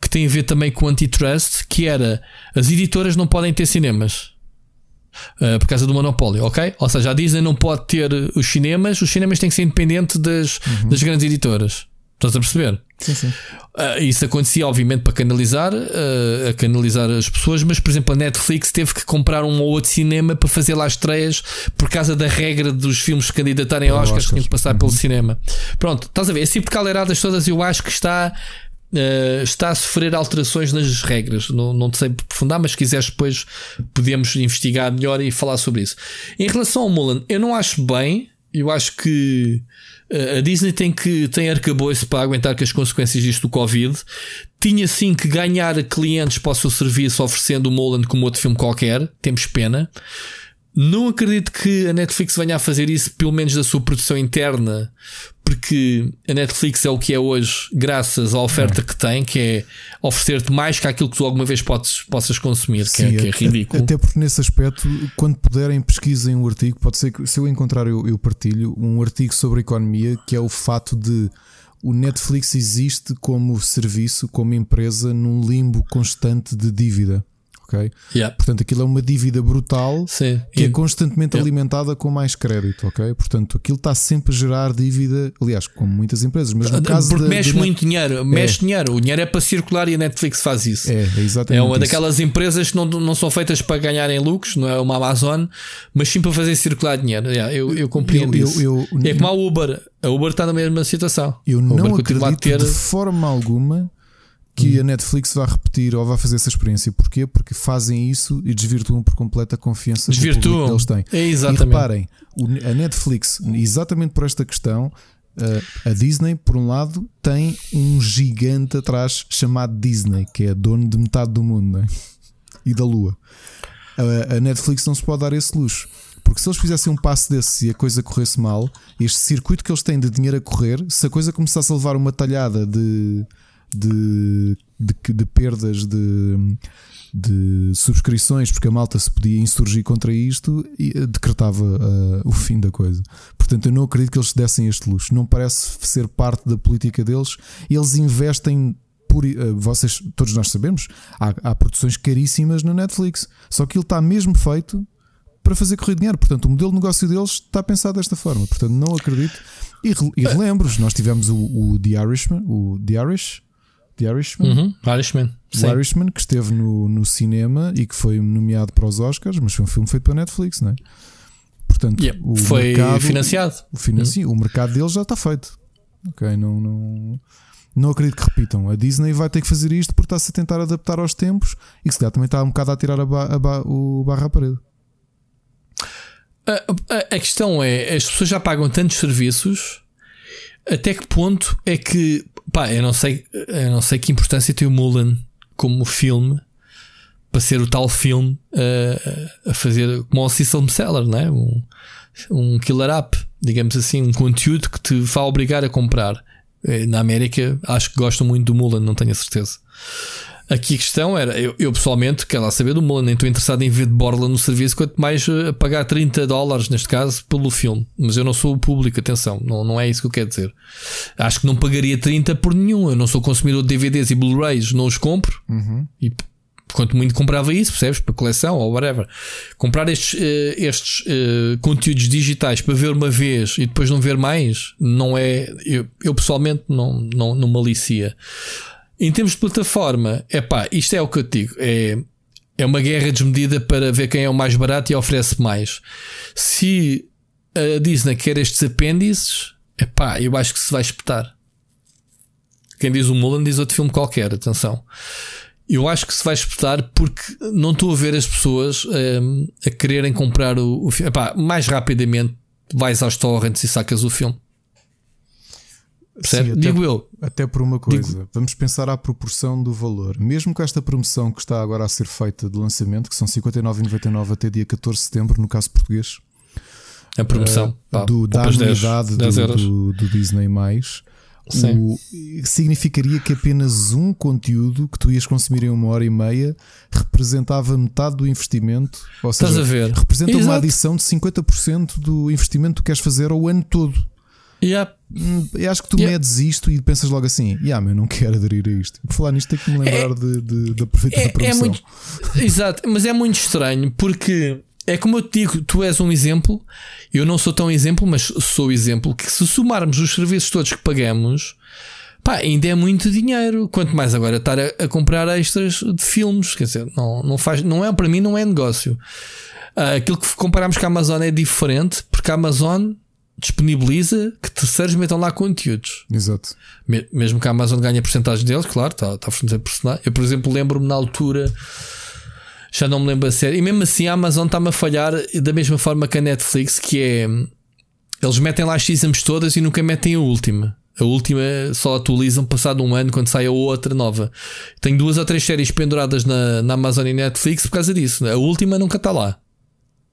que 0.00 0.08
têm 0.08 0.26
a 0.26 0.28
ver 0.28 0.44
também 0.44 0.72
com 0.72 0.88
antitrust, 0.88 1.66
que 1.68 1.86
era 1.86 2.22
as 2.54 2.70
editoras 2.70 3.16
não 3.16 3.26
podem 3.26 3.52
ter 3.52 3.66
cinemas. 3.66 4.32
Uh, 5.36 5.58
por 5.58 5.68
causa 5.68 5.86
do 5.86 5.92
monopólio, 5.92 6.42
ok? 6.44 6.74
Ou 6.78 6.88
seja, 6.88 7.10
a 7.10 7.12
Disney 7.12 7.42
não 7.42 7.54
pode 7.54 7.86
ter 7.86 8.10
os 8.34 8.46
cinemas, 8.46 9.02
os 9.02 9.10
cinemas 9.10 9.38
têm 9.38 9.50
que 9.50 9.54
ser 9.54 9.62
independentes 9.62 10.16
das, 10.16 10.58
uhum. 10.66 10.88
das 10.88 11.02
grandes 11.02 11.26
editoras. 11.26 11.86
Estás 12.22 12.36
a 12.36 12.38
perceber? 12.38 12.80
Sim, 13.00 13.14
sim. 13.16 13.26
Uh, 13.26 14.00
isso 14.00 14.24
acontecia, 14.24 14.64
obviamente, 14.64 15.02
para 15.02 15.12
canalizar, 15.12 15.74
uh, 15.74 16.48
a 16.48 16.54
canalizar 16.54 17.10
as 17.10 17.28
pessoas, 17.28 17.64
mas, 17.64 17.80
por 17.80 17.90
exemplo, 17.90 18.12
a 18.12 18.16
Netflix 18.16 18.70
teve 18.70 18.94
que 18.94 19.04
comprar 19.04 19.42
um 19.42 19.60
ou 19.60 19.70
outro 19.70 19.90
cinema 19.90 20.36
para 20.36 20.48
fazer 20.48 20.76
lá 20.76 20.86
estreias 20.86 21.42
por 21.76 21.90
causa 21.90 22.14
da 22.14 22.28
regra 22.28 22.72
dos 22.72 23.00
filmes 23.00 23.26
se 23.26 23.32
candidatarem 23.32 23.90
a 23.90 23.96
Oscars, 23.96 24.26
tinham 24.26 24.44
que 24.44 24.48
passar 24.48 24.72
uhum. 24.72 24.78
pelo 24.78 24.92
cinema. 24.92 25.40
Pronto, 25.80 26.06
estás 26.06 26.28
a 26.28 26.32
ver? 26.32 26.42
Esse 26.42 26.52
tipo 26.52 26.66
de 26.66 26.70
caleradas 26.70 27.20
todas 27.20 27.48
eu 27.48 27.60
acho 27.60 27.82
que 27.82 27.90
está. 27.90 28.32
Uh, 28.92 29.42
está 29.42 29.70
a 29.70 29.74
sofrer 29.74 30.14
alterações 30.14 30.70
nas 30.72 31.02
regras. 31.02 31.48
Não, 31.48 31.72
não 31.72 31.90
te 31.90 31.96
sei 31.96 32.08
aprofundar, 32.08 32.60
mas 32.60 32.72
se 32.72 32.76
quiseres 32.76 33.08
depois 33.08 33.46
podemos 33.94 34.36
investigar 34.36 34.92
melhor 34.92 35.20
e 35.20 35.32
falar 35.32 35.56
sobre 35.56 35.80
isso. 35.80 35.96
Em 36.38 36.46
relação 36.46 36.82
ao 36.82 36.88
Mulan, 36.90 37.24
eu 37.28 37.40
não 37.40 37.54
acho 37.54 37.82
bem. 37.84 38.28
Eu 38.52 38.70
acho 38.70 38.94
que 38.96 39.62
a 40.38 40.40
Disney 40.40 40.72
tem 40.72 40.92
que 40.92 41.26
tem 41.28 41.48
arcabouço 41.48 42.06
para 42.06 42.20
aguentar 42.20 42.54
com 42.54 42.62
as 42.62 42.72
consequências 42.72 43.22
disto 43.22 43.42
do 43.42 43.48
Covid. 43.48 43.98
Tinha 44.60 44.86
sim 44.86 45.14
que 45.14 45.26
ganhar 45.26 45.82
clientes 45.84 46.38
para 46.38 46.52
o 46.52 46.54
seu 46.54 46.70
serviço 46.70 47.22
oferecendo 47.22 47.68
o 47.68 47.72
Moland 47.72 48.06
como 48.06 48.24
outro 48.24 48.40
filme 48.40 48.56
qualquer. 48.56 49.10
Temos 49.20 49.46
pena. 49.46 49.90
Não 50.74 51.08
acredito 51.08 51.52
que 51.52 51.86
a 51.86 51.92
Netflix 51.92 52.34
venha 52.34 52.56
a 52.56 52.58
fazer 52.58 52.88
isso, 52.88 53.14
pelo 53.16 53.30
menos 53.30 53.54
da 53.54 53.62
sua 53.62 53.80
produção 53.80 54.16
interna, 54.16 54.90
porque 55.44 56.10
a 56.26 56.32
Netflix 56.32 56.84
é 56.86 56.90
o 56.90 56.98
que 56.98 57.12
é 57.12 57.18
hoje, 57.18 57.68
graças 57.74 58.32
à 58.32 58.38
oferta 58.38 58.80
é. 58.80 58.84
que 58.84 58.96
tem, 58.96 59.22
que 59.22 59.38
é 59.38 59.64
oferecer-te 60.00 60.50
mais 60.50 60.80
que 60.80 60.86
aquilo 60.86 61.10
que 61.10 61.16
tu 61.16 61.26
alguma 61.26 61.44
vez 61.44 61.60
podes, 61.60 62.02
possas 62.08 62.38
consumir, 62.38 62.86
Sim, 62.86 63.10
que, 63.10 63.28
é, 63.28 63.32
que, 63.32 63.44
é, 63.44 63.48
ridículo. 63.48 63.82
Até 63.82 63.98
porque 63.98 64.18
nesse 64.18 64.40
aspecto, 64.40 64.88
quando 65.14 65.36
puderem, 65.36 65.80
pesquisem 65.82 66.34
um 66.34 66.46
artigo. 66.46 66.78
Pode 66.80 66.96
ser 66.96 67.10
que, 67.10 67.26
se 67.26 67.38
eu 67.38 67.46
encontrar, 67.46 67.86
eu, 67.86 68.06
eu 68.08 68.16
partilho 68.16 68.74
um 68.78 69.02
artigo 69.02 69.34
sobre 69.34 69.60
economia, 69.60 70.16
que 70.26 70.34
é 70.34 70.40
o 70.40 70.48
fato 70.48 70.96
de 70.96 71.30
o 71.82 71.92
Netflix 71.92 72.54
existe 72.54 73.12
como 73.20 73.60
serviço, 73.60 74.26
como 74.28 74.54
empresa, 74.54 75.12
num 75.12 75.46
limbo 75.46 75.84
constante 75.90 76.56
de 76.56 76.70
dívida 76.70 77.22
ok? 77.72 77.90
Yeah. 78.14 78.34
Portanto, 78.36 78.60
aquilo 78.60 78.82
é 78.82 78.84
uma 78.84 79.02
dívida 79.02 79.40
brutal 79.42 80.04
Sim. 80.08 80.40
que 80.52 80.64
é 80.64 80.68
constantemente 80.68 81.36
yeah. 81.36 81.42
alimentada 81.42 81.96
com 81.96 82.10
mais 82.10 82.34
crédito, 82.34 82.86
ok? 82.86 83.14
Portanto, 83.14 83.56
aquilo 83.56 83.76
está 83.76 83.94
sempre 83.94 84.34
a 84.34 84.36
gerar 84.36 84.72
dívida, 84.72 85.32
aliás, 85.40 85.66
como 85.66 85.92
muitas 85.92 86.22
empresas, 86.22 86.52
mas 86.52 86.70
no 86.70 86.78
ah, 86.78 86.82
caso 86.82 87.10
Porque 87.10 87.28
mexe 87.28 87.52
muito 87.52 87.80
dinheiro, 87.80 88.18
é. 88.18 88.24
mexe 88.24 88.60
dinheiro, 88.60 88.94
o 88.94 89.00
dinheiro 89.00 89.22
é 89.22 89.26
para 89.26 89.40
circular 89.40 89.88
e 89.88 89.94
a 89.94 89.98
Netflix 89.98 90.40
faz 90.40 90.66
isso. 90.66 90.90
É, 90.90 91.02
é 91.02 91.20
exatamente. 91.20 91.58
É 91.58 91.62
uma 91.62 91.72
isso. 91.72 91.80
daquelas 91.80 92.20
empresas 92.20 92.70
que 92.70 92.76
não, 92.76 92.84
não 92.84 93.14
são 93.14 93.30
feitas 93.30 93.62
para 93.62 93.78
ganharem 93.78 94.18
lucros, 94.18 94.56
não 94.56 94.68
é 94.68 94.78
uma 94.80 94.96
Amazon, 94.96 95.46
mas 95.94 96.08
sim 96.08 96.20
para 96.20 96.32
fazer 96.32 96.54
circular 96.56 96.96
dinheiro. 96.96 97.30
Yeah, 97.30 97.52
eu, 97.52 97.74
eu 97.74 97.88
compreendo 97.88 98.36
eu, 98.36 98.46
isso. 98.46 98.60
Eu, 98.60 98.86
é 99.04 99.14
como 99.14 99.26
a 99.26 99.32
Uber. 99.32 99.80
A 100.02 100.08
Uber 100.08 100.30
está 100.30 100.44
na 100.44 100.52
mesma 100.52 100.84
situação. 100.84 101.36
Eu 101.46 101.60
não 101.60 101.94
acredito 101.94 102.36
ter... 102.36 102.58
de 102.58 102.66
forma 102.66 103.26
alguma 103.26 103.90
que 104.54 104.76
hum. 104.76 104.80
a 104.80 104.84
Netflix 104.84 105.34
vai 105.34 105.46
repetir 105.46 105.94
ou 105.94 106.04
vai 106.04 106.18
fazer 106.18 106.36
essa 106.36 106.48
experiência. 106.48 106.92
Porquê? 106.92 107.26
Porque 107.26 107.54
fazem 107.54 108.10
isso 108.10 108.42
e 108.44 108.54
desvirtuam 108.54 109.02
por 109.02 109.14
completo 109.14 109.54
a 109.54 109.58
confiança 109.58 110.12
desvirtuam. 110.12 110.66
que 110.66 110.72
eles 110.72 110.84
têm. 110.84 111.04
É 111.12 111.26
exatamente. 111.26 111.62
E 111.62 111.64
reparem, 111.64 112.08
a 112.64 112.74
Netflix, 112.74 113.40
exatamente 113.54 114.12
por 114.12 114.24
esta 114.24 114.44
questão, 114.44 114.92
a 115.84 115.90
Disney, 115.90 116.34
por 116.34 116.56
um 116.56 116.66
lado, 116.66 117.08
tem 117.22 117.56
um 117.72 118.00
gigante 118.00 118.76
atrás 118.76 119.24
chamado 119.30 119.78
Disney, 119.78 120.26
que 120.32 120.44
é 120.44 120.54
dono 120.54 120.88
de 120.88 120.98
metade 120.98 121.32
do 121.32 121.42
mundo 121.42 121.78
é? 121.78 121.86
e 122.66 122.74
da 122.74 122.84
Lua. 122.84 123.16
A 124.28 124.40
Netflix 124.40 124.84
não 124.86 124.94
se 124.94 125.02
pode 125.02 125.20
dar 125.20 125.32
esse 125.32 125.56
luxo. 125.56 125.88
Porque 126.22 126.40
se 126.40 126.48
eles 126.48 126.58
fizessem 126.58 126.92
um 126.92 126.96
passo 126.96 127.30
desse 127.30 127.66
e 127.66 127.70
a 127.70 127.74
coisa 127.74 128.02
corresse 128.02 128.38
mal, 128.38 128.70
este 129.00 129.18
circuito 129.18 129.64
que 129.64 129.72
eles 129.72 129.82
têm 129.82 129.98
de 129.98 130.08
dinheiro 130.08 130.36
a 130.36 130.40
correr, 130.40 130.84
se 130.88 131.06
a 131.06 131.10
coisa 131.10 131.32
começasse 131.32 131.70
a 131.72 131.74
levar 131.74 131.96
uma 131.96 132.12
talhada 132.12 132.64
de, 132.64 133.26
de, 133.76 134.56
de, 134.78 135.12
de 135.12 135.26
perdas 135.26 135.86
de, 135.86 136.56
de 137.12 137.72
subscrições, 137.74 138.50
porque 138.50 138.68
a 138.68 138.70
malta 138.70 138.98
se 138.98 139.10
podia 139.10 139.38
insurgir 139.38 139.82
contra 139.82 140.12
isto 140.12 140.64
e 140.78 140.92
eh, 140.94 141.06
decretava 141.06 141.64
uh, 141.64 142.22
o 142.24 142.32
fim 142.32 142.58
da 142.58 142.70
coisa. 142.70 143.02
Portanto, 143.36 143.66
eu 143.66 143.72
não 143.72 143.84
acredito 143.84 144.12
que 144.12 144.18
eles 144.18 144.32
dessem 144.32 144.66
este 144.66 144.88
luxo. 144.88 145.14
Não 145.14 145.26
parece 145.26 145.76
ser 145.80 146.08
parte 146.08 146.48
da 146.48 146.56
política 146.56 147.04
deles. 147.04 147.36
Eles 147.68 147.94
investem. 147.96 148.76
Por, 149.08 149.26
uh, 149.26 149.54
vocês, 149.58 150.02
todos 150.16 150.34
nós 150.34 150.50
sabemos, 150.50 150.88
há, 151.20 151.34
há 151.50 151.54
produções 151.54 151.98
caríssimas 151.98 152.62
na 152.62 152.72
Netflix, 152.72 153.28
só 153.50 153.66
que 153.66 153.76
ele 153.76 153.84
está 153.84 154.00
mesmo 154.00 154.34
feito 154.34 154.86
para 155.42 155.54
fazer 155.54 155.76
correr 155.76 155.96
dinheiro. 155.96 156.16
Portanto, 156.16 156.46
o 156.46 156.48
modelo 156.48 156.70
de 156.70 156.76
negócio 156.76 157.06
deles 157.06 157.32
está 157.32 157.62
pensado 157.62 157.98
desta 157.98 158.16
forma. 158.16 158.46
Portanto, 158.46 158.72
não 158.72 158.94
acredito. 158.94 159.38
E, 159.84 159.92
e 160.16 160.24
relembro-vos, 160.24 160.78
nós 160.78 160.94
tivemos 160.94 161.28
o, 161.28 161.36
o 161.36 161.78
The 161.78 161.90
Irishman, 162.02 162.42
o 162.46 162.78
The 162.78 162.94
Irish, 162.94 163.42
The 164.02 164.08
Irishman. 164.08 164.50
Uhum, 164.50 164.74
Irishman. 164.86 165.30
O 165.54 165.66
Irishman, 165.66 166.10
que 166.10 166.20
esteve 166.20 166.52
no, 166.52 166.88
no 166.88 167.04
cinema 167.04 167.72
e 167.76 167.86
que 167.86 167.94
foi 167.94 168.20
nomeado 168.20 168.72
para 168.72 168.86
os 168.86 168.98
Oscars, 168.98 169.38
mas 169.38 169.54
foi 169.54 169.64
um 169.64 169.68
filme 169.68 169.88
feito 169.88 170.02
para 170.02 170.14
Netflix, 170.14 170.60
não 170.60 170.70
é? 170.70 170.74
Portanto, 171.68 172.02
yeah, 172.02 172.20
o 172.24 172.36
foi 172.36 172.74
mercado, 172.74 173.00
financiado. 173.00 173.54
O, 173.72 173.76
financi 173.78 174.24
uhum. 174.24 174.32
o 174.32 174.36
mercado 174.36 174.72
deles 174.72 174.92
já 174.92 175.02
está 175.02 175.14
feito. 175.14 175.58
Ok, 176.08 176.36
não, 176.36 176.60
não, 176.60 177.20
não 177.76 177.90
acredito 177.90 178.16
que 178.16 178.24
repitam. 178.24 178.68
A 178.68 178.76
Disney 178.76 179.12
vai 179.12 179.30
ter 179.30 179.40
que 179.40 179.48
fazer 179.48 179.72
isto 179.72 179.94
porque 179.94 180.06
está-se 180.06 180.30
a 180.30 180.34
tentar 180.34 180.60
adaptar 180.60 180.98
aos 180.98 181.14
tempos 181.14 181.54
e 181.84 181.88
que 181.88 181.94
se 181.94 182.00
calhar 182.00 182.10
também 182.10 182.26
está 182.26 182.42
um 182.42 182.48
bocado 182.48 182.72
a 182.72 182.76
tirar 182.76 182.98
a, 183.00 183.06
ba, 183.06 183.24
a 183.26 183.38
ba, 183.38 183.62
o 183.64 184.02
barra 184.04 184.26
à 184.26 184.30
parede. 184.30 184.58
A, 186.46 186.52
a, 186.52 186.98
a, 186.98 187.18
questão 187.20 187.62
é: 187.62 187.94
as 187.94 188.06
pessoas 188.06 188.28
já 188.28 188.40
pagam 188.40 188.68
tantos 188.68 188.96
serviços, 188.96 189.81
até 190.68 190.94
que 190.94 191.06
ponto 191.06 191.56
é 191.66 191.76
que 191.76 192.24
Pá, 192.52 192.70
eu 192.70 192.82
não 192.82 192.92
sei, 192.92 193.24
eu 193.32 193.70
não 193.70 193.80
sei 193.80 193.98
que 193.98 194.12
importância 194.12 194.52
tem 194.52 194.68
o 194.68 194.70
Mulan 194.70 195.16
como 195.56 195.84
filme 195.86 196.38
para 197.30 197.40
ser 197.40 197.60
o 197.60 197.66
tal 197.66 197.88
filme 197.88 198.38
uh, 198.52 199.50
a 199.50 199.54
fazer 199.54 200.02
como 200.04 200.24
um 200.24 200.28
system 200.28 200.68
seller, 200.68 201.04
não 201.04 201.18
é? 201.18 201.30
Um, 201.30 201.62
um 202.30 202.58
killer 202.58 202.90
app, 202.90 203.16
digamos 203.40 203.74
assim, 203.74 204.02
um 204.02 204.12
conteúdo 204.12 204.68
que 204.68 204.80
te 204.82 205.00
vai 205.00 205.24
obrigar 205.24 205.64
a 205.64 205.68
comprar. 205.68 206.22
Eh, 206.64 206.86
na 206.86 207.00
América, 207.00 207.58
acho 207.66 207.90
que 207.90 207.96
gostam 207.96 208.26
muito 208.26 208.52
do 208.52 208.54
Mulan, 208.54 208.80
não 208.80 208.94
tenho 208.94 209.10
a 209.10 209.14
certeza. 209.14 209.58
Aqui 210.52 210.74
a 210.74 210.78
questão 210.78 211.16
era, 211.16 211.40
eu, 211.40 211.54
eu 211.58 211.72
pessoalmente 211.72 212.26
quero 212.26 212.42
lá 212.42 212.50
saber 212.50 212.74
do 212.74 212.82
mundo, 212.82 213.06
nem 213.06 213.14
estou 213.14 213.26
interessado 213.26 213.62
em 213.62 213.70
ver 213.70 213.86
de 213.86 213.92
borla 213.92 214.28
no 214.28 214.36
serviço, 214.36 214.76
quanto 214.76 215.00
mais 215.00 215.26
eh, 215.26 215.50
pagar 215.52 215.86
30 215.86 216.26
dólares, 216.26 216.68
neste 216.68 216.86
caso, 216.86 217.24
pelo 217.24 217.50
filme. 217.50 217.86
Mas 217.98 218.18
eu 218.18 218.24
não 218.24 218.34
sou 218.34 218.52
o 218.52 218.58
público, 218.58 219.00
atenção, 219.00 219.40
não, 219.42 219.64
não 219.64 219.80
é 219.80 219.88
isso 219.88 220.02
que 220.02 220.08
eu 220.08 220.10
quero 220.10 220.28
dizer. 220.28 220.52
Acho 221.16 221.40
que 221.40 221.46
não 221.46 221.56
pagaria 221.56 221.96
30 221.96 222.34
por 222.34 222.52
nenhum. 222.52 222.90
Eu 222.90 222.96
não 222.96 223.06
sou 223.06 223.22
consumidor 223.22 223.62
de 223.62 223.68
DVDs 223.68 224.10
e 224.10 224.14
Blu-rays, 224.14 224.72
não 224.72 224.84
os 224.84 224.98
compro. 224.98 225.40
Uhum. 225.48 225.86
E 225.98 226.12
Quanto 226.72 226.96
muito 226.96 227.14
comprava 227.14 227.52
isso, 227.52 227.72
percebes? 227.72 228.00
Para 228.00 228.14
coleção 228.14 228.56
ou 228.56 228.72
whatever. 228.72 229.06
Comprar 229.58 229.88
estes, 229.88 230.14
uh, 230.14 230.54
estes 230.56 231.00
uh, 231.06 231.58
conteúdos 231.60 232.08
digitais 232.08 232.60
para 232.60 232.74
ver 232.74 232.92
uma 232.92 233.10
vez 233.10 233.56
e 233.58 233.66
depois 233.66 233.90
não 233.90 234.00
ver 234.00 234.16
mais, 234.16 234.74
não 234.80 235.16
é. 235.16 235.52
Eu, 235.66 235.86
eu 236.02 236.14
pessoalmente 236.14 236.64
não, 236.68 237.00
não, 237.14 237.34
não 237.34 237.48
malicia. 237.48 238.16
Em 239.02 239.10
termos 239.10 239.32
de 239.32 239.38
plataforma, 239.38 240.24
é 240.28 240.40
pá, 240.40 240.68
isto 240.70 240.94
é 240.94 241.02
o 241.02 241.08
que 241.08 241.18
eu 241.18 241.22
digo. 241.24 241.56
É, 241.58 241.98
é 242.56 242.64
uma 242.64 242.80
guerra 242.80 243.10
desmedida 243.10 243.60
para 243.60 243.90
ver 243.90 244.06
quem 244.06 244.22
é 244.22 244.30
o 244.30 244.32
mais 244.32 244.54
barato 244.54 244.92
e 244.92 244.94
oferece 244.94 245.42
mais. 245.42 245.80
Se 246.36 247.04
a 247.52 247.80
Disney 247.80 248.14
quer 248.14 248.38
estes 248.38 248.62
apêndices, 248.62 249.54
é 249.76 249.86
pá, 249.86 250.20
eu 250.20 250.36
acho 250.36 250.54
que 250.54 250.60
se 250.60 250.70
vai 250.70 250.82
espetar. 250.82 251.36
Quem 252.78 252.92
diz 252.92 253.08
o 253.08 253.14
Mulan 253.16 253.42
diz 253.42 253.58
outro 253.58 253.74
filme 253.74 253.90
qualquer, 253.90 254.32
atenção. 254.32 254.84
Eu 255.68 255.88
acho 255.88 256.06
que 256.06 256.14
se 256.14 256.22
vai 256.22 256.34
espetar 256.34 256.88
porque 256.94 257.22
não 257.52 257.72
estou 257.72 257.90
a 257.90 257.96
ver 257.96 258.14
as 258.14 258.28
pessoas 258.28 258.84
um, 258.84 259.48
a 259.66 259.70
quererem 259.70 260.12
comprar 260.12 260.60
o, 260.60 260.86
o 260.86 260.92
filme. 260.92 261.10
Mais 261.36 261.66
rapidamente 261.66 262.36
vais 262.72 263.02
aos 263.02 263.16
torrents 263.16 263.64
e 263.64 263.68
sacas 263.68 264.04
o 264.04 264.10
filme. 264.10 264.38
Sim, 266.20 266.38
até, 266.38 266.54
Digo 266.54 266.84
eu. 266.84 267.08
Até 267.20 267.46
por 267.46 267.62
uma 267.62 267.78
coisa, 267.78 268.02
Digo... 268.02 268.28
vamos 268.32 268.54
pensar 268.54 268.88
à 268.88 268.96
proporção 268.96 269.62
do 269.62 269.72
valor. 269.72 270.18
Mesmo 270.18 270.52
com 270.52 270.62
esta 270.62 270.82
promoção 270.82 271.32
que 271.32 271.40
está 271.40 271.62
agora 271.62 271.84
a 271.84 271.88
ser 271.88 272.06
feita 272.06 272.50
de 272.50 272.58
lançamento, 272.58 273.08
que 273.08 273.16
são 273.16 273.26
59,99 273.26 274.32
até 274.32 274.50
dia 274.50 274.66
14 274.66 274.98
de 274.98 275.04
setembro, 275.04 275.40
no 275.40 275.48
caso 275.48 275.70
português. 275.70 276.18
A 277.16 277.24
promoção 277.24 277.70
uh, 277.70 277.76
pá, 277.90 278.04
do, 278.04 278.26
da 278.26 278.42
anuidade 278.42 279.16
10, 279.16 279.34
10 279.34 279.48
do, 279.48 279.56
do, 279.56 279.92
do, 279.92 280.08
Disney. 280.08 280.48
O, 281.78 281.98
significaria 282.44 283.18
que 283.18 283.32
apenas 283.32 283.92
um 283.92 284.14
conteúdo 284.14 284.88
que 284.88 284.98
tu 284.98 285.10
ias 285.10 285.26
consumir 285.26 285.64
em 285.64 285.70
uma 285.70 285.88
hora 285.88 286.04
e 286.04 286.10
meia 286.10 286.56
representava 286.90 287.76
metade 287.76 288.16
do 288.16 288.26
investimento. 288.26 289.00
Ou 289.22 289.32
seja, 289.32 289.62
representa 289.62 290.30
Exato. 290.30 290.44
uma 290.44 290.56
adição 290.56 290.96
de 290.96 291.02
50% 291.02 291.98
do 291.98 292.30
investimento 292.30 292.76
que 292.76 292.82
tu 292.82 292.86
queres 292.86 293.00
fazer 293.00 293.30
ao 293.30 293.48
ano 293.48 293.64
todo. 293.64 294.11
Yeah. 294.62 294.92
Hum, 295.14 295.48
eu 295.54 295.70
acho 295.70 295.82
que 295.82 295.88
tu 295.88 295.96
yeah. 295.98 296.12
medes 296.12 296.38
isto 296.38 296.70
e 296.70 296.80
pensas 296.80 297.10
logo 297.10 297.26
assim: 297.26 297.58
yeah, 297.62 297.86
eu 297.86 297.94
não 297.94 298.06
quero 298.06 298.36
aderir 298.36 298.64
a 298.66 298.80
isto. 298.80 299.00
Por 299.06 299.12
falar 299.12 299.32
nisto, 299.32 299.48
tenho 299.48 299.62
que 299.62 299.70
me 299.70 299.78
lembrar 299.78 300.10
é, 300.10 300.14
de, 300.14 300.40
de, 300.40 300.74
da 300.74 300.86
perfeita 300.86 301.20
é, 301.20 301.28
promoção. 301.28 301.56
É 301.56 301.60
muito, 301.60 301.82
exato, 302.36 302.88
mas 302.88 303.04
é 303.04 303.12
muito 303.12 303.38
estranho 303.38 303.90
porque 303.90 304.60
é 304.86 304.96
como 304.96 305.18
eu 305.18 305.22
te 305.22 305.40
digo: 305.40 305.60
tu 305.62 305.82
és 305.82 306.00
um 306.00 306.10
exemplo, 306.10 306.64
eu 307.12 307.26
não 307.26 307.38
sou 307.38 307.52
tão 307.52 307.70
exemplo, 307.70 308.06
mas 308.06 308.32
sou 308.40 308.70
exemplo. 308.70 309.14
Que 309.14 309.30
se 309.30 309.46
somarmos 309.46 309.98
os 309.98 310.14
serviços 310.14 310.50
todos 310.50 310.72
que 310.72 310.82
pagamos, 310.82 311.56
pá, 312.22 312.36
ainda 312.36 312.68
é 312.68 312.74
muito 312.74 313.10
dinheiro. 313.10 313.68
Quanto 313.68 313.94
mais 313.94 314.14
agora 314.14 314.36
estar 314.36 314.58
a, 314.58 314.66
a 314.78 314.88
comprar 314.88 315.28
extras 315.38 315.74
de 315.74 316.04
filmes, 316.04 316.54
quer 316.54 316.64
dizer, 316.64 316.90
não, 316.96 317.22
não 317.22 317.36
faz, 317.36 317.62
não 317.62 317.84
é 317.84 317.92
para 317.92 318.08
mim, 318.08 318.20
não 318.20 318.38
é 318.38 318.44
negócio. 318.44 318.98
Uh, 319.76 319.96
aquilo 319.96 320.18
que 320.18 320.34
comparamos 320.34 320.76
com 320.76 320.84
a 320.84 320.86
Amazon 320.86 321.22
é 321.22 321.30
diferente, 321.30 322.04
porque 322.10 322.30
a 322.30 322.34
Amazon 322.34 322.92
disponibiliza 323.38 324.32
que 324.42 324.50
terceiros 324.50 324.94
metam 324.94 325.18
lá 325.18 325.30
conteúdos. 325.30 326.04
Exato. 326.12 326.54
Mesmo 327.12 327.40
que 327.40 327.48
a 327.48 327.50
Amazon 327.50 327.80
ganhe 327.80 327.98
a 327.98 328.02
porcentagem 328.02 328.44
deles, 328.44 328.66
claro, 328.66 328.92
está, 328.92 329.14
está 329.14 329.28
a 329.28 329.30
fornecer 329.30 329.58
personagem. 329.58 330.02
Eu, 330.04 330.12
por 330.12 330.22
exemplo, 330.22 330.52
lembro-me 330.52 330.86
na 330.86 330.94
altura, 330.94 331.52
já 332.72 332.86
não 332.86 333.00
me 333.00 333.06
lembro 333.06 333.28
a 333.28 333.32
sério, 333.32 333.58
e 333.58 333.62
mesmo 333.62 333.82
assim 333.82 334.06
a 334.06 334.12
Amazon 334.12 334.46
está-me 334.46 334.68
a 334.68 334.72
falhar 334.72 335.12
da 335.42 335.52
mesma 335.52 335.78
forma 335.78 336.06
que 336.06 336.18
a 336.18 336.20
Netflix, 336.20 336.78
que 336.78 337.00
é 337.00 337.28
eles 338.22 338.38
metem 338.38 338.64
lá 338.64 338.76
as 338.76 338.84
seasons 338.84 339.22
todas 339.24 339.56
e 339.56 339.60
nunca 339.60 339.82
metem 339.82 340.14
a 340.14 340.20
última. 340.20 340.76
A 341.00 341.04
última 341.04 341.42
só 341.74 341.96
atualizam 341.96 342.44
passado 342.44 342.84
um 342.84 342.94
ano 342.94 343.10
quando 343.10 343.26
sai 343.26 343.46
a 343.46 343.50
outra 343.50 343.94
nova. 343.94 344.30
Tenho 344.80 344.96
duas 344.96 345.18
ou 345.18 345.24
três 345.24 345.42
séries 345.42 345.70
penduradas 345.72 346.24
na, 346.24 346.62
na 346.62 346.74
Amazon 346.74 347.06
e 347.06 347.12
Netflix 347.12 347.66
por 347.66 347.72
causa 347.72 347.92
disso. 347.92 348.26
A 348.28 348.36
última 348.36 348.78
nunca 348.78 348.98
está 348.98 349.10
lá. 349.10 349.38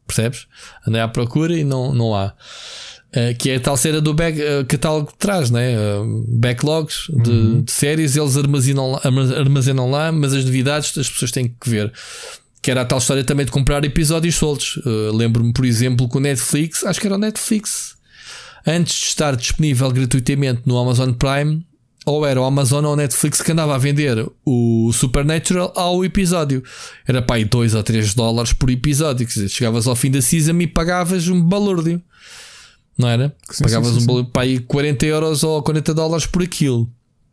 Percebes? 0.07 0.47
Andei 0.87 1.01
à 1.01 1.07
procura 1.07 1.55
e 1.55 1.63
não, 1.63 1.93
não 1.93 2.15
há. 2.15 2.33
Uh, 3.09 3.35
que 3.39 3.49
é 3.49 3.55
a 3.55 3.59
tal 3.59 3.75
cena 3.75 3.99
do 3.99 4.13
back, 4.13 4.39
uh, 4.39 4.63
catálogo 4.65 5.07
que 5.07 5.17
traz, 5.17 5.49
né? 5.49 5.75
Uh, 5.75 6.25
backlogs 6.27 7.07
de, 7.09 7.31
uhum. 7.31 7.61
de, 7.63 7.71
séries, 7.71 8.15
eles 8.15 8.37
armazenam 8.37 8.91
lá, 8.91 9.01
armazenam 9.35 9.89
lá, 9.89 10.11
mas 10.11 10.31
as 10.31 10.45
novidades 10.45 10.95
as 10.95 11.09
pessoas 11.09 11.31
têm 11.31 11.47
que 11.59 11.69
ver. 11.69 11.91
Que 12.61 12.69
era 12.69 12.81
a 12.81 12.85
tal 12.85 12.99
história 12.99 13.23
também 13.23 13.47
de 13.47 13.51
comprar 13.51 13.83
episódios 13.83 14.35
soltos. 14.35 14.77
Lembro-me, 15.13 15.53
por 15.53 15.65
exemplo, 15.65 16.09
com 16.09 16.17
o 16.17 16.21
Netflix, 16.21 16.83
acho 16.83 16.99
que 16.99 17.07
era 17.07 17.15
o 17.15 17.17
Netflix, 17.17 17.95
antes 18.67 18.99
de 18.99 19.05
estar 19.05 19.35
disponível 19.35 19.89
gratuitamente 19.89 20.63
no 20.65 20.77
Amazon 20.77 21.13
Prime, 21.13 21.65
ou 22.05 22.25
era 22.25 22.39
o 22.39 22.43
Amazon 22.43 22.83
ou 22.83 22.93
o 22.93 22.95
Netflix 22.97 23.41
que 23.41 23.51
andava 23.53 23.75
a 23.75 23.77
vender 23.77 24.29
o 24.45 24.91
Supernatural 24.93 25.71
ao 25.73 26.03
episódio. 26.03 26.61
Era 27.07 27.21
para 27.21 27.37
aí 27.37 27.45
2 27.45 27.75
ou 27.75 27.81
3 27.81 28.13
dólares 28.13 28.51
por 28.51 28.69
episódio. 28.69 29.25
Quer 29.25 29.33
dizer, 29.33 29.49
chegavas 29.49 29.87
ao 29.87 29.95
fim 29.95 30.11
da 30.11 30.21
season 30.21 30.59
e 30.59 30.67
pagavas 30.67 31.29
um 31.29 31.41
balúrdio 31.41 32.03
não 32.99 33.07
era? 33.07 33.33
Sim, 33.49 33.63
Pagavas 33.63 33.93
sim, 33.93 33.99
sim, 33.99 34.03
um 34.03 34.05
boleto 34.05 34.31
para 34.31 34.41
aí 34.41 34.59
40 34.59 35.05
euros 35.05 35.43
ou 35.43 35.63
40 35.63 35.93
dólares 35.93 36.25
por 36.25 36.43
aquilo. 36.43 36.87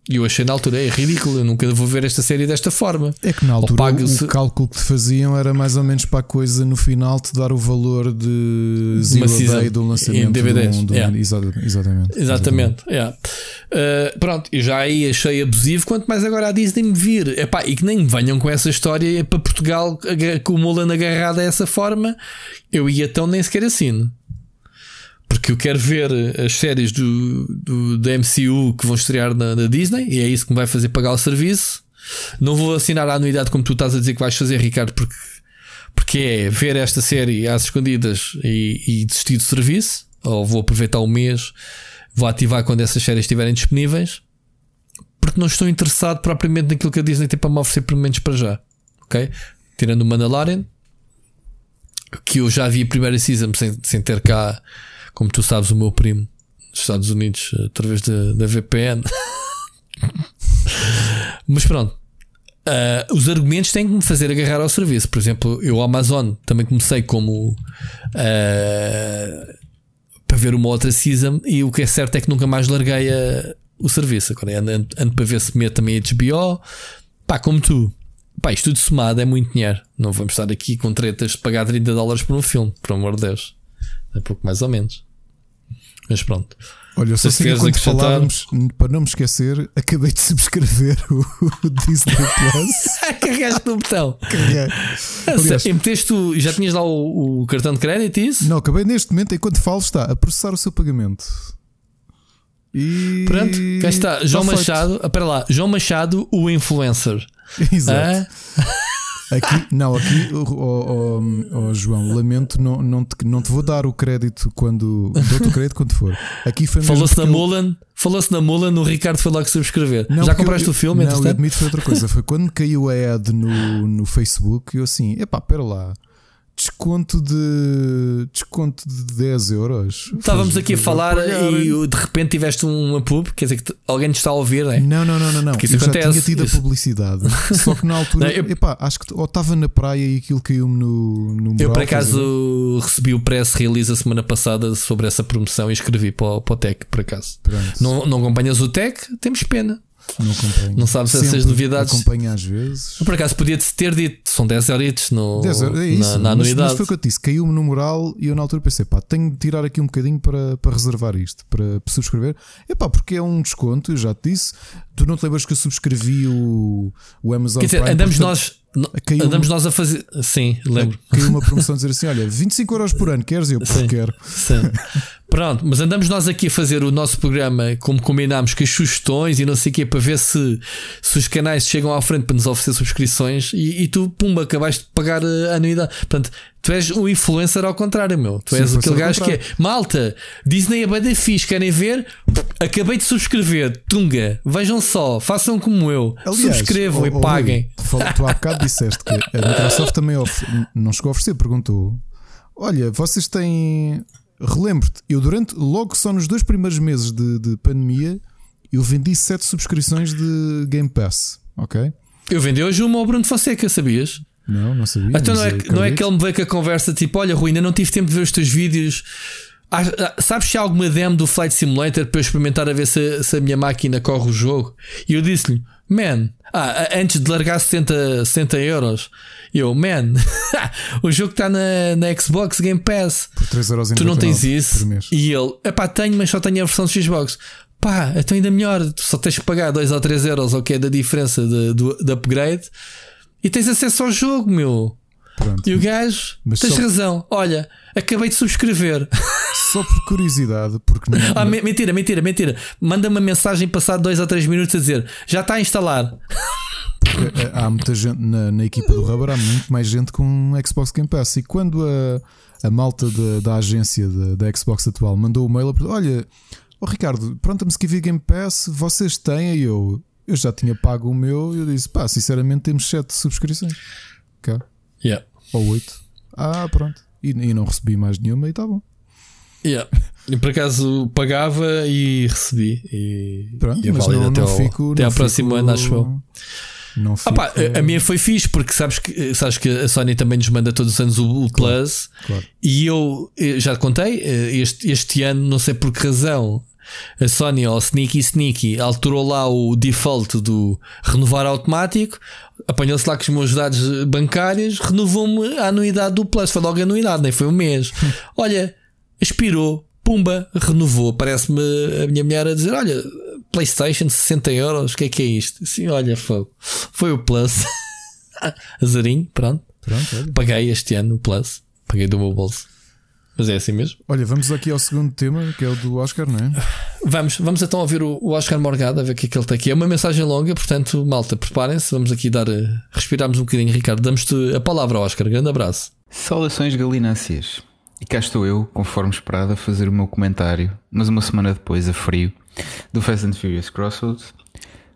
E 0.09 0.17
eu 0.17 0.25
achei 0.25 0.45
na 0.45 0.53
altura, 0.53 0.81
é 0.81 0.89
ridículo, 0.89 1.41
eu 1.41 1.45
nunca 1.45 1.69
vou 1.75 1.85
ver 1.85 2.05
esta 2.05 2.23
série 2.23 2.47
desta 2.47 2.71
forma. 2.71 3.13
É 3.25 3.33
que 3.33 3.45
na 3.45 3.55
altura 3.55 3.93
o 3.93 4.27
cálculo 4.29 4.69
que 4.69 4.77
te 4.77 4.85
faziam 4.85 5.37
era 5.37 5.53
mais 5.53 5.77
ou 5.77 5.83
menos 5.83 6.05
para 6.05 6.21
a 6.21 6.23
coisa 6.23 6.65
no 6.65 6.77
final 6.77 7.19
te 7.19 7.35
dar 7.35 7.51
o 7.51 7.57
valor 7.57 8.13
de 8.13 9.01
zero 9.03 9.59
day 9.59 9.69
do 9.69 9.85
lançamento. 9.85 10.29
Em 10.29 10.31
DVDs. 10.31 10.77
Do, 10.77 10.87
do, 10.87 10.95
yeah. 10.95 11.19
exatamente. 11.19 11.59
Exatamente. 11.67 12.21
exatamente. 12.21 12.85
Yeah. 12.89 13.17
Uh, 13.17 14.19
pronto, 14.21 14.49
e 14.53 14.63
já 14.63 14.79
aí 14.79 15.11
achei 15.11 15.43
abusivo, 15.43 15.85
quanto 15.85 16.07
mais 16.07 16.25
agora 16.25 16.49
a 16.49 16.53
Disney 16.53 16.85
me 16.85 16.95
vir. 16.95 17.37
Epá, 17.37 17.67
e 17.67 17.75
que 17.75 17.85
nem 17.85 18.07
venham 18.07 18.39
com 18.39 18.49
essa 18.49 18.71
história 18.71 19.25
para 19.25 19.41
Portugal 19.41 19.99
com 20.45 20.55
o 20.55 20.59
Mulan 20.59 20.93
agarrado 20.93 21.41
a 21.41 21.43
essa 21.43 21.67
forma, 21.67 22.17
eu 22.73 22.89
ia 22.89 23.09
tão 23.09 23.27
nem 23.27 23.43
sequer 23.43 23.65
assino. 23.65 24.09
Porque 25.29 25.51
eu 25.51 25.57
quero 25.57 25.79
ver 25.79 26.11
as 26.41 26.57
séries 26.57 26.93
do, 26.93 27.47
do, 27.49 27.99
da 27.99 28.13
MCU 28.17 28.75
que 28.79 28.87
vão 28.87 28.95
estrear 28.95 29.35
na, 29.35 29.57
na, 29.57 29.67
Disney 29.67 30.07
e 30.09 30.21
é 30.21 30.29
isso 30.29 30.47
que 30.47 30.53
me 30.53 30.57
vai 30.57 30.67
fazer 30.67 30.89
pagar 30.91 31.13
o 31.13 31.19
serviço. 31.19 31.85
Não 32.41 32.55
vou 32.55 32.75
assinar 32.75 33.09
a 33.09 33.15
anuidade 33.15 33.51
como 33.51 33.65
tu 33.65 33.73
estás 33.73 33.95
a 33.95 33.99
dizer 33.99 34.15
que 34.15 34.21
vais 34.21 34.37
fazer, 34.37 34.61
Ricardo, 34.61 34.93
porque, 34.93 35.15
porque 35.95 36.19
é 36.19 36.51
ver 36.51 36.77
esta 36.77 37.03
série 37.03 37.49
às 37.49 37.65
escondidas 37.65 38.33
e, 38.45 38.81
e 38.87 39.05
desistir 39.05 39.37
do 39.37 39.43
serviço. 39.43 40.07
Ou 40.23 40.45
vou 40.45 40.61
aproveitar 40.61 41.01
o 41.01 41.07
mês, 41.07 41.53
vou 42.15 42.29
ativar 42.29 42.65
quando 42.65 42.81
essas 42.81 43.03
séries 43.03 43.25
estiverem 43.25 43.55
disponíveis, 43.55 44.23
porque 45.21 45.39
não 45.39 45.47
estou 45.47 45.69
interessado 45.69 46.21
propriamente 46.21 46.69
naquilo 46.69 46.91
que 46.91 47.01
a 47.01 47.03
Disney 47.03 47.29
tem 47.29 47.39
para 47.39 47.51
me 47.51 47.59
oferecer, 47.59 47.83
pelo 47.83 48.01
menos 48.01 48.19
para 48.21 48.37
já. 48.37 48.61
Ok? 49.03 49.31
Tirando 49.77 50.03
o 50.03 50.05
Mandalorian, 50.05 50.65
que 52.25 52.39
eu 52.39 52.51
já 52.51 52.69
vi 52.69 52.83
a 52.83 52.87
primeira 52.87 53.19
season 53.19 53.53
sem, 53.55 53.77
sem 53.83 54.01
ter 54.01 54.21
cá 54.21 54.61
como 55.17 55.31
tu 55.31 55.43
sabes, 55.43 55.71
o 55.71 55.77
meu 55.77 55.91
primo 55.91 56.29
dos 56.71 56.83
Estados 56.83 57.09
Unidos 57.09 57.55
através 57.65 58.03
da, 58.03 58.35
da 58.35 58.47
VPN. 58.47 59.03
Mas 61.49 61.65
pronto. 61.65 61.97
Uh, 62.69 63.15
os 63.15 63.27
argumentos 63.27 63.73
têm 63.73 63.89
que 63.89 63.95
me 63.95 64.03
fazer 64.03 64.31
agarrar 64.31 64.61
ao 64.61 64.69
serviço. 64.69 65.09
Por 65.09 65.19
exemplo, 65.19 65.59
eu, 65.63 65.81
Amazon, 65.81 66.35
também 66.45 66.67
comecei 66.67 67.01
como 67.01 67.53
uh, 67.53 67.57
para 70.29 70.37
ver 70.37 70.55
uma 70.55 70.69
outra 70.69 70.93
season. 70.93 71.41
E 71.47 71.65
o 71.65 71.73
que 71.73 71.81
é 71.81 71.87
certo 71.87 72.17
é 72.17 72.21
que 72.21 72.29
nunca 72.29 72.47
mais 72.47 72.69
larguei 72.69 73.11
a, 73.11 73.55
o 73.79 73.89
serviço. 73.89 74.35
Agora 74.35 74.59
ando, 74.59 74.71
ando, 74.71 74.89
ando 74.99 75.15
para 75.15 75.25
ver 75.25 75.41
se 75.41 75.57
me 75.57 75.71
também 75.71 75.99
HBO. 75.99 76.61
Pá, 77.27 77.39
como 77.39 77.59
tu, 77.59 77.91
pá, 78.43 78.53
isto 78.53 78.65
tudo 78.65 78.79
somado 78.81 79.19
é 79.19 79.25
muito 79.25 79.51
dinheiro. 79.55 79.81
Não 79.97 80.13
vamos 80.13 80.35
estar 80.35 80.53
aqui 80.53 80.77
com 80.77 80.93
tretas 80.93 81.31
de 81.31 81.39
pagar 81.39 81.65
30 81.65 81.95
dólares 81.95 82.23
por 82.23 82.37
um 82.37 82.43
filme, 82.43 82.75
por 82.83 82.93
amor 82.93 83.17
de 83.17 83.23
Deus. 83.23 83.57
É 84.15 84.21
pouco 84.21 84.45
mais 84.45 84.61
ou 84.61 84.69
menos. 84.69 85.06
Mas 86.09 86.23
pronto. 86.23 86.57
Olha, 86.99 87.15
só 87.17 87.31
se 87.31 87.55
quando 87.57 87.79
falávamos, 87.79 88.47
para 88.79 88.89
não 88.89 89.01
me 89.01 89.07
esquecer, 89.07 89.69
acabei 89.77 90.11
de 90.11 90.21
subscrever 90.23 90.97
o, 91.11 91.21
o 91.65 91.71
Disney 91.71 92.15
Plus. 92.15 93.21
Carregaste 93.21 93.67
no 93.67 93.77
botão. 93.77 94.19
Carreguei. 94.21 94.69
E 95.67 95.73
meteste 95.75 96.07
tu, 96.07 96.39
já 96.39 96.53
tinhas 96.55 96.73
lá 96.73 96.83
o, 96.83 97.43
o, 97.43 97.47
cartão 97.47 97.75
de 97.75 97.81
crédito 97.81 98.19
isso? 98.19 98.49
Não, 98.49 98.57
acabei 98.57 98.85
neste 98.85 99.13
momento, 99.13 99.35
enquanto 99.35 99.61
falo, 99.61 99.79
está 99.79 100.05
a 100.05 100.17
processar 100.17 100.55
o 100.55 100.57
seu 100.57 100.73
pagamento. 100.73 101.25
E. 102.73 103.25
Pronto, 103.27 103.59
cá 103.83 103.89
está. 103.89 104.25
João 104.25 104.45
Machado, 104.45 105.01
ah, 105.03 105.25
lá, 105.25 105.45
João 105.51 105.69
Machado, 105.69 106.27
o 106.33 106.49
influencer. 106.49 107.27
Exato. 107.73 108.27
Ah? 108.59 108.65
Aqui, 109.31 109.67
não, 109.73 109.97
aqui, 109.97 110.31
oh, 110.33 110.45
oh, 110.49 111.59
oh, 111.59 111.75
João, 111.75 112.15
lamento, 112.15 112.61
não, 112.61 112.81
não, 112.81 113.05
te, 113.05 113.17
não 113.25 113.43
te 113.43 113.51
vou 113.51 113.63
dar 113.63 113.85
o 113.85 113.93
crédito 113.93 114.51
quando. 114.55 115.11
Dou-te 115.13 115.49
o 115.49 115.51
crédito 115.51 115.75
quando 115.75 115.93
for. 115.93 116.17
Aqui 116.45 116.67
foi 116.67 116.81
Falou-se 116.83 117.19
na 117.19 117.27
Mulan, 117.27 117.77
falou-se 117.95 118.31
na 118.31 118.41
Mulan, 118.41 118.73
o 118.79 118.85
Ricardo 118.85 119.19
foi 119.19 119.33
logo 119.33 119.49
subscrever. 119.49 120.07
Não, 120.09 120.23
Já 120.23 120.35
compraste 120.35 120.69
eu, 120.69 120.71
o 120.71 120.75
filme? 120.75 121.05
Não, 121.05 121.25
eu 121.25 121.31
admito 121.31 121.57
foi 121.57 121.67
outra 121.67 121.83
coisa. 121.83 122.07
Foi 122.07 122.23
quando 122.23 122.53
caiu 122.53 122.89
a 122.89 123.15
ad 123.15 123.33
no, 123.33 123.89
no 123.89 124.05
Facebook, 124.05 124.77
eu 124.77 124.85
assim, 124.85 125.17
epá, 125.21 125.41
pera 125.41 125.63
lá. 125.63 125.93
Desconto 126.57 127.21
de 127.21 128.29
desconto 128.33 128.83
de 128.89 129.15
10 129.15 129.51
euros. 129.51 130.13
Estávamos 130.19 130.57
aqui 130.57 130.73
a 130.73 130.79
falar 130.79 131.17
e 131.19 131.87
de 131.87 131.97
repente 131.97 132.31
tiveste 132.31 132.65
uma 132.65 133.01
pub, 133.03 133.29
quer 133.37 133.45
dizer 133.45 133.61
que 133.61 133.75
alguém 133.87 134.11
te 134.11 134.17
está 134.17 134.31
a 134.31 134.33
ouvir, 134.33 134.65
não 134.65 134.73
é? 134.73 134.81
Não, 134.81 135.05
não, 135.05 135.19
não, 135.19 135.33
não. 135.33 135.43
não. 135.43 135.53
Porque 135.53 135.67
isso 135.67 135.75
eu 135.75 135.81
acontece. 135.81 136.07
já 136.07 136.13
tinha 136.13 136.23
tido 136.23 136.43
a 136.45 136.61
publicidade. 136.61 137.23
Só 137.55 137.75
que 137.75 137.85
na 137.85 137.97
altura, 137.97 138.29
não, 138.29 138.33
eu, 138.33 138.51
epá, 138.51 138.77
acho 138.81 138.99
que 138.99 139.13
ou 139.13 139.25
estava 139.27 139.55
na 139.55 139.69
praia 139.69 140.05
e 140.05 140.17
aquilo 140.17 140.41
caiu-me 140.41 140.79
no, 140.79 141.35
no 141.35 141.57
Eu 141.61 141.73
por 141.73 141.83
acaso 141.83 142.79
recebi 142.83 143.13
o 143.13 143.21
press 143.21 143.53
release 143.55 143.93
a 143.93 143.97
semana 143.97 144.23
passada 144.23 144.75
sobre 144.75 145.07
essa 145.07 145.23
promoção 145.23 145.71
e 145.71 145.75
escrevi 145.75 146.11
para 146.11 146.27
o, 146.27 146.41
para 146.41 146.55
o 146.55 146.57
Tech, 146.57 146.87
por 146.91 147.01
acaso. 147.01 147.39
Não, 147.81 148.07
não 148.07 148.19
acompanhas 148.19 148.61
o 148.61 148.69
Tech? 148.69 148.99
Temos 149.21 149.43
pena. 149.43 149.83
Não 150.19 150.31
acompanho. 150.31 150.77
Não 150.77 150.87
sabes 150.87 151.13
Sempre 151.13 151.29
essas 151.29 151.45
novidades. 151.45 151.93
Acompanho 151.93 152.33
às 152.33 152.43
vezes. 152.43 152.95
Por 153.05 153.15
acaso 153.15 153.35
podia-te 153.37 153.75
ter 153.75 153.95
dito, 153.95 154.21
são 154.25 154.47
10 154.47 154.69
euritos 154.69 155.11
no, 155.11 155.41
10 155.41 155.61
euros, 155.63 155.81
é 155.81 155.87
isso, 155.87 156.01
na, 156.01 156.19
na 156.19 156.31
anuidade. 156.31 156.61
Mas, 156.61 156.69
mas 156.69 156.77
foi 156.77 156.85
o 156.85 156.87
que 156.87 156.95
eu 156.95 156.99
disse, 156.99 157.21
caiu-me 157.21 157.53
no 157.53 157.63
moral 157.63 158.15
e 158.19 158.27
eu 158.29 158.35
na 158.35 158.43
altura 158.43 158.63
pensei, 158.63 158.85
pá, 158.85 159.01
tenho 159.01 159.31
de 159.31 159.37
tirar 159.37 159.65
aqui 159.65 159.81
um 159.81 159.87
bocadinho 159.87 160.19
para, 160.19 160.57
para 160.57 160.73
reservar 160.73 161.17
isto, 161.17 161.45
para, 161.51 161.81
para 161.81 161.95
subscrever. 161.95 162.35
É 162.69 162.75
pá, 162.75 162.89
porque 162.89 163.17
é 163.17 163.23
um 163.23 163.43
desconto, 163.43 163.93
eu 163.93 163.97
já 163.97 164.15
te 164.15 164.31
disse. 164.31 164.53
Tu 164.95 165.05
não 165.07 165.17
te 165.17 165.25
lembras 165.25 165.45
que 165.45 165.53
eu 165.53 165.57
subscrevi 165.57 166.27
o, 166.27 166.93
o 167.23 167.35
Amazon 167.35 167.61
Quer 167.61 167.67
dizer, 167.67 167.83
Prime, 167.83 167.93
andamos 167.93 168.19
nós. 168.19 168.53
Caiu 169.07 169.25
andamos 169.25 169.49
uma, 169.49 169.55
nós 169.55 169.67
a 169.67 169.71
fazer. 169.71 170.05
Sim, 170.23 170.59
lembro. 170.67 170.99
Caiu 171.11 171.29
uma 171.29 171.41
promoção 171.41 171.75
a 171.75 171.77
dizer 171.77 171.91
assim: 171.91 172.07
olha, 172.07 172.29
25 172.29 172.75
euros 172.75 172.93
por 172.93 173.09
ano, 173.09 173.25
queres? 173.25 173.51
Eu, 173.51 173.65
sim, 173.65 173.87
quero. 173.87 174.13
Sim. 174.23 174.61
Pronto, 175.29 175.67
mas 175.67 175.81
andamos 175.81 176.09
nós 176.09 176.29
aqui 176.29 176.47
a 176.47 176.51
fazer 176.51 176.85
o 176.85 176.93
nosso 176.93 177.19
programa 177.19 177.77
como 177.81 178.01
combinámos 178.01 178.55
com 178.55 178.63
as 178.63 178.71
sugestões 178.71 179.41
e 179.41 179.45
não 179.45 179.57
sei 179.57 179.73
o 179.73 179.75
quê 179.75 179.85
para 179.85 179.99
ver 179.99 180.19
se, 180.19 180.61
se 181.03 181.19
os 181.19 181.27
canais 181.27 181.67
chegam 181.67 181.93
à 181.93 182.01
frente 182.01 182.25
para 182.25 182.35
nos 182.35 182.47
oferecer 182.47 182.75
subscrições 182.75 183.53
e, 183.53 183.83
e 183.83 183.89
tu, 183.89 184.09
pumba, 184.09 184.45
acabaste 184.45 184.85
de 184.85 184.91
pagar 184.95 185.23
a 185.25 185.57
anuidade. 185.57 185.93
Portanto, 185.97 186.31
tu 186.63 186.73
és 186.73 186.91
o 186.91 187.09
influencer 187.09 187.65
ao 187.65 187.75
contrário, 187.75 188.17
meu. 188.17 188.41
Tu 188.41 188.55
és 188.55 188.71
Sim, 188.71 188.79
aquele 188.79 188.97
gajo 188.97 189.25
que 189.25 189.33
é 189.33 189.41
malta, 189.59 190.15
Disney 190.45 190.85
é 190.85 190.87
bem 190.87 191.15
fixe, 191.15 191.47
querem 191.47 191.73
ver? 191.73 192.07
Acabei 192.61 192.97
de 192.97 193.05
subscrever, 193.05 193.83
Tunga, 193.89 194.41
vejam 194.45 194.81
só, 194.81 195.19
façam 195.19 195.59
como 195.59 195.91
eu, 195.91 196.15
Aliás, 196.21 196.39
subscrevam 196.39 197.03
oh, 197.03 197.07
e 197.07 197.21
paguem. 197.21 197.71
Oh, 197.93 197.99
tu 198.15 198.27
há 198.27 198.33
bocado 198.33 198.65
disseste 198.65 199.03
que 199.05 199.13
a 199.13 199.49
Microsoft 199.49 199.93
também 199.93 200.17
não 200.75 200.93
chegou 200.93 201.11
a 201.11 201.13
oferecer, 201.13 201.35
perguntou: 201.35 201.99
Olha, 202.57 202.91
vocês 202.91 203.29
têm 203.29 204.05
relembro-te, 204.41 205.03
eu 205.09 205.21
durante, 205.21 205.55
logo 205.55 205.97
só 205.97 206.13
nos 206.13 206.27
dois 206.27 206.43
primeiros 206.43 206.79
meses 206.79 207.13
de, 207.13 207.39
de 207.39 207.57
pandemia, 207.57 208.21
eu 208.73 208.83
vendi 208.83 209.15
sete 209.15 209.45
subscrições 209.45 210.13
de 210.13 210.67
Game 210.69 210.89
Pass, 210.89 211.39
ok? 211.57 211.93
Eu 212.31 212.41
vendi 212.41 212.63
hoje 212.63 212.83
uma 212.83 212.99
ao 212.99 213.07
Bruno 213.07 213.25
Fonseca, 213.25 213.69
sabias? 213.69 214.21
Não, 214.49 214.75
não 214.75 214.87
sabia. 214.87 215.19
Então 215.19 215.35
não 215.35 215.45
é, 215.45 215.53
não 215.71 215.85
é 215.85 215.91
que 215.91 216.03
ele 216.03 216.13
me 216.13 216.19
veio 216.19 216.35
com 216.35 216.43
a 216.43 216.47
conversa 216.47 216.93
tipo: 216.93 217.19
Olha, 217.19 217.35
Rui, 217.35 217.51
ainda 217.51 217.61
não 217.61 217.73
tive 217.73 217.91
tempo 217.91 218.09
de 218.09 218.15
ver 218.15 218.23
os 218.23 218.31
teus 218.31 218.49
vídeos. 218.49 219.03
Ah, 219.71 219.83
ah, 219.99 220.15
sabes 220.19 220.51
se 220.51 220.57
há 220.57 220.61
alguma 220.61 220.89
demo 220.89 221.17
do 221.17 221.27
Flight 221.27 221.53
Simulator 221.53 222.07
para 222.07 222.19
eu 222.19 222.23
experimentar 222.23 222.69
a 222.69 222.73
ver 222.73 222.87
se, 222.87 223.23
se 223.25 223.37
a 223.37 223.41
minha 223.41 223.57
máquina 223.57 224.01
corre 224.01 224.31
o 224.31 224.33
jogo? 224.33 224.75
E 225.09 225.15
eu 225.15 225.23
disse-lhe: 225.23 225.63
Man, 225.89 226.31
ah, 226.53 226.89
antes 226.95 227.21
de 227.21 227.31
largar 227.31 227.61
60, 227.61 228.25
60 228.25 228.59
euros, 228.59 229.11
eu, 229.53 229.75
man, 229.75 230.13
o 231.03 231.11
jogo 231.11 231.33
está 231.33 231.49
na, 231.49 231.97
na 231.97 232.15
Xbox 232.19 232.61
Game 232.61 232.81
Pass. 232.81 233.29
Por 233.35 233.47
3 233.47 233.71
euros 233.71 233.89
Tu 233.91 234.05
não 234.05 234.17
tens 234.17 234.43
isso? 234.45 234.87
E 235.13 235.33
ele, 235.33 235.53
epá, 235.65 235.89
tenho, 235.89 236.17
mas 236.17 236.31
só 236.31 236.41
tenho 236.41 236.63
a 236.63 236.67
versão 236.67 236.87
Xbox. 236.87 237.39
Pá, 237.81 238.13
então 238.17 238.35
ainda 238.35 238.51
melhor, 238.51 238.81
tu 238.93 239.03
só 239.03 239.19
tens 239.19 239.39
que 239.39 239.45
pagar 239.45 239.71
2 239.71 239.93
ou 239.93 240.01
3 240.01 240.27
euros, 240.27 240.55
o 240.55 240.63
que 240.63 240.75
é 240.75 240.79
da 240.79 240.89
diferença 240.89 241.47
de, 241.47 241.75
de, 241.75 242.05
de 242.05 242.13
upgrade, 242.13 242.71
e 243.43 243.51
tens 243.51 243.69
acesso 243.69 244.05
ao 244.05 244.11
jogo, 244.11 244.51
meu. 244.51 244.97
Pronto. 245.37 245.69
E 245.69 245.75
o 245.75 245.79
gajo, 245.79 246.39
Mas 246.45 246.61
tens 246.61 246.75
só... 246.75 246.81
razão. 246.81 247.27
Olha, 247.31 247.69
acabei 247.95 248.29
de 248.29 248.35
subscrever. 248.35 249.07
Só 249.67 249.83
por 249.83 250.05
curiosidade, 250.05 250.79
porque 250.87 251.11
não. 251.11 251.19
ah, 251.35 251.45
mentira, 251.45 251.93
mentira, 251.93 252.23
mentira. 252.23 252.57
Manda 252.81 253.09
uma 253.09 253.21
mensagem 253.21 253.67
passado 253.67 254.03
2 254.03 254.21
ou 254.21 254.27
3 254.27 254.47
minutos 254.47 254.75
a 254.75 254.79
dizer 254.79 255.11
já 255.27 255.41
está 255.41 255.55
a 255.55 255.61
instalar. 255.61 256.17
Porque 257.01 257.43
eh, 257.43 257.51
há 257.53 257.69
muita 257.69 257.95
gente 257.95 258.21
na, 258.21 258.53
na, 258.53 258.65
equipa 258.65 258.93
do 258.93 259.03
Rubber, 259.03 259.31
há 259.31 259.37
muito 259.37 259.73
mais 259.73 259.87
gente 259.87 260.13
com 260.13 260.25
um 260.25 260.53
Xbox 260.65 260.93
Game 260.93 261.09
Pass. 261.09 261.37
E 261.37 261.43
quando 261.43 261.85
a, 261.85 262.67
a 262.67 262.71
malta 262.71 263.11
da, 263.11 263.41
da 263.43 263.57
agência 263.57 264.09
da, 264.09 264.35
da 264.37 264.57
Xbox 264.57 264.87
atual 264.87 265.17
mandou 265.17 265.47
o 265.47 265.49
mail, 265.49 265.75
olha, 265.83 266.27
oh 266.81 266.87
Ricardo, 266.87 267.37
pronto, 267.43 267.65
me 267.65 267.71
escrevi 267.71 268.01
Game 268.01 268.19
Pass, 268.19 268.71
vocês 268.73 269.19
têm? 269.19 269.57
E 269.57 269.63
eu, 269.63 270.03
eu 270.27 270.37
já 270.37 270.53
tinha 270.53 270.75
pago 270.75 271.11
o 271.11 271.15
meu. 271.15 271.55
E 271.55 271.59
eu 271.59 271.67
disse, 271.67 271.89
pá, 271.89 272.07
sinceramente 272.07 272.63
temos 272.63 272.89
7 272.89 273.13
subscrições. 273.13 273.75
Okay. 274.39 274.59
Yeah. 275.05 275.27
Ou 275.53 275.67
8. 275.69 276.01
Ah, 276.37 276.69
pronto. 276.69 277.03
E, 277.23 277.31
e 277.31 277.55
não 277.55 277.65
recebi 277.65 277.97
mais 277.97 278.19
nenhuma 278.19 278.47
e 278.47 278.51
está 278.51 278.67
bom. 278.67 278.81
Yeah. 279.67 279.91
E 280.29 280.37
por 280.37 280.51
acaso 280.51 281.11
pagava 281.15 281.87
e 281.87 282.27
recebi. 282.27 282.83
E, 282.93 283.57
Pronto, 283.59 283.87
e 283.87 283.93
mas 283.93 284.07
não, 284.07 284.29
até, 284.29 284.41
não 284.41 284.49
ao, 284.49 284.57
fico, 284.57 284.93
até 284.93 285.05
ao 285.05 285.13
próximo 285.13 285.55
ano, 285.55 285.71
acho 285.71 285.95
eu. 285.95 286.23
Não 286.97 287.17
fico... 287.17 287.31
Opa, 287.31 287.53
a, 287.75 287.79
a 287.79 287.83
minha 287.83 288.01
foi 288.01 288.19
fixe 288.19 288.49
porque 288.49 288.73
sabes 288.73 288.99
que, 288.99 289.35
sabes 289.35 289.59
que 289.59 289.69
a 289.69 289.89
Sony 289.89 290.15
também 290.15 290.39
nos 290.39 290.49
manda 290.49 290.73
todos 290.73 290.95
os 290.95 291.01
anos 291.01 291.19
o, 291.19 291.45
o 291.45 291.53
Plus 291.53 292.09
claro. 292.27 292.43
e 292.63 292.87
eu, 292.87 293.31
eu 293.37 293.61
já 293.61 293.75
te 293.77 293.81
contei 293.81 294.21
eh, 294.21 294.57
este, 294.57 294.91
este 294.91 295.23
ano, 295.23 295.47
não 295.47 295.59
sei 295.59 295.75
por 295.75 295.93
que 295.93 296.07
razão, 296.07 296.63
a 297.21 297.29
Sony 297.29 297.67
ou 297.67 297.79
Sneaky 297.79 298.19
Sneaky 298.19 298.81
alterou 298.81 299.27
lá 299.27 299.47
o 299.49 299.77
default 299.77 300.41
do 300.41 300.81
renovar 301.05 301.45
automático, 301.47 302.19
apanhou-se 302.67 303.09
lá 303.09 303.17
com 303.17 303.23
os 303.23 303.29
meus 303.29 303.55
dados 303.55 304.05
bancários, 304.05 304.79
renovou-me 304.79 305.59
a 305.59 305.69
anuidade 305.69 306.15
do 306.15 306.25
Plus. 306.25 306.51
Foi 306.51 306.61
logo 306.61 306.79
a 306.79 306.83
anuidade, 306.83 307.23
nem 307.23 307.33
foi 307.33 307.47
um 307.47 307.53
mês. 307.53 307.93
Olha, 308.37 308.75
expirou, 309.21 309.87
pumba, 310.05 310.49
renovou. 310.55 311.13
Parece-me 311.13 311.61
a 312.03 312.07
minha 312.07 312.25
mulher 312.25 312.47
a 312.47 312.55
dizer: 312.55 312.73
Olha, 312.73 313.03
PlayStation 313.53 314.09
60 314.09 314.53
euros, 314.53 314.95
o 314.95 314.97
que 314.97 315.05
é 315.05 315.09
que 315.09 315.23
é 315.23 315.27
isto? 315.27 315.65
Sim, 315.67 315.89
olha, 315.89 316.17
foi, 316.17 316.47
foi 316.59 317.13
o 317.13 317.19
Plus. 317.19 317.65
Azarinho, 318.83 319.27
pronto. 319.33 319.65
pronto 319.81 320.33
Paguei 320.33 320.71
este 320.71 320.95
ano 320.95 321.17
o 321.17 321.19
Plus, 321.19 321.63
paguei 321.89 322.07
do 322.07 322.19
meu 322.19 322.33
bolso. 322.33 322.67
Mas 323.39 323.51
é 323.51 323.57
assim 323.57 323.73
mesmo. 323.73 323.99
Olha, 324.09 324.25
vamos 324.25 324.51
aqui 324.51 324.71
ao 324.71 324.79
segundo 324.79 325.13
tema, 325.13 325.55
que 325.59 325.65
é 325.65 325.69
o 325.69 325.77
do 325.77 325.97
Oscar, 325.97 326.27
não 326.27 326.39
é? 326.39 326.53
Vamos, 327.05 327.39
vamos 327.39 327.61
então 327.61 327.81
ouvir 327.81 328.03
o, 328.03 328.31
Oscar 328.31 328.59
Morgado, 328.59 328.99
a 328.99 329.03
ver 329.03 329.13
o 329.13 329.15
que 329.15 329.27
é 329.27 329.29
que 329.29 329.37
ele 329.37 329.45
tem 329.45 329.55
aqui. 329.57 329.71
É 329.71 329.75
uma 329.75 329.87
mensagem 329.87 330.25
longa, 330.25 330.55
portanto, 330.55 331.05
malta, 331.05 331.37
preparem-se. 331.37 331.91
Vamos 331.93 332.11
aqui 332.11 332.31
dar. 332.31 332.49
Eh, 332.49 332.67
respirarmos 332.91 333.39
um 333.39 333.43
bocadinho, 333.43 333.73
Ricardo. 333.73 334.01
Damos-te 334.01 334.35
a 334.55 334.61
palavra, 334.61 334.99
Oscar. 334.99 335.29
Grande 335.29 335.51
abraço. 335.51 335.93
Saudações 336.11 336.75
galináceas. 336.77 337.63
E 338.01 338.05
cá 338.05 338.19
estou 338.19 338.47
eu, 338.47 338.69
conforme 338.75 339.11
esperado, 339.11 339.55
a 339.55 339.57
fazer 339.57 339.89
o 339.89 339.93
meu 339.93 340.07
comentário, 340.07 340.71
mas 340.91 341.09
uma 341.09 341.23
semana 341.23 341.55
depois, 341.55 341.89
a 341.89 341.95
frio, 341.95 342.31
do 342.93 343.01
Fast 343.01 343.27
and 343.27 343.33
Furious 343.33 343.71
Crossroads, 343.71 344.35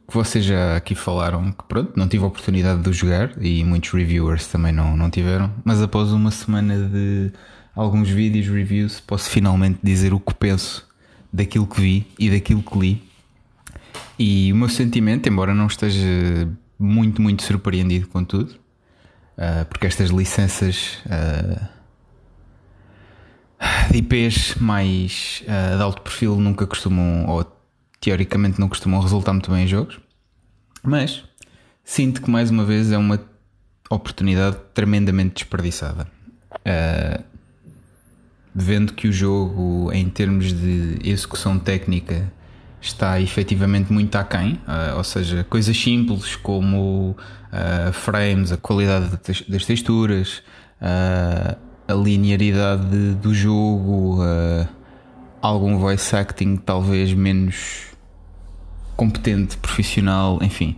que 0.07 0.15
vocês 0.15 0.45
já 0.45 0.77
aqui 0.77 0.95
falaram 0.95 1.51
que 1.53 1.65
pronto, 1.65 1.93
não 1.97 2.09
tive 2.09 2.25
a 2.25 2.27
oportunidade 2.27 2.83
de 2.83 2.93
jogar 2.93 3.33
e 3.41 3.65
muitos 3.65 3.91
reviewers 3.93 4.47
também 4.49 4.73
não, 4.73 4.97
não 4.97 5.09
tiveram, 5.09 5.51
mas 5.65 5.81
após 5.81 6.13
uma 6.13 6.31
semana 6.31 6.77
de 6.77 7.33
alguns 7.75 8.11
vídeos, 8.11 8.49
reviews, 8.49 9.01
posso 9.01 9.31
finalmente 9.31 9.79
dizer 9.83 10.13
o 10.13 10.21
que 10.21 10.35
penso 10.35 10.87
daquilo 11.33 11.67
que 11.67 11.81
vi 11.81 12.07
e 12.19 12.29
daquilo 12.29 12.63
que 12.63 12.79
li. 12.79 13.03
E 14.19 14.53
o 14.53 14.57
meu 14.57 14.69
sentimento, 14.69 15.27
embora 15.29 15.55
não 15.55 15.69
esteja 15.69 16.49
muito, 16.79 17.23
muito 17.23 17.43
surpreendido 17.45 18.09
com 18.09 18.23
tudo, 18.25 18.53
uh, 19.39 19.65
porque 19.71 19.87
estas 19.87 20.11
licenças. 20.11 20.99
De 23.91 23.99
IPs 23.99 24.55
mais 24.57 25.43
uh, 25.43 25.77
de 25.77 25.83
alto 25.83 26.03
perfil 26.03 26.37
nunca 26.37 26.67
costumam, 26.67 27.27
ou 27.29 27.45
teoricamente 28.01 28.59
não 28.59 28.69
costumam 28.69 29.01
resultar 29.01 29.33
muito 29.33 29.51
bem 29.51 29.65
em 29.65 29.67
jogos, 29.67 30.01
mas 30.83 31.23
sinto 31.85 32.23
que 32.23 32.31
mais 32.31 32.51
uma 32.51 32.65
vez 32.65 32.91
é 32.91 32.97
uma 32.97 33.21
oportunidade 33.91 34.57
tremendamente 34.73 35.35
desperdiçada. 35.35 36.07
Uh, 36.55 37.23
vendo 38.55 38.95
que 38.95 39.09
o 39.09 39.13
jogo, 39.13 39.91
em 39.93 40.09
termos 40.09 40.53
de 40.53 40.99
execução 41.05 41.59
técnica, 41.59 42.33
está 42.81 43.21
efetivamente 43.21 43.93
muito 43.93 44.17
aquém, 44.17 44.55
uh, 44.67 44.97
ou 44.97 45.05
seja, 45.05 45.45
coisas 45.45 45.77
simples 45.77 46.35
como 46.37 47.11
uh, 47.11 47.93
frames, 47.93 48.53
a 48.53 48.57
qualidade 48.57 49.11
das 49.49 49.65
texturas, 49.67 50.43
uh, 50.81 51.70
a 51.91 51.95
linearidade 51.95 53.15
do 53.15 53.35
jogo, 53.35 54.23
uh, 54.23 54.69
algum 55.43 55.79
voice 55.79 56.15
acting 56.15 56.57
talvez 56.57 57.13
menos 57.13 57.87
competente, 58.97 59.57
profissional, 59.57 60.39
enfim. 60.43 60.77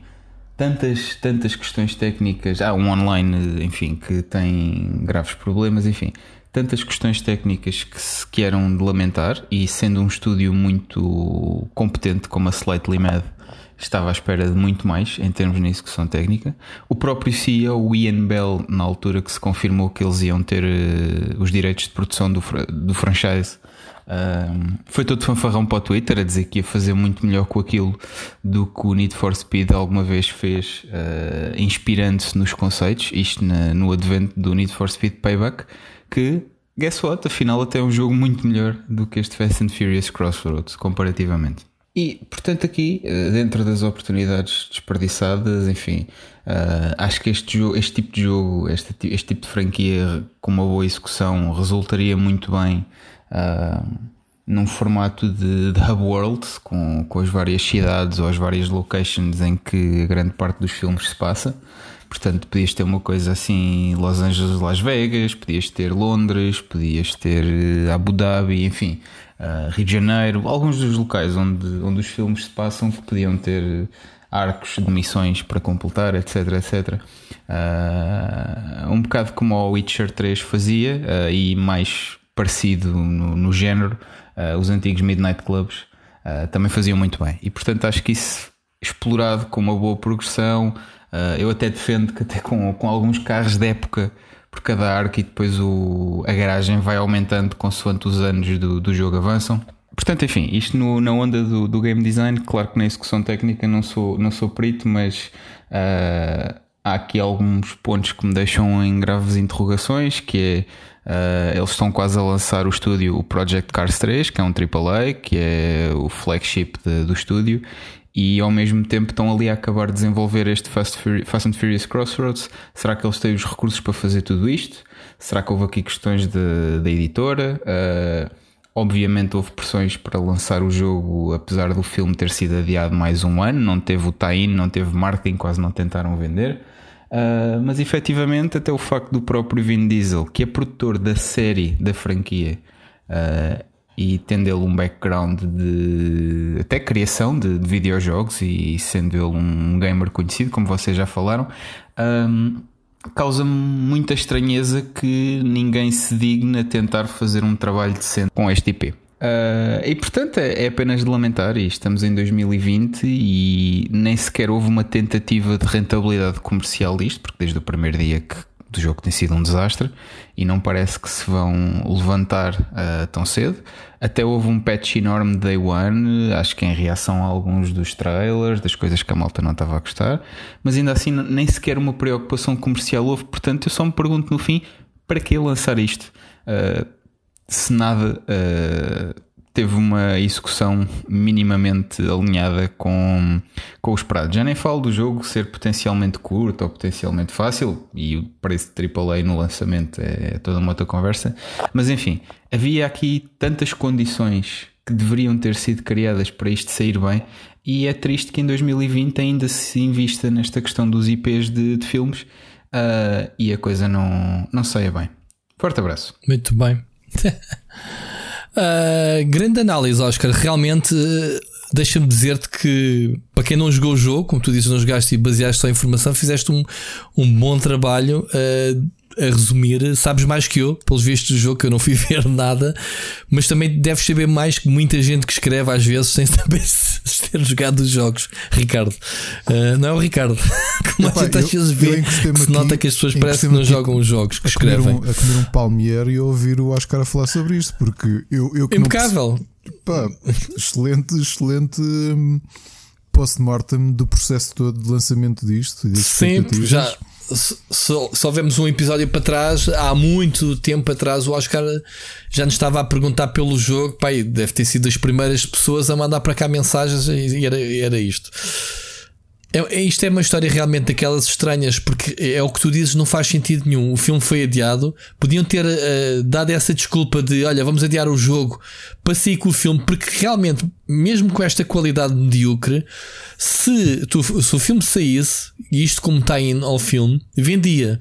Tantas, 0.56 1.16
tantas 1.16 1.56
questões 1.56 1.94
técnicas. 1.94 2.60
Há 2.60 2.72
um 2.72 2.89
online, 2.89 3.64
enfim, 3.64 3.97
que 3.97 4.22
tem 4.22 5.01
graves 5.02 5.34
problemas, 5.34 5.86
enfim. 5.86 6.12
Tantas 6.52 6.84
questões 6.84 7.20
técnicas 7.20 7.82
que 7.82 8.01
se 8.01 8.26
queiram 8.26 8.76
de 8.76 8.82
lamentar, 8.82 9.43
e 9.51 9.66
sendo 9.66 10.01
um 10.01 10.06
estúdio 10.06 10.52
muito 10.52 11.66
competente 11.74 12.28
como 12.28 12.48
a 12.48 12.52
Slightly 12.52 12.98
Mad, 12.98 13.24
estava 13.84 14.09
à 14.09 14.12
espera 14.12 14.46
de 14.46 14.54
muito 14.54 14.86
mais 14.86 15.18
em 15.20 15.30
termos 15.30 15.60
de 15.60 15.68
execução 15.68 16.06
técnica. 16.06 16.54
O 16.88 16.94
próprio 16.94 17.32
CEO, 17.32 17.88
o 17.88 17.94
Ian 17.94 18.26
Bell, 18.26 18.64
na 18.68 18.84
altura 18.84 19.20
que 19.20 19.30
se 19.30 19.40
confirmou 19.40 19.90
que 19.90 20.04
eles 20.04 20.22
iam 20.22 20.42
ter 20.42 20.62
uh, 20.62 21.42
os 21.42 21.50
direitos 21.50 21.84
de 21.84 21.90
produção 21.90 22.32
do, 22.32 22.42
do 22.68 22.94
franchise, 22.94 23.59
uh, 24.06 24.78
foi 24.86 25.04
todo 25.04 25.24
fanfarrão 25.24 25.66
para 25.66 25.78
o 25.78 25.80
Twitter 25.80 26.18
a 26.18 26.22
dizer 26.22 26.44
que 26.44 26.60
ia 26.60 26.64
fazer 26.64 26.94
muito 26.94 27.24
melhor 27.26 27.46
com 27.46 27.60
aquilo 27.60 27.98
do 28.42 28.66
que 28.66 28.86
o 28.86 28.94
Need 28.94 29.14
for 29.14 29.34
Speed 29.34 29.72
alguma 29.72 30.02
vez 30.02 30.28
fez, 30.28 30.84
uh, 30.84 31.60
inspirando-se 31.60 32.36
nos 32.38 32.52
conceitos, 32.52 33.10
isto 33.12 33.44
na, 33.44 33.74
no 33.74 33.92
advento 33.92 34.38
do 34.38 34.54
Need 34.54 34.72
for 34.72 34.88
Speed 34.88 35.14
Payback, 35.14 35.64
que 36.10 36.42
guess 36.78 37.02
what? 37.02 37.26
Afinal, 37.26 37.60
até 37.60 37.78
é 37.78 37.82
um 37.82 37.90
jogo 37.90 38.14
muito 38.14 38.46
melhor 38.46 38.76
do 38.88 39.06
que 39.06 39.18
este 39.18 39.36
Fast 39.36 39.64
and 39.64 39.68
Furious 39.68 40.10
Crossroads, 40.10 40.76
comparativamente. 40.76 41.72
E, 41.94 42.24
portanto, 42.31 42.64
aqui, 42.64 43.02
eh, 43.05 43.31
dentro 43.31 43.64
das 43.64 43.82
oportunidades 43.82 44.69
desperdiçadas, 44.70 45.69
enfim, 45.69 46.06
uh, 46.47 46.94
acho 46.97 47.20
que 47.20 47.28
este, 47.28 47.59
jogo, 47.59 47.77
este 47.77 47.93
tipo 47.97 48.12
de 48.12 48.23
jogo, 48.23 48.69
este, 48.70 49.09
este 49.09 49.27
tipo 49.28 49.43
de 49.43 49.48
franquia 49.48 50.24
com 50.40 50.51
uma 50.51 50.64
boa 50.64 50.86
execução 50.86 51.52
resultaria 51.52 52.16
muito 52.16 52.51
bem 52.51 52.86
uh, 53.31 53.86
num 54.47 54.66
formato 54.66 55.28
de, 55.28 55.73
de, 55.73 55.81
hub 55.81 56.02
world, 56.02 56.47
com, 56.64 57.05
com 57.05 57.19
as 57.20 57.28
várias 57.28 57.60
cidades 57.60 58.19
ou 58.19 58.27
as 58.27 58.39
várias 58.39 58.70
locations 58.70 59.43
em 59.43 59.55
que 59.56 60.02
a 60.02 60.06
grande 60.06 60.32
parte 60.32 60.60
dos 60.60 60.70
filmes 60.70 61.10
se 61.10 61.14
passa. 61.14 61.55
Portanto, 62.12 62.47
podias 62.47 62.74
ter 62.74 62.82
uma 62.82 63.01
coisa 63.01 63.32
assim, 63.32 63.94
Los 63.94 64.20
Angeles, 64.20 64.60
Las 64.60 64.78
Vegas, 64.78 65.34
podias 65.34 65.70
ter 65.70 65.90
Londres, 65.90 66.60
podias 66.60 67.14
ter 67.14 67.43
Abu 67.90 68.12
Dhabi, 68.12 68.66
enfim, 68.66 69.01
uh, 69.40 69.70
Rio 69.70 69.82
de 69.86 69.93
Janeiro, 69.94 70.47
alguns 70.47 70.78
dos 70.78 70.98
locais 70.98 71.34
onde, 71.39 71.66
onde 71.82 72.01
os 72.01 72.06
filmes 72.06 72.44
se 72.44 72.51
passam 72.51 72.90
que 72.90 73.01
podiam 73.01 73.39
ter 73.39 73.89
arcos 74.30 74.76
de 74.76 74.90
missões 74.90 75.40
para 75.40 75.59
completar, 75.59 76.14
etc, 76.14 76.36
etc. 76.52 77.01
Uh, 77.48 78.93
um 78.93 79.01
bocado 79.01 79.32
como 79.32 79.55
o 79.55 79.70
Witcher 79.70 80.10
3 80.10 80.39
fazia 80.39 80.97
uh, 80.97 81.30
e 81.30 81.56
mais 81.56 82.18
parecido 82.34 82.89
no, 82.90 83.34
no 83.34 83.55
género, 83.55 83.97
uh, 84.36 84.59
os 84.59 84.68
antigos 84.68 85.01
Midnight 85.01 85.43
Clubs 85.43 85.90
também 86.52 86.68
faziam 86.68 86.97
muito 86.97 87.24
bem. 87.24 87.36
E 87.43 87.51
portanto 87.51 87.84
acho 87.84 88.01
que 88.01 88.12
isso 88.12 88.52
explorado 88.80 89.47
com 89.47 89.60
uma 89.60 89.74
boa 89.74 89.97
progressão, 89.97 90.72
eu 91.39 91.51
até 91.51 91.68
defendo 91.68 92.12
que 92.12 92.22
até 92.22 92.40
com, 92.40 92.72
com 92.74 92.89
alguns 92.89 93.18
carros 93.18 93.56
de 93.56 93.66
época 93.66 94.10
por 94.52 94.60
cada 94.60 94.93
arco 94.93 95.18
e 95.18 95.22
depois 95.22 95.59
o, 95.59 96.22
a 96.26 96.32
garagem 96.32 96.78
vai 96.78 96.97
aumentando 96.97 97.56
consoante 97.56 98.06
os 98.06 98.20
anos 98.20 98.59
do, 98.59 98.78
do 98.80 98.94
jogo 98.94 99.16
avançam. 99.16 99.60
Portanto, 99.97 100.24
enfim, 100.24 100.48
isto 100.52 100.76
no, 100.76 101.01
na 101.01 101.12
onda 101.12 101.43
do, 101.43 101.66
do, 101.66 101.80
game 101.80 102.02
design, 102.02 102.40
claro 102.40 102.68
que 102.68 102.78
na 102.78 102.84
execução 102.84 103.22
técnica 103.22 103.66
não 103.66 103.82
sou, 103.82 104.18
não 104.18 104.30
sou 104.30 104.48
perito, 104.48 104.89
mas 104.89 105.30
uh, 105.70 106.55
há 106.84 106.94
aqui 106.94 107.18
alguns 107.18 107.74
pontos 107.74 108.12
que 108.12 108.26
me 108.26 108.34
deixam 108.34 108.84
em 108.84 109.01
graves 109.01 109.36
interrogações, 109.36 110.20
que 110.20 110.66
é 111.06 111.52
uh, 111.55 111.59
eles 111.59 111.70
estão 111.70 111.93
quase 111.93 112.18
a 112.18 112.22
lançar 112.22 112.66
o 112.66 112.70
estúdio, 112.70 113.16
o 113.16 113.22
Project 113.22 113.72
Cars 113.72 113.98
3, 113.98 114.30
que 114.30 114.40
é 114.40 114.44
um 114.44 114.52
AAA, 114.52 115.12
que 115.14 115.36
é 115.36 115.90
o 115.94 116.09
flagship 116.09 116.74
de, 116.84 117.05
do 117.05 117.12
estúdio, 117.12 117.62
e 118.14 118.40
ao 118.40 118.51
mesmo 118.51 118.84
tempo 118.84 119.10
estão 119.10 119.32
ali 119.32 119.48
a 119.48 119.55
acabar 119.55 119.86
de 119.86 119.94
desenvolver 119.94 120.47
este 120.47 120.68
Fast, 120.68 120.98
Fast 121.24 121.48
and 121.48 121.52
Furious 121.55 121.86
Crossroads. 121.86 122.51
Será 122.74 122.94
que 122.94 123.06
eles 123.06 123.18
têm 123.18 123.34
os 123.34 123.44
recursos 123.44 123.80
para 123.80 123.93
fazer 123.93 124.22
tudo 124.22 124.48
isto? 124.48 124.84
Será 125.18 125.43
que 125.43 125.51
houve 125.51 125.64
aqui 125.64 125.82
questões 125.82 126.26
da 126.26 126.90
editora? 126.90 127.60
Uh, 127.62 128.34
obviamente 128.74 129.34
houve 129.34 129.51
pressões 129.52 129.97
para 129.97 130.20
lançar 130.20 130.62
o 130.62 130.70
jogo, 130.70 131.32
apesar 131.32 131.72
do 131.72 131.82
filme 131.82 132.14
ter 132.14 132.28
sido 132.30 132.59
adiado 132.59 132.94
mais 132.94 133.24
um 133.24 133.43
ano. 133.43 133.60
Não 133.60 133.80
teve 133.80 134.06
o 134.06 134.12
tie-in, 134.12 134.48
não 134.48 134.68
teve 134.68 134.94
marketing, 134.94 135.36
quase 135.36 135.60
não 135.60 135.70
tentaram 135.70 136.14
vender. 136.16 136.60
Uh, 137.10 137.62
mas 137.62 137.80
efetivamente, 137.80 138.59
até 138.59 138.70
o 138.70 138.78
facto 138.78 139.10
do 139.10 139.22
próprio 139.22 139.62
Vin 139.64 139.89
Diesel, 139.89 140.26
que 140.26 140.43
é 140.43 140.47
produtor 140.47 140.98
da 140.98 141.14
série 141.14 141.76
da 141.80 141.94
franquia, 141.94 142.59
uh, 143.09 143.72
e 143.97 144.19
tendo 144.19 144.47
ele 144.47 144.55
um 144.55 144.74
background 144.74 145.40
de 145.43 146.56
até 146.60 146.81
criação 146.81 147.39
de, 147.39 147.59
de 147.59 147.69
videojogos 147.69 148.40
e 148.40 148.78
sendo 148.78 149.16
ele 149.16 149.24
um 149.24 149.78
gamer 149.78 150.10
conhecido, 150.10 150.51
como 150.51 150.66
vocês 150.66 150.97
já 150.97 151.06
falaram, 151.06 151.47
um, 152.28 152.56
causa-me 153.14 153.51
muita 153.51 154.14
estranheza 154.14 154.82
que 154.82 155.43
ninguém 155.44 155.90
se 155.90 156.14
digne 156.14 156.60
a 156.60 156.64
tentar 156.64 157.06
fazer 157.06 157.44
um 157.44 157.55
trabalho 157.55 157.93
decente 157.93 158.31
com 158.35 158.51
este 158.51 158.70
IP. 158.70 158.94
Uh, 159.23 159.86
e 159.86 159.94
portanto 159.94 160.39
é, 160.39 160.64
é, 160.64 160.66
apenas 160.66 161.05
de 161.05 161.09
lamentar, 161.09 161.56
e 161.56 161.66
estamos 161.66 162.02
em 162.02 162.12
2020 162.12 163.05
e 163.05 163.89
nem 163.93 164.16
sequer 164.16 164.51
houve 164.51 164.66
uma 164.66 164.82
tentativa 164.82 165.56
de 165.56 165.64
rentabilidade 165.64 166.40
comercial 166.40 166.97
disto, 166.97 167.20
porque 167.20 167.36
desde 167.39 167.56
o 167.56 167.60
primeiro 167.60 167.98
dia 167.98 168.20
que 168.20 168.35
do 168.69 168.81
jogo 168.81 169.01
tem 169.02 169.12
sido 169.12 169.35
um 169.35 169.43
desastre 169.43 169.90
e 170.36 170.44
não 170.44 170.59
parece 170.59 170.98
que 170.98 171.09
se 171.09 171.30
vão 171.30 171.84
levantar 171.86 172.54
uh, 172.54 173.06
tão 173.10 173.24
cedo. 173.24 173.62
Até 174.00 174.24
houve 174.24 174.48
um 174.48 174.59
patch 174.59 174.96
enorme 174.96 175.36
Day 175.36 175.56
One, 175.56 176.32
acho 176.32 176.56
que 176.56 176.64
em 176.64 176.74
reação 176.74 177.22
a 177.22 177.26
alguns 177.26 177.72
dos 177.72 177.94
trailers, 177.94 178.60
das 178.60 178.74
coisas 178.74 179.02
que 179.02 179.12
a 179.12 179.16
malta 179.16 179.40
não 179.42 179.52
estava 179.52 179.76
a 179.76 179.80
gostar, 179.80 180.22
mas 180.62 180.76
ainda 180.76 180.92
assim 180.92 181.10
nem 181.10 181.46
sequer 181.46 181.78
uma 181.78 181.92
preocupação 181.92 182.56
comercial 182.56 183.04
houve. 183.04 183.24
Portanto, 183.24 183.68
eu 183.68 183.70
só 183.70 183.84
me 183.84 183.92
pergunto 183.92 184.32
no 184.32 184.38
fim 184.38 184.62
para 185.06 185.20
que 185.20 185.36
lançar 185.38 185.78
isto? 185.78 186.12
Uh, 186.46 186.86
se 187.46 187.72
nada. 187.72 188.20
Uh, 188.22 189.31
teve 189.53 189.74
uma 189.74 190.19
execução 190.19 190.87
minimamente 191.09 192.01
alinhada 192.03 192.69
com, 192.69 193.41
com 193.81 193.91
o 193.91 193.95
esperado. 193.95 194.35
Já 194.35 194.43
nem 194.43 194.55
falo 194.55 194.81
do 194.81 194.93
jogo 194.93 195.24
ser 195.24 195.51
potencialmente 195.51 196.19
curto 196.19 196.62
ou 196.62 196.70
potencialmente 196.70 197.33
fácil, 197.33 197.89
e 197.95 198.16
o 198.16 198.24
preço 198.41 198.70
de 198.74 198.83
AAA 198.87 199.23
no 199.23 199.37
lançamento 199.37 200.01
é, 200.01 200.35
é 200.35 200.39
toda 200.39 200.59
uma 200.59 200.70
outra 200.70 200.87
conversa, 200.87 201.37
mas 201.73 201.91
enfim, 201.91 202.20
havia 202.51 202.87
aqui 202.87 203.29
tantas 203.39 203.73
condições 203.73 204.66
que 204.87 204.93
deveriam 204.93 205.37
ter 205.39 205.55
sido 205.55 205.83
criadas 205.83 206.31
para 206.31 206.51
isto 206.51 206.70
sair 206.70 206.99
bem, 206.99 207.23
e 207.65 207.87
é 207.87 207.93
triste 207.93 208.33
que 208.33 208.41
em 208.41 208.47
2020 208.47 209.20
ainda 209.20 209.49
se 209.49 209.81
invista 209.81 210.31
nesta 210.31 210.61
questão 210.61 210.89
dos 210.89 211.09
IPs 211.09 211.49
de, 211.49 211.77
de 211.77 211.87
filmes 211.87 212.23
uh, 212.23 213.31
e 213.39 213.53
a 213.53 213.59
coisa 213.59 213.87
não, 213.87 214.49
não 214.53 214.65
saia 214.65 214.91
bem. 214.91 215.09
Forte 215.59 215.79
abraço. 215.79 216.15
Muito 216.27 216.55
bem. 216.55 216.83
Uh, 218.57 219.24
grande 219.27 219.61
análise, 219.61 220.01
Oscar. 220.01 220.31
Realmente, 220.31 220.95
deixa-me 221.73 222.07
dizer-te 222.07 222.49
que, 222.49 223.19
para 223.35 223.45
quem 223.45 223.57
não 223.57 223.70
jogou 223.73 223.95
o 223.95 223.97
jogo, 223.97 224.24
como 224.24 224.43
tu 224.43 224.53
dizes, 224.53 224.70
não 224.70 224.79
jogaste 224.79 225.15
e 225.15 225.19
baseaste 225.19 225.61
só 225.61 225.66
a 225.66 225.70
informação, 225.70 226.15
fizeste 226.15 226.53
um, 226.53 226.62
um 227.16 227.33
bom 227.39 227.59
trabalho. 227.59 228.27
Uh, 228.29 228.91
a 229.18 229.24
resumir, 229.24 229.97
sabes 229.97 230.24
mais 230.24 230.47
que 230.47 230.60
eu, 230.60 230.74
pelos 230.74 231.02
vistos 231.02 231.30
do 231.30 231.39
jogo, 231.39 231.59
que 231.59 231.66
eu 231.66 231.70
não 231.70 231.78
fui 231.78 231.94
ver 232.09 232.26
nada, 232.26 232.74
mas 233.30 233.47
também 233.47 233.80
deves 233.80 234.05
saber 234.05 234.26
mais 234.26 234.59
que 234.59 234.68
muita 234.68 235.01
gente 235.02 235.26
que 235.26 235.32
escreve 235.32 235.70
às 235.70 235.84
vezes 235.84 236.09
sem 236.09 236.26
saber 236.26 236.60
se, 236.66 237.01
ter 237.30 237.44
jogado 237.44 237.80
os 237.80 237.89
jogos. 237.89 238.28
Ricardo, 238.51 238.90
uh, 238.90 239.78
não 239.78 239.89
é 239.89 239.93
o 239.93 239.98
Ricardo, 239.98 240.36
que 240.97 241.02
mais 241.02 241.16
às 241.16 241.51
vezes 241.51 241.70
vê 241.70 242.02
que 242.02 242.39
se 242.39 242.51
nota 242.51 242.76
que 242.76 242.86
as 242.86 242.94
pessoas 242.94 243.14
parecem 243.14 243.51
que 243.51 243.56
não 243.56 243.64
jogam 243.64 243.97
os 243.97 244.06
jogos 244.06 244.39
que 244.39 244.47
a 244.47 244.51
escrevem. 244.51 244.97
Comer 244.97 245.09
um, 245.09 245.10
a 245.10 245.14
comer 245.14 245.36
um 245.36 245.44
palmier 245.44 246.09
e 246.09 246.18
ouvir 246.18 246.60
o 246.60 246.68
Oscar 246.68 247.01
a 247.01 247.05
falar 247.05 247.26
sobre 247.26 247.56
isto, 247.56 247.74
porque 247.78 248.24
eu, 248.30 248.51
eu 248.55 248.64
Impecável. 248.64 249.39
Pá, 249.84 250.09
excelente, 250.56 251.14
excelente. 251.14 251.80
Hum, 251.80 252.40
post-mortem 253.12 253.93
do 253.93 254.06
processo 254.06 254.55
todo 254.55 254.82
de 254.82 254.90
lançamento 254.90 255.47
disto. 255.47 255.94
Sempre, 255.97 256.66
já 256.66 256.97
só, 257.34 258.10
só 258.12 258.30
vemos 258.30 258.59
um 258.59 258.66
episódio 258.68 259.09
para 259.09 259.20
trás, 259.20 259.68
há 259.68 259.94
muito 259.94 260.56
tempo 260.56 260.90
atrás, 260.92 261.26
o 261.26 261.32
Oscar 261.32 261.64
já 262.30 262.44
nos 262.44 262.54
estava 262.54 262.80
a 262.80 262.84
perguntar 262.84 263.28
pelo 263.28 263.59
jogo. 263.59 263.94
Pai, 263.94 264.22
deve 264.22 264.52
ter 264.52 264.64
sido 264.64 264.88
as 264.88 264.96
primeiras 264.96 265.44
pessoas 265.44 265.90
a 265.90 265.96
mandar 265.96 266.20
para 266.20 266.34
cá 266.34 266.48
mensagens 266.48 267.09
e 267.09 267.44
era, 267.44 267.60
era 267.60 267.98
isto. 267.98 268.30
É, 269.53 269.77
é, 269.77 269.83
isto 269.83 270.03
é 270.05 270.09
uma 270.09 270.20
história 270.20 270.51
realmente 270.51 270.87
daquelas 270.87 271.24
estranhas, 271.24 271.79
porque 271.79 272.16
é 272.19 272.43
o 272.43 272.49
que 272.49 272.61
tu 272.61 272.70
dizes, 272.70 272.95
não 272.95 273.05
faz 273.05 273.27
sentido 273.27 273.65
nenhum. 273.66 273.93
O 273.93 273.97
filme 273.97 274.20
foi 274.20 274.45
adiado. 274.45 274.95
Podiam 275.20 275.45
ter 275.45 275.65
uh, 275.65 276.23
dado 276.24 276.51
essa 276.51 276.73
desculpa 276.73 277.23
de 277.23 277.45
olha, 277.45 277.65
vamos 277.65 277.83
adiar 277.83 278.09
o 278.09 278.16
jogo 278.16 278.59
para 279.05 279.15
sair 279.15 279.37
com 279.37 279.51
o 279.51 279.53
filme, 279.53 279.83
porque 279.87 280.07
realmente, 280.11 280.65
mesmo 280.89 281.31
com 281.31 281.43
esta 281.43 281.65
qualidade 281.65 282.15
medíocre, 282.15 282.85
se, 283.37 284.07
tu, 284.07 284.23
se 284.43 284.55
o 284.55 284.59
filme 284.59 284.83
saísse, 284.83 285.53
e 285.70 285.85
isto 285.85 286.01
como 286.01 286.19
está 286.19 286.37
ao 286.62 286.79
filme, 286.79 287.20
vendia. 287.37 288.01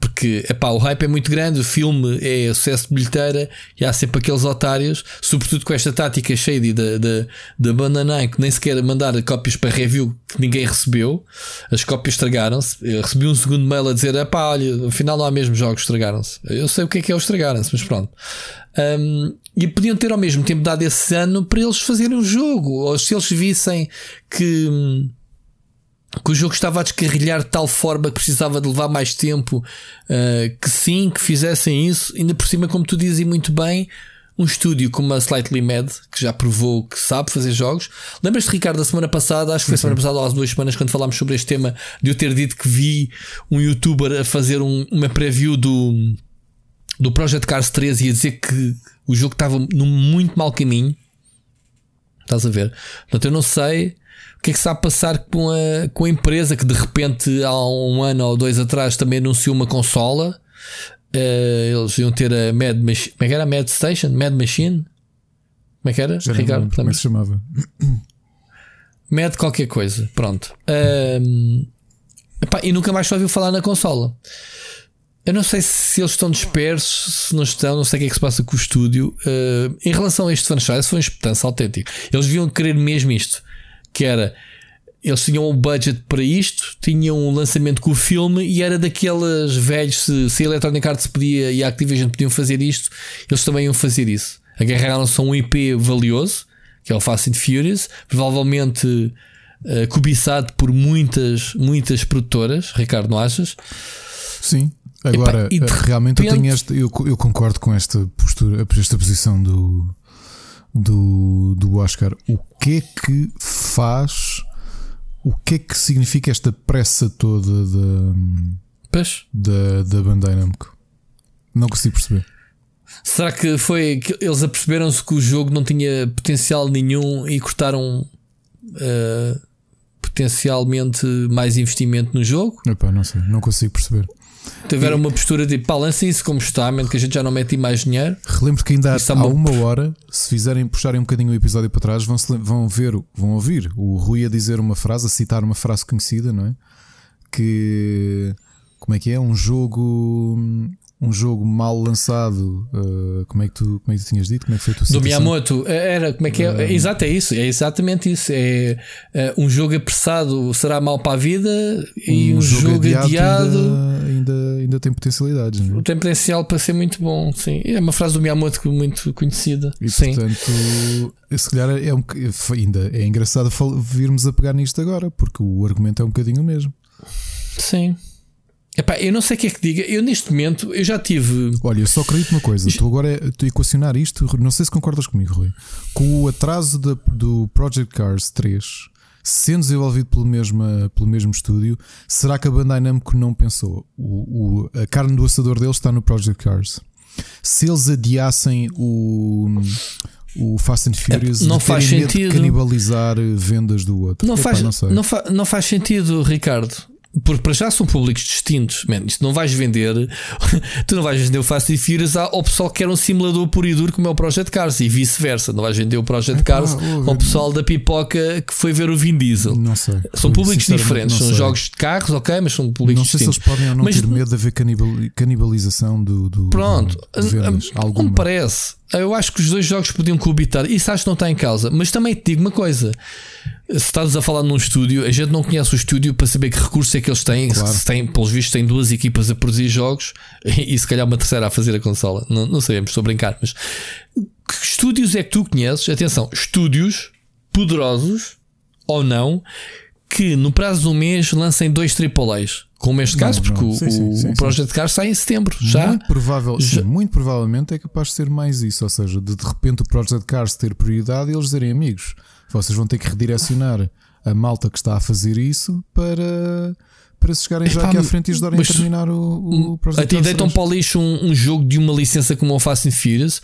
Porque 0.00 0.44
epá, 0.48 0.70
o 0.70 0.78
hype 0.78 1.04
é 1.04 1.08
muito 1.08 1.30
grande, 1.30 1.60
o 1.60 1.64
filme 1.64 2.18
é 2.22 2.52
sucesso 2.54 2.88
de 2.88 2.94
bilheteira 2.94 3.50
e 3.78 3.84
há 3.84 3.92
sempre 3.92 4.18
aqueles 4.18 4.44
otários, 4.44 5.04
sobretudo 5.20 5.64
com 5.64 5.72
esta 5.72 5.92
tática 5.92 6.36
shady 6.36 6.72
da, 6.72 6.98
da, 6.98 7.26
da 7.58 7.72
Banana 7.72 8.26
que 8.28 8.40
nem 8.40 8.50
sequer 8.50 8.80
mandar 8.82 9.20
cópias 9.22 9.56
para 9.56 9.70
review 9.70 10.14
que 10.28 10.40
ninguém 10.40 10.64
recebeu, 10.66 11.24
as 11.70 11.82
cópias 11.82 12.14
estragaram-se. 12.14 12.76
Recebi 13.00 13.26
um 13.26 13.34
segundo 13.34 13.64
mail 13.66 13.88
a 13.88 13.94
dizer: 13.94 14.14
epá, 14.14 14.50
olha, 14.50 14.86
afinal 14.86 15.16
não 15.16 15.24
há 15.24 15.30
mesmo 15.30 15.54
jogos, 15.54 15.82
estragaram-se. 15.82 16.38
Eu 16.44 16.68
sei 16.68 16.84
o 16.84 16.88
que 16.88 16.98
é 16.98 17.02
que 17.02 17.12
é 17.12 17.14
o 17.14 17.18
estragaram-se, 17.18 17.70
mas 17.72 17.82
pronto. 17.82 18.12
Um, 18.78 19.34
e 19.56 19.66
podiam 19.66 19.96
ter 19.96 20.12
ao 20.12 20.18
mesmo 20.18 20.44
tempo 20.44 20.62
dado 20.62 20.82
esse 20.82 21.12
ano 21.14 21.44
para 21.44 21.60
eles 21.60 21.78
fazerem 21.78 22.16
um 22.16 22.22
jogo, 22.22 22.70
ou 22.84 22.98
se 22.98 23.14
eles 23.14 23.28
vissem 23.28 23.88
que 24.30 24.68
hum, 24.68 25.10
que 26.24 26.30
o 26.30 26.34
jogo 26.34 26.54
estava 26.54 26.80
a 26.80 26.82
descarrilhar 26.82 27.40
de 27.40 27.50
tal 27.50 27.68
forma 27.68 28.08
que 28.08 28.14
precisava 28.14 28.60
de 28.60 28.68
levar 28.68 28.88
mais 28.88 29.14
tempo, 29.14 29.58
uh, 29.58 30.58
que 30.58 30.68
sim, 30.68 31.10
que 31.10 31.20
fizessem 31.20 31.86
isso, 31.86 32.14
ainda 32.16 32.34
por 32.34 32.46
cima, 32.46 32.66
como 32.66 32.84
tu 32.84 32.96
dizes 32.96 33.24
muito 33.26 33.52
bem, 33.52 33.88
um 34.38 34.44
estúdio 34.44 34.88
como 34.88 35.12
a 35.12 35.18
Slightly 35.18 35.60
Mad, 35.60 35.90
que 36.12 36.20
já 36.20 36.32
provou 36.32 36.84
que 36.84 36.98
sabe 36.98 37.30
fazer 37.30 37.50
jogos. 37.50 37.90
Lembras-te, 38.22 38.52
Ricardo, 38.52 38.76
da 38.76 38.84
semana 38.84 39.08
passada, 39.08 39.52
acho 39.52 39.64
que 39.64 39.70
foi 39.70 39.74
a 39.74 39.78
semana 39.78 39.94
uhum. 39.94 40.02
passada, 40.02 40.18
ou 40.18 40.24
há 40.24 40.28
duas 40.28 40.50
semanas, 40.50 40.76
quando 40.76 40.90
falámos 40.90 41.16
sobre 41.16 41.34
este 41.34 41.46
tema, 41.46 41.74
de 42.00 42.10
eu 42.10 42.14
ter 42.14 42.32
dito 42.32 42.56
que 42.56 42.68
vi 42.68 43.10
um 43.50 43.60
youtuber 43.60 44.20
a 44.20 44.24
fazer 44.24 44.62
um, 44.62 44.86
uma 44.92 45.08
preview 45.08 45.56
do, 45.56 46.14
do 47.00 47.10
Project 47.10 47.46
Cars 47.46 47.68
3 47.68 48.00
e 48.00 48.08
a 48.08 48.12
dizer 48.12 48.32
que 48.40 48.76
o 49.08 49.14
jogo 49.14 49.34
estava 49.34 49.58
num 49.58 49.86
muito 49.86 50.38
mau 50.38 50.52
caminho. 50.52 50.96
Estás 52.20 52.46
a 52.46 52.50
ver? 52.50 52.72
Portanto, 53.10 53.24
eu 53.24 53.30
não 53.32 53.42
sei 53.42 53.96
o 54.38 54.42
que 54.42 54.50
é 54.50 54.52
que 54.52 54.58
está 54.58 54.70
a 54.70 54.74
passar 54.74 55.18
com 55.18 55.50
a, 55.50 55.88
com 55.92 56.04
a 56.04 56.08
empresa 56.08 56.56
que 56.56 56.64
de 56.64 56.74
repente 56.74 57.42
há 57.42 57.66
um 57.66 58.02
ano 58.02 58.24
ou 58.24 58.36
dois 58.36 58.58
atrás 58.58 58.96
também 58.96 59.18
anunciou 59.18 59.54
uma 59.54 59.66
consola. 59.66 60.40
Uh, 61.14 61.80
eles 61.80 61.98
iam 61.98 62.12
ter 62.12 62.32
a 62.32 62.52
Mad 62.52 62.80
Machine. 62.80 63.14
Como 63.16 63.24
é 63.24 63.28
que 63.28 63.34
era? 63.34 63.46
Mad 63.46 63.66
Station? 63.68 64.10
Mad 64.10 64.34
Machine? 64.34 64.84
Como 65.82 65.90
é 65.90 65.92
que 65.92 66.00
era? 66.00 66.20
Já 66.20 66.32
Ricardo, 66.32 66.74
como 66.74 66.88
é 66.88 66.90
que 66.90 66.96
se 66.96 67.02
chamava? 67.02 67.42
Mad 69.10 69.34
qualquer 69.34 69.66
coisa. 69.66 70.08
Pronto. 70.14 70.54
Uh, 70.68 71.66
epá, 72.40 72.60
e 72.62 72.70
nunca 72.72 72.92
mais 72.92 73.08
se 73.08 73.14
ouviu 73.14 73.28
falar 73.28 73.50
na 73.50 73.60
consola. 73.60 74.16
Eu 75.26 75.34
não 75.34 75.42
sei 75.42 75.60
se 75.60 76.00
eles 76.00 76.12
estão 76.12 76.30
dispersos, 76.30 77.26
se 77.26 77.34
não 77.34 77.42
estão, 77.42 77.76
não 77.76 77.84
sei 77.84 77.98
o 77.98 78.00
que 78.00 78.06
é 78.06 78.08
que 78.08 78.14
se 78.14 78.20
passa 78.20 78.44
com 78.44 78.54
o 78.54 78.58
estúdio. 78.58 79.16
Uh, 79.26 79.76
em 79.84 79.92
relação 79.92 80.28
a 80.28 80.32
este 80.32 80.46
franchise, 80.46 80.88
foi 80.88 80.98
um 80.98 81.00
espetanço 81.00 81.44
autêntico. 81.44 81.90
Eles 82.12 82.26
deviam 82.26 82.48
querer 82.48 82.74
mesmo 82.74 83.10
isto 83.10 83.42
que 83.92 84.04
era 84.04 84.34
eles 85.02 85.24
tinham 85.24 85.48
um 85.48 85.56
budget 85.56 86.02
para 86.08 86.22
isto, 86.22 86.76
tinham 86.80 87.16
um 87.16 87.32
lançamento 87.32 87.80
com 87.80 87.90
o 87.90 87.94
filme 87.94 88.44
e 88.44 88.62
era 88.62 88.78
daquelas 88.78 89.56
velhos. 89.56 90.04
Se, 90.04 90.28
se 90.28 90.42
a 90.42 90.46
Electronic 90.46 90.86
Arts 90.86 91.06
podia 91.06 91.52
e 91.52 91.62
a 91.62 91.68
Activision 91.68 92.10
podiam 92.10 92.30
fazer 92.30 92.60
isto, 92.60 92.90
eles 93.30 93.44
também 93.44 93.64
iam 93.64 93.74
fazer 93.74 94.08
isso. 94.08 94.40
Agarraram-se 94.58 95.20
a 95.20 95.22
um 95.22 95.34
IP 95.34 95.74
valioso, 95.74 96.46
que 96.82 96.92
é 96.92 96.96
o 96.96 97.00
Fast 97.00 97.30
and 97.30 97.34
Furious, 97.34 97.88
provavelmente 98.08 98.86
uh, 99.64 99.88
cobiçado 99.88 100.52
por 100.54 100.72
muitas, 100.72 101.54
muitas 101.54 102.02
produtoras. 102.02 102.72
Ricardo, 102.72 103.08
não 103.08 103.18
achas? 103.18 103.56
Sim. 104.40 104.72
Agora, 105.04 105.48
Epa, 105.50 105.74
realmente 105.84 106.18
repente... 106.18 106.26
eu, 106.26 106.42
tenho 106.42 106.52
este, 106.52 106.76
eu, 106.76 106.90
eu 107.06 107.16
concordo 107.16 107.60
com 107.60 107.72
esta 107.72 108.04
postura, 108.16 108.66
esta 108.76 108.98
posição 108.98 109.40
do, 109.40 109.94
do, 110.74 111.54
do 111.56 111.76
Oscar. 111.76 112.12
O 112.28 112.36
que 112.60 112.78
é 112.78 112.80
que 112.80 113.30
faz? 113.78 114.42
O 115.22 115.32
que 115.36 115.54
é 115.54 115.58
que 115.60 115.78
significa 115.78 116.32
esta 116.32 116.50
pressa 116.50 117.08
toda 117.08 117.64
da, 117.64 119.02
da, 119.32 119.82
da 119.84 120.02
Bandai 120.02 120.34
Namco? 120.34 120.76
Não 121.54 121.68
consigo 121.68 121.94
perceber. 121.94 122.26
Será 123.04 123.30
que 123.30 123.56
foi 123.56 123.98
que 123.98 124.16
eles 124.20 124.42
aperceberam-se 124.42 125.04
que 125.04 125.14
o 125.14 125.20
jogo 125.20 125.50
não 125.52 125.62
tinha 125.62 126.08
potencial 126.08 126.68
nenhum 126.68 127.28
e 127.28 127.38
cortaram 127.38 128.00
uh, 128.00 129.40
potencialmente 130.02 131.06
mais 131.30 131.56
investimento 131.56 132.10
no 132.14 132.24
jogo? 132.24 132.60
Epá, 132.66 132.90
não 132.90 133.04
sei, 133.04 133.20
não 133.28 133.40
consigo 133.40 133.74
perceber. 133.74 134.08
Tiveram 134.68 134.96
e... 134.96 135.00
uma 135.00 135.10
postura 135.10 135.46
de 135.46 135.58
pá, 135.58 135.74
lancem 135.74 136.08
isso 136.08 136.24
como 136.24 136.38
está, 136.38 136.70
mesmo 136.70 136.90
que 136.90 136.96
a 136.96 137.00
gente 137.00 137.14
já 137.14 137.22
não 137.22 137.30
mete 137.30 137.56
mais 137.56 137.84
dinheiro. 137.84 138.16
Relembro 138.24 138.64
que 138.64 138.74
ainda 138.74 138.94
há, 138.94 138.96
há 138.96 139.14
uma... 139.14 139.26
uma 139.26 139.64
hora, 139.64 139.94
se 140.10 140.28
fizerem 140.28 140.66
puxarem 140.66 141.00
um 141.00 141.04
bocadinho 141.04 141.30
o 141.30 141.34
episódio 141.34 141.70
para 141.70 141.80
trás, 141.80 142.04
vão, 142.04 142.16
vão 142.40 142.68
ver, 142.68 142.92
vão 143.14 143.30
ouvir 143.30 143.70
o 143.76 143.96
Rui 143.96 144.24
a 144.24 144.28
dizer 144.28 144.60
uma 144.60 144.74
frase, 144.74 145.06
a 145.06 145.08
citar 145.08 145.42
uma 145.42 145.54
frase 145.54 145.84
conhecida, 145.84 146.32
não 146.32 146.46
é? 146.46 146.54
Que 147.30 148.34
como 148.78 148.94
é 148.94 148.98
que 148.98 149.10
é? 149.10 149.20
Um 149.20 149.34
jogo 149.34 150.36
um 151.00 151.12
jogo 151.12 151.44
mal 151.44 151.80
lançado, 151.80 152.66
uh, 152.74 153.24
como, 153.26 153.44
é 153.44 153.48
que 153.48 153.54
tu, 153.54 153.80
como 153.84 153.94
é 153.94 153.96
que 153.96 154.04
tu 154.04 154.08
tinhas 154.08 154.26
dito? 154.26 154.46
Como 154.46 154.56
é 154.56 154.58
que 154.58 154.64
foi 154.64 154.74
a 154.74 154.76
tua 154.78 154.86
Do 154.88 155.00
Miyamoto, 155.00 155.64
era 155.68 156.12
como 156.12 156.26
é 156.26 156.30
que 156.30 156.42
é? 156.42 156.50
Uh, 156.50 156.60
Exato, 156.62 157.04
é 157.04 157.08
isso, 157.08 157.34
é 157.34 157.46
exatamente 157.46 158.10
isso. 158.10 158.32
É 158.34 158.76
uh, 159.14 159.40
um 159.40 159.48
jogo 159.48 159.76
apressado 159.76 160.52
será 160.54 160.80
mal 160.80 160.98
para 160.98 161.12
a 161.12 161.16
vida 161.16 161.48
e 161.96 162.34
um, 162.34 162.38
um 162.38 162.42
jogo, 162.42 162.72
jogo 162.72 162.76
adiado, 162.78 163.04
adiado 163.04 163.58
ainda, 164.06 164.06
ainda, 164.06 164.32
ainda, 164.68 164.78
tem 164.78 164.92
potencialidades. 164.92 165.60
Não 165.60 165.80
é? 165.80 165.82
Tem 165.82 165.96
potencial 165.96 166.44
para 166.44 166.58
ser 166.58 166.74
muito 166.74 167.00
bom, 167.00 167.32
sim. 167.32 167.62
É 167.64 167.80
uma 167.80 167.92
frase 167.92 168.14
do 168.14 168.20
Miyamoto 168.20 168.70
muito 168.70 169.12
conhecida. 169.14 169.72
E 169.80 169.90
sim. 169.90 170.14
portanto, 170.14 171.14
se 171.36 171.50
calhar 171.50 171.70
é 171.70 171.94
um, 171.94 172.04
ainda 172.52 172.90
é 172.92 173.04
engraçado 173.04 173.50
virmos 173.80 174.26
a 174.26 174.32
pegar 174.32 174.52
nisto 174.52 174.80
agora, 174.80 175.10
porque 175.10 175.42
o 175.42 175.64
argumento 175.64 176.02
é 176.02 176.04
um 176.04 176.08
bocadinho 176.08 176.42
o 176.42 176.44
mesmo. 176.44 176.72
Sim. 177.58 177.96
Epá, 178.76 178.96
eu 178.98 179.12
não 179.12 179.20
sei 179.20 179.36
o 179.36 179.40
que 179.40 179.46
é 179.48 179.50
que 179.50 179.60
diga. 179.60 179.82
Eu 179.82 180.02
neste 180.02 180.30
momento 180.30 180.72
eu 180.72 180.84
já 180.84 180.98
tive. 180.98 181.50
Olha, 181.64 181.80
eu 181.80 181.86
só 181.86 182.02
acredito 182.02 182.30
uma 182.30 182.40
coisa. 182.40 182.68
Estou 182.68 182.86
agora 182.86 183.08
a 183.08 183.46
equacionar 183.46 183.96
isto. 183.96 184.24
Não 184.38 184.52
sei 184.52 184.64
se 184.66 184.70
concordas 184.70 185.08
comigo, 185.08 185.34
Rui. 185.34 185.50
Com 185.92 186.22
o 186.22 186.28
atraso 186.28 186.78
do 186.78 187.48
Project 187.48 187.92
Cars 187.92 188.30
3 188.30 188.64
sendo 189.22 189.60
desenvolvido 189.60 190.06
pelo 190.06 190.24
mesmo, 190.24 190.64
pelo 190.94 191.08
mesmo 191.08 191.30
estúdio, 191.30 191.78
será 192.06 192.38
que 192.38 192.48
a 192.48 192.50
Bandai 192.50 192.80
Namco 192.80 193.16
não 193.16 193.34
pensou? 193.34 193.86
O, 193.96 194.64
o, 194.64 194.80
a 194.80 194.86
carne 194.86 195.16
do 195.16 195.24
assador 195.24 195.58
deles 195.58 195.76
está 195.76 195.92
no 195.92 196.02
Project 196.02 196.42
Cars. 196.42 196.80
Se 197.42 197.68
eles 197.68 197.88
adiassem 197.88 198.68
o, 198.74 199.60
o 200.36 200.58
Fast 200.58 200.88
and 200.88 200.94
Furious, 200.94 201.42
é, 201.42 201.46
não 201.46 201.58
faz 201.58 201.84
sentido 201.84 202.32
canibalizar 202.32 203.16
vendas 203.36 203.84
do 203.84 204.00
outro. 204.00 204.26
Não, 204.26 204.36
faz, 204.36 204.62
não, 204.62 204.70
não, 204.90 205.02
fa, 205.02 205.24
não 205.30 205.44
faz 205.44 205.66
sentido, 205.66 206.22
Ricardo. 206.22 206.74
Porque 207.24 207.42
para 207.42 207.52
já 207.52 207.70
são 207.70 207.86
públicos 207.86 208.22
distintos. 208.22 208.84
Man, 208.86 209.02
isto 209.06 209.24
não 209.24 209.32
vais 209.32 209.52
vender. 209.52 209.94
tu 210.86 210.94
não 210.94 211.02
vais 211.02 211.20
vender 211.20 211.38
o 211.38 211.42
Fast 211.42 211.72
and 211.72 211.78
Furious 211.78 212.14
ao 212.14 212.42
pessoal 212.42 212.70
que 212.70 212.82
quer 212.82 212.88
um 212.88 212.96
simulador 212.96 213.48
puro 213.48 213.66
e 213.66 213.74
duro 213.74 213.92
como 213.92 214.06
é 214.06 214.10
o 214.10 214.14
Project 214.14 214.50
Cars 214.50 214.80
e 214.80 214.88
vice-versa. 214.88 215.52
Não 215.52 215.62
vais 215.62 215.76
vender 215.76 215.96
o 215.96 216.04
Project 216.04 216.42
Cars 216.42 216.76
ao 217.06 217.16
pessoal 217.16 217.52
da 217.52 217.62
pipoca 217.62 218.42
que 218.42 218.54
foi 218.54 218.72
ver 218.72 218.90
o 218.90 218.96
Vin 218.96 219.16
Diesel. 219.16 219.56
Não 219.56 219.74
sei. 219.74 220.00
São 220.14 220.30
públicos 220.30 220.66
diferentes. 220.66 221.16
São 221.16 221.28
sei. 221.28 221.36
jogos 221.36 221.60
de 221.62 221.70
carros, 221.72 222.10
ok, 222.10 222.40
mas 222.40 222.52
são 222.52 222.72
públicos 222.72 223.02
distintos. 223.02 223.26
Não 223.26 223.32
sei 223.32 223.42
distintos. 223.42 223.44
se 223.44 223.50
eles 223.50 223.58
podem 223.58 223.70
ou 223.70 223.76
não 223.76 223.84
mas, 223.84 223.96
ter 223.96 224.06
medo 224.06 224.28
de 224.28 224.34
haver 224.34 225.10
canibalização 225.14 226.02
do. 226.02 226.28
do 226.28 226.50
pronto, 226.50 226.96
de 227.18 227.26
vendas, 227.28 227.70
não 227.74 228.04
me 228.04 228.12
parece. 228.12 228.77
Eu 228.92 229.14
acho 229.14 229.32
que 229.32 229.40
os 229.40 229.50
dois 229.50 229.66
jogos 229.66 229.90
podiam 229.90 230.16
coabitar. 230.16 230.64
Isso 230.70 230.90
acho 230.90 231.04
que 231.04 231.08
não 231.08 231.14
está 231.14 231.30
em 231.30 231.34
causa. 231.34 231.70
Mas 231.70 231.90
também 231.90 232.14
te 232.14 232.22
digo 232.26 232.40
uma 232.40 232.50
coisa: 232.50 232.92
se 233.68 233.76
estás 233.76 234.16
a 234.16 234.22
falar 234.22 234.42
num 234.42 234.56
estúdio, 234.56 235.04
a 235.04 235.10
gente 235.10 235.30
não 235.30 235.42
conhece 235.42 235.74
o 235.74 235.76
estúdio 235.76 236.14
para 236.14 236.26
saber 236.26 236.50
que 236.50 236.58
recursos 236.58 236.94
é 236.94 237.00
que 237.00 237.10
eles 237.10 237.22
têm. 237.22 237.50
Claro. 237.50 237.68
Se 237.68 237.84
têm, 237.84 238.06
pelos 238.06 238.30
vistos, 238.30 238.52
têm 238.52 238.64
duas 238.64 238.90
equipas 238.90 239.30
a 239.30 239.34
produzir 239.34 239.68
jogos 239.68 240.14
e, 240.44 240.72
e 240.74 240.78
se 240.78 240.86
calhar 240.86 241.06
uma 241.06 241.18
terceira 241.18 241.46
a 241.46 241.50
fazer 241.50 241.74
a 241.74 241.80
consola. 241.80 242.24
Não, 242.30 242.46
não 242.46 242.60
sabemos, 242.60 242.90
estou 242.90 243.02
a 243.02 243.04
brincar. 243.04 243.36
Mas 243.40 243.52
que 243.52 244.54
estúdios 244.64 245.14
é 245.14 245.22
que 245.22 245.30
tu 245.30 245.44
conheces? 245.44 245.88
Atenção, 245.88 246.30
estúdios 246.32 247.12
poderosos 247.52 248.38
ou 248.86 249.04
não 249.04 249.42
que 250.10 250.36
no 250.36 250.52
prazo 250.52 250.82
de 250.82 250.88
um 250.88 250.94
mês 250.94 251.32
lancem 251.32 251.70
dois 251.70 251.94
AAAs. 251.98 252.66
Como 252.78 253.02
este 253.02 253.16
caso, 253.16 253.42
não, 253.42 253.46
porque. 253.46 253.64
O, 253.64 253.74
sim, 253.74 253.90
sim, 253.90 254.30
o 254.30 254.34
Project 254.34 254.72
Cars 254.72 254.92
sai 254.92 255.08
em 255.08 255.14
setembro. 255.14 255.56
Já? 255.60 255.88
Muito, 255.88 256.06
provável, 256.06 256.60
já. 256.60 256.82
muito 256.82 257.10
provavelmente 257.10 257.74
é 257.74 257.78
capaz 257.78 258.08
de 258.08 258.14
ser 258.14 258.30
mais 258.30 258.62
isso. 258.62 258.84
Ou 258.84 258.90
seja, 258.90 259.20
de, 259.20 259.34
de 259.34 259.44
repente 259.44 259.82
o 259.82 259.84
Project 259.84 260.24
Cars 260.26 260.54
ter 260.54 260.74
prioridade 260.74 261.30
e 261.30 261.34
eles 261.34 261.46
dizerem 261.46 261.72
amigos. 261.72 262.14
Vocês 262.50 262.76
vão 262.76 262.86
ter 262.86 262.98
que 262.98 263.08
redirecionar 263.08 263.90
a 264.24 264.34
malta 264.34 264.70
que 264.70 264.78
está 264.78 264.96
a 264.96 265.00
fazer 265.00 265.36
isso 265.38 265.84
para, 265.92 266.76
para 267.18 267.34
se 267.34 267.44
chegarem 267.44 267.68
já 267.68 267.82
aqui 267.86 267.96
à 267.96 268.02
frente 268.02 268.28
e 268.28 268.30
ajudarem 268.32 268.60
a 268.60 268.64
terminar 268.64 269.08
o, 269.08 269.72
o 269.72 269.78
Project 269.78 270.14
Cars. 270.14 270.20
Até 270.20 270.32
deitam 270.32 270.48
para 270.48 270.62
o 270.62 270.70
lixo 270.70 271.00
um, 271.00 271.30
um, 271.30 271.34
jogo 271.34 271.64
de 271.64 271.78
uma 271.78 271.92
licença 271.92 272.36
como 272.36 272.54
o 272.54 272.60
Fast 272.60 272.88
and 272.88 272.92
Furious 272.92 273.42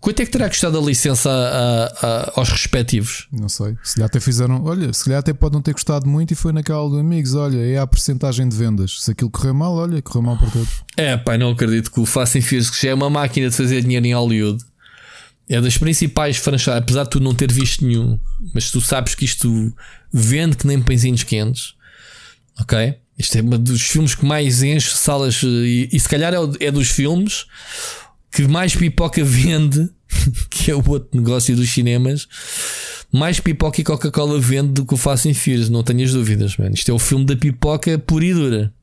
Quanto 0.00 0.20
é 0.20 0.26
que 0.26 0.30
terá 0.30 0.48
custado 0.48 0.78
a 0.78 0.80
licença 0.80 1.28
a, 1.28 2.06
a, 2.06 2.32
aos 2.36 2.50
respectivos? 2.50 3.26
Não 3.32 3.48
sei. 3.48 3.76
Se 3.82 3.94
calhar 3.94 4.06
até 4.06 4.20
fizeram. 4.20 4.64
Olha, 4.64 4.92
se 4.92 5.04
calhar 5.04 5.18
até 5.18 5.32
pode 5.32 5.54
não 5.54 5.62
ter 5.62 5.72
custado 5.72 6.08
muito 6.08 6.30
e 6.32 6.36
foi 6.36 6.52
naquela 6.52 6.88
do 6.88 6.98
amigos. 6.98 7.34
Olha, 7.34 7.58
é 7.58 7.78
a 7.78 7.86
percentagem 7.86 8.48
de 8.48 8.56
vendas. 8.56 9.02
Se 9.02 9.10
aquilo 9.10 9.28
correu 9.28 9.54
mal, 9.54 9.74
olha, 9.74 10.00
correu 10.00 10.22
mal 10.22 10.38
para 10.38 10.50
todos. 10.50 10.68
É, 10.96 11.16
pai, 11.16 11.36
não 11.36 11.50
acredito 11.50 11.90
que 11.90 11.98
o 11.98 12.06
Fast 12.06 12.38
and 12.38 12.42
Furious, 12.42 12.70
que 12.70 12.80
já 12.80 12.90
é 12.90 12.94
uma 12.94 13.10
máquina 13.10 13.50
de 13.50 13.56
fazer 13.56 13.82
dinheiro 13.82 14.06
em 14.06 14.14
Hollywood, 14.14 14.64
é 15.48 15.60
das 15.60 15.76
principais 15.78 16.36
franchises, 16.36 16.78
apesar 16.78 17.04
de 17.04 17.10
tu 17.10 17.20
não 17.20 17.34
ter 17.34 17.50
visto 17.50 17.84
nenhum, 17.84 18.20
mas 18.54 18.70
tu 18.70 18.80
sabes 18.80 19.14
que 19.14 19.24
isto 19.24 19.72
vende 20.12 20.56
que 20.56 20.66
nem 20.66 20.80
pãezinhos 20.80 21.22
quentes, 21.22 21.74
ok? 22.60 22.94
Isto 23.18 23.38
é 23.38 23.42
um 23.42 23.58
dos 23.58 23.82
filmes 23.82 24.14
que 24.14 24.24
mais 24.24 24.62
enche 24.62 24.94
salas 24.94 25.42
e, 25.42 25.88
e 25.90 25.98
se 25.98 26.08
calhar 26.08 26.32
é, 26.34 26.66
é 26.66 26.70
dos 26.70 26.90
filmes 26.90 27.46
que 28.32 28.46
mais 28.46 28.74
pipoca 28.74 29.24
vende, 29.24 29.88
que 30.50 30.70
é 30.70 30.74
o 30.74 30.88
outro 30.88 31.08
negócio 31.12 31.56
dos 31.56 31.70
cinemas, 31.70 32.26
mais 33.12 33.40
pipoca 33.40 33.80
e 33.80 33.84
Coca-Cola 33.84 34.38
vende 34.38 34.72
do 34.72 34.84
que 34.84 34.94
o 34.94 34.96
Fast 34.96 35.28
and 35.28 35.34
Furious, 35.34 35.68
não 35.68 35.82
tenhas 35.82 36.12
dúvidas, 36.12 36.56
mano. 36.56 36.74
Isto 36.74 36.90
é 36.90 36.94
o 36.94 36.98
filme 36.98 37.24
da 37.24 37.36
pipoca 37.36 37.98
pura 37.98 38.24
e 38.24 38.34
dura. 38.34 38.74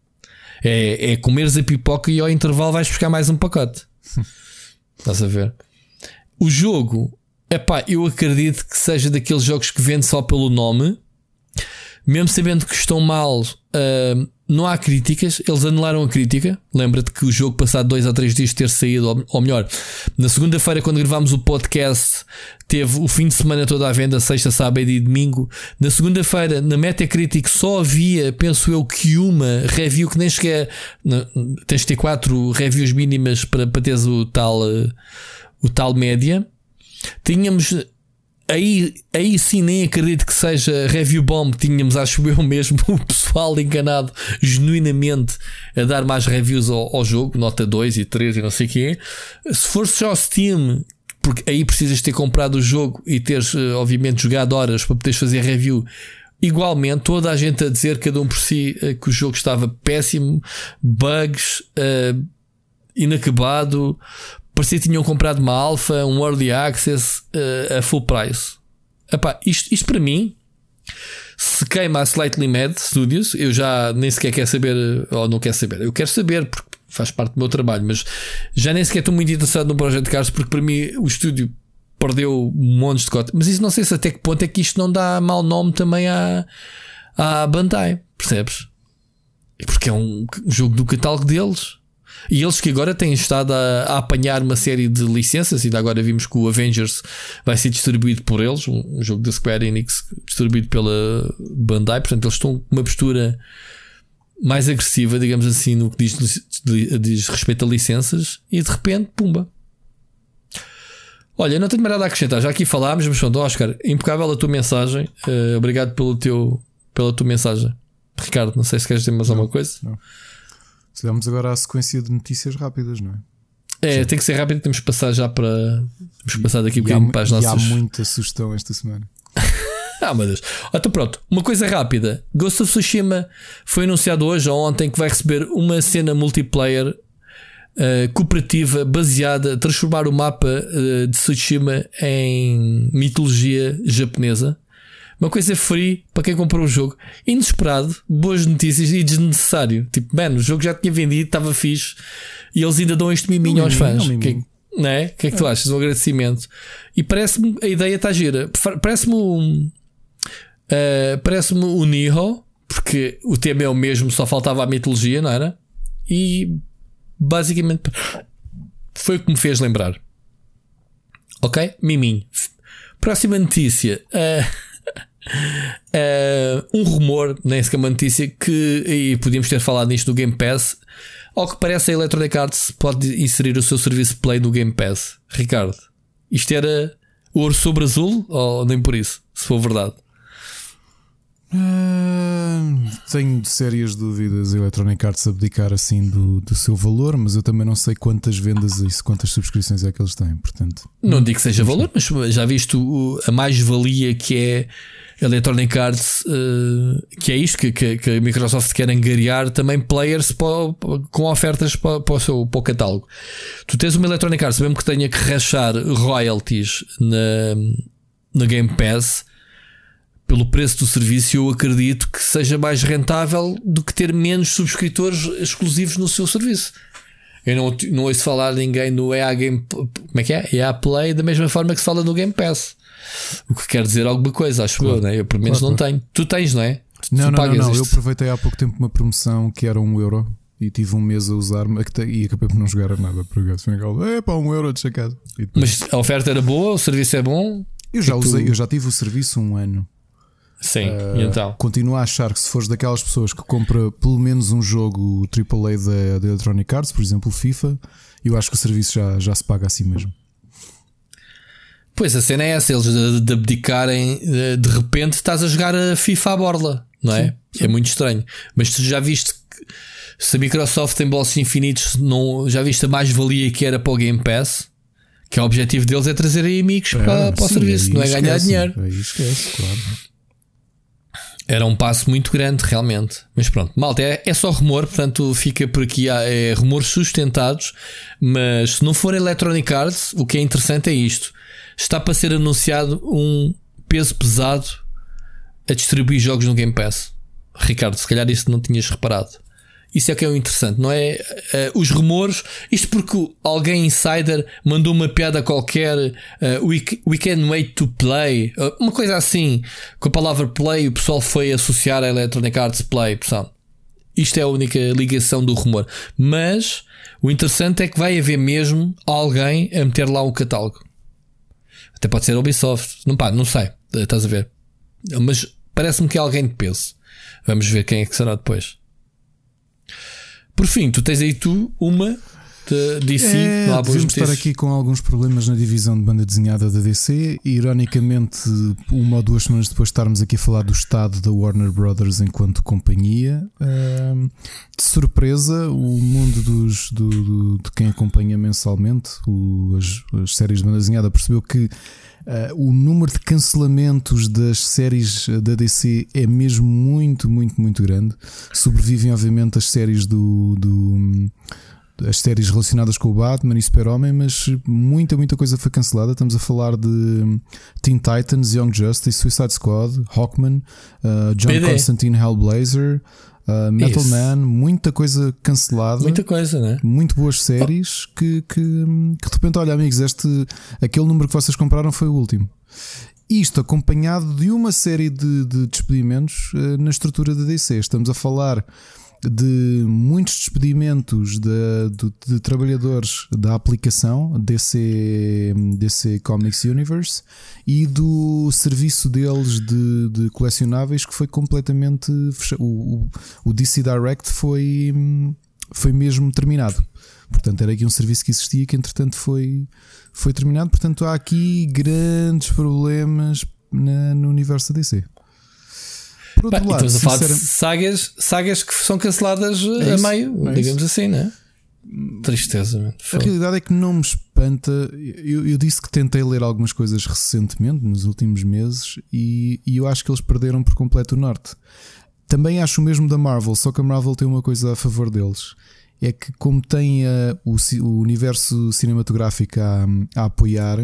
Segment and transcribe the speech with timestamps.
[0.63, 3.83] É, é comeres a pipoca e ao intervalo vais buscar mais um pacote.
[4.97, 5.53] Estás a ver?
[6.39, 7.17] O jogo,
[7.49, 10.97] é pá, eu acredito que seja daqueles jogos que vende só pelo nome,
[12.05, 13.41] mesmo sabendo que estão mal.
[13.41, 16.57] Uh, não há críticas, eles anularam a crítica.
[16.73, 19.67] Lembra-te que o jogo, passado dois ou três dias ter saído, ou melhor,
[20.17, 22.23] na segunda-feira, quando gravámos o podcast,
[22.67, 25.49] teve o fim de semana toda à venda, sexta, sábado e domingo.
[25.79, 30.69] Na segunda-feira, na Metacritic, só havia, penso eu, que uma review que nem sequer
[31.65, 34.61] tens de ter quatro reviews mínimas para, para teres o tal,
[35.61, 36.45] o tal média.
[37.23, 37.73] Tínhamos
[38.47, 41.55] Aí, aí sim nem acredito que seja review bomb.
[41.55, 45.37] Tínhamos, acho eu mesmo, o pessoal enganado genuinamente
[45.75, 48.69] a dar mais reviews ao, ao jogo, nota 2 e 3 e não sei o
[48.69, 48.99] quê.
[49.51, 50.83] Se for só Steam,
[51.21, 55.19] porque aí precisas ter comprado o jogo e teres, eh, obviamente, jogado horas para poderes
[55.19, 55.83] fazer review.
[56.39, 59.67] Igualmente, toda a gente a dizer, cada um por si, eh, que o jogo estava
[59.67, 60.39] péssimo,
[60.83, 62.23] bugs, uh,
[62.95, 63.97] inacabado,
[64.55, 68.55] parecia que tinham comprado uma alfa, um early access uh, a full price.
[69.11, 70.35] Epá, isto, isto para mim,
[71.37, 75.55] se queima a Slightly Mad Studios, eu já nem sequer quero saber, ou não quero
[75.55, 78.05] saber, eu quero saber porque faz parte do meu trabalho, mas
[78.55, 81.51] já nem sequer estou muito interessado no projeto de Cars porque para mim o estúdio
[81.99, 83.31] perdeu um monte de cota.
[83.35, 85.73] Mas isso não sei se até que ponto é que isto não dá mau nome
[85.73, 86.45] também à,
[87.17, 88.67] à Bandai, percebes?
[89.65, 91.77] Porque é um jogo do catálogo deles.
[92.29, 96.01] E eles que agora têm estado a, a, apanhar uma série de licenças, e agora
[96.01, 97.01] vimos que o Avengers
[97.45, 102.25] vai ser distribuído por eles, um, um jogo da Square Enix distribuído pela Bandai, portanto,
[102.25, 103.37] eles estão com uma postura
[104.41, 106.43] mais agressiva, digamos assim, no que diz,
[106.99, 109.47] diz respeito a licenças, e de repente, pumba.
[111.37, 114.37] Olha, não tenho mais nada a acrescentar, já aqui falámos, mas pronto, Oscar, impecável a
[114.37, 116.61] tua mensagem, uh, obrigado pelo teu,
[116.93, 117.73] pela tua mensagem.
[118.17, 119.77] Ricardo, não sei se queres dizer mais alguma coisa.
[119.83, 119.97] Não.
[121.05, 123.15] Vamos agora à sequência de notícias rápidas, não é?
[123.81, 124.05] É, Sim.
[124.05, 125.47] tem que ser rápido, temos que passar já para.
[125.47, 127.51] Temos que passar daqui um bocadinho para as nossas.
[127.51, 129.07] há muita sugestão esta semana.
[130.01, 130.41] ah, meu Deus.
[130.73, 132.23] Então pronto, uma coisa rápida.
[132.33, 133.27] Ghost of Tsushima
[133.65, 140.07] foi anunciado hoje ou ontem que vai receber uma cena multiplayer uh, cooperativa baseada, transformar
[140.07, 144.57] o mapa uh, de Tsushima em mitologia japonesa.
[145.19, 146.97] Uma coisa free para quem comprou o jogo.
[147.25, 149.87] Inesperado, boas notícias e desnecessário.
[149.91, 151.95] Tipo, mano, o jogo já tinha vendido, estava fixe.
[152.53, 154.07] E eles ainda dão este miminho um aos fãs.
[154.07, 154.43] Um que,
[154.77, 155.05] não é?
[155.05, 155.67] O que é que tu achas?
[155.67, 156.47] Um agradecimento.
[156.95, 158.49] E parece-me, a ideia está gira.
[158.81, 159.71] Parece-me um.
[160.65, 165.29] Uh, parece-me o Niho, porque o tema é o mesmo, só faltava a mitologia, não
[165.29, 165.57] era?
[166.09, 166.57] E
[167.17, 167.83] basicamente
[168.95, 169.99] foi o que me fez lembrar.
[171.41, 171.75] Ok?
[171.81, 172.25] Miminho.
[172.99, 174.03] Próxima notícia.
[174.07, 174.64] Uh,
[175.27, 180.35] Uh, um rumor, nem sequer uma notícia, que, e podíamos ter falado nisto no Game
[180.35, 180.77] Pass,
[181.35, 185.17] ao que parece a Electronic Arts pode inserir o seu serviço Play no Game Pass.
[185.29, 185.77] Ricardo,
[186.31, 186.95] isto era
[187.33, 189.93] ouro sobre azul ou nem por isso, se for verdade?
[191.53, 197.43] Uh, tenho sérias dúvidas a Electronic Arts abdicar assim do, do seu valor, mas eu
[197.43, 200.89] também não sei quantas vendas e quantas subscrições é que eles têm, portanto.
[201.01, 204.67] Não digo que seja valor, mas já visto a mais-valia que é
[205.21, 210.31] Electronic Arts, uh, que é isto que, que, que, a Microsoft quer angariar também players
[210.31, 210.73] para,
[211.09, 213.07] com ofertas para, para, o seu para o catálogo.
[213.65, 217.55] Tu tens uma Electronic Arts, mesmo que tenha que rachar royalties na,
[218.33, 219.25] na Game Pass
[220.27, 225.25] pelo preço do serviço, eu acredito que seja mais rentável do que ter menos subscritores
[225.39, 226.73] exclusivos no seu serviço.
[227.45, 229.63] Eu não, não ouço falar ninguém no EA Game.
[229.69, 230.49] Como é que é?
[230.51, 232.75] EA Play, da mesma forma que se fala no Game Pass.
[233.49, 234.97] O que quer dizer alguma coisa, acho claro.
[234.97, 235.19] eu, né?
[235.19, 235.93] Eu pelo menos claro, não claro.
[235.93, 236.03] tenho.
[236.13, 236.81] Tu tens, não é?
[237.11, 237.73] Não, não, não, não.
[237.73, 240.25] Eu aproveitei há pouco tempo uma promoção que era um euro
[240.59, 241.65] e tive um mês a usar
[242.07, 243.23] e acabei por não jogar nada.
[243.25, 245.17] Porque é pá, um euro de chacado.
[245.53, 247.65] Mas a oferta era boa, o serviço é bom.
[247.93, 248.49] Eu já usei, tu...
[248.49, 249.87] eu já tive o serviço um ano.
[250.59, 251.53] Sim, uh, então?
[251.57, 255.77] Continuo a achar que se fores daquelas pessoas que compra pelo menos um jogo AAA
[255.77, 257.77] da, da Electronic Arts, por exemplo, FIFA,
[258.23, 260.11] eu acho que o serviço já, já se paga assim mesmo.
[261.95, 264.19] Pois a cena é essa, eles de, de abdicarem,
[264.59, 267.27] de, repente estás a jogar a FIFA à borla, não é?
[267.27, 267.63] Sim, sim.
[267.63, 268.23] É muito estranho.
[268.53, 269.65] Mas tu já viste que
[270.19, 273.95] se a Microsoft tem bolsos infinitos, não, já viste a mais-valia que era para o
[273.95, 274.67] Game Pass?
[275.29, 278.03] Que é o objetivo deles é trazer amigos é, para, para o sim, serviço, não
[278.03, 278.87] é ganhar dinheiro.
[278.87, 279.79] Esquece, claro.
[281.47, 283.19] Era um passo muito grande, realmente.
[283.35, 286.09] Mas pronto, malta, é, é só rumor, portanto fica por aqui.
[286.09, 287.73] É rumores sustentados.
[288.19, 291.31] Mas se não for Electronic Arts, o que é interessante é isto:
[291.77, 293.53] está para ser anunciado um
[293.87, 294.67] peso pesado
[295.69, 297.13] a distribuir jogos no Game Pass.
[297.55, 299.45] Ricardo, se calhar isso não tinhas reparado.
[299.93, 301.13] Isso é que é o interessante, não é?
[301.73, 307.47] Uh, os rumores, isto porque alguém insider mandou uma piada qualquer, uh, we, we can
[307.47, 309.61] wait to play, uh, uma coisa assim,
[309.97, 313.55] com a palavra play, o pessoal foi associar a Electronic Arts Play, pessoal.
[314.17, 315.87] Isto é a única ligação do rumor.
[316.17, 316.83] Mas
[317.21, 320.79] o interessante é que vai haver mesmo alguém a meter lá um catálogo.
[321.95, 324.49] Até pode ser Ubisoft, não, pá, não sei, estás a ver?
[325.21, 326.95] Mas parece-me que é alguém de peso.
[327.45, 328.77] Vamos ver quem é que será depois.
[330.55, 332.17] Por fim, tu tens aí tu uma
[332.67, 333.37] de DC.
[333.37, 337.39] É, há devemos estar aqui com alguns problemas na divisão de banda desenhada da DC.
[337.43, 338.39] Ironicamente,
[338.91, 342.21] uma ou duas semanas depois de estarmos aqui a falar do estado da Warner Brothers
[342.21, 350.21] enquanto companhia, de surpresa, o mundo dos, do, do, de quem acompanha mensalmente o, as,
[350.23, 351.69] as séries de banda desenhada percebeu que
[352.25, 358.15] Uh, o número de cancelamentos das séries da DC é mesmo muito, muito, muito grande.
[358.51, 361.29] Sobrevivem, obviamente, as séries do, do
[362.03, 366.11] as séries relacionadas com o Batman e Super-Homem, mas muita, muita coisa foi cancelada.
[366.11, 367.39] Estamos a falar de
[367.81, 370.61] Teen Titans, Young Justice, Suicide Squad, Hawkman,
[371.03, 371.71] uh, John PD.
[371.71, 373.01] Constantine Hellblazer.
[373.47, 374.09] Uh, Metal Isso.
[374.09, 376.01] Man, muita coisa cancelada.
[376.01, 376.77] Muita coisa, né?
[376.83, 380.27] Muito boas séries que, que, que, de repente, olha, amigos, este,
[380.81, 382.49] aquele número que vocês compraram foi o último.
[383.29, 387.77] Isto acompanhado de uma série de, de despedimentos uh, na estrutura da DC.
[387.77, 388.65] Estamos a falar
[389.23, 397.23] de muitos despedimentos de, de, de, trabalhadores da aplicação DC, DC Comics Universe
[397.65, 402.61] e do serviço deles de, de colecionáveis que foi completamente fechado.
[402.63, 403.09] O,
[403.43, 404.93] o, DC Direct foi,
[405.71, 406.83] foi mesmo terminado.
[407.31, 409.67] Portanto, era aqui um serviço que existia que entretanto foi,
[410.13, 410.69] foi terminado.
[410.69, 415.03] Portanto, há aqui grandes problemas na, no universo DC.
[416.35, 420.47] Por outro lado, estamos a falar de sagas, sagas que são canceladas é a meio,
[420.49, 421.31] é digamos assim, não é?
[422.23, 422.95] Tristeza.
[423.13, 424.71] A realidade é que não me espanta.
[425.23, 429.87] Eu, eu, disse que tentei ler algumas coisas recentemente, nos últimos meses, e, e, eu
[429.87, 431.55] acho que eles perderam por completo o norte.
[432.27, 435.11] Também acho o mesmo da Marvel, só que a Marvel tem uma coisa a favor
[435.11, 435.55] deles.
[436.01, 439.85] É que, como tem a, o, o universo cinematográfico a,
[440.15, 440.79] a apoiar,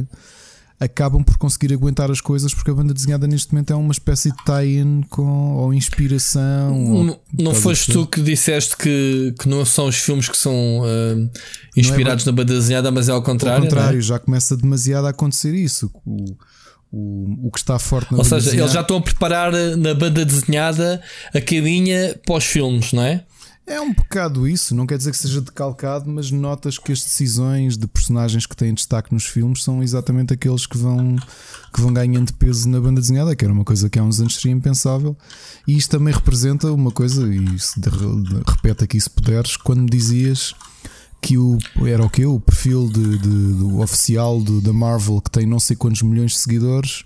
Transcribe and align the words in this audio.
acabam 0.81 1.23
por 1.23 1.37
conseguir 1.37 1.71
aguentar 1.73 2.09
as 2.09 2.19
coisas 2.19 2.55
porque 2.55 2.71
a 2.71 2.73
banda 2.73 2.91
desenhada 2.91 3.27
neste 3.27 3.53
momento 3.53 3.71
é 3.71 3.75
uma 3.75 3.91
espécie 3.91 4.31
de 4.31 4.43
tie-in 4.43 5.03
com 5.09 5.53
ou 5.57 5.71
inspiração. 5.71 6.71
Não, 6.71 7.09
ou, 7.09 7.21
não 7.37 7.53
foste 7.53 7.91
tu 7.91 8.07
que 8.07 8.19
disseste 8.19 8.75
que, 8.75 9.35
que 9.39 9.47
não 9.47 9.63
são 9.63 9.85
os 9.85 9.97
filmes 9.97 10.27
que 10.27 10.35
são 10.35 10.51
uh, 10.79 11.29
inspirados 11.77 12.25
é, 12.25 12.31
na 12.31 12.35
banda 12.35 12.55
desenhada, 12.55 12.89
mas 12.89 13.07
é 13.07 13.11
ao 13.11 13.21
contrário. 13.21 13.63
Ao 13.63 13.69
contrário, 13.69 13.99
é? 13.99 14.01
já 14.01 14.17
começa 14.17 14.57
demasiado 14.57 15.05
a 15.05 15.11
acontecer 15.11 15.53
isso. 15.53 15.91
O, 16.03 16.35
o, 16.91 17.47
o 17.47 17.51
que 17.51 17.59
está 17.59 17.77
forte 17.77 18.11
na 18.11 18.17
Ou 18.17 18.23
seja, 18.23 18.49
eles 18.49 18.73
já 18.73 18.81
estão 18.81 18.97
a 18.97 19.01
preparar 19.01 19.51
na 19.77 19.93
banda 19.93 20.25
desenhada 20.25 20.99
a 21.31 21.39
cabinha 21.39 22.19
pós 22.25 22.45
filmes, 22.45 22.91
não 22.91 23.03
é? 23.03 23.23
É 23.65 23.79
um 23.79 23.93
bocado 23.93 24.47
isso, 24.47 24.73
não 24.73 24.87
quer 24.87 24.97
dizer 24.97 25.11
que 25.11 25.17
seja 25.17 25.39
decalcado, 25.39 26.09
mas 26.09 26.31
notas 26.31 26.77
que 26.77 26.91
as 26.91 27.03
decisões 27.03 27.77
de 27.77 27.87
personagens 27.87 28.45
que 28.45 28.55
têm 28.55 28.73
destaque 28.73 29.13
nos 29.13 29.25
filmes 29.25 29.63
são 29.63 29.83
exatamente 29.83 30.33
aqueles 30.33 30.65
que 30.65 30.77
vão, 30.77 31.15
que 31.73 31.79
vão 31.79 31.93
ganhando 31.93 32.33
peso 32.33 32.67
na 32.67 32.81
banda 32.81 32.99
desenhada, 32.99 33.35
que 33.35 33.45
era 33.45 33.53
uma 33.53 33.63
coisa 33.63 33.89
que 33.89 33.99
há 33.99 34.03
uns 34.03 34.19
anos 34.19 34.35
seria 34.35 34.51
impensável. 34.51 35.15
E 35.67 35.77
isto 35.77 35.91
também 35.91 36.13
representa 36.13 36.71
uma 36.71 36.91
coisa, 36.91 37.31
e 37.33 37.59
se 37.59 37.79
de, 37.79 37.89
de, 37.89 38.41
repete 38.47 38.83
aqui 38.83 38.99
se 38.99 39.09
puderes, 39.09 39.55
quando 39.55 39.89
dizias 39.89 40.53
que 41.21 41.37
o, 41.37 41.59
era 41.85 42.03
o 42.03 42.09
que? 42.09 42.25
O 42.25 42.39
perfil 42.39 42.89
de, 42.89 43.19
de, 43.19 43.53
do 43.53 43.79
oficial 43.79 44.41
da 44.41 44.73
Marvel 44.73 45.21
que 45.21 45.29
tem 45.29 45.45
não 45.45 45.59
sei 45.59 45.75
quantos 45.75 46.01
milhões 46.01 46.31
de 46.31 46.37
seguidores 46.39 47.05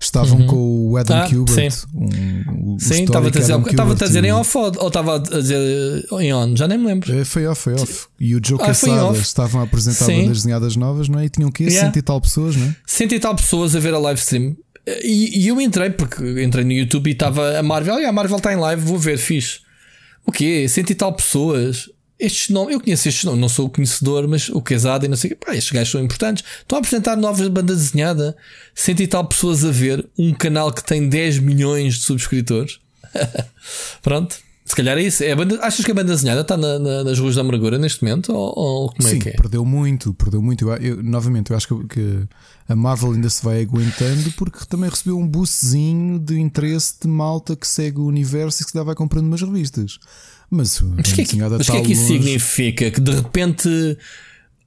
estavam 0.00 0.38
uhum. 0.40 0.46
com 0.46 0.90
o 0.90 0.96
Adam 0.96 1.18
ah, 1.18 1.28
Kubert. 1.28 1.72
Sim, 1.72 1.86
um, 1.94 2.76
sim 2.78 3.04
estava 3.04 3.26
a 3.26 3.30
dizer, 3.30 3.58
estava 3.58 3.92
a 3.92 3.94
dizer 3.94 4.24
em 4.24 4.32
off 4.32 4.56
ou 4.56 4.88
estava 4.88 5.16
a 5.16 5.18
dizer 5.18 6.06
em 6.20 6.32
on, 6.32 6.56
já 6.56 6.68
nem 6.68 6.78
me 6.78 6.86
lembro. 6.86 7.12
É, 7.12 7.24
foi 7.24 7.46
off, 7.46 7.62
foi 7.62 7.74
off. 7.74 8.06
E 8.18 8.34
o 8.34 8.40
Joe 8.44 8.58
ah, 8.62 8.70
estavam 9.12 9.60
a 9.60 9.64
apresentar 9.64 10.06
sim. 10.06 10.22
bandas 10.22 10.38
desenhadas 10.38 10.76
novas, 10.76 11.08
não 11.08 11.18
é? 11.18 11.24
E 11.24 11.28
tinham 11.28 11.48
o 11.48 11.52
quê? 11.52 11.64
Yeah. 11.64 11.86
Cento 11.86 11.98
e 11.98 12.02
tal 12.02 12.20
pessoas, 12.20 12.56
não 12.56 12.66
é? 12.66 12.76
Cento 12.86 13.14
e 13.14 13.20
tal 13.20 13.34
pessoas 13.34 13.74
a 13.74 13.80
ver 13.80 13.94
a 13.94 13.98
live 13.98 14.20
stream. 14.20 14.56
E, 15.02 15.44
e 15.44 15.48
eu 15.48 15.60
entrei, 15.60 15.90
porque 15.90 16.42
entrei 16.42 16.64
no 16.64 16.72
YouTube 16.72 17.08
e 17.08 17.12
estava 17.12 17.58
a 17.58 17.62
Marvel, 17.62 17.94
olha, 17.94 18.08
a 18.08 18.12
Marvel 18.12 18.38
está 18.38 18.52
em 18.52 18.56
live, 18.56 18.82
vou 18.82 18.98
ver, 18.98 19.18
fixe. 19.18 19.60
O 20.24 20.32
quê? 20.32 20.66
Cento 20.68 20.90
e 20.90 20.94
tal 20.94 21.12
pessoas 21.12 21.88
estes 22.18 22.48
nomes, 22.48 22.74
eu 22.74 22.80
conheço 22.80 23.08
estes 23.08 23.24
nomes, 23.24 23.40
não 23.40 23.48
sou 23.48 23.66
o 23.66 23.70
conhecedor, 23.70 24.26
mas 24.26 24.48
o 24.48 24.60
Quesada 24.60 25.06
e 25.06 25.08
não 25.08 25.16
sei 25.16 25.30
o 25.30 25.36
que, 25.36 25.46
pá, 25.46 25.54
estes 25.54 25.72
gajos 25.72 25.90
são 25.90 26.02
importantes. 26.02 26.44
Estão 26.60 26.76
a 26.76 26.80
apresentar 26.80 27.16
novas 27.16 27.46
bandas 27.48 27.76
desenhada, 27.76 28.36
cento 28.74 29.02
e 29.02 29.06
tal 29.06 29.26
pessoas 29.26 29.64
a 29.64 29.70
ver, 29.70 30.06
um 30.18 30.34
canal 30.34 30.72
que 30.72 30.84
tem 30.84 31.08
10 31.08 31.38
milhões 31.38 31.94
de 31.94 32.02
subscritores. 32.02 32.80
Pronto, 34.02 34.36
se 34.68 34.76
calhar 34.76 34.98
é 34.98 35.02
isso. 35.02 35.24
É 35.24 35.34
banda, 35.34 35.58
achas 35.62 35.82
que 35.82 35.90
a 35.90 35.94
banda 35.94 36.12
desenhada 36.12 36.42
está 36.42 36.54
na, 36.54 36.78
na, 36.78 37.02
nas 37.02 37.18
ruas 37.18 37.36
da 37.36 37.40
amargura 37.40 37.78
neste 37.78 38.04
momento? 38.04 38.34
Ou, 38.34 38.52
ou 38.54 38.88
como 38.90 39.08
Sim, 39.08 39.16
é 39.16 39.18
que 39.18 39.28
é? 39.30 39.32
perdeu 39.32 39.64
muito, 39.64 40.12
perdeu 40.12 40.42
muito. 40.42 40.68
Eu, 40.68 40.76
eu, 40.76 41.02
novamente, 41.02 41.50
eu 41.50 41.56
acho 41.56 41.66
que, 41.66 41.86
que, 41.86 42.28
a 42.68 42.76
Marvel 42.76 43.12
ainda 43.12 43.30
se 43.30 43.42
vai 43.42 43.62
aguentando 43.62 44.30
porque 44.32 44.58
também 44.68 44.90
recebeu 44.90 45.16
um 45.16 45.26
boostzinho 45.26 46.18
de 46.18 46.38
interesse 46.38 46.96
de 47.00 47.08
malta 47.08 47.56
que 47.56 47.66
segue 47.66 47.98
o 47.98 48.04
universo 48.04 48.60
e 48.60 48.64
que 48.64 48.70
se 48.70 48.76
dá 48.76 48.82
vai 48.82 48.94
comprando 48.94 49.24
umas 49.24 49.40
revistas. 49.40 49.98
Mas, 50.50 50.80
mas 50.80 51.12
que 51.12 51.20
é 51.20 51.24
que, 51.24 51.36
mas 51.36 51.66
que 51.68 51.76
é 51.76 51.82
que 51.82 51.92
isso 51.92 52.06
significa? 52.06 52.90
Que 52.90 53.00
de 53.00 53.12
repente 53.12 53.98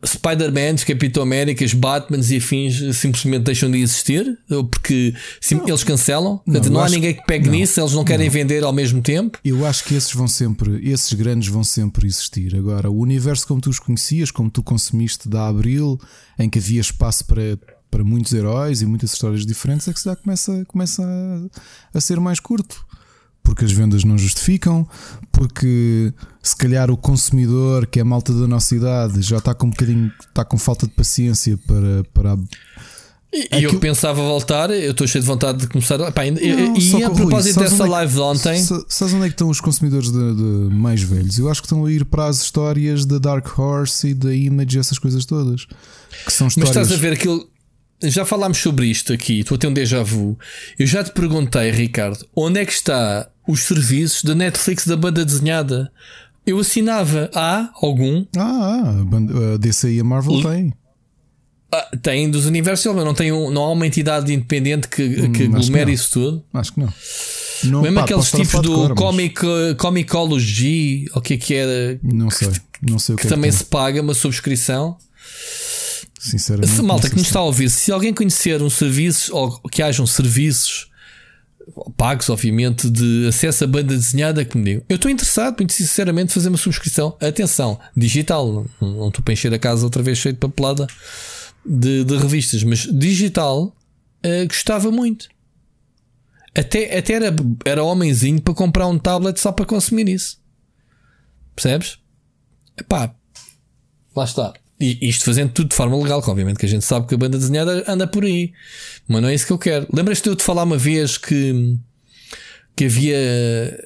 Spider-Man, 0.03 0.75
Capitão 0.85 1.23
Américas, 1.23 1.73
Batmans 1.73 2.31
e 2.31 2.37
afins 2.37 2.97
simplesmente 2.97 3.43
deixam 3.43 3.69
de 3.69 3.79
existir? 3.79 4.37
Porque 4.47 5.13
sim, 5.39 5.61
eles 5.65 5.83
cancelam? 5.83 6.41
Não, 6.45 6.59
não 6.61 6.81
há 6.81 6.89
ninguém 6.89 7.13
que 7.13 7.23
pegue 7.25 7.45
não, 7.45 7.53
nisso, 7.53 7.79
eles 7.79 7.93
não 7.93 8.03
querem 8.03 8.25
não. 8.25 8.33
vender 8.33 8.63
ao 8.63 8.73
mesmo 8.73 9.01
tempo? 9.01 9.37
Eu 9.45 9.65
acho 9.65 9.83
que 9.83 9.93
esses 9.93 10.11
vão 10.11 10.27
sempre, 10.27 10.89
esses 10.89 11.13
grandes 11.13 11.49
vão 11.49 11.63
sempre 11.63 12.07
existir. 12.07 12.55
Agora, 12.55 12.89
o 12.89 12.99
universo 12.99 13.47
como 13.47 13.61
tu 13.61 13.69
os 13.69 13.79
conhecias, 13.79 14.31
como 14.31 14.49
tu 14.49 14.63
consumiste 14.63 15.29
da 15.29 15.47
Abril, 15.47 15.99
em 16.37 16.49
que 16.49 16.59
havia 16.59 16.81
espaço 16.81 17.25
para 17.25 17.57
para 17.91 18.05
muitos 18.05 18.31
heróis 18.31 18.81
e 18.81 18.85
muitas 18.85 19.11
histórias 19.11 19.45
diferentes, 19.45 19.85
é 19.85 19.91
que 19.91 19.99
se 19.99 20.05
dá 20.05 20.15
começa, 20.15 20.63
começa 20.65 21.03
a, 21.03 21.97
a 21.97 21.99
ser 21.99 22.21
mais 22.21 22.39
curto 22.39 22.85
porque 23.43 23.65
as 23.65 23.71
vendas 23.71 24.03
não 24.03 24.17
justificam, 24.17 24.87
porque 25.31 26.13
se 26.41 26.55
calhar 26.55 26.89
o 26.91 26.97
consumidor, 26.97 27.85
que 27.87 27.99
é 27.99 28.01
a 28.01 28.05
malta 28.05 28.33
da 28.33 28.47
nossa 28.47 28.75
idade, 28.75 29.21
já 29.21 29.37
está 29.37 29.53
com 29.53 29.67
um 29.67 29.69
bocadinho, 29.71 30.11
está 30.29 30.45
com 30.45 30.57
falta 30.57 30.85
de 30.87 30.93
paciência 30.93 31.57
para, 31.67 32.03
para 32.13 32.37
E 33.33 33.63
eu 33.63 33.79
pensava 33.79 34.21
voltar, 34.21 34.69
eu 34.71 34.91
estou 34.91 35.07
cheio 35.07 35.21
de 35.21 35.27
vontade 35.27 35.59
de 35.59 35.67
começar. 35.67 35.97
Pá, 36.11 36.25
e 36.25 36.31
Não, 36.31 36.79
só 36.81 36.97
e 36.97 36.99
que, 36.99 37.03
a 37.03 37.07
Rui, 37.07 37.15
propósito 37.17 37.53
sabes 37.55 37.71
dessa 37.71 37.85
é 37.85 37.89
live 37.89 38.13
de 38.13 38.19
ontem, 38.19 38.61
sa- 38.63 38.85
Sabes 38.89 39.13
onde 39.13 39.23
é 39.25 39.27
que 39.27 39.33
estão 39.33 39.49
os 39.49 39.61
consumidores 39.61 40.11
de, 40.11 40.35
de 40.35 40.75
mais 40.75 41.01
velhos? 41.01 41.39
Eu 41.39 41.49
acho 41.49 41.61
que 41.61 41.65
estão 41.67 41.85
a 41.85 41.91
ir 41.91 42.03
para 42.05 42.25
as 42.27 42.41
histórias 42.41 43.05
da 43.05 43.17
Dark 43.19 43.57
Horse 43.57 44.09
e 44.09 44.13
da 44.13 44.33
Image, 44.35 44.77
essas 44.77 44.99
coisas 44.99 45.25
todas. 45.25 45.65
Que 46.25 46.31
são 46.31 46.45
mas 46.47 46.57
histórias. 46.57 46.75
estás 46.75 46.91
a 46.91 46.95
ver 46.97 47.13
aquilo. 47.13 47.47
Já 48.03 48.25
falámos 48.25 48.57
sobre 48.57 48.87
isto 48.87 49.13
aqui, 49.13 49.39
estou 49.41 49.55
a 49.55 49.57
ter 49.59 49.67
um 49.67 49.73
déjà 49.73 50.01
vu. 50.03 50.37
Eu 50.79 50.87
já 50.87 51.03
te 51.03 51.11
perguntei, 51.11 51.69
Ricardo, 51.71 52.25
onde 52.35 52.59
é 52.59 52.65
que 52.65 52.73
está 52.73 53.29
os 53.47 53.63
serviços 53.63 54.23
da 54.23 54.33
Netflix 54.35 54.85
da 54.85 54.95
banda 54.97 55.23
desenhada? 55.25 55.91
Eu 56.45 56.59
assinava. 56.59 57.29
Há 57.35 57.69
algum? 57.81 58.25
Ah, 58.35 58.95
ah, 58.95 59.53
a 59.53 59.57
DC 59.57 59.91
e 59.93 59.99
a 59.99 60.03
Marvel 60.03 60.33
L- 60.35 60.43
têm. 60.43 60.73
Ah, 61.73 61.89
tem 62.01 62.29
dos 62.29 62.45
universos, 62.47 62.93
mas 62.93 63.05
não, 63.05 63.13
tem 63.13 63.31
um, 63.31 63.49
não 63.51 63.63
há 63.63 63.71
uma 63.71 63.85
entidade 63.87 64.33
independente 64.33 64.87
que, 64.89 65.29
que 65.29 65.43
Hum, 65.47 65.55
aglomere 65.55 65.93
isso 65.93 66.11
tudo. 66.11 66.43
Acho 66.53 66.73
que 66.73 66.79
não. 66.81 66.93
não 67.65 67.81
Mesmo 67.83 67.95
pá, 67.95 68.03
aqueles 68.03 68.31
tipos 68.31 68.59
do 68.61 68.73
cor, 68.73 68.89
mas 68.89 68.97
comic, 68.97 69.41
Comicology, 69.77 71.05
ou 71.13 71.19
o 71.19 71.21
que 71.21 71.35
é 71.35 71.37
que 71.37 71.53
era, 71.53 71.99
Não 72.03 72.29
sei. 72.29 72.51
Não 72.81 72.99
sei 72.99 73.15
o 73.15 73.17
que, 73.17 73.21
que 73.21 73.27
é 73.27 73.29
também 73.35 73.49
que 73.51 73.55
se 73.55 73.65
paga 73.65 74.01
uma 74.01 74.13
subscrição. 74.13 74.97
Sinceramente. 76.21 76.69
Se, 76.69 76.81
malta 76.83 77.09
que 77.09 77.15
nos 77.15 77.25
está 77.25 77.39
a 77.39 77.43
ouvir, 77.43 77.69
se 77.71 77.91
alguém 77.91 78.13
conhecer 78.13 78.61
um 78.61 78.69
serviço 78.69 79.35
ou 79.35 79.59
que 79.69 79.81
hajam 79.81 80.05
serviços 80.05 80.91
pagos, 81.97 82.29
obviamente, 82.29 82.89
de 82.89 83.27
acesso 83.27 83.63
a 83.63 83.67
banda 83.67 83.95
desenhada, 83.95 84.45
que 84.45 84.57
me 84.57 84.63
digam. 84.63 84.83
Eu 84.87 84.97
estou 84.97 85.09
interessado, 85.09 85.57
muito 85.57 85.73
sinceramente, 85.73 86.31
em 86.31 86.33
fazer 86.33 86.49
uma 86.49 86.57
subscrição. 86.57 87.17
Atenção, 87.19 87.79
digital, 87.95 88.65
não 88.79 89.07
estou 89.07 89.23
para 89.23 89.33
encher 89.33 89.53
a 89.53 89.59
casa 89.59 89.83
outra 89.83 90.03
vez 90.03 90.17
cheio 90.19 90.33
de 90.33 90.39
papelada 90.39 90.85
de, 91.65 92.03
de 92.03 92.17
revistas, 92.17 92.63
mas 92.63 92.79
digital 92.79 93.75
eh, 94.21 94.45
gostava 94.45 94.91
muito. 94.91 95.27
Até, 96.53 96.97
até 96.97 97.13
era, 97.13 97.35
era 97.65 97.83
homenzinho 97.83 98.41
para 98.41 98.53
comprar 98.53 98.87
um 98.87 98.99
tablet 98.99 99.39
só 99.39 99.51
para 99.51 99.65
consumir 99.65 100.07
isso. 100.07 100.39
Percebes? 101.55 101.97
Epá, 102.77 103.15
lá 104.15 104.23
está. 104.23 104.53
E 104.81 104.97
isto 105.07 105.25
fazendo 105.25 105.51
tudo 105.51 105.69
de 105.69 105.75
forma 105.75 105.95
legal, 105.95 106.21
que 106.21 106.29
obviamente 106.29 106.57
que 106.57 106.65
a 106.65 106.69
gente 106.69 106.83
sabe 106.83 107.07
que 107.07 107.13
a 107.13 107.17
banda 107.17 107.37
desenhada 107.37 107.83
anda 107.87 108.07
por 108.07 108.25
aí. 108.25 108.51
Mas 109.07 109.21
não 109.21 109.29
é 109.29 109.35
isso 109.35 109.45
que 109.45 109.53
eu 109.53 109.57
quero. 109.59 109.87
Lembras-te 109.93 110.27
eu 110.27 110.35
te 110.35 110.41
falar 110.41 110.63
uma 110.63 110.77
vez 110.77 111.19
que, 111.19 111.77
que 112.75 112.85
havia 112.85 113.77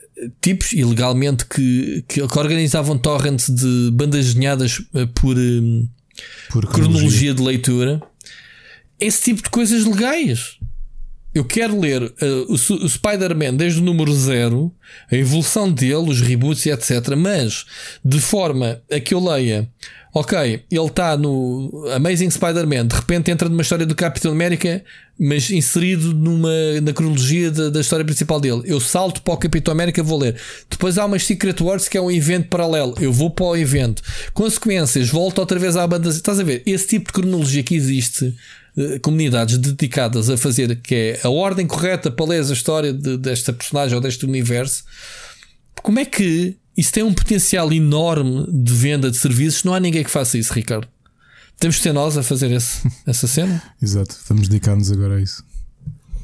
tipos 0.41 0.71
ilegalmente 0.71 1.45
que, 1.45 2.05
que, 2.07 2.21
organizavam 2.21 2.97
torrents 2.97 3.49
de 3.49 3.91
bandas 3.91 4.27
desenhadas 4.27 4.81
eh, 4.93 5.05
por 5.07 5.37
hum, 5.37 5.87
Por 6.49 6.65
cronologia 6.67 7.33
de 7.33 7.41
leitura? 7.41 8.01
Esse 8.99 9.21
tipo 9.21 9.43
de 9.43 9.49
coisas 9.49 9.85
legais. 9.85 10.57
Eu 11.33 11.43
quero 11.43 11.77
ler 11.77 12.01
uh, 12.01 12.13
o, 12.47 12.53
o 12.53 12.89
Spider-Man 12.89 13.55
desde 13.55 13.81
o 13.81 13.83
número 13.83 14.13
zero, 14.15 14.73
a 15.11 15.15
evolução 15.17 15.69
dele, 15.69 16.09
os 16.09 16.21
reboots 16.21 16.65
e 16.65 16.69
etc. 16.69 17.13
Mas 17.17 17.65
de 18.05 18.21
forma 18.21 18.81
a 18.89 18.99
que 19.01 19.13
eu 19.13 19.19
leia, 19.21 19.69
ok, 20.17 20.63
ele 20.71 20.85
está 20.85 21.17
no 21.17 21.87
Amazing 21.93 22.29
Spider-Man, 22.29 22.87
de 22.87 22.95
repente 22.95 23.29
entra 23.29 23.49
numa 23.49 23.61
história 23.61 23.85
do 23.85 23.93
Capitão 23.93 24.31
América, 24.31 24.81
mas 25.19 25.49
inserido 25.51 26.13
numa, 26.13 26.49
na 26.81 26.93
cronologia 26.93 27.51
da, 27.51 27.69
da 27.69 27.81
história 27.81 28.05
principal 28.05 28.39
dele. 28.39 28.61
Eu 28.63 28.79
salto 28.79 29.21
para 29.21 29.33
o 29.33 29.37
Capitão 29.37 29.73
América, 29.73 30.01
vou 30.01 30.17
ler. 30.17 30.37
Depois 30.69 30.97
há 30.97 31.05
umas 31.05 31.23
Secret 31.25 31.61
Wars 31.61 31.89
que 31.89 31.97
é 31.97 32.01
um 32.01 32.09
evento 32.09 32.47
paralelo. 32.47 32.95
Eu 32.99 33.11
vou 33.11 33.29
para 33.29 33.45
o 33.45 33.57
evento. 33.57 34.01
Consequências, 34.33 35.09
volto 35.09 35.39
outra 35.39 35.59
vez 35.59 35.75
à 35.75 35.85
banda. 35.85 36.07
Estás 36.09 36.39
a 36.39 36.43
ver? 36.43 36.63
Esse 36.65 36.87
tipo 36.87 37.07
de 37.07 37.13
cronologia 37.13 37.61
que 37.63 37.75
existe 37.75 38.33
eh, 38.77 38.99
comunidades 38.99 39.57
dedicadas 39.57 40.29
a 40.29 40.37
fazer 40.37 40.77
que 40.77 40.95
é 40.95 41.19
a 41.23 41.29
ordem 41.29 41.67
correta 41.67 42.09
para 42.09 42.25
ler 42.25 42.39
a 42.41 42.53
história 42.53 42.93
de- 42.93 43.17
desta 43.17 43.51
personagem 43.51 43.95
ou 43.95 44.01
deste 44.01 44.25
universo. 44.25 44.83
Como 45.83 45.99
é 45.99 46.05
que 46.05 46.55
isso 46.77 46.91
tem 46.91 47.03
um 47.03 47.13
potencial 47.13 47.71
enorme 47.71 48.45
de 48.51 48.73
venda 48.73 49.09
de 49.09 49.17
serviços? 49.17 49.63
Não 49.63 49.73
há 49.73 49.79
ninguém 49.79 50.03
que 50.03 50.09
faça 50.09 50.37
isso, 50.37 50.53
Ricardo. 50.53 50.87
Temos 51.57 51.77
de 51.77 51.83
ser 51.83 51.93
nós 51.93 52.17
a 52.17 52.23
fazer 52.23 52.51
esse, 52.51 52.81
essa 53.07 53.27
cena. 53.27 53.61
Exato, 53.81 54.17
vamos 54.27 54.47
dedicar-nos 54.47 54.91
agora 54.91 55.15
a 55.15 55.21
isso. 55.21 55.43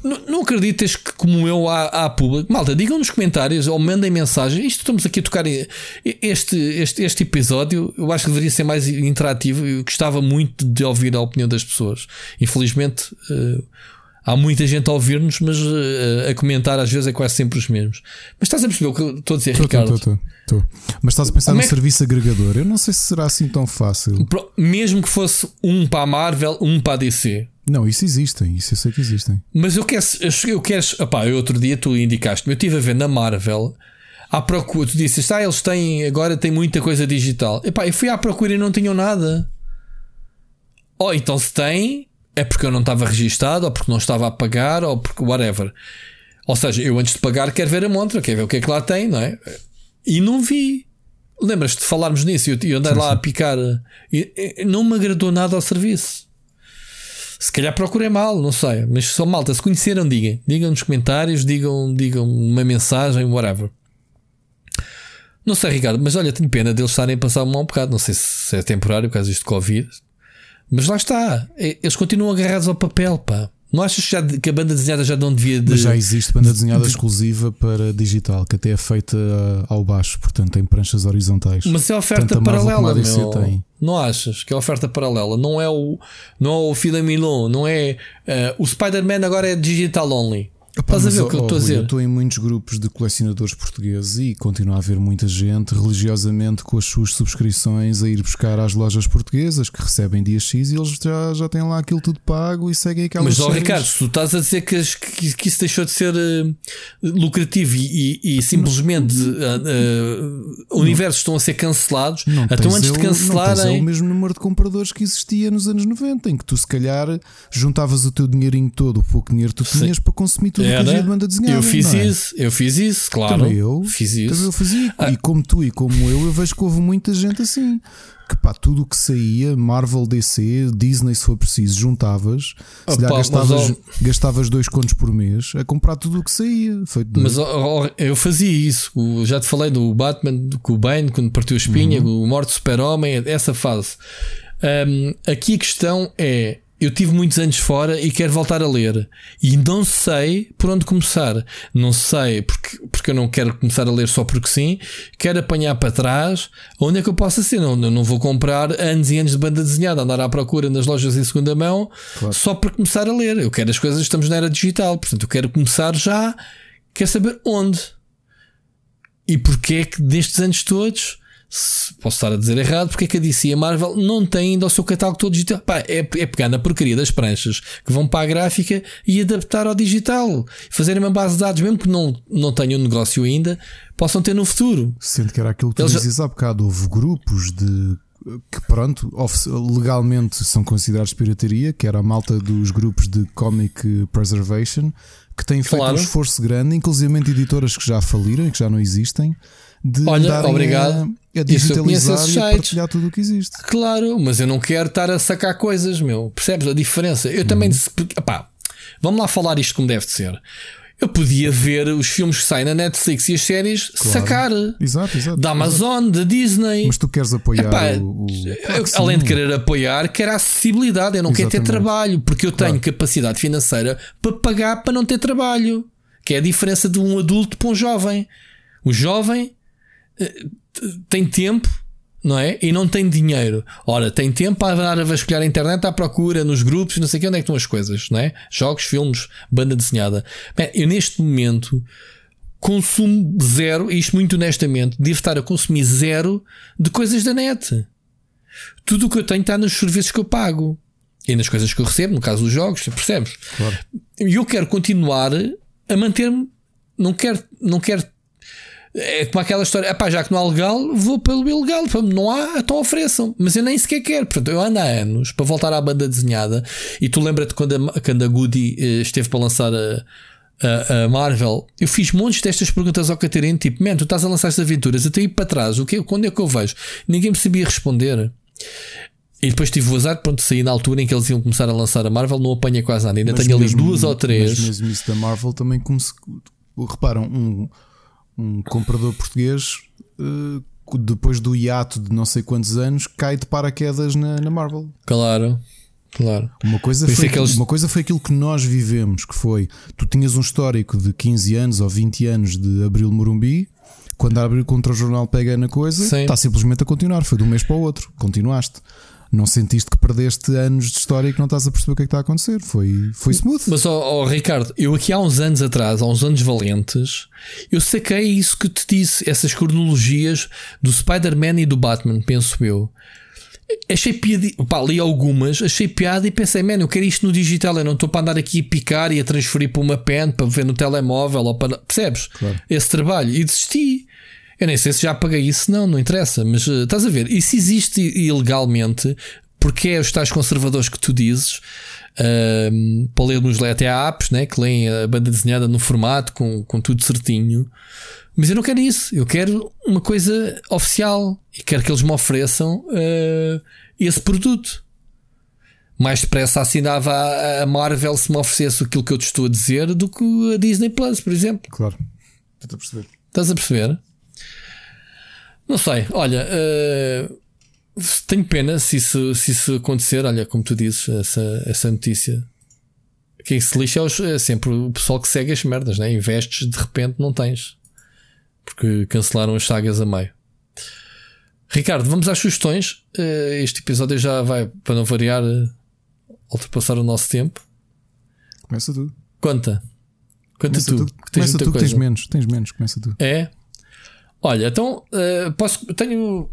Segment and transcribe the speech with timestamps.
[0.04, 2.52] Não, não acreditas que, como eu, há, há público.
[2.52, 4.66] Malta, digam nos comentários ou mandem mensagem.
[4.66, 5.44] Isto estamos aqui a tocar.
[5.46, 9.64] Este, este, este episódio eu acho que deveria ser mais interativo.
[9.64, 12.08] Eu gostava muito de ouvir a opinião das pessoas.
[12.40, 13.62] Infelizmente, eh,
[14.24, 17.68] há muita gente a ouvir-nos, mas eh, a comentar às vezes é quase sempre os
[17.68, 18.02] mesmos.
[18.38, 19.98] Mas estás a perceber o que eu estou a dizer, Tô, Ricardo?
[19.98, 20.62] tô, tô.
[21.02, 22.56] Mas estás a pensar Como num é que- serviço agregador?
[22.56, 24.26] Eu não sei se será assim tão fácil.
[24.56, 27.48] Mesmo que fosse um para a Marvel, um para a DC.
[27.68, 29.40] Não, isso existem, isso eu sei que existem.
[29.54, 30.04] Mas eu quero,
[30.48, 33.74] eu quero, opá, eu outro dia tu indicaste-me, eu estive a ver na Marvel
[34.30, 37.60] à procura, tu disse, ah, eles têm, agora tem muita coisa digital.
[37.64, 39.48] Epá, eu fui à procura e não tinham nada.
[40.98, 44.30] Ou então se tem, é porque eu não estava registado, ou porque não estava a
[44.30, 45.72] pagar, ou porque whatever.
[46.46, 48.60] Ou seja, eu antes de pagar quero ver a montra, quero ver o que é
[48.60, 49.38] que lá tem, não é?
[50.06, 50.86] E não vi.
[51.40, 52.50] Lembras-te de falarmos nisso?
[52.50, 53.58] e Eu, andei lá a picar
[54.12, 56.28] e, e não me agradou nada ao serviço.
[57.38, 58.86] Se calhar procurei mal, não sei.
[58.86, 60.40] Mas só malta, se conheceram, digam.
[60.46, 63.68] Digam nos comentários, digam, digam uma mensagem, whatever.
[65.44, 67.90] Não sei, Ricardo, mas olha, tenho pena deles estarem a passar um mau bocado.
[67.90, 69.88] Não sei se é temporário por causa disto de Covid.
[70.72, 71.46] Mas lá está.
[71.56, 73.50] É- Eles continuam agarrados ao papel, pá.
[73.72, 75.70] Não achas que, já, que a banda desenhada já não devia de.
[75.70, 80.18] Mas já existe banda desenhada exclusiva para digital, que até é feita ah, ao baixo,
[80.20, 81.64] portanto tem pranchas horizontais.
[81.64, 83.30] Mas é oferta paralela, meu.
[83.30, 83.64] tem.
[83.80, 85.38] Não achas que é oferta paralela?
[85.38, 85.98] Não é o,
[86.38, 87.96] não é o Filamilon, não é.
[88.26, 90.50] eh, o Spider-Man agora é digital only.
[90.74, 91.76] Epá, Estás a ver o que eu estou a dizer?
[91.76, 96.62] Eu estou em muitos grupos de colecionadores portugueses e continua a haver muita gente religiosamente
[96.64, 100.76] com as suas subscrições a ir buscar às lojas portuguesas que recebem dia X e
[100.76, 103.50] eles já, já têm lá aquilo tudo pago e seguem aquelas Mas, ó.
[103.50, 106.54] Ricardo, se tu estás a dizer que, que- que isso deixou de ser eh,
[107.02, 110.18] lucrativo e, e- e simplesmente eh, eh,
[110.74, 113.78] universos estão a ser cancelados, Não então antes é de o- Não tens é cancelarem.
[113.78, 117.20] o mesmo número de compradores que existia nos anos 90, em que tu, se calhar,
[117.50, 119.80] juntavas o teu dinheirinho todo, o pouco dinheiro que tu Sim.
[119.80, 120.80] tinhas para consumir tudo o que Era.
[120.90, 121.58] havia de banda desenhada.
[121.58, 122.06] eu fiz é?
[122.06, 123.38] isso, eu fiz isso, claro.
[123.42, 123.82] Também eu.
[123.84, 124.44] Fiz Também isso.
[124.44, 124.94] eu fazia.
[124.98, 125.10] Ah.
[125.10, 127.80] E como tu e como eu, eu vejo que houve muita gente assim.
[128.28, 132.54] Que pá, tudo o que saía, Marvel, DC, Disney, se for preciso, juntavas.
[132.86, 136.24] Ah, Se calhar pá, mas, gastavas, gastavas dois contos por mês a comprar tudo o
[136.24, 136.82] que saía.
[137.16, 137.36] Mas
[137.98, 138.90] eu fazia isso.
[138.94, 142.22] O- Já te falei do Batman, com o Bane, quando partiu a espinha, Uhum.
[142.22, 143.96] o Morte Super-Homem, essa fase.
[144.62, 149.08] Ahm, aqui a questão é: eu tive muitos anos fora e quero voltar a ler.
[149.40, 151.44] E não sei por onde começar.
[151.72, 154.80] Não sei porque, porque eu não quero começar a ler só porque sim.
[155.16, 156.50] Quero apanhar para trás.
[156.80, 157.60] Onde é que eu posso ser?
[157.60, 161.16] Não, não vou comprar anos e anos de banda desenhada, andar à procura nas lojas
[161.16, 161.88] em segunda mão
[162.18, 162.34] claro.
[162.34, 163.38] só para começar a ler.
[163.38, 164.98] Eu quero as coisas, estamos na era digital.
[164.98, 166.34] Portanto, eu quero começar já.
[166.92, 167.80] Quero saber onde.
[169.28, 171.21] E porque é que destes anos todos
[171.54, 174.24] se posso estar a dizer errado, porque é que a DC e a Marvel não
[174.24, 175.58] têm ainda o seu catálogo todo digital.
[175.58, 179.66] Pá, é, é pegar na porcaria das pranchas que vão para a gráfica e adaptar
[179.66, 180.46] ao digital.
[180.70, 183.58] Fazerem uma base de dados, mesmo que não, não tenham negócio ainda,
[183.98, 184.94] possam ter no futuro.
[184.98, 185.92] Sendo que era aquilo que tu Eles...
[185.92, 187.98] dizias há bocado, houve grupos de
[188.50, 189.12] que pronto,
[189.74, 194.92] legalmente são considerados pirataria, que era a malta dos grupos de comic preservation,
[195.36, 195.98] que têm feito claro.
[195.98, 199.36] um esforço grande, inclusive editoras que já faliram e que já não existem,
[199.84, 201.12] de Olha, obrigado.
[201.34, 203.56] A digitalizar e a partilhar tudo o que existe.
[203.62, 206.30] Claro, mas eu não quero estar a sacar coisas, meu.
[206.34, 207.30] Percebes a diferença?
[207.30, 207.70] Eu também.
[208.16, 208.48] Epá,
[209.00, 210.38] vamos lá falar isto como deve ser.
[211.02, 214.04] Eu podia ver os filmes que saem na Netflix e as séries claro.
[214.08, 214.50] sacar.
[214.78, 215.36] Exato, exato.
[215.36, 216.86] Da Amazon, da Disney.
[216.86, 218.26] Mas tu queres apoiar Epá, o, o...
[218.48, 221.16] Eu, além de querer apoiar, quero a acessibilidade.
[221.16, 221.50] Eu não Exatamente.
[221.50, 222.74] quero ter trabalho, porque eu claro.
[222.74, 225.88] tenho capacidade financeira para pagar para não ter trabalho.
[226.24, 228.28] Que é a diferença de um adulto para um jovem.
[228.84, 229.56] O jovem
[230.20, 230.46] eh,
[231.08, 231.68] tem tempo,
[232.24, 232.58] não é?
[232.62, 233.64] E não tem dinheiro.
[233.86, 237.18] Ora, tem tempo para andar a vasculhar a internet à procura nos grupos, não sei
[237.18, 238.32] o que, onde é que estão as coisas, não é?
[238.50, 240.24] Jogos, filmes, banda desenhada.
[240.56, 241.82] Bem, eu neste momento
[242.60, 246.44] consumo zero, e isto muito honestamente, devo estar a consumir zero
[246.78, 247.84] de coisas da net.
[248.84, 250.78] Tudo o que eu tenho está nos serviços que eu pago.
[251.26, 253.36] E nas coisas que eu recebo, no caso dos jogos, percebes?
[253.56, 253.78] Claro.
[254.20, 255.32] E eu quero continuar
[255.88, 256.48] a manter-me.
[256.98, 258.04] Não quero, não quero
[258.94, 261.84] é como aquela história, epá, já que não há legal, vou pelo ilegal.
[262.02, 263.34] Não há, então ofereçam.
[263.38, 264.26] Mas eu nem sequer quero.
[264.26, 266.62] Portanto, eu ando há anos para voltar à banda desenhada.
[267.00, 270.04] E tu lembra-te quando a, quando a Goody eh, esteve para lançar a,
[270.62, 274.28] a, a, Marvel, eu fiz montes destas perguntas ao Catarina, tipo, man, tu estás a
[274.28, 276.74] lançar estas aventuras, até ir para trás, o que, quando é que eu vejo?
[277.08, 278.30] Ninguém me sabia responder.
[279.42, 281.72] E depois tive o azar, pronto, saí na altura em que eles iam começar a
[281.72, 283.18] lançar a Marvel, não apanha quase nada.
[283.18, 284.50] Ainda mas tenho mesmo, ali duas ou três.
[284.50, 286.12] Mas mesmo isso da Marvel também como se,
[286.88, 287.68] reparam, um
[288.36, 289.78] um comprador português,
[290.18, 290.62] uh,
[290.98, 294.88] depois do hiato de não sei quantos anos, cai de paraquedas na, na Marvel.
[295.06, 295.58] Claro.
[296.10, 296.50] Claro.
[296.62, 297.56] Uma coisa, foi, é eles...
[297.56, 301.54] uma coisa foi aquilo que nós vivemos, que foi tu tinhas um histórico de 15
[301.54, 303.66] anos ou 20 anos de Abril Morumbi,
[304.18, 306.22] quando a Abril contra o jornal pega na coisa, Sim.
[306.22, 308.82] está simplesmente a continuar, foi de um mês para o outro, continuaste
[309.32, 312.02] não sentiste que perdeste anos de história e que não estás a perceber o que
[312.02, 312.60] é que está a acontecer.
[312.60, 313.62] Foi, foi smooth.
[313.68, 317.28] Mas, oh, oh, Ricardo, eu aqui há uns anos atrás, há uns anos valentes,
[317.70, 320.50] eu saquei isso que te disse, essas cronologias
[320.82, 322.90] do Spider-Man e do Batman, penso eu.
[323.90, 327.78] Achei piada, pá, li algumas, achei piada e pensei, man, eu quero isto no digital,
[327.78, 330.44] eu não estou para andar aqui a picar e a transferir para uma pen para
[330.44, 331.78] ver no telemóvel ou para.
[331.78, 332.26] Percebes?
[332.26, 332.60] Claro.
[332.68, 333.30] Esse trabalho.
[333.30, 334.06] E desisti.
[334.62, 337.28] Eu nem sei se já paguei isso, não, não interessa, mas uh, estás a ver,
[337.28, 339.16] isso existe ilegalmente,
[339.58, 341.60] porque é os tais conservadores que tu dizes.
[342.12, 346.32] Uh, para ler nos até há apps né, que leem a banda desenhada no formato
[346.32, 347.68] com, com tudo certinho,
[348.36, 349.12] mas eu não quero isso.
[349.12, 353.60] Eu quero uma coisa oficial e quero que eles me ofereçam uh,
[353.98, 354.84] esse produto.
[355.98, 359.48] Mais depressa assinava a, a Marvel se me oferecesse aquilo que eu te estou a
[359.48, 361.68] dizer do que a Disney Plus, por exemplo.
[361.68, 361.98] Claro,
[362.60, 363.06] estou a perceber.
[363.28, 363.98] Estás a perceber?
[365.68, 367.40] Não sei, olha, uh,
[368.26, 370.24] tenho pena se isso, se isso acontecer.
[370.24, 372.42] Olha, como tu dizes, essa, essa notícia.
[373.44, 376.12] Quem se lixa é, sempre o pessoal que segue as merdas, né?
[376.12, 377.76] investes de repente não tens
[378.64, 380.30] porque cancelaram as sagas a meio.
[381.68, 383.02] Ricardo, vamos às sugestões.
[383.16, 385.42] Uh, este episódio já vai, para não variar,
[386.50, 387.60] ultrapassar o nosso tempo.
[388.62, 389.12] Começa tu.
[389.40, 389.82] Conta.
[390.58, 391.06] Conta começa tu.
[391.06, 391.14] tu.
[391.32, 393.14] Começa tu, tens menos, tens menos, começa tu.
[393.18, 393.50] É?
[394.42, 396.50] Olha, então uh, posso, tenho,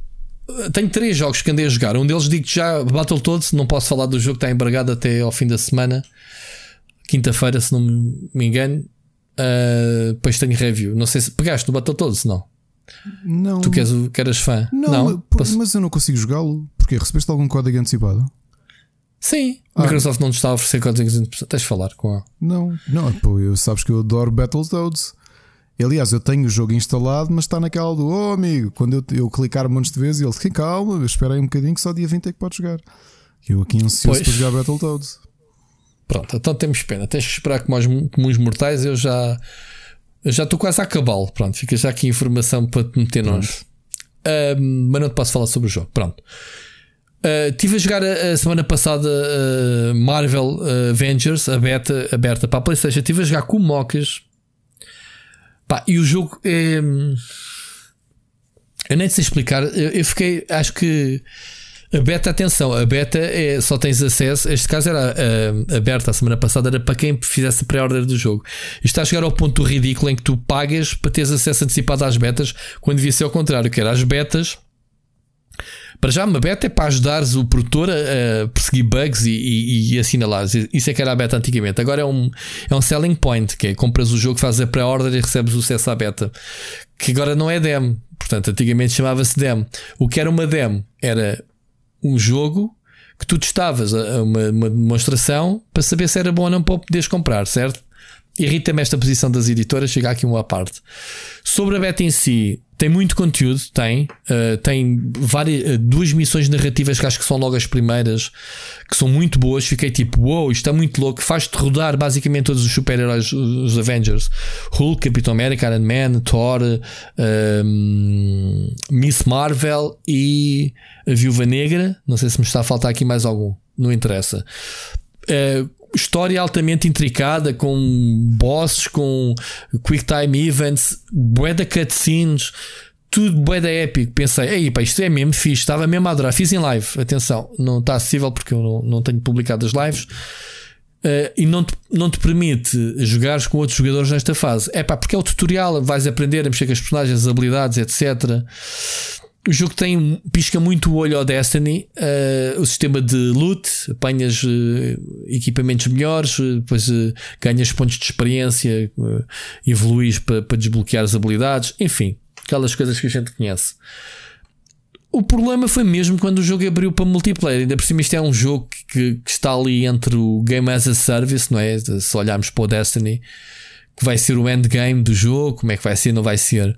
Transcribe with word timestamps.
tenho 0.72 0.90
três 0.90 1.18
jogos 1.18 1.42
que 1.42 1.50
andei 1.50 1.66
a 1.66 1.70
jogar. 1.70 1.98
Um 1.98 2.06
deles 2.06 2.30
digo 2.30 2.48
já 2.48 2.84
Battletoads, 2.84 3.52
não 3.52 3.66
posso 3.66 3.90
falar 3.90 4.06
do 4.06 4.20
jogo, 4.20 4.38
está 4.38 4.50
embargado 4.52 4.92
até 4.92 5.22
ao 5.22 5.32
fim 5.32 5.48
da 5.48 5.58
semana. 5.58 6.04
Quinta-feira, 7.08 7.60
se 7.60 7.72
não 7.72 7.82
me 7.82 8.46
engano. 8.46 8.86
Uh, 9.40 10.14
depois 10.14 10.38
tenho 10.38 10.56
review. 10.56 10.96
Não 10.96 11.08
sei 11.08 11.22
se 11.22 11.32
pegaste 11.32 11.68
no 11.68 11.74
Battletoads, 11.74 12.26
não. 12.26 12.44
Não. 13.26 13.62
Tu 13.62 13.72
queres, 13.72 13.90
que 14.14 14.22
eras 14.22 14.38
fã? 14.38 14.68
Não, 14.72 14.92
não? 14.92 15.20
Por, 15.22 15.48
mas 15.58 15.74
eu 15.74 15.82
não 15.82 15.90
consigo 15.90 16.18
jogá-lo. 16.18 16.68
Porque 16.78 16.98
recebeste 16.98 17.32
algum 17.32 17.48
código 17.48 17.78
antecipado? 17.80 18.26
Sim, 19.20 19.60
ah. 19.76 19.84
Microsoft 19.84 20.20
não 20.20 20.32
te 20.32 20.36
está 20.36 20.50
a 20.50 20.54
oferecer 20.54 20.80
códigos 20.80 21.16
antecipados. 21.16 21.48
Tens 21.50 21.62
de 21.62 21.68
falar 21.68 21.94
com 21.96 22.14
ela. 22.14 22.26
Não, 22.40 22.78
não, 22.88 23.12
pô, 23.14 23.40
eu, 23.40 23.56
sabes 23.58 23.84
que 23.84 23.92
eu 23.92 24.00
adoro 24.00 24.32
Battletoads. 24.32 25.14
Aliás, 25.82 26.12
eu 26.12 26.20
tenho 26.20 26.46
o 26.46 26.50
jogo 26.50 26.74
instalado, 26.74 27.32
mas 27.32 27.46
está 27.46 27.60
naquela 27.60 27.96
do 27.96 28.08
oh 28.08 28.34
amigo, 28.34 28.72
quando 28.72 28.96
eu, 28.96 29.18
eu 29.18 29.30
clicar 29.30 29.66
um 29.66 29.70
monte 29.70 29.94
de 29.94 30.00
vezes, 30.00 30.22
ele 30.22 30.34
fica 30.34 30.62
calma, 30.62 31.06
espera 31.06 31.36
aí 31.36 31.40
um 31.40 31.44
bocadinho 31.44 31.74
que 31.74 31.82
só 31.82 31.94
dia 31.94 32.08
20 32.08 32.28
é 32.28 32.34
que 32.34 32.40
pode 32.40 32.58
jogar. 32.58 32.80
Eu 33.48 33.62
aqui 33.62 33.84
ansioso 33.84 34.24
para 34.24 34.34
jogar 34.34 34.58
Battletoads. 34.58 35.20
Pronto, 36.08 36.36
então 36.36 36.54
temos 36.54 36.84
pena. 36.84 37.08
Tens 37.08 37.26
que 37.26 37.32
esperar 37.32 37.62
como, 37.62 38.10
como 38.10 38.28
os 38.28 38.38
mortais, 38.38 38.84
eu 38.84 38.96
já 38.96 39.40
eu 40.24 40.32
já 40.32 40.44
estou 40.44 40.60
quase 40.60 40.82
a 40.82 40.84
acabá-lo. 40.84 41.32
Pronto, 41.32 41.58
fica 41.58 41.76
já 41.78 41.90
aqui 41.90 42.08
informação 42.08 42.66
para 42.66 42.84
te 42.84 43.00
meter 43.00 43.24
nós. 43.24 43.66
Um, 44.58 44.90
mas 44.92 45.02
não 45.02 45.10
te 45.10 45.16
posso 45.16 45.32
falar 45.32 45.48
sobre 45.48 45.68
o 45.68 45.70
jogo. 45.70 45.90
Pronto. 45.94 46.22
Uh, 47.20 47.52
tive 47.58 47.76
a 47.76 47.80
jogar 47.80 48.04
a, 48.04 48.32
a 48.32 48.38
semana 48.38 48.64
passada 48.64 49.08
uh, 49.10 49.96
Marvel 49.96 50.58
uh, 50.58 50.90
Avengers, 50.92 51.48
a 51.48 51.58
beta 51.58 52.10
aberta 52.12 52.48
para 52.48 52.60
a 52.60 52.62
PlayStation. 52.62 53.02
Tive 53.02 53.22
a 53.22 53.26
jogar 53.26 53.44
com 53.44 53.60
mocas. 53.60 54.22
Pá, 55.70 55.84
e 55.88 56.00
o 56.00 56.04
jogo 56.04 56.40
é. 56.44 56.80
Eu 58.90 58.98
nem 58.98 59.08
sei 59.08 59.22
explicar. 59.22 59.62
Eu, 59.64 59.90
eu 59.92 60.04
fiquei. 60.04 60.44
Acho 60.50 60.74
que. 60.74 61.22
A 61.92 62.02
beta, 62.02 62.30
atenção, 62.30 62.72
a 62.72 62.86
beta 62.86 63.18
é, 63.18 63.60
só 63.62 63.76
tens 63.78 64.02
acesso. 64.02 64.48
Este 64.50 64.68
caso 64.68 64.90
era 64.90 65.16
uh, 65.16 65.76
aberta 65.76 66.12
a 66.12 66.14
semana 66.14 66.38
passada, 66.38 66.70
era 66.70 66.80
para 66.80 66.94
quem 66.94 67.20
fizesse 67.20 67.66
pré-order 67.66 68.06
do 68.06 68.16
jogo. 68.16 68.44
Isto 68.76 68.86
está 68.86 69.02
a 69.02 69.06
chegar 69.06 69.24
ao 69.24 69.32
ponto 69.32 69.64
ridículo 69.64 70.12
em 70.12 70.16
que 70.16 70.22
tu 70.22 70.38
pagas 70.38 70.94
para 70.94 71.10
teres 71.10 71.32
acesso 71.32 71.64
antecipado 71.64 72.06
às 72.06 72.16
betas, 72.16 72.54
quando 72.80 72.98
devia 72.98 73.12
ser 73.12 73.24
ao 73.24 73.32
contrário, 73.32 73.72
que 73.72 73.80
era 73.80 73.90
as 73.90 74.04
betas. 74.04 74.60
Para 76.00 76.12
já, 76.12 76.26
uma 76.26 76.40
beta 76.40 76.66
é 76.66 76.70
para 76.70 76.86
ajudares 76.86 77.36
o 77.36 77.46
produtor 77.46 77.90
a, 77.90 78.44
a 78.44 78.48
perseguir 78.48 78.84
bugs 78.84 79.26
e, 79.26 79.32
e, 79.32 79.94
e 79.96 80.00
assinalares. 80.00 80.54
Isso 80.72 80.90
é 80.90 80.94
que 80.94 81.02
era 81.02 81.12
a 81.12 81.16
beta 81.16 81.36
antigamente. 81.36 81.82
Agora 81.82 82.02
é 82.02 82.06
um, 82.06 82.32
é 82.70 82.76
um 82.76 82.82
selling 82.82 83.16
point, 83.16 83.58
que 83.58 83.68
é 83.68 83.76
compras 83.76 84.12
o 84.12 84.18
jogo, 84.18 84.40
fazes 84.40 84.62
a 84.62 84.68
pré-order 84.68 85.14
e 85.14 85.22
recebes 85.22 85.54
o 85.56 85.60
acesso 85.60 85.92
à 85.92 85.96
beta. 85.96 86.32
Que 87.00 87.12
agora 87.12 87.36
não 87.36 87.50
é 87.50 87.60
demo. 87.60 88.02
Portanto, 88.18 88.52
antigamente 88.52 88.94
chamava-se 88.94 89.38
demo. 89.38 89.66
O 89.98 90.08
que 90.08 90.20
era 90.20 90.30
uma 90.30 90.48
demo 90.48 90.86
era 91.02 91.44
um 92.02 92.18
jogo 92.18 92.74
que 93.18 93.28
tu 93.28 93.38
testavas 93.38 93.92
uma, 93.92 94.50
uma 94.50 94.70
demonstração 94.70 95.62
para 95.74 95.84
saber 95.84 96.08
se 96.08 96.18
era 96.18 96.32
bom 96.32 96.44
ou 96.44 96.50
não 96.50 96.64
para 96.64 96.80
poderes 96.80 97.08
comprar, 97.08 97.46
certo? 97.46 97.84
Irrita-me 98.40 98.82
esta 98.82 98.98
posição 98.98 99.30
das 99.30 99.50
editoras, 99.50 99.90
chega 99.90 100.10
aqui 100.10 100.26
uma 100.26 100.44
parte. 100.44 100.82
Sobre 101.44 101.76
a 101.76 101.80
beta 101.80 102.02
em 102.04 102.10
si, 102.10 102.62
tem 102.80 102.88
muito 102.88 103.14
conteúdo, 103.14 103.60
tem. 103.74 104.08
Uh, 104.30 104.58
tem 104.64 104.98
várias, 105.18 105.76
uh, 105.76 105.78
duas 105.78 106.14
missões 106.14 106.48
narrativas 106.48 106.98
que 106.98 107.06
acho 107.06 107.20
que 107.20 107.26
são 107.26 107.36
logo 107.36 107.58
as 107.58 107.66
primeiras, 107.66 108.32
que 108.88 108.96
são 108.96 109.10
muito 109.10 109.38
boas. 109.38 109.66
Fiquei 109.66 109.92
tipo, 109.92 110.22
wow, 110.22 110.50
isto 110.50 110.62
está 110.62 110.72
muito 110.72 111.02
louco. 111.02 111.22
Faz-te 111.22 111.58
rodar 111.58 111.98
basicamente 111.98 112.46
todos 112.46 112.66
os 112.66 112.72
super-heróis, 112.72 113.34
os 113.34 113.78
Avengers: 113.78 114.30
Hulk, 114.72 115.10
Capitão 115.10 115.34
América, 115.34 115.68
Iron 115.68 115.84
Man, 115.84 116.22
Thor, 116.22 116.62
uh, 116.64 117.64
Miss 118.90 119.26
Marvel 119.26 120.00
e 120.08 120.74
a 121.06 121.14
Viúva 121.14 121.46
Negra. 121.46 121.98
Não 122.08 122.16
sei 122.16 122.30
se 122.30 122.40
me 122.40 122.46
está 122.46 122.62
a 122.62 122.64
faltar 122.64 122.92
aqui 122.92 123.04
mais 123.04 123.26
algum, 123.26 123.54
não 123.78 123.92
interessa. 123.92 124.46
Uh, 125.30 125.70
história 125.96 126.40
altamente 126.40 126.88
intricada, 126.88 127.54
com 127.54 127.78
bosses, 128.38 128.88
com 128.88 129.34
quick 129.84 130.06
time 130.06 130.48
events, 130.48 131.04
bué 131.12 131.54
da 131.54 131.66
cutscenes, 131.66 132.52
tudo 133.10 133.40
bué 133.40 133.60
da 133.60 133.70
épico. 133.70 134.12
Pensei, 134.14 134.50
ei, 134.50 134.72
pá, 134.72 134.82
isto 134.82 135.02
é 135.02 135.10
mesmo 135.10 135.34
fixe, 135.34 135.62
estava 135.62 135.88
mesmo 135.88 136.08
a 136.08 136.12
adorar. 136.12 136.34
Fiz 136.34 136.52
em 136.52 136.60
live, 136.60 136.88
atenção, 136.98 137.50
não 137.58 137.80
está 137.80 137.96
acessível 137.96 138.32
porque 138.32 138.54
eu 138.54 138.62
não, 138.62 138.82
não 138.82 139.02
tenho 139.02 139.20
publicado 139.20 139.66
as 139.66 139.74
lives. 139.74 140.08
Uh, 141.00 141.32
e 141.38 141.46
não 141.46 141.64
te, 141.64 141.74
não 141.90 142.10
te 142.10 142.20
permite 142.20 142.76
jogares 143.06 143.48
com 143.48 143.58
outros 143.58 143.78
jogadores 143.78 144.12
nesta 144.12 144.36
fase. 144.36 144.70
É 144.74 144.84
pá, 144.84 144.98
porque 144.98 145.16
é 145.16 145.18
o 145.18 145.24
tutorial, 145.24 145.82
vais 145.82 146.06
aprender 146.06 146.46
a 146.46 146.50
mexer 146.50 146.66
com 146.66 146.74
as 146.74 146.80
personagens, 146.82 147.22
as 147.22 147.28
habilidades, 147.28 147.78
etc. 147.78 148.44
O 149.50 149.52
jogo 149.52 149.74
tem, 149.74 150.22
pisca 150.32 150.60
muito 150.60 150.92
o 150.92 150.96
olho 150.98 151.18
ao 151.18 151.26
Destiny, 151.26 151.90
uh, 151.98 152.62
o 152.62 152.66
sistema 152.68 153.02
de 153.02 153.16
loot, 153.16 153.68
apanhas 153.90 154.44
uh, 154.44 154.48
equipamentos 155.26 155.88
melhores, 155.88 156.38
uh, 156.38 156.60
depois 156.60 156.88
ganhas 157.42 157.72
pontos 157.72 157.98
de 157.98 158.06
experiência, 158.06 158.92
uh, 158.96 159.26
evoluís 159.66 160.20
para 160.20 160.44
pa 160.44 160.56
desbloquear 160.56 161.04
as 161.04 161.16
habilidades, 161.16 161.74
enfim, 161.80 162.16
aquelas 162.46 162.76
coisas 162.76 163.00
que 163.00 163.08
a 163.08 163.10
gente 163.10 163.32
conhece. 163.32 163.74
O 165.12 165.24
problema 165.24 165.68
foi 165.68 165.84
mesmo 165.84 166.20
quando 166.20 166.38
o 166.38 166.44
jogo 166.44 166.68
abriu 166.68 166.92
para 166.92 167.06
multiplayer. 167.06 167.62
Ainda 167.62 167.76
por 167.76 167.84
cima, 167.84 168.02
isto 168.02 168.14
é 168.14 168.22
um 168.22 168.32
jogo 168.32 168.70
que, 168.88 169.16
que 169.16 169.32
está 169.32 169.52
ali 169.52 169.84
entre 169.84 170.16
o 170.16 170.44
Game 170.44 170.70
as 170.70 170.86
a 170.86 170.94
Service, 170.94 171.52
não 171.52 171.60
é? 171.60 171.76
Se 171.80 172.16
olharmos 172.16 172.52
para 172.52 172.64
o 172.66 172.68
Destiny, 172.68 173.20
que 173.98 174.06
vai 174.06 174.20
ser 174.20 174.38
o 174.38 174.48
endgame 174.48 175.02
do 175.02 175.16
jogo, 175.16 175.58
como 175.58 175.72
é 175.72 175.78
que 175.78 175.84
vai 175.84 175.96
ser, 175.96 176.12
não 176.12 176.22
vai 176.22 176.38
ser 176.38 176.78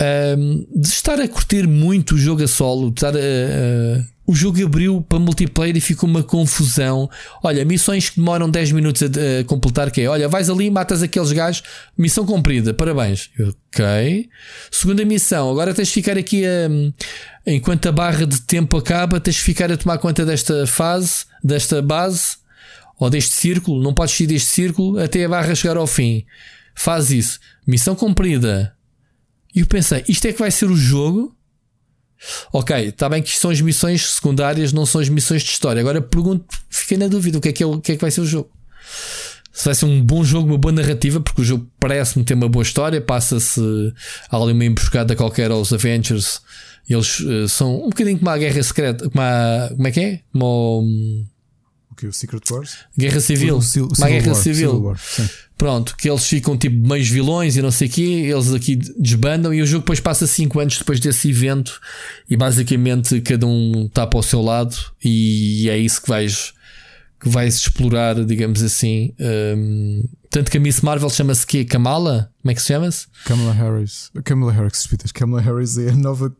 um, 0.00 0.66
de 0.74 0.86
estar 0.86 1.20
a 1.20 1.28
curtir 1.28 1.66
muito 1.66 2.14
o 2.14 2.18
jogo 2.18 2.42
a 2.42 2.48
solo, 2.48 2.90
de 2.90 2.96
estar 2.96 3.14
a, 3.16 4.14
o 4.26 4.34
jogo 4.34 4.64
abriu 4.64 5.02
para 5.02 5.18
multiplayer 5.18 5.76
e 5.76 5.80
ficou 5.80 6.08
uma 6.08 6.22
confusão. 6.22 7.08
Olha, 7.42 7.64
missões 7.64 8.08
que 8.08 8.16
demoram 8.16 8.50
10 8.50 8.72
minutos 8.72 9.02
a, 9.02 9.40
a 9.40 9.44
completar, 9.44 9.90
que 9.90 10.00
é, 10.00 10.08
olha, 10.08 10.28
vais 10.28 10.48
ali, 10.48 10.70
matas 10.70 11.02
aqueles 11.02 11.30
gajos, 11.30 11.62
missão 11.96 12.24
cumprida, 12.24 12.72
parabéns. 12.72 13.30
Ok. 13.38 14.28
Segunda 14.70 15.04
missão, 15.04 15.50
agora 15.50 15.74
tens 15.74 15.88
de 15.88 15.94
ficar 15.94 16.16
aqui 16.16 16.44
a, 16.44 16.68
enquanto 17.46 17.86
a 17.86 17.92
barra 17.92 18.26
de 18.26 18.40
tempo 18.42 18.76
acaba, 18.76 19.20
tens 19.20 19.36
de 19.36 19.42
ficar 19.42 19.70
a 19.70 19.76
tomar 19.76 19.98
conta 19.98 20.24
desta 20.24 20.66
fase, 20.66 21.26
desta 21.42 21.82
base, 21.82 22.36
ou 22.98 23.10
deste 23.10 23.34
círculo, 23.34 23.82
não 23.82 23.92
podes 23.92 24.16
sair 24.16 24.26
deste 24.26 24.50
círculo 24.50 24.98
até 24.98 25.24
a 25.24 25.28
barra 25.28 25.54
chegar 25.54 25.76
ao 25.76 25.86
fim. 25.86 26.24
Faz 26.74 27.10
isso. 27.10 27.38
Missão 27.66 27.94
cumprida. 27.94 28.73
E 29.54 29.60
eu 29.60 29.66
pensei, 29.66 30.04
isto 30.08 30.26
é 30.26 30.32
que 30.32 30.38
vai 30.38 30.50
ser 30.50 30.66
o 30.66 30.76
jogo? 30.76 31.34
Ok, 32.52 32.88
está 32.88 33.08
bem 33.08 33.22
que 33.22 33.30
são 33.30 33.50
as 33.50 33.60
missões 33.60 34.14
secundárias, 34.14 34.72
não 34.72 34.86
são 34.86 35.00
as 35.00 35.08
missões 35.08 35.42
de 35.42 35.50
história. 35.50 35.80
Agora 35.80 36.00
pergunto, 36.00 36.44
fiquei 36.70 36.96
na 36.96 37.06
dúvida: 37.06 37.38
o 37.38 37.40
que 37.40 37.48
é 37.48 37.52
que, 37.52 37.62
é, 37.62 37.66
o 37.66 37.80
que, 37.80 37.92
é 37.92 37.94
que 37.96 38.00
vai 38.00 38.10
ser 38.10 38.22
o 38.22 38.26
jogo? 38.26 38.50
Se 39.52 39.66
vai 39.66 39.74
ser 39.74 39.84
um 39.84 40.02
bom 40.02 40.24
jogo, 40.24 40.48
uma 40.48 40.58
boa 40.58 40.72
narrativa, 40.72 41.20
porque 41.20 41.42
o 41.42 41.44
jogo 41.44 41.70
parece-me 41.78 42.24
ter 42.24 42.34
uma 42.34 42.48
boa 42.48 42.62
história, 42.62 43.00
passa-se 43.00 43.60
ali 44.28 44.52
uma 44.52 44.64
emboscada 44.64 45.14
qualquer 45.14 45.50
aos 45.50 45.72
Avengers. 45.72 46.40
Eles 46.88 47.20
uh, 47.20 47.48
são 47.48 47.76
um 47.76 47.88
bocadinho 47.88 48.18
como 48.18 48.30
a 48.30 48.38
guerra 48.38 48.62
secreta, 48.62 49.08
como, 49.08 49.22
a, 49.22 49.68
como 49.70 49.86
é 49.86 49.90
que 49.90 50.00
é? 50.00 50.20
Como 50.32 50.44
o 50.44 51.24
que? 51.94 52.06
O 52.06 52.12
Secret 52.12 52.42
Wars? 52.50 52.76
Guerra 52.96 53.20
Civil. 53.20 53.56
O, 53.56 53.88
uma 53.98 54.08
guerra 54.08 54.28
War, 54.28 54.36
civil. 54.36 54.82
War, 54.82 55.00
Pronto, 55.56 55.96
que 55.96 56.10
eles 56.10 56.26
ficam 56.26 56.58
tipo 56.58 56.76
meios 56.86 57.08
vilões 57.08 57.56
e 57.56 57.62
não 57.62 57.70
sei 57.70 57.88
o 57.88 57.90
quê, 57.90 58.02
eles 58.02 58.52
aqui 58.52 58.76
desbandam 58.98 59.54
e 59.54 59.62
o 59.62 59.66
jogo 59.66 59.82
depois 59.82 60.00
passa 60.00 60.26
5 60.26 60.60
anos 60.60 60.78
depois 60.78 60.98
desse 60.98 61.30
evento 61.30 61.80
e 62.28 62.36
basicamente 62.36 63.20
cada 63.20 63.46
um 63.46 63.86
está 63.86 64.06
para 64.06 64.18
o 64.18 64.22
seu 64.22 64.42
lado 64.42 64.76
e 65.02 65.68
é 65.70 65.78
isso 65.78 66.02
que 66.02 66.08
vais 66.08 66.52
que 67.20 67.30
vais 67.30 67.56
explorar, 67.56 68.22
digamos 68.24 68.62
assim. 68.62 69.14
Um, 69.18 70.06
tanto 70.30 70.50
que 70.50 70.58
a 70.58 70.60
Miss 70.60 70.82
Marvel 70.82 71.08
chama-se 71.08 71.46
que 71.46 71.64
Kamala? 71.64 72.30
Como 72.42 72.50
é 72.52 72.54
que 72.54 72.60
se 72.60 72.68
chama-se? 72.68 73.06
Kamala 73.24 73.52
Harris. 73.52 74.10
Kamala 74.24 74.52
Harris, 74.52 74.86
Kamala 75.14 75.40
Harris 75.40 75.78
é 75.78 75.88
a 75.88 75.94
nova. 75.94 76.34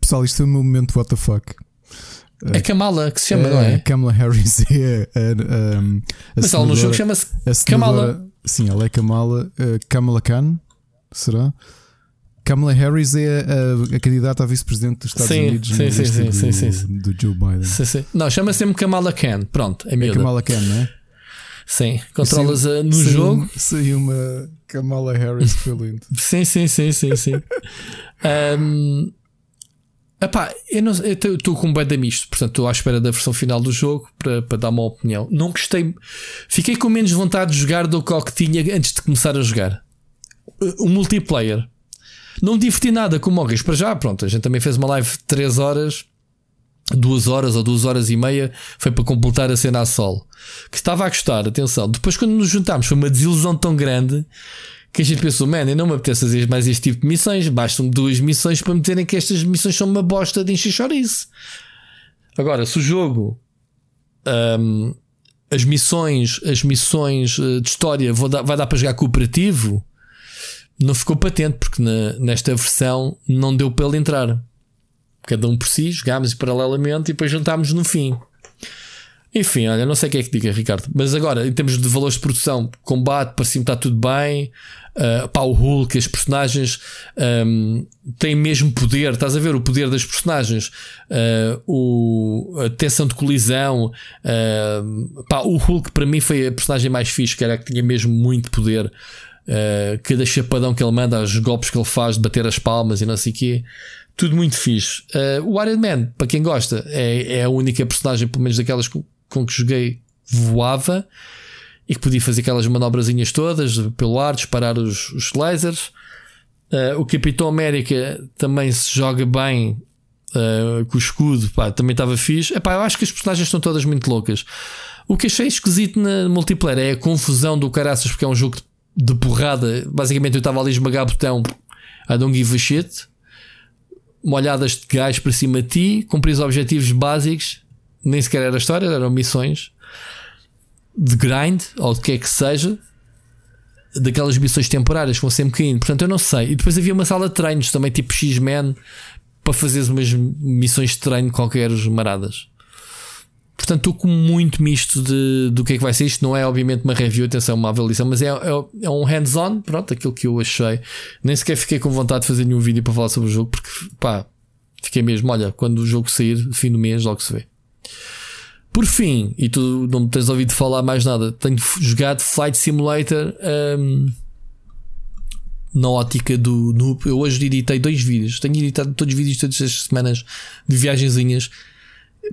Pessoal, 0.00 0.24
isto 0.24 0.42
é 0.42 0.44
o 0.44 0.48
meu 0.48 0.62
momento, 0.62 0.96
what 0.96 1.10
the 1.10 1.16
fuck. 1.16 1.56
É 2.52 2.60
Kamala 2.60 3.10
que 3.10 3.20
se 3.20 3.28
chama, 3.28 3.48
é, 3.48 3.50
não 3.50 3.60
é? 3.60 3.78
Kamala 3.78 4.12
Harris 4.12 4.64
é 4.70 5.08
a, 5.14 5.18
a, 5.18 5.78
a, 5.78 5.82
Mas 6.36 6.52
ela 6.52 6.66
no 6.66 6.76
jogo 6.76 6.94
chama-se 6.94 7.26
Kamala. 7.66 8.26
Sim, 8.44 8.68
ela 8.68 8.84
é 8.84 8.88
Kamala. 8.88 9.50
Uh, 9.58 9.78
Kamala 9.88 10.20
Khan, 10.20 10.58
será? 11.10 11.52
Kamala 12.44 12.74
Harris 12.74 13.14
é 13.14 13.40
a, 13.40 13.96
a 13.96 14.00
candidata 14.00 14.42
a 14.42 14.46
vice-presidente 14.46 14.98
dos 14.98 15.06
Estados 15.12 15.28
sim, 15.28 15.48
Unidos 15.48 15.68
sim, 15.70 15.90
sim, 15.90 16.04
sim, 16.04 16.24
do, 16.24 16.32
sim, 16.32 16.72
sim, 16.72 16.98
do 16.98 17.14
Joe 17.18 17.34
Biden. 17.34 17.64
Sim, 17.64 17.84
sim. 17.86 18.04
Não, 18.12 18.28
chama-se 18.28 18.58
sempre 18.58 18.74
Kamala 18.74 19.12
Khan. 19.14 19.46
Pronto, 19.50 19.88
é, 19.88 19.94
é 19.94 20.12
Kamala 20.12 20.42
Khan, 20.42 20.60
não 20.60 20.76
é? 20.76 20.88
Sim, 21.66 21.98
controlas 22.14 22.64
no 22.64 22.92
saiu, 22.92 23.10
jogo. 23.10 23.50
Saiu 23.56 23.96
uma 23.96 24.50
Kamala 24.66 25.16
Harris 25.16 25.54
que 25.54 25.60
foi 25.60 25.74
lindo. 25.74 26.06
sim, 26.18 26.44
sim, 26.44 26.68
sim, 26.68 26.92
sim, 26.92 27.16
sim. 27.16 27.34
um, 28.58 29.10
Epá, 30.20 30.54
eu 30.70 31.34
estou 31.34 31.54
com 31.54 31.68
um 31.68 31.72
bem 31.72 31.98
misto, 31.98 32.28
portanto 32.28 32.50
estou 32.50 32.68
à 32.68 32.72
espera 32.72 33.00
da 33.00 33.10
versão 33.10 33.32
final 33.32 33.60
do 33.60 33.70
jogo 33.70 34.08
para, 34.18 34.40
para 34.42 34.56
dar 34.56 34.70
uma 34.70 34.82
opinião. 34.82 35.28
Não 35.30 35.50
gostei, 35.50 35.94
fiquei 36.48 36.76
com 36.76 36.88
menos 36.88 37.12
vontade 37.12 37.52
de 37.52 37.58
jogar 37.58 37.86
do 37.86 38.02
que 38.02 38.12
o 38.12 38.22
que 38.22 38.32
tinha 38.34 38.62
antes 38.74 38.92
de 38.92 39.02
começar 39.02 39.36
a 39.36 39.42
jogar. 39.42 39.82
O 40.78 40.88
multiplayer 40.88 41.68
não 42.40 42.56
diverti 42.56 42.90
nada 42.90 43.18
com 43.18 43.30
Morris. 43.30 43.62
Para 43.62 43.74
já, 43.74 43.94
pronto, 43.94 44.24
a 44.24 44.28
gente 44.28 44.42
também 44.42 44.60
fez 44.60 44.76
uma 44.76 44.88
live 44.88 45.08
de 45.08 45.18
3 45.24 45.58
horas, 45.58 46.04
2 46.90 47.26
horas 47.26 47.56
ou 47.56 47.62
2 47.62 47.84
horas 47.84 48.10
e 48.10 48.16
meia, 48.16 48.52
foi 48.78 48.92
para 48.92 49.04
completar 49.04 49.50
a 49.50 49.56
cena 49.56 49.80
a 49.80 49.86
sol. 49.86 50.26
Que 50.70 50.76
estava 50.76 51.04
a 51.04 51.08
gostar, 51.08 51.46
atenção. 51.46 51.90
Depois, 51.90 52.16
quando 52.16 52.32
nos 52.32 52.48
juntámos, 52.48 52.86
foi 52.86 52.96
uma 52.96 53.10
desilusão 53.10 53.56
tão 53.56 53.76
grande 53.76 54.24
que 54.94 55.02
a 55.02 55.04
gente 55.04 55.20
pensou, 55.20 55.44
man, 55.44 55.68
eu 55.68 55.74
não 55.74 55.88
me 55.88 55.94
apetece 55.94 56.20
fazer 56.20 56.48
mais 56.48 56.68
este 56.68 56.82
tipo 56.84 57.00
de 57.00 57.08
missões, 57.08 57.48
bastam-me 57.48 57.90
duas 57.90 58.20
missões 58.20 58.62
para 58.62 58.72
me 58.74 58.80
dizerem 58.80 59.04
que 59.04 59.16
estas 59.16 59.42
missões 59.42 59.74
são 59.74 59.88
uma 59.88 60.02
bosta 60.02 60.44
de 60.44 60.52
encher. 60.52 60.72
Agora, 62.38 62.64
se 62.64 62.78
o 62.78 62.80
jogo, 62.80 63.36
um, 64.60 64.94
as 65.50 65.64
missões, 65.64 66.40
as 66.44 66.62
missões 66.62 67.40
eh, 67.40 67.60
de 67.60 67.68
história 67.68 68.14
dar, 68.30 68.42
vai 68.42 68.56
dar 68.56 68.68
para 68.68 68.78
jogar 68.78 68.94
cooperativo, 68.94 69.84
não 70.80 70.94
ficou 70.94 71.16
patente, 71.16 71.58
porque 71.58 71.82
na, 71.82 72.12
nesta 72.20 72.54
versão 72.54 73.18
não 73.26 73.56
deu 73.56 73.72
para 73.72 73.86
ele 73.86 73.96
entrar. 73.96 74.40
Cada 75.22 75.48
um 75.48 75.56
por 75.56 75.66
si, 75.66 75.90
jogámos 75.90 76.34
paralelamente 76.34 77.10
e 77.10 77.14
depois 77.14 77.32
juntámos 77.32 77.72
no 77.72 77.84
fim. 77.84 78.16
Enfim, 79.34 79.66
olha, 79.66 79.84
não 79.84 79.96
sei 79.96 80.08
o 80.08 80.12
que 80.12 80.18
é 80.18 80.22
que 80.22 80.30
diga, 80.30 80.52
Ricardo. 80.52 80.84
Mas 80.94 81.12
agora, 81.12 81.44
em 81.44 81.52
termos 81.52 81.76
de 81.76 81.88
valores 81.88 82.14
de 82.14 82.20
produção, 82.20 82.70
combate, 82.82 83.34
para 83.34 83.44
cima 83.44 83.64
está 83.64 83.74
tudo 83.74 83.96
bem. 83.96 84.52
Uh, 84.94 85.26
pá, 85.28 85.40
o 85.40 85.50
Hulk, 85.50 85.98
as 85.98 86.06
personagens 86.06 86.78
um, 87.44 87.84
têm 88.16 88.36
mesmo 88.36 88.70
poder. 88.70 89.14
Estás 89.14 89.36
a 89.36 89.40
ver 89.40 89.56
o 89.56 89.60
poder 89.60 89.90
das 89.90 90.04
personagens, 90.04 90.68
uh, 91.10 91.60
o, 91.66 92.60
a 92.60 92.70
tensão 92.70 93.08
de 93.08 93.14
colisão. 93.16 93.90
Uh, 94.24 95.24
pá, 95.24 95.40
o 95.40 95.56
Hulk 95.56 95.90
para 95.90 96.06
mim 96.06 96.20
foi 96.20 96.46
a 96.46 96.52
personagem 96.52 96.88
mais 96.88 97.08
fixe, 97.08 97.36
que 97.36 97.42
era 97.42 97.58
que 97.58 97.72
tinha 97.72 97.82
mesmo 97.82 98.14
muito 98.14 98.52
poder. 98.52 98.86
Uh, 98.86 99.98
cada 100.04 100.24
chapadão 100.24 100.72
que 100.72 100.82
ele 100.82 100.92
manda, 100.92 101.20
os 101.20 101.36
golpes 101.38 101.70
que 101.70 101.76
ele 101.76 101.84
faz 101.84 102.14
de 102.14 102.22
bater 102.22 102.46
as 102.46 102.58
palmas 102.58 103.00
e 103.00 103.06
não 103.06 103.16
sei 103.16 103.32
o 103.32 103.34
quê. 103.34 103.64
Tudo 104.16 104.36
muito 104.36 104.54
fixe. 104.54 105.02
Uh, 105.12 105.44
o 105.44 105.60
Iron 105.60 105.76
Man, 105.76 106.12
para 106.16 106.28
quem 106.28 106.40
gosta, 106.40 106.84
é, 106.86 107.38
é 107.38 107.42
a 107.42 107.48
única 107.48 107.84
personagem, 107.84 108.28
pelo 108.28 108.44
menos 108.44 108.56
daquelas 108.56 108.86
com, 108.86 109.04
com 109.34 109.44
que 109.44 109.52
joguei, 109.52 110.00
voava 110.26 111.06
e 111.88 111.94
que 111.94 112.00
podia 112.00 112.20
fazer 112.20 112.40
aquelas 112.40 112.66
manobrazinhas 112.66 113.30
todas 113.32 113.76
pelo 113.96 114.18
ar, 114.18 114.34
disparar 114.34 114.78
os, 114.78 115.10
os 115.10 115.32
lasers. 115.34 115.90
Uh, 116.72 116.98
o 116.98 117.04
Capitão 117.04 117.46
América 117.46 118.24
também 118.36 118.72
se 118.72 118.94
joga 118.94 119.26
bem 119.26 119.82
uh, 120.30 120.84
com 120.86 120.96
o 120.96 120.98
escudo, 120.98 121.48
pá, 121.50 121.70
também 121.70 121.92
estava 121.92 122.16
fixe. 122.16 122.54
Epá, 122.54 122.74
eu 122.74 122.80
acho 122.80 122.96
que 122.96 123.04
as 123.04 123.12
personagens 123.12 123.46
estão 123.46 123.60
todas 123.60 123.84
muito 123.84 124.08
loucas. 124.08 124.44
O 125.06 125.16
que 125.16 125.26
achei 125.26 125.46
esquisito 125.46 126.00
na 126.00 126.28
multiplayer 126.28 126.78
é 126.78 126.90
a 126.92 126.96
confusão 126.96 127.58
do 127.58 127.70
caraças, 127.70 128.10
porque 128.10 128.24
é 128.24 128.28
um 128.28 128.34
jogo 128.34 128.56
de, 128.96 129.14
porrada. 129.14 129.84
Basicamente, 129.86 130.34
eu 130.34 130.38
estava 130.38 130.58
ali 130.60 130.70
a 130.70 130.72
esmagar 130.72 131.04
botão, 131.04 131.42
I 132.08 132.16
don't 132.16 132.34
give 132.36 132.54
a 132.54 132.58
shit. 132.58 133.06
Molhadas 134.24 134.76
de 134.76 134.86
gás 134.90 135.18
para 135.18 135.32
cima 135.32 135.60
de 135.60 135.68
ti, 135.68 136.06
cumprir 136.08 136.32
os 136.32 136.40
objetivos 136.40 136.90
básicos, 136.92 137.60
nem 138.04 138.20
sequer 138.20 138.42
era 138.42 138.56
história, 138.56 138.86
eram 138.86 139.10
missões 139.10 139.72
de 140.96 141.16
grind 141.16 141.62
ou 141.78 141.94
de 141.94 142.00
que 142.00 142.12
é 142.12 142.18
que 142.18 142.28
seja, 142.28 142.78
daquelas 143.96 144.38
missões 144.38 144.68
temporárias 144.68 145.16
que 145.16 145.22
vão 145.22 145.30
sempre 145.30 145.58
caindo. 145.58 145.78
Portanto, 145.80 146.02
eu 146.02 146.08
não 146.08 146.18
sei. 146.18 146.52
E 146.52 146.56
depois 146.56 146.76
havia 146.78 146.92
uma 146.92 147.04
sala 147.04 147.28
de 147.28 147.34
treinos 147.34 147.70
também, 147.70 147.90
tipo 147.90 148.12
X-Men, 148.12 148.76
para 149.42 149.54
fazer 149.54 149.82
umas 149.90 150.12
missões 150.12 150.90
de 150.90 150.98
treino 150.98 151.30
qualquer 151.30 151.70
maradas. 151.70 152.48
Portanto, 153.56 153.78
estou 153.78 153.94
com 153.94 154.08
muito 154.08 154.62
misto 154.62 155.00
de, 155.00 155.50
do 155.52 155.64
que 155.64 155.74
é 155.74 155.76
que 155.76 155.82
vai 155.82 155.94
ser. 155.94 156.06
Isto 156.06 156.24
não 156.24 156.36
é, 156.36 156.46
obviamente, 156.46 156.84
uma 156.84 156.92
review, 156.92 157.24
atenção, 157.24 157.54
uma 157.54 157.68
avaliação, 157.68 158.06
mas 158.06 158.20
é, 158.20 158.26
é, 158.26 158.64
é 158.82 158.90
um 158.90 159.04
hands-on, 159.04 159.60
pronto, 159.60 159.94
aquilo 159.94 160.12
que 160.12 160.26
eu 160.26 160.40
achei. 160.40 160.80
Nem 161.22 161.36
sequer 161.36 161.56
fiquei 161.56 161.78
com 161.78 161.88
vontade 161.88 162.22
de 162.22 162.26
fazer 162.26 162.44
nenhum 162.44 162.58
vídeo 162.58 162.82
para 162.82 162.92
falar 162.92 163.08
sobre 163.08 163.28
o 163.28 163.32
jogo, 163.32 163.50
porque, 163.50 163.68
pá, 164.00 164.26
fiquei 164.82 165.02
mesmo, 165.02 165.30
olha, 165.30 165.52
quando 165.52 165.78
o 165.78 165.86
jogo 165.86 166.10
sair, 166.10 166.36
fim 166.52 166.70
do 166.70 166.78
mês, 166.78 167.04
logo 167.04 167.22
se 167.22 167.32
vê. 167.32 167.46
Por 168.72 168.86
fim, 168.86 169.32
e 169.38 169.48
tu 169.48 169.86
não 169.90 170.00
me 170.00 170.08
tens 170.08 170.28
ouvido 170.28 170.52
falar 170.52 170.82
mais 170.82 171.04
nada, 171.04 171.30
tenho 171.30 171.56
jogado 171.80 172.20
Flight 172.20 172.56
Simulator 172.56 173.32
um, 173.78 174.12
na 175.72 175.88
ótica 175.88 176.36
do 176.36 176.72
Noob. 176.72 177.06
Eu 177.06 177.20
hoje 177.20 177.44
editei 177.46 177.78
dois 177.78 178.02
vídeos, 178.02 178.40
tenho 178.40 178.56
editado 178.56 178.92
todos 178.94 179.14
os 179.14 179.18
vídeos 179.18 179.38
todas 179.38 179.62
as 179.62 179.84
semanas 179.84 180.24
de 180.68 180.76
viagenzinhas. 180.76 181.50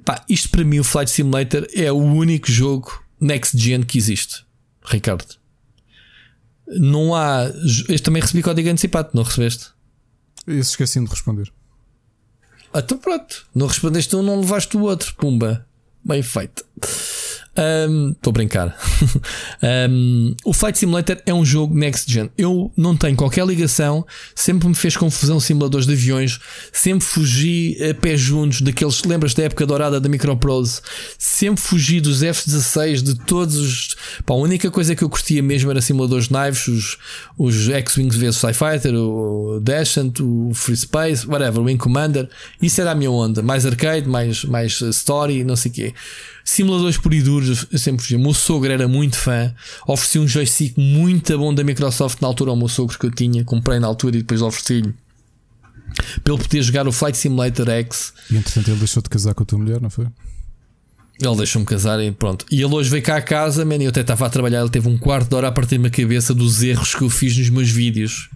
Pá, 0.04 0.26
isto 0.28 0.50
para 0.50 0.64
mim, 0.64 0.80
o 0.80 0.84
Flight 0.84 1.12
Simulator, 1.12 1.68
é 1.76 1.92
o 1.92 1.98
único 1.98 2.52
jogo 2.52 3.04
next 3.20 3.56
gen 3.56 3.84
que 3.84 4.00
existe, 4.00 4.44
Ricardo. 4.84 5.36
Não 6.68 7.14
há. 7.14 7.52
Este 7.88 8.02
também 8.02 8.22
recebi 8.22 8.42
código 8.42 8.68
antecipado, 8.68 9.10
não 9.14 9.22
recebeste? 9.24 9.68
Esse 10.48 10.72
esqueci 10.72 11.00
de 11.00 11.06
responder. 11.06 11.52
Ah, 12.74 12.80
então 12.80 12.98
pronto, 12.98 13.46
não 13.54 13.68
respondeste 13.68 14.16
um, 14.16 14.24
não 14.24 14.40
levaste 14.40 14.78
o 14.78 14.82
outro, 14.82 15.14
pumba. 15.16 15.66
Bem 16.04 16.24
feito. 16.24 16.66
Estou 17.52 17.90
um, 17.90 18.16
a 18.30 18.32
brincar. 18.32 18.78
um, 19.90 20.34
o 20.46 20.54
Flight 20.54 20.78
Simulator 20.78 21.18
é 21.26 21.34
um 21.34 21.44
jogo 21.44 21.76
next 21.76 22.10
gen. 22.10 22.30
Eu 22.38 22.72
não 22.78 22.96
tenho 22.96 23.16
qualquer 23.18 23.46
ligação, 23.46 24.06
sempre 24.34 24.70
me 24.70 24.76
fez 24.76 24.96
confusão 24.96 25.38
simuladores 25.38 25.86
de 25.86 25.92
aviões, 25.92 26.40
sempre 26.72 27.04
fugi 27.04 27.78
a 27.84 27.94
pé 27.94 28.16
juntos 28.16 28.62
daqueles. 28.62 29.04
Lembras 29.04 29.34
da 29.34 29.44
época 29.44 29.66
dourada 29.66 30.00
da 30.00 30.08
Microprose? 30.08 30.82
Sempre 31.20 31.62
fugi 31.62 32.00
dos 32.00 32.24
F-16, 32.24 33.02
de 33.02 33.16
todos 33.26 33.58
os. 33.58 33.98
Pá, 34.26 34.34
a 34.34 34.38
única 34.38 34.72
coisa 34.72 34.96
que 34.96 35.04
eu 35.04 35.10
curtia 35.10 35.44
mesmo 35.44 35.70
era 35.70 35.82
simuladores 35.82 36.28
de 36.28 36.32
naves, 36.34 36.68
os, 36.70 36.98
os 37.38 37.68
X-Wings 37.68 38.16
vs 38.16 38.40
TIE 38.40 38.54
Fighter, 38.54 38.96
o 38.96 39.60
Descent, 39.62 40.22
o 40.22 40.52
Free 40.54 40.78
Space, 40.78 41.28
whatever, 41.28 41.60
o 41.60 41.66
Wing 41.66 41.78
Commander. 41.78 42.30
Isso 42.62 42.80
era 42.80 42.92
a 42.92 42.96
minha 42.96 43.12
onda. 43.12 43.42
Mais 43.42 43.66
arcade, 43.66 44.08
mais, 44.08 44.46
mais 44.46 44.80
story, 44.80 45.44
não 45.44 45.58
sei 45.58 45.70
o 45.70 45.74
quê. 45.74 45.94
Simuladores 46.44 46.98
por 46.98 47.14
e 47.14 47.22
duros, 47.22 47.68
eu 47.72 47.80
sempre 47.80 48.04
fugi. 48.04 48.16
O 48.16 48.20
meu 48.20 48.34
sogro 48.34 48.72
era 48.72 48.88
muito 48.88 49.18
fã. 49.18 49.54
Ofereci 49.88 50.20
um 50.20 50.28
joystick 50.28 50.78
muito 50.78 51.38
bom 51.38 51.54
da 51.54 51.64
Microsoft 51.64 52.22
na 52.22 52.28
altura 52.28 52.52
ao 52.52 52.58
meu 52.58 52.68
sogro 52.68 52.98
que 52.98 53.06
eu 53.06 53.12
tinha. 53.12 53.44
Comprei 53.44 53.80
na 53.80 53.88
altura 53.88 54.18
e 54.18 54.20
depois 54.20 54.42
ofereci-lhe. 54.42 54.94
Para 56.24 56.34
ele 56.34 56.44
poder 56.44 56.62
jogar 56.62 56.88
o 56.88 56.92
Flight 56.92 57.18
Simulator 57.18 57.70
X. 57.70 58.14
E 58.30 58.38
entretanto 58.38 58.70
ele 58.70 58.80
deixou 58.80 59.04
de 59.04 59.10
casar 59.10 59.34
com 59.34 59.44
a 59.44 59.46
tua 59.46 59.60
mulher, 59.60 59.82
não 59.82 59.90
foi? 59.90 60.08
Ele 61.20 61.36
deixou-me 61.36 61.66
casar 61.66 62.02
e 62.02 62.12
pronto. 62.12 62.46
E 62.52 62.56
ele 62.62 62.74
hoje 62.74 62.90
veio 62.90 63.04
cá 63.04 63.18
a 63.18 63.22
casa, 63.22 63.64
man, 63.64 63.76
eu 63.76 63.90
até 63.90 64.02
estava 64.02 64.26
a 64.26 64.30
trabalhar. 64.30 64.62
Ele 64.62 64.70
teve 64.70 64.88
um 64.88 64.98
quarto 64.98 65.30
de 65.30 65.36
hora 65.36 65.50
a 65.50 65.52
partir 65.52 65.76
da 65.76 65.80
minha 65.80 65.92
cabeça 65.92 66.34
dos 66.34 66.64
erros 66.64 66.96
que 66.96 67.04
eu 67.04 67.10
fiz 67.10 67.38
nos 67.38 67.50
meus 67.50 67.70
vídeos. 67.70 68.30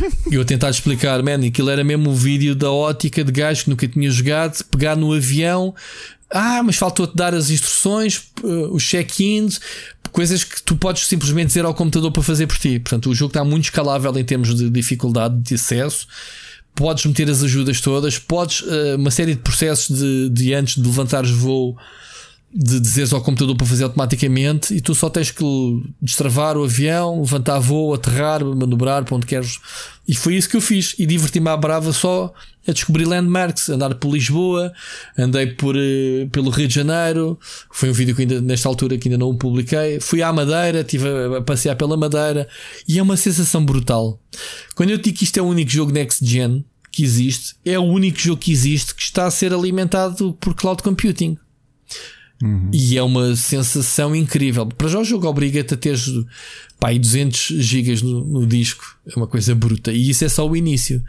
E 0.30 0.34
eu 0.34 0.42
a 0.42 0.44
tentar 0.44 0.70
explicar, 0.70 1.22
man, 1.22 1.46
aquilo 1.46 1.70
era 1.70 1.84
mesmo 1.84 2.10
o 2.10 2.14
vídeo 2.14 2.54
da 2.54 2.70
ótica 2.70 3.22
de 3.22 3.30
gajo 3.30 3.64
que 3.64 3.70
nunca 3.70 3.86
tinha 3.86 4.10
jogado, 4.10 4.64
pegar 4.64 4.96
no 4.96 5.12
avião, 5.12 5.74
ah, 6.36 6.64
mas 6.64 6.76
faltou-te 6.76 7.16
dar 7.16 7.32
as 7.32 7.48
instruções, 7.48 8.20
uh, 8.42 8.74
os 8.74 8.82
check-ins, 8.82 9.60
coisas 10.10 10.42
que 10.42 10.60
tu 10.64 10.74
podes 10.74 11.06
simplesmente 11.06 11.46
dizer 11.46 11.64
ao 11.64 11.72
computador 11.72 12.10
para 12.10 12.24
fazer 12.24 12.48
por 12.48 12.58
ti. 12.58 12.80
Portanto, 12.80 13.08
o 13.08 13.14
jogo 13.14 13.30
está 13.30 13.44
muito 13.44 13.64
escalável 13.64 14.18
em 14.18 14.24
termos 14.24 14.52
de 14.52 14.68
dificuldade 14.68 15.36
de 15.40 15.54
acesso. 15.54 16.08
Podes 16.74 17.06
meter 17.06 17.30
as 17.30 17.40
ajudas 17.44 17.80
todas, 17.80 18.18
podes 18.18 18.62
uh, 18.62 18.96
uma 18.96 19.12
série 19.12 19.36
de 19.36 19.42
processos 19.42 19.96
de, 19.96 20.28
de 20.28 20.52
antes 20.52 20.74
de 20.74 20.82
levantares 20.82 21.30
voo 21.30 21.76
de 22.56 22.78
dizeres 22.78 23.12
ao 23.12 23.20
computador 23.20 23.56
para 23.56 23.66
fazer 23.66 23.82
automaticamente 23.82 24.72
e 24.72 24.80
tu 24.80 24.94
só 24.94 25.10
tens 25.10 25.32
que 25.32 25.44
destravar 26.00 26.56
o 26.56 26.62
avião, 26.62 27.20
levantar 27.20 27.58
voo, 27.58 27.92
aterrar, 27.92 28.44
manobrar 28.44 29.04
para 29.04 29.16
onde 29.16 29.26
queres. 29.26 29.58
E 30.06 30.14
foi 30.14 30.36
isso 30.36 30.48
que 30.48 30.56
eu 30.56 30.60
fiz. 30.60 30.94
E 30.96 31.04
diverti-me 31.04 31.48
à 31.48 31.56
brava 31.56 31.92
só 31.92 32.32
a 32.66 32.72
descobrir 32.72 33.06
landmarks, 33.06 33.68
andar 33.68 33.96
por 33.96 34.12
Lisboa, 34.12 34.72
andei 35.18 35.48
por, 35.48 35.74
uh, 35.74 36.28
pelo 36.30 36.50
Rio 36.50 36.68
de 36.68 36.74
Janeiro. 36.74 37.36
Foi 37.72 37.90
um 37.90 37.92
vídeo 37.92 38.14
que 38.14 38.22
ainda, 38.22 38.40
nesta 38.40 38.68
altura 38.68 38.96
que 38.98 39.08
ainda 39.08 39.18
não 39.18 39.36
publiquei. 39.36 39.98
Fui 39.98 40.22
à 40.22 40.32
Madeira, 40.32 40.82
estive 40.82 41.08
a, 41.08 41.38
a 41.38 41.42
passear 41.42 41.74
pela 41.74 41.96
Madeira 41.96 42.48
e 42.86 43.00
é 43.00 43.02
uma 43.02 43.16
sensação 43.16 43.64
brutal. 43.64 44.20
Quando 44.76 44.90
eu 44.90 44.98
digo 44.98 45.18
que 45.18 45.24
isto 45.24 45.36
é 45.38 45.42
o 45.42 45.46
único 45.46 45.72
jogo 45.72 45.90
next 45.90 46.24
gen 46.24 46.64
que 46.92 47.02
existe, 47.02 47.56
é 47.64 47.76
o 47.76 47.82
único 47.82 48.20
jogo 48.20 48.40
que 48.40 48.52
existe 48.52 48.94
que 48.94 49.02
está 49.02 49.26
a 49.26 49.30
ser 49.30 49.52
alimentado 49.52 50.34
por 50.34 50.54
cloud 50.54 50.80
computing. 50.84 51.36
Uhum. 52.42 52.70
E 52.72 52.98
é 52.98 53.02
uma 53.02 53.34
sensação 53.36 54.14
incrível. 54.14 54.66
Para 54.66 54.88
já 54.88 54.98
o 54.98 55.04
jogo 55.04 55.26
obriga-te 55.26 55.74
a 55.74 55.76
ter 55.76 55.98
pá, 56.78 56.92
200 56.92 57.54
GB 57.58 58.02
no, 58.02 58.24
no, 58.24 58.46
disco. 58.46 58.98
É 59.06 59.16
uma 59.16 59.26
coisa 59.26 59.54
bruta. 59.54 59.92
E 59.92 60.10
isso 60.10 60.24
é 60.24 60.28
só 60.28 60.48
o 60.48 60.56
início. 60.56 61.02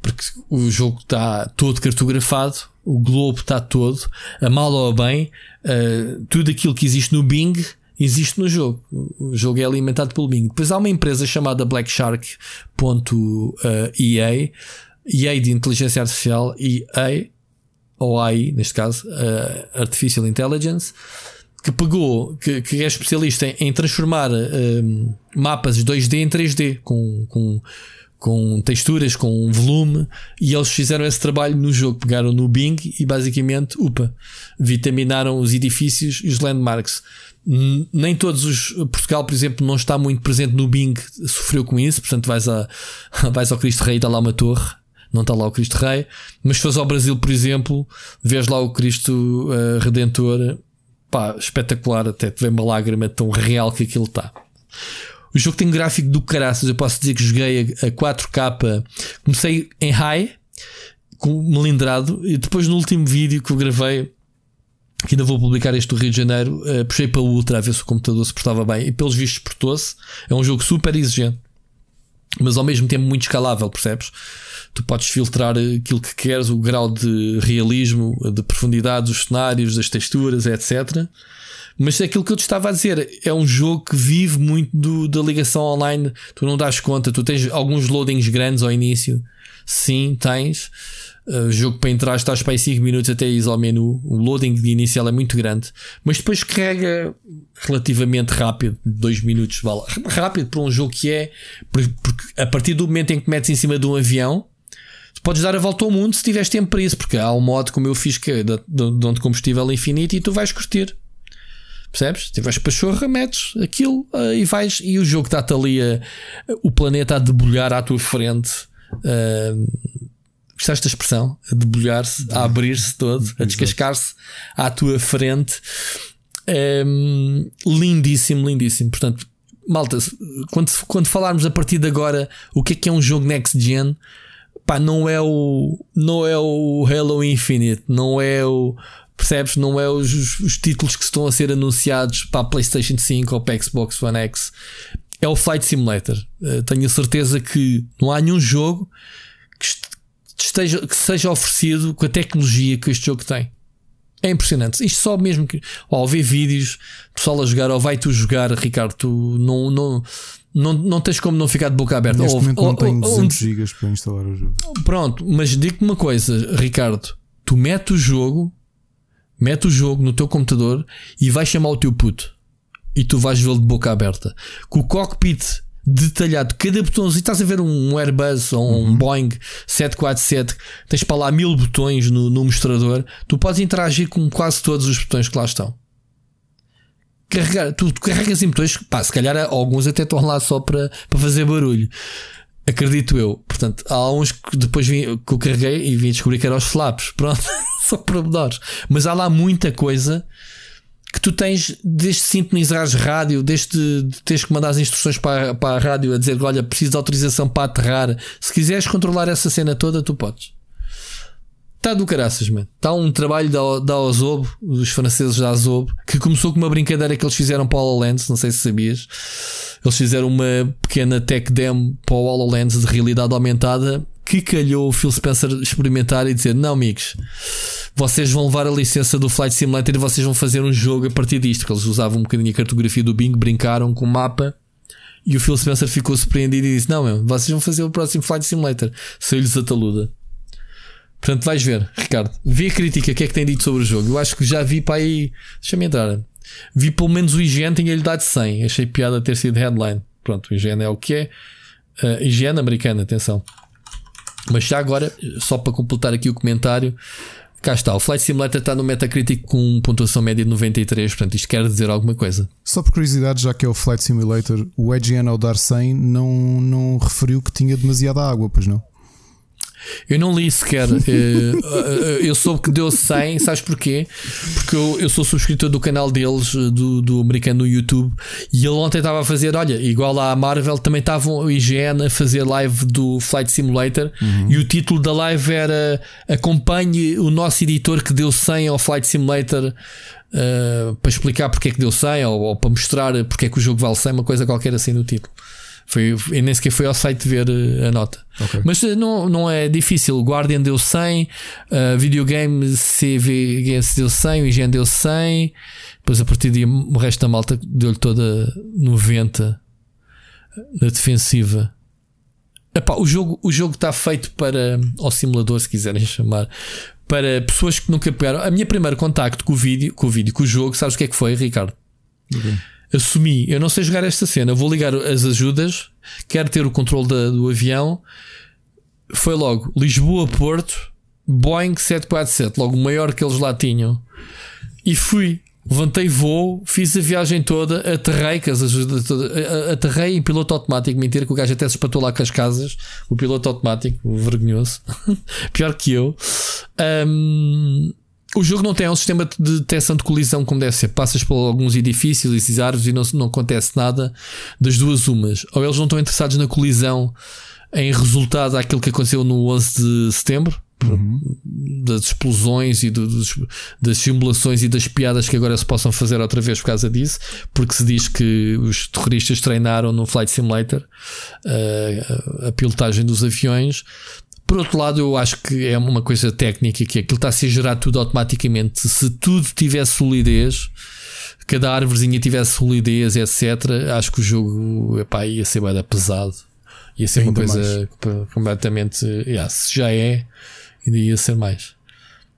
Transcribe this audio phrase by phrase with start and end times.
[0.00, 4.08] Porque o jogo está todo cartografado, o globo está todo,
[4.40, 5.30] a mal ou a bem,
[5.64, 7.54] uh, tudo aquilo que existe no Bing
[7.98, 8.82] existe no jogo.
[9.18, 10.48] O jogo é alimentado pelo Bing.
[10.48, 14.52] Depois há uma empresa chamada BlackShark.ea,
[15.06, 17.28] EA de inteligência artificial, EA
[17.98, 20.92] ou AI, neste caso, uh, Artificial Intelligence,
[21.62, 27.26] que pegou, que, que é especialista em, em transformar uh, mapas 2D em 3D, com,
[27.28, 27.60] com,
[28.18, 30.06] com texturas, com volume,
[30.40, 31.98] e eles fizeram esse trabalho no jogo.
[31.98, 34.14] Pegaram no Bing e basicamente, upa,
[34.58, 37.02] vitaminaram os edifícios e os landmarks.
[37.92, 38.72] Nem todos os.
[38.90, 40.94] Portugal, por exemplo, não está muito presente no Bing,
[41.26, 42.68] sofreu com isso, portanto, vais, a,
[43.32, 44.78] vais ao Cristo Rei e está lá uma torre
[45.12, 46.06] não está lá o Cristo Rei.
[46.42, 47.86] Mas se fores ao Brasil, por exemplo,
[48.22, 50.58] vês lá o Cristo uh, Redentor,
[51.10, 54.32] pá, espetacular, até te vem uma lágrima tão real que aquilo está.
[55.34, 58.84] O jogo tem gráfico do caraças, eu posso dizer que joguei a, a 4K,
[59.24, 60.30] comecei em high,
[61.18, 64.12] com melindrado, e depois no último vídeo que eu gravei
[65.06, 67.60] que ainda vou publicar este do Rio de Janeiro, uh, puxei para o Ultra a
[67.60, 69.94] ver se o computador se portava bem e pelos vistos portou-se.
[70.28, 71.38] É um jogo super exigente,
[72.40, 74.10] mas ao mesmo tempo muito escalável, percebes?
[74.74, 79.88] Tu podes filtrar aquilo que queres, o grau de realismo, de profundidade dos cenários, das
[79.88, 81.08] texturas, etc.
[81.78, 84.76] Mas é aquilo que eu te estava a dizer, é um jogo que vive muito
[84.76, 86.12] do, da ligação online.
[86.34, 89.22] Tu não das conta, tu tens alguns loadings grandes ao início.
[89.64, 90.70] Sim, tens.
[91.26, 94.00] Uh, jogo para entrar estás para aí 5 minutos até ir ao menu.
[94.02, 95.70] O loading inicial é muito grande,
[96.02, 97.14] mas depois carrega
[97.54, 99.60] relativamente rápido, 2 minutos.
[99.62, 99.82] Vale.
[100.06, 101.30] Rápido para um jogo que é,
[101.70, 101.92] porque
[102.36, 104.46] a partir do momento em que metes em cima de um avião,
[105.22, 107.72] podes dar a volta ao mundo se tiveres tempo para isso, porque há um modo
[107.72, 110.96] como eu fiz que é de, de, de combustível infinito e tu vais curtir.
[111.90, 112.30] Percebes?
[112.32, 116.00] Se vais para chorra, metes aquilo uh, e vais, e o jogo está-te ali a,
[116.62, 118.50] o planeta a debulhar à tua frente.
[118.92, 119.66] Uh,
[120.54, 121.38] gostaste da expressão?
[121.50, 124.14] A debulhar-se, a abrir-se todo, a descascar-se
[124.56, 125.54] à tua frente.
[126.86, 128.90] Um, lindíssimo, lindíssimo.
[128.90, 129.26] Portanto,
[129.68, 129.98] malta,
[130.50, 133.58] quando, quando falarmos a partir de agora o que é que é um jogo next
[133.58, 133.96] gen,
[134.66, 138.76] pá, não é o, não é o Halo Infinite, não é o.
[139.16, 139.56] Percebes?
[139.56, 143.40] Não é os, os títulos que estão a ser anunciados para a PlayStation 5 ou
[143.40, 144.52] para a Xbox One X.
[145.20, 146.16] É o Flight Simulator.
[146.40, 148.88] Uh, tenho a certeza que não há nenhum jogo
[149.58, 149.66] que,
[150.40, 153.50] esteja, que seja oferecido com a tecnologia que este jogo tem.
[154.22, 154.84] É impressionante.
[154.84, 155.60] Isto só mesmo que
[155.90, 156.78] ao ver vídeos,
[157.14, 160.02] pessoal a jogar, ou vai tu jogar, Ricardo, tu não, não,
[160.54, 162.22] não, não tens como não ficar de boca aberta.
[162.22, 164.54] Neste ou, momento ou, não tenho 200 GB para instalar o jogo.
[164.84, 167.08] Pronto, mas digo-te uma coisa, Ricardo,
[167.44, 168.52] tu mete o jogo,
[169.40, 170.84] mete o jogo no teu computador
[171.20, 172.34] e vais chamar o teu puto.
[172.96, 174.34] E tu vais vê-lo de boca aberta.
[174.68, 178.96] Com o cockpit detalhado, cada botãozinho, estás a ver um Airbus ou um uhum.
[178.96, 179.30] Boeing
[179.66, 180.56] 747,
[180.88, 184.98] tens para lá mil botões no, no mostrador, tu podes interagir com quase todos os
[184.98, 185.74] botões que lá estão.
[187.30, 190.90] Carregar, tu, tu carregas em botões, pá, se calhar alguns até estão lá só para,
[191.08, 191.88] para fazer barulho.
[192.66, 193.42] Acredito eu.
[193.46, 196.66] Portanto, há uns que depois vim, que eu carreguei e vim descobrir que eram os
[196.66, 197.10] flaps.
[197.16, 197.42] Pronto,
[197.78, 198.60] só para menores.
[198.88, 200.24] Mas há lá muita coisa
[201.12, 205.78] que tu tens desde sintonizares rádio, desde teres que mandar as instruções para, para a
[205.78, 208.16] rádio a dizer: Olha, preciso de autorização para aterrar.
[208.40, 210.52] Se quiseres controlar essa cena toda, tu podes.
[211.78, 212.68] Está do caraças, mano.
[212.76, 217.16] Está um trabalho da, da Ozob, dos franceses da Ozob, que começou com uma brincadeira
[217.16, 219.06] que eles fizeram para o HoloLens, não sei se sabias.
[219.84, 224.92] Eles fizeram uma pequena tech demo para o HoloLens de realidade aumentada que calhou o
[224.92, 227.16] Phil Spencer experimentar e dizer: Não, amigos,
[227.96, 231.10] vocês vão levar a licença do Flight Simulator e vocês vão fazer um jogo a
[231.10, 231.64] partir disto.
[231.72, 234.54] Eles usavam um bocadinho a cartografia do Bing, brincaram com o mapa.
[235.24, 238.22] E o Phil Spencer ficou surpreendido e disse: Não, meu, vocês vão fazer o próximo
[238.22, 238.90] Flight Simulator.
[239.18, 240.10] Saiu-lhes a taluda.
[241.20, 242.30] Portanto, vais ver, Ricardo.
[242.44, 244.08] Vê a crítica, o que é que tem dito sobre o jogo.
[244.10, 245.32] Eu acho que já vi para aí.
[245.60, 246.18] Deixa-me entrar.
[246.74, 248.64] Vi pelo menos o IGN, tinha-lhe dado 100.
[248.64, 250.00] Achei piada ter sido headline.
[250.22, 251.30] Pronto, o IGN é o que é.
[252.02, 253.42] Uh, IGN americana, atenção.
[254.50, 256.94] Mas já agora, só para completar aqui o comentário,
[257.60, 257.94] cá está.
[257.94, 261.14] O Flight Simulator está no Metacritic com pontuação média de 93.
[261.14, 262.48] Portanto, isto quer dizer alguma coisa.
[262.64, 266.60] Só por curiosidade, já que é o Flight Simulator, o IGN ao dar 100 não,
[266.60, 268.82] não referiu que tinha demasiada água, pois não?
[270.08, 270.88] Eu não li sequer.
[271.08, 274.06] Eh, eh, eu soube que deu 100, sabes porquê?
[274.54, 278.12] Porque eu, eu sou subscritor do canal deles, eh, do, do americano no YouTube,
[278.52, 282.10] e ele ontem estava a fazer, olha, igual à Marvel, também estavam o IGN a
[282.10, 284.50] fazer live do Flight Simulator, uhum.
[284.50, 289.06] e o título da live era Acompanhe o nosso editor que deu 100 ao Flight
[289.06, 289.72] Simulator.
[290.30, 293.56] Uh, para explicar porque é que deu 100 ou, ou, para mostrar porque é que
[293.56, 295.32] o jogo vale 100, uma coisa qualquer assim no título.
[295.88, 298.22] Foi, e nem sequer foi ao site ver eh, a nota.
[298.38, 298.60] Okay.
[298.62, 300.20] Mas eh, não, não é difícil.
[300.20, 305.50] Guardian deu 100, uh, Videogame CVGS deu 100, o IGN deu 100.
[305.96, 309.58] Depois a partir daí o resto da malta deu-lhe toda 90
[310.78, 311.72] na defensiva.
[312.74, 316.50] Epá, o jogo o jogo está feito para ao simulador se quiserem chamar
[317.08, 318.42] para pessoas que nunca pegaram.
[318.42, 320.98] A minha primeiro contacto com o vídeo, com o vídeo, com o jogo, sabes o
[320.98, 321.72] que é que foi, Ricardo?
[322.34, 322.58] Okay
[322.92, 325.90] assumi, eu não sei jogar esta cena, vou ligar as ajudas,
[326.26, 328.00] quero ter o controle da, do avião.
[329.14, 330.74] Foi logo Lisboa-Porto,
[331.26, 334.00] Boeing 747, logo o maior que eles lá tinham.
[334.84, 339.06] E fui, levantei voo, fiz a viagem toda, aterrei, que as ajudas
[339.70, 340.98] aterrei em piloto automático.
[340.98, 342.76] Mentira que o gajo até se espatou lá com as casas,
[343.08, 344.80] o piloto automático, vergonhoso,
[345.52, 346.16] pior que eu.
[347.06, 347.92] Um,
[348.38, 350.88] o jogo não tem um sistema de detecção de colisão como deve ser.
[350.88, 354.12] Passas por alguns edifícios e árvores e não, não acontece nada
[354.60, 355.44] das duas umas.
[355.52, 357.12] Ou eles não estão interessados na colisão
[357.74, 361.20] em resultado daquilo que aconteceu no 11 de setembro, uhum.
[361.84, 363.38] das explosões e do, dos,
[363.80, 367.18] das simulações e das piadas que agora se possam fazer outra vez por causa disso,
[367.52, 370.82] porque se diz que os terroristas treinaram no Flight Simulator
[371.44, 373.84] uh, a pilotagem dos aviões.
[374.48, 377.50] Por outro lado, eu acho que é uma coisa técnica que aquilo está a ser
[377.50, 378.80] gerado tudo automaticamente.
[378.88, 380.70] Se tudo tivesse solidez,
[381.46, 386.34] cada árvorezinha tivesse solidez, etc., acho que o jogo epá, ia ser bem pesado.
[386.98, 388.28] Ia ser Ainda uma coisa mais.
[388.32, 389.04] completamente.
[389.04, 390.24] Yeah, se já é,
[390.84, 391.77] ainda ia ser mais.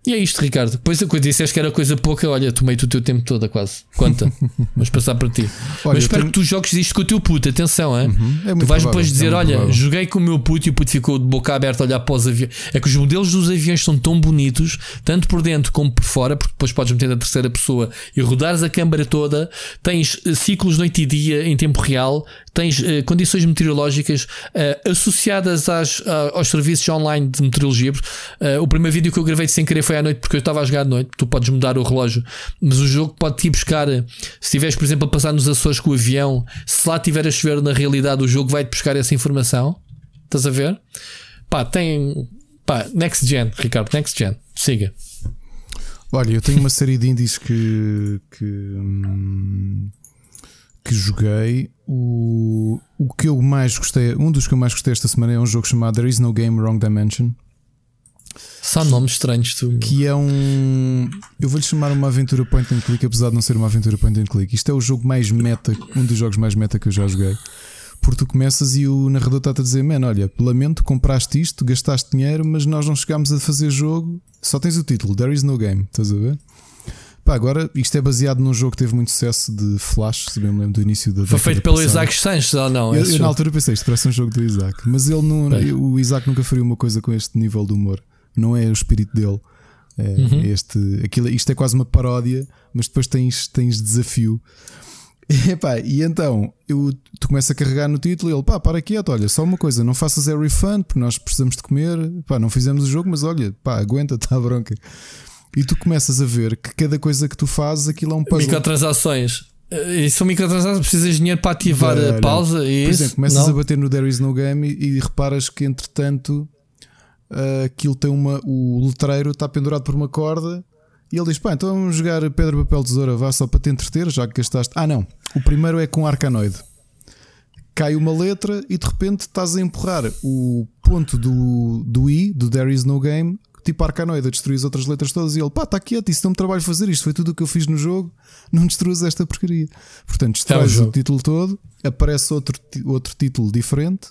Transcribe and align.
E 0.07 0.15
é 0.15 0.17
isto, 0.19 0.41
Ricardo. 0.41 0.73
Depois 0.73 1.03
a 1.03 1.19
disseste 1.19 1.53
que 1.53 1.61
era 1.61 1.71
coisa 1.71 1.95
pouca, 1.95 2.29
olha, 2.29 2.51
tomei-te 2.51 2.85
o 2.87 2.89
teu 2.89 3.03
tempo 3.03 3.23
todo, 3.23 3.47
quase. 3.51 3.83
Conta. 3.95 4.33
Vamos 4.75 4.89
passar 4.89 5.15
para 5.15 5.29
ti. 5.29 5.43
Olha, 5.85 5.95
Mas 5.95 6.05
espero 6.05 6.23
tenho... 6.23 6.33
que 6.33 6.41
tu 6.41 6.43
jogues 6.43 6.73
isto 6.73 6.95
com 6.95 7.03
o 7.03 7.05
teu 7.05 7.21
puto, 7.21 7.51
atenção, 7.51 8.01
hein? 8.01 8.09
Uhum. 8.09 8.39
É 8.47 8.55
tu 8.55 8.65
vais 8.65 8.83
depois 8.83 9.09
dizer: 9.09 9.33
é 9.33 9.37
olha, 9.37 9.57
provável. 9.57 9.73
joguei 9.75 10.07
com 10.07 10.19
o 10.19 10.23
meu 10.23 10.39
puto 10.39 10.69
e 10.69 10.71
o 10.71 10.73
puto 10.73 10.91
ficou 10.91 11.19
de 11.19 11.27
boca 11.27 11.55
aberta 11.55 11.85
a 11.85 11.87
olhar 11.87 12.01
para 12.01 12.15
os 12.15 12.27
aviões. 12.27 12.55
É 12.73 12.81
que 12.81 12.89
os 12.89 12.97
modelos 12.97 13.33
dos 13.33 13.51
aviões 13.51 13.85
são 13.85 13.99
tão 13.99 14.19
bonitos, 14.19 14.79
tanto 15.05 15.29
por 15.29 15.43
dentro 15.43 15.71
como 15.71 15.93
por 15.93 16.05
fora, 16.05 16.35
porque 16.35 16.53
depois 16.55 16.73
podes 16.73 16.93
meter 16.93 17.09
na 17.09 17.17
terceira 17.17 17.51
pessoa 17.51 17.91
e 18.17 18.23
rodares 18.23 18.63
a 18.63 18.71
câmara 18.71 19.05
toda. 19.05 19.51
Tens 19.83 20.19
eh, 20.25 20.35
ciclos 20.35 20.79
noite 20.79 21.03
e 21.03 21.07
dia 21.07 21.47
em 21.47 21.57
tempo 21.59 21.79
real, 21.79 22.27
tens 22.53 22.81
uh, 22.81 23.05
condições 23.05 23.45
meteorológicas 23.45 24.25
uh, 24.25 24.91
associadas 24.91 25.69
às, 25.69 26.01
uh, 26.01 26.35
aos 26.35 26.49
serviços 26.49 26.89
online 26.89 27.29
de 27.29 27.43
meteorologia. 27.43 27.93
o 28.61 28.67
primeiro 28.67 28.95
vídeo 28.95 29.13
que 29.13 29.19
eu 29.19 29.25
gravei 29.25 29.49
sem 29.49 29.65
querer 29.65 29.83
foi 29.83 29.97
à 29.97 30.03
noite 30.03 30.19
porque 30.19 30.37
eu 30.37 30.41
estava 30.41 30.61
a 30.61 30.65
jogar 30.65 30.85
de 30.85 30.91
noite. 30.91 31.11
Tu 31.17 31.27
podes 31.27 31.49
mudar 31.49 31.79
o 31.79 31.83
relógio, 31.83 32.23
mas 32.61 32.79
o 32.79 32.87
jogo 32.87 33.15
pode 33.19 33.37
te 33.37 33.51
buscar. 33.51 33.89
Se 33.89 34.05
estiveres, 34.43 34.75
por 34.75 34.85
exemplo, 34.85 35.07
a 35.07 35.11
passar 35.11 35.33
nos 35.33 35.49
Açores 35.49 35.81
com 35.81 35.91
o 35.91 35.95
avião, 35.95 36.45
se 36.67 36.89
lá 36.89 36.97
estiver 36.97 37.27
a 37.27 37.31
chover 37.31 37.63
na 37.63 37.73
realidade, 37.73 38.23
o 38.23 38.29
jogo 38.29 38.51
vai 38.51 38.65
te 38.65 38.71
buscar 38.71 38.97
essa 38.97 39.15
informação. 39.15 39.77
Estás 40.25 40.47
a 40.47 40.51
ver? 40.51 40.81
Pá, 41.49 41.65
tem. 41.65 42.29
Pá, 42.65 42.87
next 42.95 43.27
gen, 43.27 43.51
Ricardo, 43.57 43.91
next 43.93 44.17
gen. 44.17 44.37
Siga. 44.55 44.93
Olha, 46.13 46.33
eu 46.33 46.41
tenho 46.41 46.61
uma 46.61 46.71
série 46.71 46.97
de 46.97 47.09
indies 47.09 47.39
que. 47.39 48.21
que 48.31 48.45
hum, 48.45 49.91
que 50.85 50.95
joguei. 50.95 51.71
O, 51.87 52.81
o 52.99 53.13
que 53.15 53.29
eu 53.29 53.41
mais 53.41 53.77
gostei, 53.77 54.15
um 54.15 54.31
dos 54.31 54.47
que 54.47 54.55
eu 54.55 54.59
mais 54.59 54.73
gostei 54.73 54.93
esta 54.93 55.09
semana 55.09 55.33
é 55.33 55.39
um 55.39 55.47
jogo 55.47 55.67
chamado 55.67 55.95
There 55.95 56.09
Is 56.09 56.19
No 56.19 56.33
Game 56.33 56.59
Wrong 56.61 56.79
Dimension. 56.79 57.31
Só 58.63 58.85
nomes 58.85 59.13
estranhos, 59.13 59.55
tu. 59.57 59.77
Que 59.79 60.07
é 60.07 60.15
um. 60.15 61.11
Eu 61.41 61.49
vou-lhe 61.49 61.65
chamar 61.65 61.91
uma 61.91 62.07
aventura 62.07 62.45
point 62.45 62.73
and 62.73 62.81
click, 62.81 63.05
apesar 63.05 63.31
de 63.31 63.35
não 63.35 63.43
ser 63.43 63.57
uma 63.57 63.67
aventura 63.67 63.99
point 63.99 64.19
and 64.21 64.25
click. 64.25 64.55
Isto 64.55 64.71
é 64.71 64.75
o 64.75 64.81
jogo 64.81 65.07
mais 65.07 65.31
meta, 65.31 65.77
um 65.97 66.05
dos 66.05 66.17
jogos 66.17 66.37
mais 66.37 66.55
meta 66.55 66.79
que 66.79 66.87
eu 66.87 66.93
já 66.93 67.07
joguei. 67.09 67.37
Porque 68.01 68.19
tu 68.19 68.27
começas 68.27 68.77
e 68.77 68.87
o 68.87 69.11
narrador 69.11 69.39
está-te 69.39 69.61
a 69.61 69.65
dizer: 69.65 69.83
Man, 69.83 70.07
olha, 70.07 70.31
lamento, 70.39 70.85
compraste 70.85 71.41
isto, 71.41 71.65
gastaste 71.65 72.11
dinheiro, 72.13 72.47
mas 72.47 72.65
nós 72.65 72.87
não 72.87 72.95
chegámos 72.95 73.33
a 73.33 73.41
fazer 73.41 73.71
jogo. 73.71 74.21
Só 74.41 74.59
tens 74.59 74.77
o 74.77 74.85
título: 74.85 75.15
There 75.17 75.33
is 75.33 75.43
no 75.43 75.59
game. 75.59 75.83
Estás 75.83 76.13
a 76.13 76.15
ver? 76.15 76.39
Pá, 77.31 77.37
agora 77.37 77.71
isto 77.77 77.97
é 77.97 78.01
baseado 78.01 78.41
num 78.41 78.53
jogo 78.53 78.73
que 78.73 78.79
teve 78.79 78.93
muito 78.93 79.13
sucesso 79.13 79.55
de 79.55 79.79
Flash, 79.79 80.27
se 80.31 80.41
bem 80.41 80.51
me 80.51 80.59
lembro 80.59 80.73
do 80.73 80.83
início 80.83 81.13
da 81.13 81.25
Foi 81.25 81.39
feito 81.39 81.63
pelo 81.63 81.77
passada. 81.77 81.91
Isaac 81.93 82.13
Sanches 82.13 82.55
ou 82.55 82.69
não? 82.69 82.93
Eu, 82.93 83.05
eu 83.05 83.19
na 83.21 83.27
altura 83.29 83.53
pensei, 83.53 83.73
isto 83.73 83.85
parece 83.85 84.09
um 84.09 84.11
jogo 84.11 84.33
do 84.33 84.43
Isaac, 84.43 84.77
mas 84.85 85.09
ele 85.09 85.23
não, 85.23 85.49
o 85.81 86.01
Isaac 86.01 86.27
nunca 86.27 86.43
faria 86.43 86.65
uma 86.65 86.75
coisa 86.75 87.01
com 87.01 87.13
este 87.13 87.39
nível 87.39 87.65
de 87.65 87.73
humor, 87.73 88.03
não 88.37 88.57
é 88.57 88.67
o 88.67 88.73
espírito 88.73 89.15
dele. 89.15 89.39
É, 89.97 90.09
uhum. 90.09 90.41
este, 90.43 91.03
aquilo, 91.05 91.29
isto 91.29 91.53
é 91.53 91.55
quase 91.55 91.77
uma 91.77 91.85
paródia, 91.85 92.49
mas 92.75 92.89
depois 92.89 93.07
tens, 93.07 93.47
tens 93.47 93.81
desafio. 93.81 94.43
E, 95.49 95.55
pá, 95.55 95.79
e 95.79 96.03
então 96.03 96.53
eu, 96.69 96.93
tu 97.21 97.29
começas 97.29 97.53
a 97.53 97.55
carregar 97.55 97.87
no 97.87 97.99
título 97.99 98.33
e 98.33 98.35
ele, 98.35 98.43
pá, 98.43 98.59
para 98.59 98.83
quieto, 98.83 99.13
olha, 99.13 99.29
só 99.29 99.45
uma 99.45 99.57
coisa, 99.57 99.85
não 99.85 99.95
faças 99.95 100.29
a 100.29 100.37
refund 100.37 100.83
porque 100.83 100.99
nós 100.99 101.17
precisamos 101.19 101.55
de 101.55 101.63
comer, 101.63 101.97
pá, 102.27 102.41
não 102.41 102.51
fizemos 102.51 102.83
o 102.83 102.87
jogo, 102.89 103.09
mas 103.09 103.23
olha, 103.23 103.55
pá, 103.63 103.79
aguenta, 103.79 104.17
está 104.17 104.35
a 104.35 104.41
bronca. 104.41 104.75
E 105.57 105.65
tu 105.65 105.77
começas 105.77 106.21
a 106.21 106.25
ver 106.25 106.57
que 106.57 106.75
cada 106.75 106.99
coisa 106.99 107.29
que 107.29 107.37
tu 107.37 107.47
fazes, 107.47 107.89
aquilo 107.89 108.13
é 108.13 108.17
um 108.17 108.25
puzzle. 108.25 108.47
Microtransações. 108.47 109.51
E 109.71 110.11
são 110.11 110.27
microtransações, 110.27 110.81
precisas 110.81 111.13
de 111.13 111.19
dinheiro 111.19 111.41
para 111.41 111.53
ativar 111.53 111.97
a 111.97 112.21
pausa 112.21 112.67
e 112.67 112.85
Por 112.85 112.91
exemplo, 112.91 113.15
começas 113.17 113.47
não? 113.47 113.51
a 113.51 113.57
bater 113.57 113.79
no 113.79 113.89
There 113.89 114.09
is 114.09 114.19
no 114.19 114.35
game 114.35 114.69
e, 114.69 114.97
e 114.97 115.01
reparas 115.01 115.49
que 115.49 115.65
entretanto 115.65 116.49
uh, 117.31 117.65
aquilo 117.65 117.95
tem 117.95 118.11
uma. 118.11 118.41
O 118.45 118.85
letreiro 118.87 119.31
está 119.31 119.49
pendurado 119.49 119.83
por 119.83 119.95
uma 119.95 120.09
corda 120.09 120.65
e 121.13 121.17
ele 121.17 121.27
diz: 121.27 121.39
pá, 121.39 121.53
então 121.53 121.69
vamos 121.69 121.97
jogar 121.97 122.29
pedra, 122.31 122.57
papel, 122.57 122.83
tesoura, 122.85 123.17
vá 123.17 123.31
só 123.33 123.47
para 123.47 123.61
te 123.61 123.71
entreter, 123.71 124.11
já 124.11 124.27
que 124.27 124.35
gastaste. 124.35 124.73
Ah, 124.77 124.87
não. 124.87 125.07
O 125.35 125.41
primeiro 125.41 125.79
é 125.79 125.87
com 125.87 126.07
arcanoide. 126.07 126.57
Cai 127.75 127.95
uma 127.95 128.13
letra 128.13 128.65
e 128.69 128.77
de 128.77 128.87
repente 128.87 129.21
estás 129.21 129.57
a 129.57 129.61
empurrar 129.61 130.05
o 130.23 130.67
ponto 130.83 131.17
do, 131.17 131.85
do 131.87 132.11
I, 132.11 132.33
do 132.35 132.51
There 132.51 132.73
is 132.73 132.85
no 132.85 133.01
game, 133.01 133.39
tipo 133.63 133.83
Arcanoid 133.85 134.27
a 134.27 134.31
destruir 134.31 134.57
as 134.57 134.65
outras 134.65 134.87
letras 134.87 135.13
todas 135.13 135.37
e 135.37 135.41
ele, 135.41 135.51
pá, 135.51 135.65
está 135.65 135.79
quieto, 135.79 136.09
isso 136.09 136.21
não 136.25 136.31
me 136.31 136.37
trabalho 136.37 136.63
fazer 136.63 136.89
isto, 136.89 137.05
foi 137.05 137.13
tudo 137.13 137.31
o 137.31 137.35
que 137.35 137.43
eu 137.43 137.47
fiz 137.47 137.67
no 137.67 137.77
jogo, 137.77 138.13
não 138.53 138.67
destruas 138.67 139.03
esta 139.03 139.27
porcaria. 139.27 139.69
Portanto, 140.07 140.35
destróis 140.35 140.79
é 140.79 140.83
o, 140.83 140.89
o 140.89 140.91
título 140.91 141.21
todo, 141.23 141.59
aparece 141.85 142.33
outro, 142.33 142.59
outro 142.85 143.15
título 143.17 143.51
diferente 143.51 144.09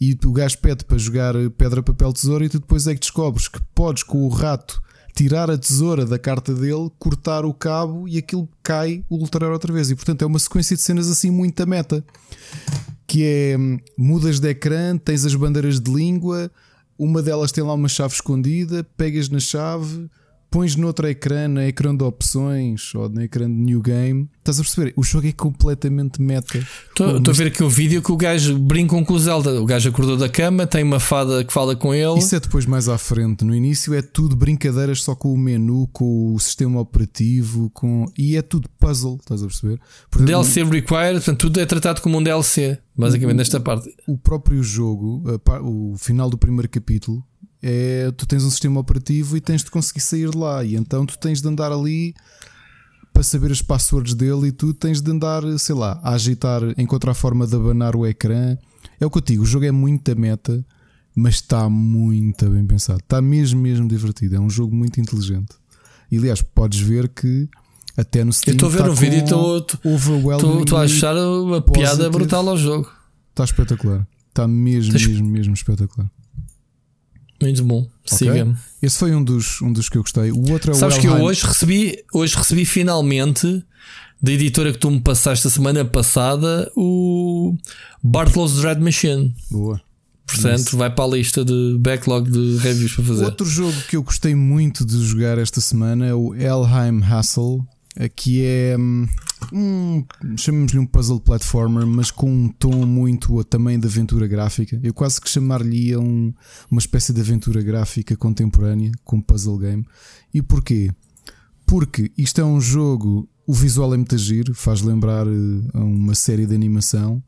e 0.00 0.16
o 0.24 0.32
gajo 0.32 0.58
pede 0.58 0.84
para 0.84 0.98
jogar 0.98 1.34
pedra, 1.56 1.82
papel, 1.82 2.12
tesoura 2.12 2.44
e 2.44 2.48
tu 2.48 2.58
depois 2.58 2.86
é 2.86 2.94
que 2.94 3.00
descobres 3.00 3.48
que 3.48 3.60
podes 3.74 4.02
com 4.02 4.24
o 4.24 4.28
rato 4.28 4.82
tirar 5.16 5.50
a 5.50 5.56
tesoura 5.56 6.04
da 6.04 6.18
carta 6.18 6.52
dele, 6.52 6.90
cortar 6.98 7.46
o 7.46 7.54
cabo 7.54 8.06
e 8.06 8.18
aquilo 8.18 8.46
cai 8.62 9.02
o 9.08 9.16
ultrar 9.16 9.50
outra 9.50 9.72
vez. 9.72 9.90
E 9.90 9.94
portanto 9.94 10.22
é 10.22 10.26
uma 10.26 10.38
sequência 10.38 10.76
de 10.76 10.82
cenas 10.82 11.10
assim 11.10 11.30
muita 11.30 11.64
meta. 11.64 12.04
Que 13.06 13.24
é 13.24 13.56
hum, 13.56 13.78
mudas 13.96 14.38
de 14.38 14.48
ecrã, 14.48 14.98
tens 14.98 15.24
as 15.24 15.34
bandeiras 15.34 15.80
de 15.80 15.90
língua, 15.90 16.50
uma 16.98 17.22
delas 17.22 17.52
tem 17.52 17.62
lá 17.62 17.74
uma 17.74 17.88
chave 17.88 18.14
escondida, 18.14 18.84
pegas 18.96 19.28
na 19.28 19.40
chave, 19.40 20.08
pões 20.56 20.74
noutro 20.74 21.06
ecrã, 21.06 21.46
na 21.48 21.66
ecrã 21.66 21.94
de 21.94 22.02
opções 22.02 22.94
ou 22.94 23.10
no 23.10 23.20
ecrã 23.20 23.46
de 23.46 23.52
New 23.52 23.82
Game. 23.82 24.26
Estás 24.38 24.58
a 24.58 24.62
perceber? 24.62 24.94
O 24.96 25.02
jogo 25.02 25.26
é 25.26 25.32
completamente 25.32 26.18
meta. 26.18 26.58
Estou 26.88 27.30
a 27.30 27.32
ver 27.34 27.48
aqui 27.48 27.62
o 27.62 27.68
vídeo 27.68 28.00
que 28.00 28.10
o 28.10 28.16
gajo 28.16 28.58
brincam 28.58 29.04
com 29.04 29.12
o 29.12 29.18
Zelda. 29.18 29.60
O 29.60 29.66
gajo 29.66 29.90
acordou 29.90 30.16
da 30.16 30.30
cama, 30.30 30.66
tem 30.66 30.82
uma 30.82 30.98
fada 30.98 31.44
que 31.44 31.52
fala 31.52 31.76
com 31.76 31.92
ele. 31.92 32.18
Isso 32.18 32.34
é 32.34 32.40
depois 32.40 32.64
mais 32.64 32.88
à 32.88 32.96
frente. 32.96 33.44
No 33.44 33.54
início 33.54 33.92
é 33.92 34.00
tudo 34.00 34.34
brincadeiras 34.34 35.02
só 35.02 35.14
com 35.14 35.30
o 35.30 35.36
menu, 35.36 35.90
com 35.92 36.32
o 36.32 36.40
sistema 36.40 36.80
operativo, 36.80 37.68
com 37.74 38.06
e 38.16 38.34
é 38.34 38.40
tudo 38.40 38.66
puzzle. 38.80 39.18
Estás 39.20 39.42
a 39.42 39.46
perceber? 39.48 39.78
Portanto, 40.10 40.26
DLC 40.26 40.64
required, 40.64 41.16
portanto, 41.16 41.38
tudo 41.38 41.60
é 41.60 41.66
tratado 41.66 42.00
como 42.00 42.16
um 42.16 42.22
DLC, 42.22 42.78
basicamente, 42.96 43.34
o, 43.34 43.38
nesta 43.38 43.60
parte. 43.60 43.94
O 44.08 44.16
próprio 44.16 44.62
jogo, 44.62 45.22
o 45.60 45.98
final 45.98 46.30
do 46.30 46.38
primeiro 46.38 46.70
capítulo, 46.70 47.22
é 47.68 48.12
tu 48.12 48.24
tens 48.26 48.44
um 48.44 48.50
sistema 48.50 48.78
operativo 48.78 49.36
e 49.36 49.40
tens 49.40 49.64
de 49.64 49.72
conseguir 49.72 50.00
sair 50.00 50.30
de 50.30 50.38
lá. 50.38 50.62
E 50.62 50.76
então 50.76 51.04
tu 51.04 51.18
tens 51.18 51.42
de 51.42 51.48
andar 51.48 51.72
ali 51.72 52.14
para 53.12 53.24
saber 53.24 53.50
as 53.50 53.60
passwords 53.60 54.14
dele 54.14 54.48
e 54.48 54.52
tu 54.52 54.72
tens 54.72 55.00
de 55.00 55.10
andar, 55.10 55.42
sei 55.58 55.74
lá, 55.74 55.98
a 56.04 56.12
agitar, 56.12 56.62
encontrar 56.78 57.10
a 57.10 57.14
forma 57.14 57.44
de 57.44 57.56
abanar 57.56 57.96
o 57.96 58.06
ecrã. 58.06 58.56
É 59.00 59.04
o 59.04 59.10
que 59.10 59.18
eu 59.18 59.22
digo, 59.22 59.42
o 59.42 59.46
jogo 59.46 59.64
é 59.64 59.72
muito 59.72 60.16
meta, 60.16 60.64
mas 61.12 61.36
está 61.36 61.68
muito 61.68 62.48
bem 62.48 62.64
pensado. 62.64 63.00
Está 63.00 63.20
mesmo, 63.20 63.60
mesmo 63.60 63.88
divertido. 63.88 64.36
É 64.36 64.40
um 64.40 64.48
jogo 64.48 64.72
muito 64.72 65.00
inteligente. 65.00 65.56
E 66.08 66.18
aliás, 66.18 66.40
podes 66.42 66.78
ver 66.78 67.08
que 67.08 67.48
até 67.96 68.22
no 68.22 68.32
Steam. 68.32 68.52
Eu 68.52 68.54
estou 68.54 68.68
a 68.68 68.72
ver 68.72 68.88
o 68.88 68.94
vídeo 68.94 69.18
e 69.18 69.24
estou 69.24 70.78
a 70.78 70.82
achar 70.82 71.16
uma 71.16 71.60
piada 71.60 72.08
brutal 72.10 72.48
ao 72.48 72.56
jogo. 72.56 72.88
Está 73.30 73.42
espetacular. 73.42 74.06
Está 74.28 74.46
mesmo, 74.46 74.92
Tens... 74.92 75.06
mesmo, 75.08 75.28
mesmo 75.28 75.54
espetacular. 75.54 76.08
Muito 77.40 77.64
bom. 77.64 77.86
Siga-me. 78.04 78.56
Esse 78.82 78.98
foi 78.98 79.14
um 79.14 79.22
dos, 79.22 79.60
um 79.62 79.72
dos 79.72 79.88
que 79.88 79.98
eu 79.98 80.02
gostei. 80.02 80.30
O 80.30 80.50
outro 80.50 80.72
é 80.72 80.74
o 80.74 80.78
Sabes 80.78 80.98
que 80.98 81.06
eu 81.06 81.20
hoje 81.20 81.44
recebi, 81.44 82.04
hoje 82.12 82.36
recebi 82.36 82.64
finalmente 82.64 83.62
da 84.20 84.32
editora 84.32 84.72
que 84.72 84.78
tu 84.78 84.90
me 84.90 85.00
passaste 85.00 85.46
a 85.46 85.50
semana 85.50 85.84
passada 85.84 86.70
o 86.76 87.54
Bartlos 88.02 88.60
Dread 88.60 88.80
Machine. 88.80 89.34
Boa. 89.50 89.80
Portanto, 90.26 90.76
vai 90.76 90.90
para 90.90 91.04
a 91.04 91.08
lista 91.16 91.44
de 91.44 91.76
backlog 91.78 92.28
de 92.28 92.56
reviews 92.58 92.94
para 92.94 93.04
fazer. 93.04 93.24
Outro 93.24 93.46
jogo 93.46 93.76
que 93.88 93.96
eu 93.96 94.02
gostei 94.02 94.34
muito 94.34 94.84
de 94.84 95.04
jogar 95.04 95.38
esta 95.38 95.60
semana 95.60 96.04
é 96.04 96.12
o 96.12 96.34
Elheim 96.34 97.00
Hassel, 97.02 97.64
que 98.14 98.44
é 98.44 98.76
hum, 98.78 99.06
um, 99.52 100.04
chamemos-lhe 100.36 100.78
um 100.78 100.86
puzzle 100.86 101.20
platformer, 101.20 101.86
mas 101.86 102.10
com 102.10 102.30
um 102.30 102.48
tom 102.48 102.84
muito 102.84 103.42
também 103.44 103.78
de 103.78 103.86
aventura 103.86 104.26
gráfica. 104.26 104.78
Eu 104.82 104.92
quase 104.92 105.20
que 105.20 105.30
chamar-lhe 105.30 105.96
um, 105.96 106.32
uma 106.70 106.78
espécie 106.78 107.12
de 107.12 107.20
aventura 107.20 107.62
gráfica 107.62 108.16
contemporânea 108.16 108.92
com 109.04 109.20
puzzle 109.20 109.58
game. 109.58 109.86
E 110.32 110.42
porquê? 110.42 110.90
Porque 111.66 112.12
isto 112.16 112.40
é 112.40 112.44
um 112.44 112.60
jogo, 112.60 113.28
o 113.46 113.52
visual 113.52 113.92
é 113.94 113.96
muito 113.96 114.16
giro, 114.16 114.54
faz 114.54 114.82
lembrar 114.82 115.26
uh, 115.26 115.68
uma 115.74 116.14
série 116.14 116.46
de 116.46 116.54
animação. 116.54 117.22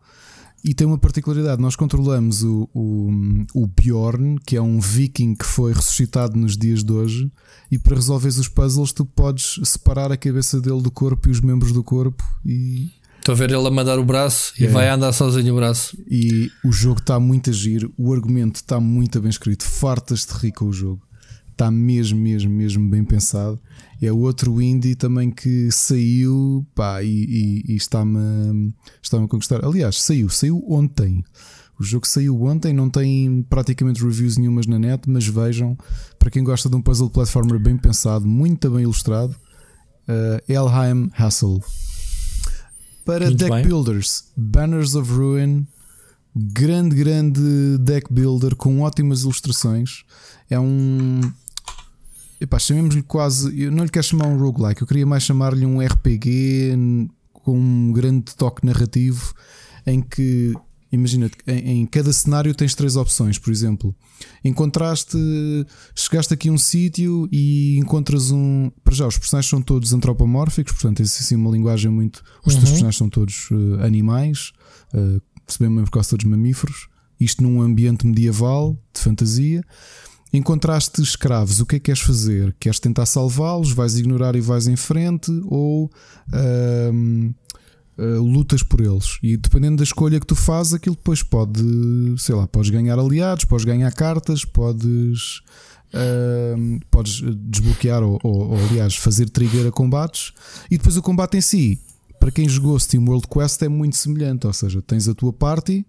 E 0.65 0.75
tem 0.75 0.87
uma 0.87 0.99
particularidade: 0.99 1.63
nós 1.63 1.77
controlamos 1.77 2.43
o, 2.43 2.69
o, 2.75 3.11
o 3.55 3.67
Bjorn, 3.67 4.39
que 4.45 4.57
é 4.57 4.63
um 4.63 4.81
viking 4.81 5.35
que 5.35 5.45
foi 5.47 5.73
ressuscitado 5.73 6.37
nos 6.39 6.57
dias 6.57 6.83
de 6.83 6.93
hoje, 6.93 7.31
e 7.71 7.79
para 7.79 7.95
resolveres 7.95 8.39
os 8.39 8.49
puzzles, 8.49 8.93
tu 8.93 9.05
podes 9.05 9.61
separar 9.65 10.11
a 10.13 10.17
cabeça 10.17 10.61
dele 10.61 10.83
do 10.83 10.91
corpo 10.91 11.29
e 11.29 11.31
os 11.33 11.41
membros 11.41 11.73
do 11.73 11.83
corpo. 11.85 12.25
E 12.45 12.91
Estou 13.19 13.35
a 13.35 13.37
ver 13.37 13.51
ele 13.51 13.67
a 13.67 13.71
mandar 13.71 13.99
o 13.99 14.05
braço 14.05 14.55
e 14.59 14.65
É. 14.65 14.69
vai 14.69 14.89
andar 14.89 15.13
sozinho 15.13 15.53
o 15.53 15.57
braço. 15.57 15.97
E 16.11 16.51
o 16.65 16.73
jogo 16.73 17.01
está 17.01 17.21
muito 17.21 17.51
a 17.51 17.53
giro, 17.53 17.93
o 17.99 18.13
argumento 18.13 18.57
está 18.57 18.81
muito 18.81 19.21
bem 19.21 19.29
escrito, 19.29 19.65
fartas-te 19.65 20.33
rir 20.33 20.53
com 20.53 20.65
o 20.67 20.73
jogo. 20.73 21.03
Está 21.59 21.73
mesmo, 21.73 22.21
mesmo, 22.21 22.53
mesmo 22.53 22.89
bem 22.89 23.03
pensado. 23.05 23.59
É 24.01 24.13
outro 24.13 24.63
indie 24.63 24.95
também 24.95 25.29
que 25.29 25.69
saiu 25.73 26.65
pá, 26.73 27.03
e, 27.03 27.09
e- 27.09 27.73
e 27.73 27.75
está-me 27.75 28.73
está 29.03 29.21
a 29.21 29.27
conquistar. 29.27 29.65
Aliás, 29.65 30.01
saiu, 30.01 30.29
saiu 30.29 30.65
ontem. 30.69 31.25
O 31.77 31.83
jogo 31.83 32.07
saiu 32.07 32.41
ontem, 32.45 32.73
não 32.73 32.89
tem 32.89 33.45
praticamente 33.51 34.01
reviews 34.05 34.37
nenhumas 34.37 34.69
na 34.69 34.79
net, 34.79 35.11
mas 35.11 35.27
vejam, 35.27 35.77
para 36.17 36.31
quem 36.31 36.45
gosta 36.45 36.69
de 36.69 36.77
um 36.77 36.81
puzzle 36.81 37.11
platformer 37.11 37.59
bem 37.61 37.77
pensado, 37.77 38.25
muito 38.25 38.71
bem 38.71 38.83
ilustrado, 38.83 39.35
uh, 40.09 40.41
Elheim 40.53 41.11
Hassel. 41.19 41.61
Para 43.05 43.25
Muito 43.27 43.39
deck 43.39 43.51
bem. 43.51 43.65
builders, 43.67 44.25
Banners 44.37 44.95
of 44.95 45.11
Ruin, 45.13 45.67
grande, 46.37 46.95
grande 46.95 47.41
deck 47.81 48.13
builder 48.13 48.55
com 48.55 48.81
ótimas 48.83 49.23
ilustrações. 49.23 50.05
É 50.49 50.59
um. 50.61 51.21
Epá, 52.41 52.59
chamemos-lhe 52.59 53.03
quase. 53.03 53.61
Eu 53.61 53.71
não 53.73 53.85
lhe 53.85 53.91
quero 53.91 54.07
chamar 54.07 54.27
um 54.29 54.39
roguelike, 54.39 54.83
eu 54.83 54.87
queria 54.87 55.07
mais 55.07 55.23
chamar-lhe 55.25 55.67
um 55.67 55.81
RPG 55.81 56.73
com 57.33 57.59
um 57.59 57.93
grande 57.93 58.35
toque 58.37 58.65
narrativo 58.65 59.33
em 59.87 60.01
que. 60.01 60.55
Imagina, 60.91 61.31
em, 61.47 61.83
em 61.83 61.87
cada 61.87 62.11
cenário 62.15 62.55
tens 62.55 62.75
três 62.75 62.97
opções, 62.97 63.39
por 63.39 63.51
exemplo. 63.53 63.95
Encontraste. 64.43 65.19
Chegaste 65.95 66.33
aqui 66.33 66.49
a 66.49 66.53
um 66.53 66.57
sítio 66.59 67.29
e 67.31 67.77
encontras 67.79 68.31
um. 68.31 68.71
Para 68.83 68.95
já, 68.95 69.07
os 69.07 69.19
personagens 69.19 69.51
são 69.51 69.61
todos 69.61 69.93
antropomórficos, 69.93 70.73
portanto, 70.73 70.97
tens 70.99 71.15
assim 71.21 71.37
uma 71.37 71.51
linguagem 71.51 71.91
muito. 71.91 72.23
Os 72.45 72.55
teus 72.55 72.57
Uhum. 72.57 72.61
personagens 72.71 72.97
são 72.97 73.09
todos 73.11 73.49
eh, 73.53 73.87
animais, 73.87 74.53
uh, 74.95 75.21
se 75.47 75.59
bem 75.59 75.69
me 75.69 75.77
lembro, 75.77 75.91
quase 75.91 76.09
todos 76.11 76.25
mamíferos. 76.25 76.89
Isto 77.21 77.43
num 77.43 77.61
ambiente 77.61 78.07
medieval, 78.07 78.79
de 78.95 79.01
fantasia. 79.01 79.63
Encontraste 80.33 81.01
escravos, 81.01 81.61
o 81.61 81.67
que 81.67 81.77
é 81.77 81.79
que 81.79 81.87
queres 81.87 82.03
fazer? 82.03 82.55
Queres 82.61 82.79
tentar 82.79 83.07
salvá-los? 83.07 83.73
Vais 83.73 83.97
ignorar 83.97 84.37
e 84.37 84.41
vais 84.41 84.67
em 84.67 84.77
frente? 84.77 85.31
Ou 85.47 85.91
ah, 86.33 86.91
lutas 87.99 88.63
por 88.63 88.81
eles? 88.81 89.19
E 89.23 89.37
dependendo 89.37 89.79
da 89.79 89.85
escolha 89.85 90.21
que 90.21 90.27
tu 90.27 90.37
fazes, 90.37 90.75
aquilo 90.75 90.95
depois 90.95 91.23
pode, 91.23 91.61
sei 92.19 92.35
lá, 92.35 92.47
podes 92.47 92.71
ganhar 92.71 92.99
aliados, 92.99 93.45
podes 93.45 93.65
ganhar 93.65 93.91
cartas, 93.93 94.45
podes. 94.45 95.41
podes 96.91 97.23
desbloquear 97.37 98.03
ou, 98.03 98.19
ou, 98.23 98.51
ou, 98.51 98.59
aliás, 98.69 98.97
fazer 98.97 99.31
trigger 99.31 99.67
a 99.67 99.73
combates 99.73 100.33
e 100.71 100.77
depois 100.77 100.97
o 100.97 101.03
combate 101.03 101.39
em 101.39 101.41
si, 101.41 101.81
para 102.21 102.31
quem 102.31 102.49
jogou 102.49 102.79
Steam 102.79 103.05
World 103.09 103.27
Quest, 103.29 103.63
é 103.63 103.69
muito 103.69 103.97
semelhante. 103.97 104.47
Ou 104.47 104.53
seja, 104.53 104.83
tens 104.83 105.09
a 105.09 105.15
tua 105.15 105.33
party, 105.33 105.87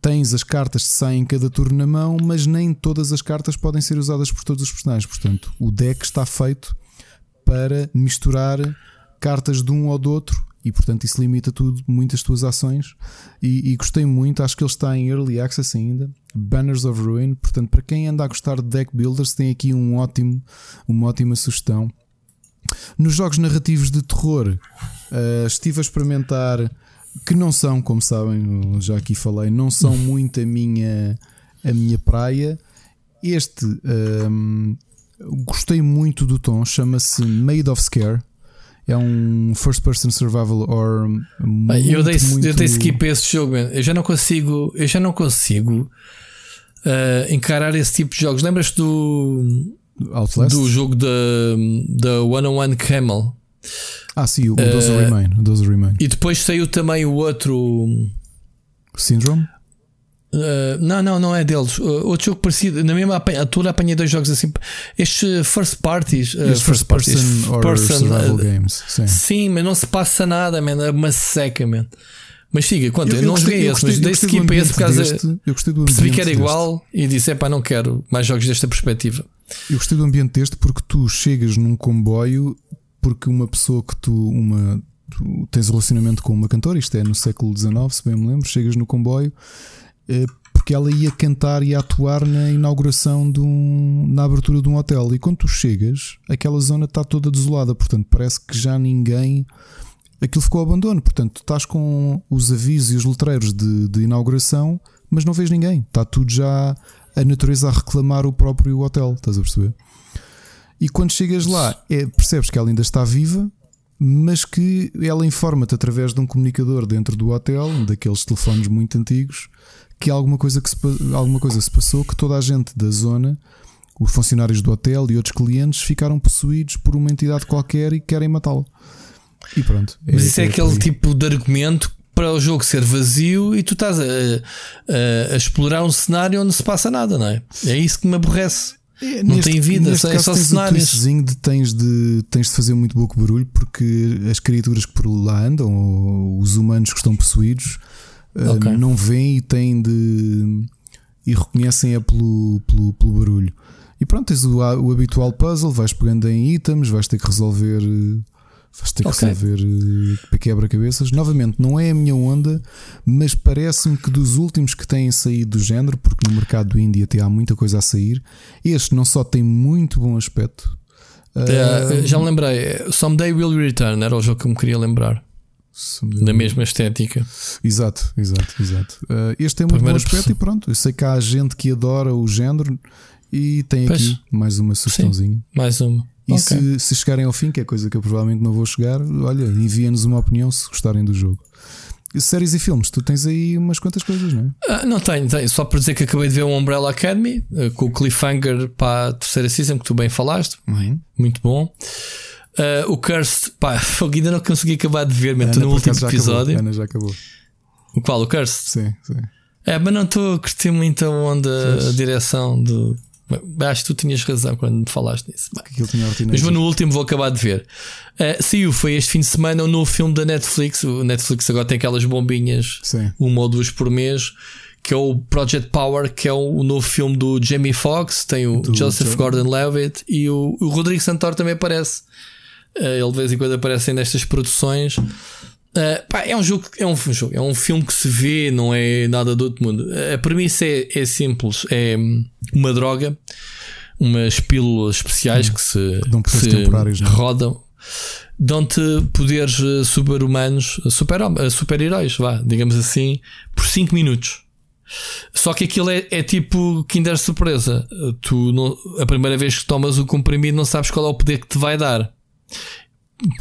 tens 0.00 0.32
as 0.32 0.42
cartas 0.42 0.84
que 0.84 0.92
saem 0.92 1.22
em 1.22 1.24
cada 1.24 1.50
turno 1.50 1.76
na 1.76 1.86
mão, 1.86 2.16
mas 2.22 2.46
nem 2.46 2.72
todas 2.72 3.12
as 3.12 3.22
cartas 3.22 3.56
podem 3.56 3.80
ser 3.80 3.98
usadas 3.98 4.30
por 4.30 4.44
todos 4.44 4.62
os 4.62 4.72
personagens. 4.72 5.06
Portanto, 5.06 5.52
o 5.58 5.70
deck 5.70 6.04
está 6.04 6.24
feito 6.24 6.76
para 7.44 7.88
misturar 7.94 8.58
cartas 9.20 9.62
de 9.62 9.72
um 9.72 9.88
ou 9.88 9.98
do 9.98 10.10
outro 10.10 10.44
e, 10.64 10.72
portanto, 10.72 11.04
isso 11.04 11.20
limita 11.20 11.52
tudo, 11.52 11.80
muitas 11.86 12.24
tuas 12.24 12.42
ações. 12.42 12.96
E, 13.40 13.72
e 13.72 13.76
gostei 13.76 14.04
muito, 14.04 14.42
acho 14.42 14.56
que 14.56 14.64
ele 14.64 14.70
está 14.70 14.96
em 14.98 15.08
Early 15.08 15.40
Access 15.40 15.76
ainda. 15.76 16.10
Banners 16.34 16.84
of 16.84 17.00
Ruin. 17.00 17.34
Portanto, 17.34 17.70
para 17.70 17.82
quem 17.82 18.08
anda 18.08 18.24
a 18.24 18.28
gostar 18.28 18.56
de 18.56 18.68
deck 18.68 18.90
builders, 18.92 19.32
tem 19.32 19.50
aqui 19.50 19.72
um 19.72 19.96
ótimo, 19.96 20.42
uma 20.88 21.06
ótima 21.06 21.36
sugestão. 21.36 21.88
Nos 22.98 23.14
jogos 23.14 23.38
narrativos 23.38 23.92
de 23.92 24.02
terror, 24.02 24.58
uh, 25.12 25.46
estive 25.46 25.78
a 25.78 25.82
experimentar 25.82 26.58
que 27.24 27.34
não 27.34 27.50
são, 27.50 27.80
como 27.80 28.02
sabem, 28.02 28.76
já 28.80 28.96
aqui 28.96 29.14
falei, 29.14 29.50
não 29.50 29.70
são 29.70 29.96
muito 29.98 30.40
a 30.40 30.46
minha, 30.46 31.18
a 31.64 31.72
minha 31.72 31.98
praia. 31.98 32.58
Este 33.22 33.64
um, 33.84 34.76
gostei 35.44 35.80
muito 35.80 36.26
do 36.26 36.38
tom, 36.38 36.64
chama-se 36.64 37.24
Made 37.24 37.68
of 37.70 37.82
Scare. 37.82 38.20
É 38.88 38.96
um 38.96 39.52
first 39.56 39.82
person 39.82 40.10
survival 40.10 40.60
horror. 40.70 41.08
Muito, 41.40 41.90
eu 41.90 42.04
dei, 42.04 42.16
muito... 42.30 42.46
eu 42.46 42.54
dei 42.54 42.66
skip 42.66 43.04
a 43.04 43.08
esse 43.08 43.32
jogo, 43.32 43.52
man. 43.52 43.68
eu 43.72 43.82
já 43.82 43.92
não 43.92 44.02
consigo, 44.02 44.72
eu 44.76 44.86
já 44.86 45.00
não 45.00 45.12
consigo 45.12 45.90
uh, 46.84 47.32
encarar 47.32 47.74
esse 47.74 47.92
tipo 47.92 48.14
de 48.14 48.20
jogos. 48.20 48.42
Lembras-te 48.42 48.76
do 48.76 49.74
Outlast? 50.12 50.54
do 50.54 50.68
jogo 50.68 50.94
da 50.94 51.08
da 51.88 52.22
One 52.22 52.46
on 52.46 52.56
One 52.56 52.76
Camel? 52.76 53.34
Ah, 54.16 54.26
sim, 54.26 54.48
o 54.48 54.54
uh, 54.54 54.56
Doze 54.56 54.90
Remain, 54.90 55.28
o 55.38 55.68
Remain. 55.68 55.94
E 56.00 56.08
depois 56.08 56.42
saiu 56.42 56.66
também 56.66 57.04
o 57.04 57.12
outro 57.12 57.86
Syndrome? 58.96 59.46
Uh, 60.34 60.78
não, 60.80 61.02
não, 61.02 61.20
não 61.20 61.36
é 61.36 61.44
deles. 61.44 61.78
Uh, 61.78 62.06
outro 62.06 62.26
jogo 62.26 62.40
parecido, 62.40 62.82
na 62.82 62.94
mesma 62.94 63.22
altura 63.38 63.70
apanhei 63.70 63.94
dois 63.94 64.10
jogos 64.10 64.30
assim. 64.30 64.52
Estes 64.98 65.46
first 65.46 65.76
parties, 65.80 66.34
uh, 66.34 66.50
Este 66.50 66.64
first 66.64 66.84
person, 66.86 67.52
or 67.52 67.62
person, 67.62 67.98
survival 67.98 68.36
games. 68.36 68.82
Sim. 68.88 69.06
sim, 69.06 69.48
mas 69.48 69.64
não 69.64 69.74
se 69.74 69.86
passa 69.86 70.26
nada, 70.26 70.60
man, 70.60 70.82
é 70.82 70.90
uma 70.90 71.12
seca, 71.12 71.66
man. 71.66 71.86
Mas 72.52 72.66
siga, 72.66 72.90
quanto? 72.90 73.12
Eu, 73.12 73.16
eu, 73.16 73.22
eu 73.22 73.26
não 73.26 73.34
gostei, 73.34 73.56
joguei 73.56 73.70
esse, 73.70 73.86
mas 73.86 73.98
dei 73.98 74.12
skip 74.12 74.52
a 74.52 74.56
esse 74.56 74.72
por 74.72 74.78
causa. 74.80 75.02
Deste, 75.02 75.26
eu 75.46 75.52
gostei 75.52 75.72
do 75.72 75.84
percebi 75.84 76.10
que 76.10 76.20
era 76.20 76.30
deste. 76.30 76.40
igual 76.40 76.84
e 76.92 77.06
disse: 77.06 77.34
pá, 77.34 77.48
não 77.48 77.62
quero 77.62 78.04
mais 78.10 78.26
jogos 78.26 78.46
desta 78.46 78.66
perspectiva. 78.66 79.24
Eu 79.70 79.76
gostei 79.76 79.96
do 79.96 80.04
ambiente 80.04 80.32
deste 80.32 80.56
porque 80.56 80.82
tu 80.88 81.08
chegas 81.08 81.56
num 81.56 81.76
comboio 81.76 82.56
porque 83.06 83.30
uma 83.30 83.46
pessoa 83.46 83.84
que 83.84 83.94
tu, 83.94 84.12
uma, 84.12 84.82
tu 85.08 85.46
tens 85.48 85.68
relacionamento 85.68 86.20
com 86.24 86.32
uma 86.32 86.48
cantora, 86.48 86.76
isto 86.76 86.96
é 86.96 87.04
no 87.04 87.14
século 87.14 87.56
XIX, 87.56 87.74
se 87.90 88.04
bem 88.04 88.16
me 88.16 88.26
lembro, 88.26 88.48
chegas 88.48 88.74
no 88.74 88.84
comboio 88.84 89.32
porque 90.52 90.74
ela 90.74 90.90
ia 90.90 91.12
cantar 91.12 91.62
e 91.62 91.76
atuar 91.76 92.26
na 92.26 92.50
inauguração 92.50 93.30
de 93.30 93.40
um, 93.40 94.06
na 94.08 94.24
abertura 94.24 94.60
de 94.60 94.68
um 94.68 94.76
hotel. 94.76 95.14
E 95.14 95.18
quando 95.18 95.36
tu 95.36 95.48
chegas, 95.48 96.16
aquela 96.28 96.58
zona 96.58 96.86
está 96.86 97.04
toda 97.04 97.30
desolada, 97.30 97.72
portanto, 97.72 98.04
parece 98.10 98.40
que 98.44 98.58
já 98.58 98.76
ninguém. 98.76 99.46
Aquilo 100.20 100.42
ficou 100.42 100.60
abandono, 100.62 101.00
portanto, 101.00 101.34
tu 101.34 101.40
estás 101.42 101.64
com 101.64 102.20
os 102.28 102.50
avisos 102.50 102.90
e 102.90 102.96
os 102.96 103.04
letreiros 103.04 103.52
de, 103.52 103.88
de 103.88 104.02
inauguração, 104.02 104.80
mas 105.08 105.24
não 105.24 105.32
vês 105.32 105.50
ninguém. 105.50 105.84
Está 105.86 106.04
tudo 106.04 106.32
já 106.32 106.74
a 107.14 107.24
natureza 107.24 107.68
a 107.68 107.72
reclamar 107.72 108.26
o 108.26 108.32
próprio 108.32 108.80
hotel, 108.80 109.14
estás 109.14 109.38
a 109.38 109.42
perceber? 109.42 109.72
E 110.80 110.88
quando 110.88 111.12
chegas 111.12 111.46
lá, 111.46 111.74
é, 111.88 112.06
percebes 112.06 112.50
que 112.50 112.58
ela 112.58 112.68
ainda 112.68 112.82
está 112.82 113.04
viva, 113.04 113.50
mas 113.98 114.44
que 114.44 114.92
ela 115.00 115.26
informa-te 115.26 115.74
através 115.74 116.12
de 116.12 116.20
um 116.20 116.26
comunicador 116.26 116.86
dentro 116.86 117.16
do 117.16 117.30
hotel, 117.30 117.68
daqueles 117.86 118.24
telefones 118.24 118.68
muito 118.68 118.98
antigos, 118.98 119.48
que 119.98 120.10
alguma 120.10 120.36
coisa, 120.36 120.60
que 120.60 120.68
se, 120.68 120.76
alguma 121.14 121.40
coisa 121.40 121.60
se 121.60 121.70
passou, 121.70 122.04
que 122.04 122.14
toda 122.14 122.36
a 122.36 122.40
gente 122.40 122.76
da 122.76 122.90
zona, 122.90 123.38
os 123.98 124.12
funcionários 124.12 124.60
do 124.60 124.70
hotel 124.70 125.06
e 125.10 125.16
outros 125.16 125.32
clientes, 125.32 125.80
ficaram 125.80 126.18
possuídos 126.18 126.76
por 126.76 126.94
uma 126.94 127.10
entidade 127.10 127.46
qualquer 127.46 127.94
e 127.94 128.00
querem 128.00 128.28
matá-la. 128.28 128.64
E 129.56 129.62
pronto. 129.62 129.98
Mas 130.04 130.26
isso 130.26 130.40
é, 130.40 130.44
é 130.44 130.48
aquele 130.48 130.78
tipo 130.78 131.14
de 131.14 131.26
argumento 131.26 131.94
para 132.14 132.32
o 132.32 132.40
jogo 132.40 132.64
ser 132.64 132.82
vazio 132.82 133.54
e 133.54 133.62
tu 133.62 133.74
estás 133.74 133.98
a, 134.00 134.02
a, 134.02 135.34
a, 135.34 135.36
explorar 135.36 135.84
um 135.84 135.92
cenário 135.92 136.40
onde 136.40 136.54
se 136.54 136.62
passa 136.62 136.90
nada, 136.90 137.18
não 137.18 137.26
é? 137.26 137.42
É 137.66 137.76
isso 137.76 138.00
que 138.00 138.06
me 138.06 138.16
aborrece. 138.16 138.74
É, 139.00 139.22
não 139.22 139.36
neste, 139.36 139.50
tem 139.50 139.60
vida, 139.60 139.90
neste 139.90 140.06
é 140.06 140.18
só 140.18 140.32
tens 140.32 140.46
cenários. 140.46 141.06
Um 141.06 141.22
de, 141.22 141.36
tens, 141.36 141.74
de, 141.74 142.22
tens 142.30 142.46
de 142.48 142.52
fazer 142.54 142.74
muito 142.74 142.94
pouco 142.94 143.18
barulho 143.20 143.46
porque 143.46 144.18
as 144.30 144.40
criaturas 144.40 144.86
que 144.86 144.92
por 144.92 145.06
lá 145.06 145.44
andam, 145.44 145.72
ou 145.72 146.40
os 146.40 146.56
humanos 146.56 146.92
que 146.92 146.98
estão 146.98 147.14
possuídos, 147.14 147.78
okay. 148.34 148.72
uh, 148.72 148.78
não 148.78 148.96
veem 148.96 149.36
e 149.36 149.40
têm 149.40 149.82
de. 149.82 150.66
e 151.26 151.34
reconhecem 151.34 151.94
é 151.94 152.00
pelo, 152.00 152.60
pelo, 152.66 152.92
pelo 152.94 153.12
barulho. 153.12 153.52
E 154.00 154.06
pronto, 154.06 154.28
tens 154.28 154.44
o, 154.44 154.58
o, 154.58 154.92
habitual 154.92 155.32
puzzle, 155.32 155.70
vais 155.70 155.92
pegando 155.92 156.28
em 156.28 156.54
itens, 156.54 156.88
vais 156.88 157.06
ter 157.06 157.18
que 157.18 157.26
resolver. 157.26 157.82
Vais 158.78 158.92
ter 158.92 159.02
que 159.02 159.08
okay. 159.08 159.28
resolver 159.28 159.62
uh, 159.62 160.38
quebra-cabeças. 160.38 161.10
Novamente, 161.10 161.60
não 161.60 161.80
é 161.80 161.90
a 161.90 161.94
minha 161.94 162.14
onda, 162.14 162.60
mas 163.04 163.34
parece-me 163.34 163.96
que 163.96 164.10
dos 164.10 164.36
últimos 164.36 164.74
que 164.74 164.86
têm 164.86 165.10
saído 165.10 165.58
do 165.58 165.64
género, 165.64 165.96
porque 165.96 166.28
no 166.28 166.34
mercado 166.34 166.70
do 166.70 166.78
indie 166.78 167.02
até 167.02 167.20
há 167.20 167.28
muita 167.28 167.56
coisa 167.56 167.78
a 167.78 167.82
sair, 167.82 168.22
este 168.64 168.94
não 168.94 169.04
só 169.04 169.24
tem 169.24 169.42
muito 169.42 169.98
bom 169.98 170.16
aspecto. 170.16 170.76
Uh, 171.34 172.06
já 172.06 172.18
me 172.18 172.24
lembrei, 172.24 172.90
Someday 172.92 173.32
Will 173.32 173.56
Return 173.56 174.02
era 174.02 174.14
o 174.14 174.20
jogo 174.20 174.40
que 174.40 174.46
eu 174.46 174.50
me 174.50 174.56
queria 174.56 174.78
lembrar. 174.78 175.24
Da 176.02 176.32
mesma 176.32 176.62
estética. 176.62 177.26
Exato, 177.62 178.12
exato, 178.16 178.54
exato. 178.62 178.98
Uh, 179.04 179.36
este 179.38 179.62
é 179.62 179.66
muito 179.66 179.84
bom 179.84 179.94
aspecto 179.94 180.16
pessoa. 180.16 180.32
e 180.32 180.34
pronto. 180.34 180.70
Eu 180.70 180.74
sei 180.74 180.92
que 180.92 181.04
há 181.04 181.20
gente 181.20 181.54
que 181.54 181.70
adora 181.70 182.14
o 182.14 182.26
género 182.26 182.78
e 183.30 183.62
tem 183.64 183.86
pois. 183.86 184.02
aqui 184.02 184.20
mais 184.30 184.58
uma 184.58 184.74
sugestãozinha. 184.74 185.36
Sim, 185.36 185.42
mais 185.54 185.80
uma. 185.82 186.15
E 186.28 186.32
okay. 186.32 186.38
se, 186.38 186.80
se, 186.80 186.96
chegarem 186.96 187.24
ao 187.24 187.32
fim, 187.32 187.52
que 187.52 187.60
é 187.60 187.64
coisa 187.64 187.88
que 187.88 187.96
eu 187.96 188.00
provavelmente 188.00 188.42
não 188.42 188.52
vou 188.52 188.66
chegar, 188.66 189.00
olha, 189.00 189.44
enviem-nos 189.44 190.04
uma 190.04 190.18
opinião 190.18 190.50
se 190.50 190.68
gostarem 190.68 191.04
do 191.04 191.14
jogo. 191.14 191.38
séries 192.18 192.52
e 192.52 192.58
filmes, 192.58 192.90
tu 192.90 193.00
tens 193.00 193.26
aí 193.26 193.56
umas 193.56 193.78
quantas 193.78 194.02
coisas, 194.02 194.32
não 194.32 194.42
é? 194.42 194.72
Ah, 194.72 194.84
não 194.84 194.98
tenho, 194.98 195.28
tenho. 195.28 195.48
Só 195.48 195.64
por 195.64 195.78
dizer 195.78 195.94
que 195.94 196.02
acabei 196.02 196.28
de 196.28 196.34
ver 196.34 196.42
o 196.42 196.48
Umbrella 196.48 196.90
Academy 196.90 197.44
uh, 197.52 197.70
com 197.72 197.86
o 197.86 197.92
cliffhanger 197.92 198.68
para 198.70 199.10
a 199.10 199.12
terceira 199.12 199.48
season 199.48 199.78
que 199.78 199.84
tu 199.84 199.94
bem 199.94 200.08
falaste. 200.08 200.58
Uhum. 200.66 200.98
Muito 201.16 201.40
bom. 201.40 201.72
Uh, 202.58 202.90
o 202.90 202.96
Curse, 202.96 203.50
pá, 203.60 203.78
fogo, 203.84 204.14
ainda 204.14 204.30
não 204.30 204.40
consegui 204.40 204.72
acabar 204.74 205.04
de 205.04 205.14
ver, 205.14 205.36
mas 205.36 205.56
no 205.56 205.70
último 205.70 205.94
já 205.94 206.08
episódio. 206.08 206.54
Acabou. 206.54 206.58
Ana 206.58 206.72
já 206.72 206.84
acabou. 206.84 207.14
O 207.94 208.00
qual? 208.00 208.20
O 208.20 208.26
Curse? 208.26 208.70
Sim, 208.70 208.94
sim. 209.02 209.20
É, 209.64 209.78
mas 209.78 209.92
não 209.92 210.02
estou 210.02 210.34
a 210.34 210.38
curtir 210.38 210.70
muito 210.70 211.04
a 211.04 211.10
onda, 211.10 211.88
a 211.88 211.92
direção 211.92 212.62
do. 212.62 212.96
Acho 213.60 213.82
que 213.82 213.86
tu 213.88 213.94
tinhas 213.94 214.22
razão 214.22 214.54
quando 214.56 214.74
me 214.76 214.84
falaste 214.88 215.26
nisso. 215.28 215.50
Mas 216.32 216.40
vou 216.40 216.50
no 216.52 216.62
último, 216.62 216.92
vou 216.92 217.02
acabar 217.02 217.30
de 217.30 217.38
ver. 217.40 217.66
Uh, 218.14 218.42
saiu, 218.42 218.72
foi 218.72 218.94
este 218.94 219.10
fim 219.10 219.20
de 219.20 219.26
semana 219.26 219.64
um 219.64 219.66
novo 219.66 219.90
filme 219.90 220.14
da 220.14 220.24
Netflix. 220.24 220.82
O 220.84 221.02
Netflix 221.02 221.50
agora 221.50 221.64
tem 221.64 221.76
aquelas 221.76 222.04
bombinhas, 222.04 222.78
Sim. 222.82 223.12
uma 223.18 223.40
ou 223.40 223.48
duas 223.48 223.70
por 223.70 223.90
mês, 223.90 224.32
que 224.82 224.94
é 224.94 224.96
o 224.96 225.16
Project 225.16 225.70
Power, 225.70 226.12
que 226.14 226.28
é 226.28 226.32
o, 226.32 226.62
novo 226.62 226.86
filme 226.86 227.16
do 227.16 227.40
Jamie 227.42 227.72
Foxx, 227.72 228.24
tem 228.24 228.46
o 228.46 228.60
Do 228.60 228.72
Joseph 228.76 229.10
John- 229.10 229.16
Gordon-Levitt 229.16 230.04
e 230.08 230.30
o, 230.30 230.56
o 230.60 230.68
Rodrigo 230.68 231.02
Santoro 231.02 231.34
também 231.34 231.54
aparece. 231.54 232.02
Uh, 232.78 232.84
ele 232.84 233.10
de 233.10 233.16
vez 233.16 233.32
em 233.32 233.38
quando 233.38 233.54
aparece 233.54 233.92
nestas 233.92 234.22
produções. 234.22 234.96
Uh, 235.76 236.06
pá, 236.08 236.22
é 236.22 236.34
um 236.34 236.42
jogo, 236.42 236.64
é 236.78 236.86
um 236.86 236.96
jogo, 236.96 237.34
é 237.34 237.40
um 237.40 237.54
filme 237.54 237.84
que 237.84 237.92
se 237.92 238.08
vê, 238.08 238.50
não 238.50 238.74
é 238.74 239.06
nada 239.08 239.36
do 239.36 239.44
outro 239.44 239.62
mundo. 239.62 239.86
A 240.14 240.16
premissa 240.16 240.64
é, 240.64 240.88
é 240.94 241.04
simples: 241.04 241.66
é 241.70 241.96
hum, 241.98 242.24
uma 242.54 242.72
droga, 242.72 243.16
umas 244.00 244.40
pílulas 244.40 244.96
especiais 244.96 245.50
que 245.50 245.60
se, 245.60 246.00
dão 246.08 246.22
que 246.22 246.30
se 246.30 246.48
temporários, 246.48 247.00
é? 247.02 247.04
rodam, 247.04 247.62
dão-te 248.38 248.80
poderes 249.12 249.60
eh, 249.60 249.84
super-humanos, 249.84 250.80
eh, 250.86 250.90
super- 250.90 251.20
eh, 251.38 251.50
super-heróis, 251.50 252.16
vá, 252.16 252.40
digamos 252.44 252.74
assim, 252.74 253.20
por 253.54 253.64
5 253.64 253.94
minutos. 253.94 254.42
Só 255.34 255.52
que 255.52 255.64
aquilo 255.64 255.90
é, 255.90 256.06
é 256.10 256.22
tipo 256.22 256.84
Kinder 256.88 257.18
Surpresa. 257.18 257.86
Tu, 258.22 258.52
não- 258.52 258.76
a 259.00 259.04
primeira 259.04 259.36
vez 259.36 259.58
que 259.58 259.66
tomas 259.66 259.98
o 259.98 260.06
comprimido, 260.06 260.56
não 260.56 260.64
sabes 260.64 260.90
qual 260.90 261.06
é 261.06 261.08
o 261.08 261.14
poder 261.14 261.38
que 261.40 261.48
te 261.48 261.58
vai 261.58 261.76
dar. 261.76 262.14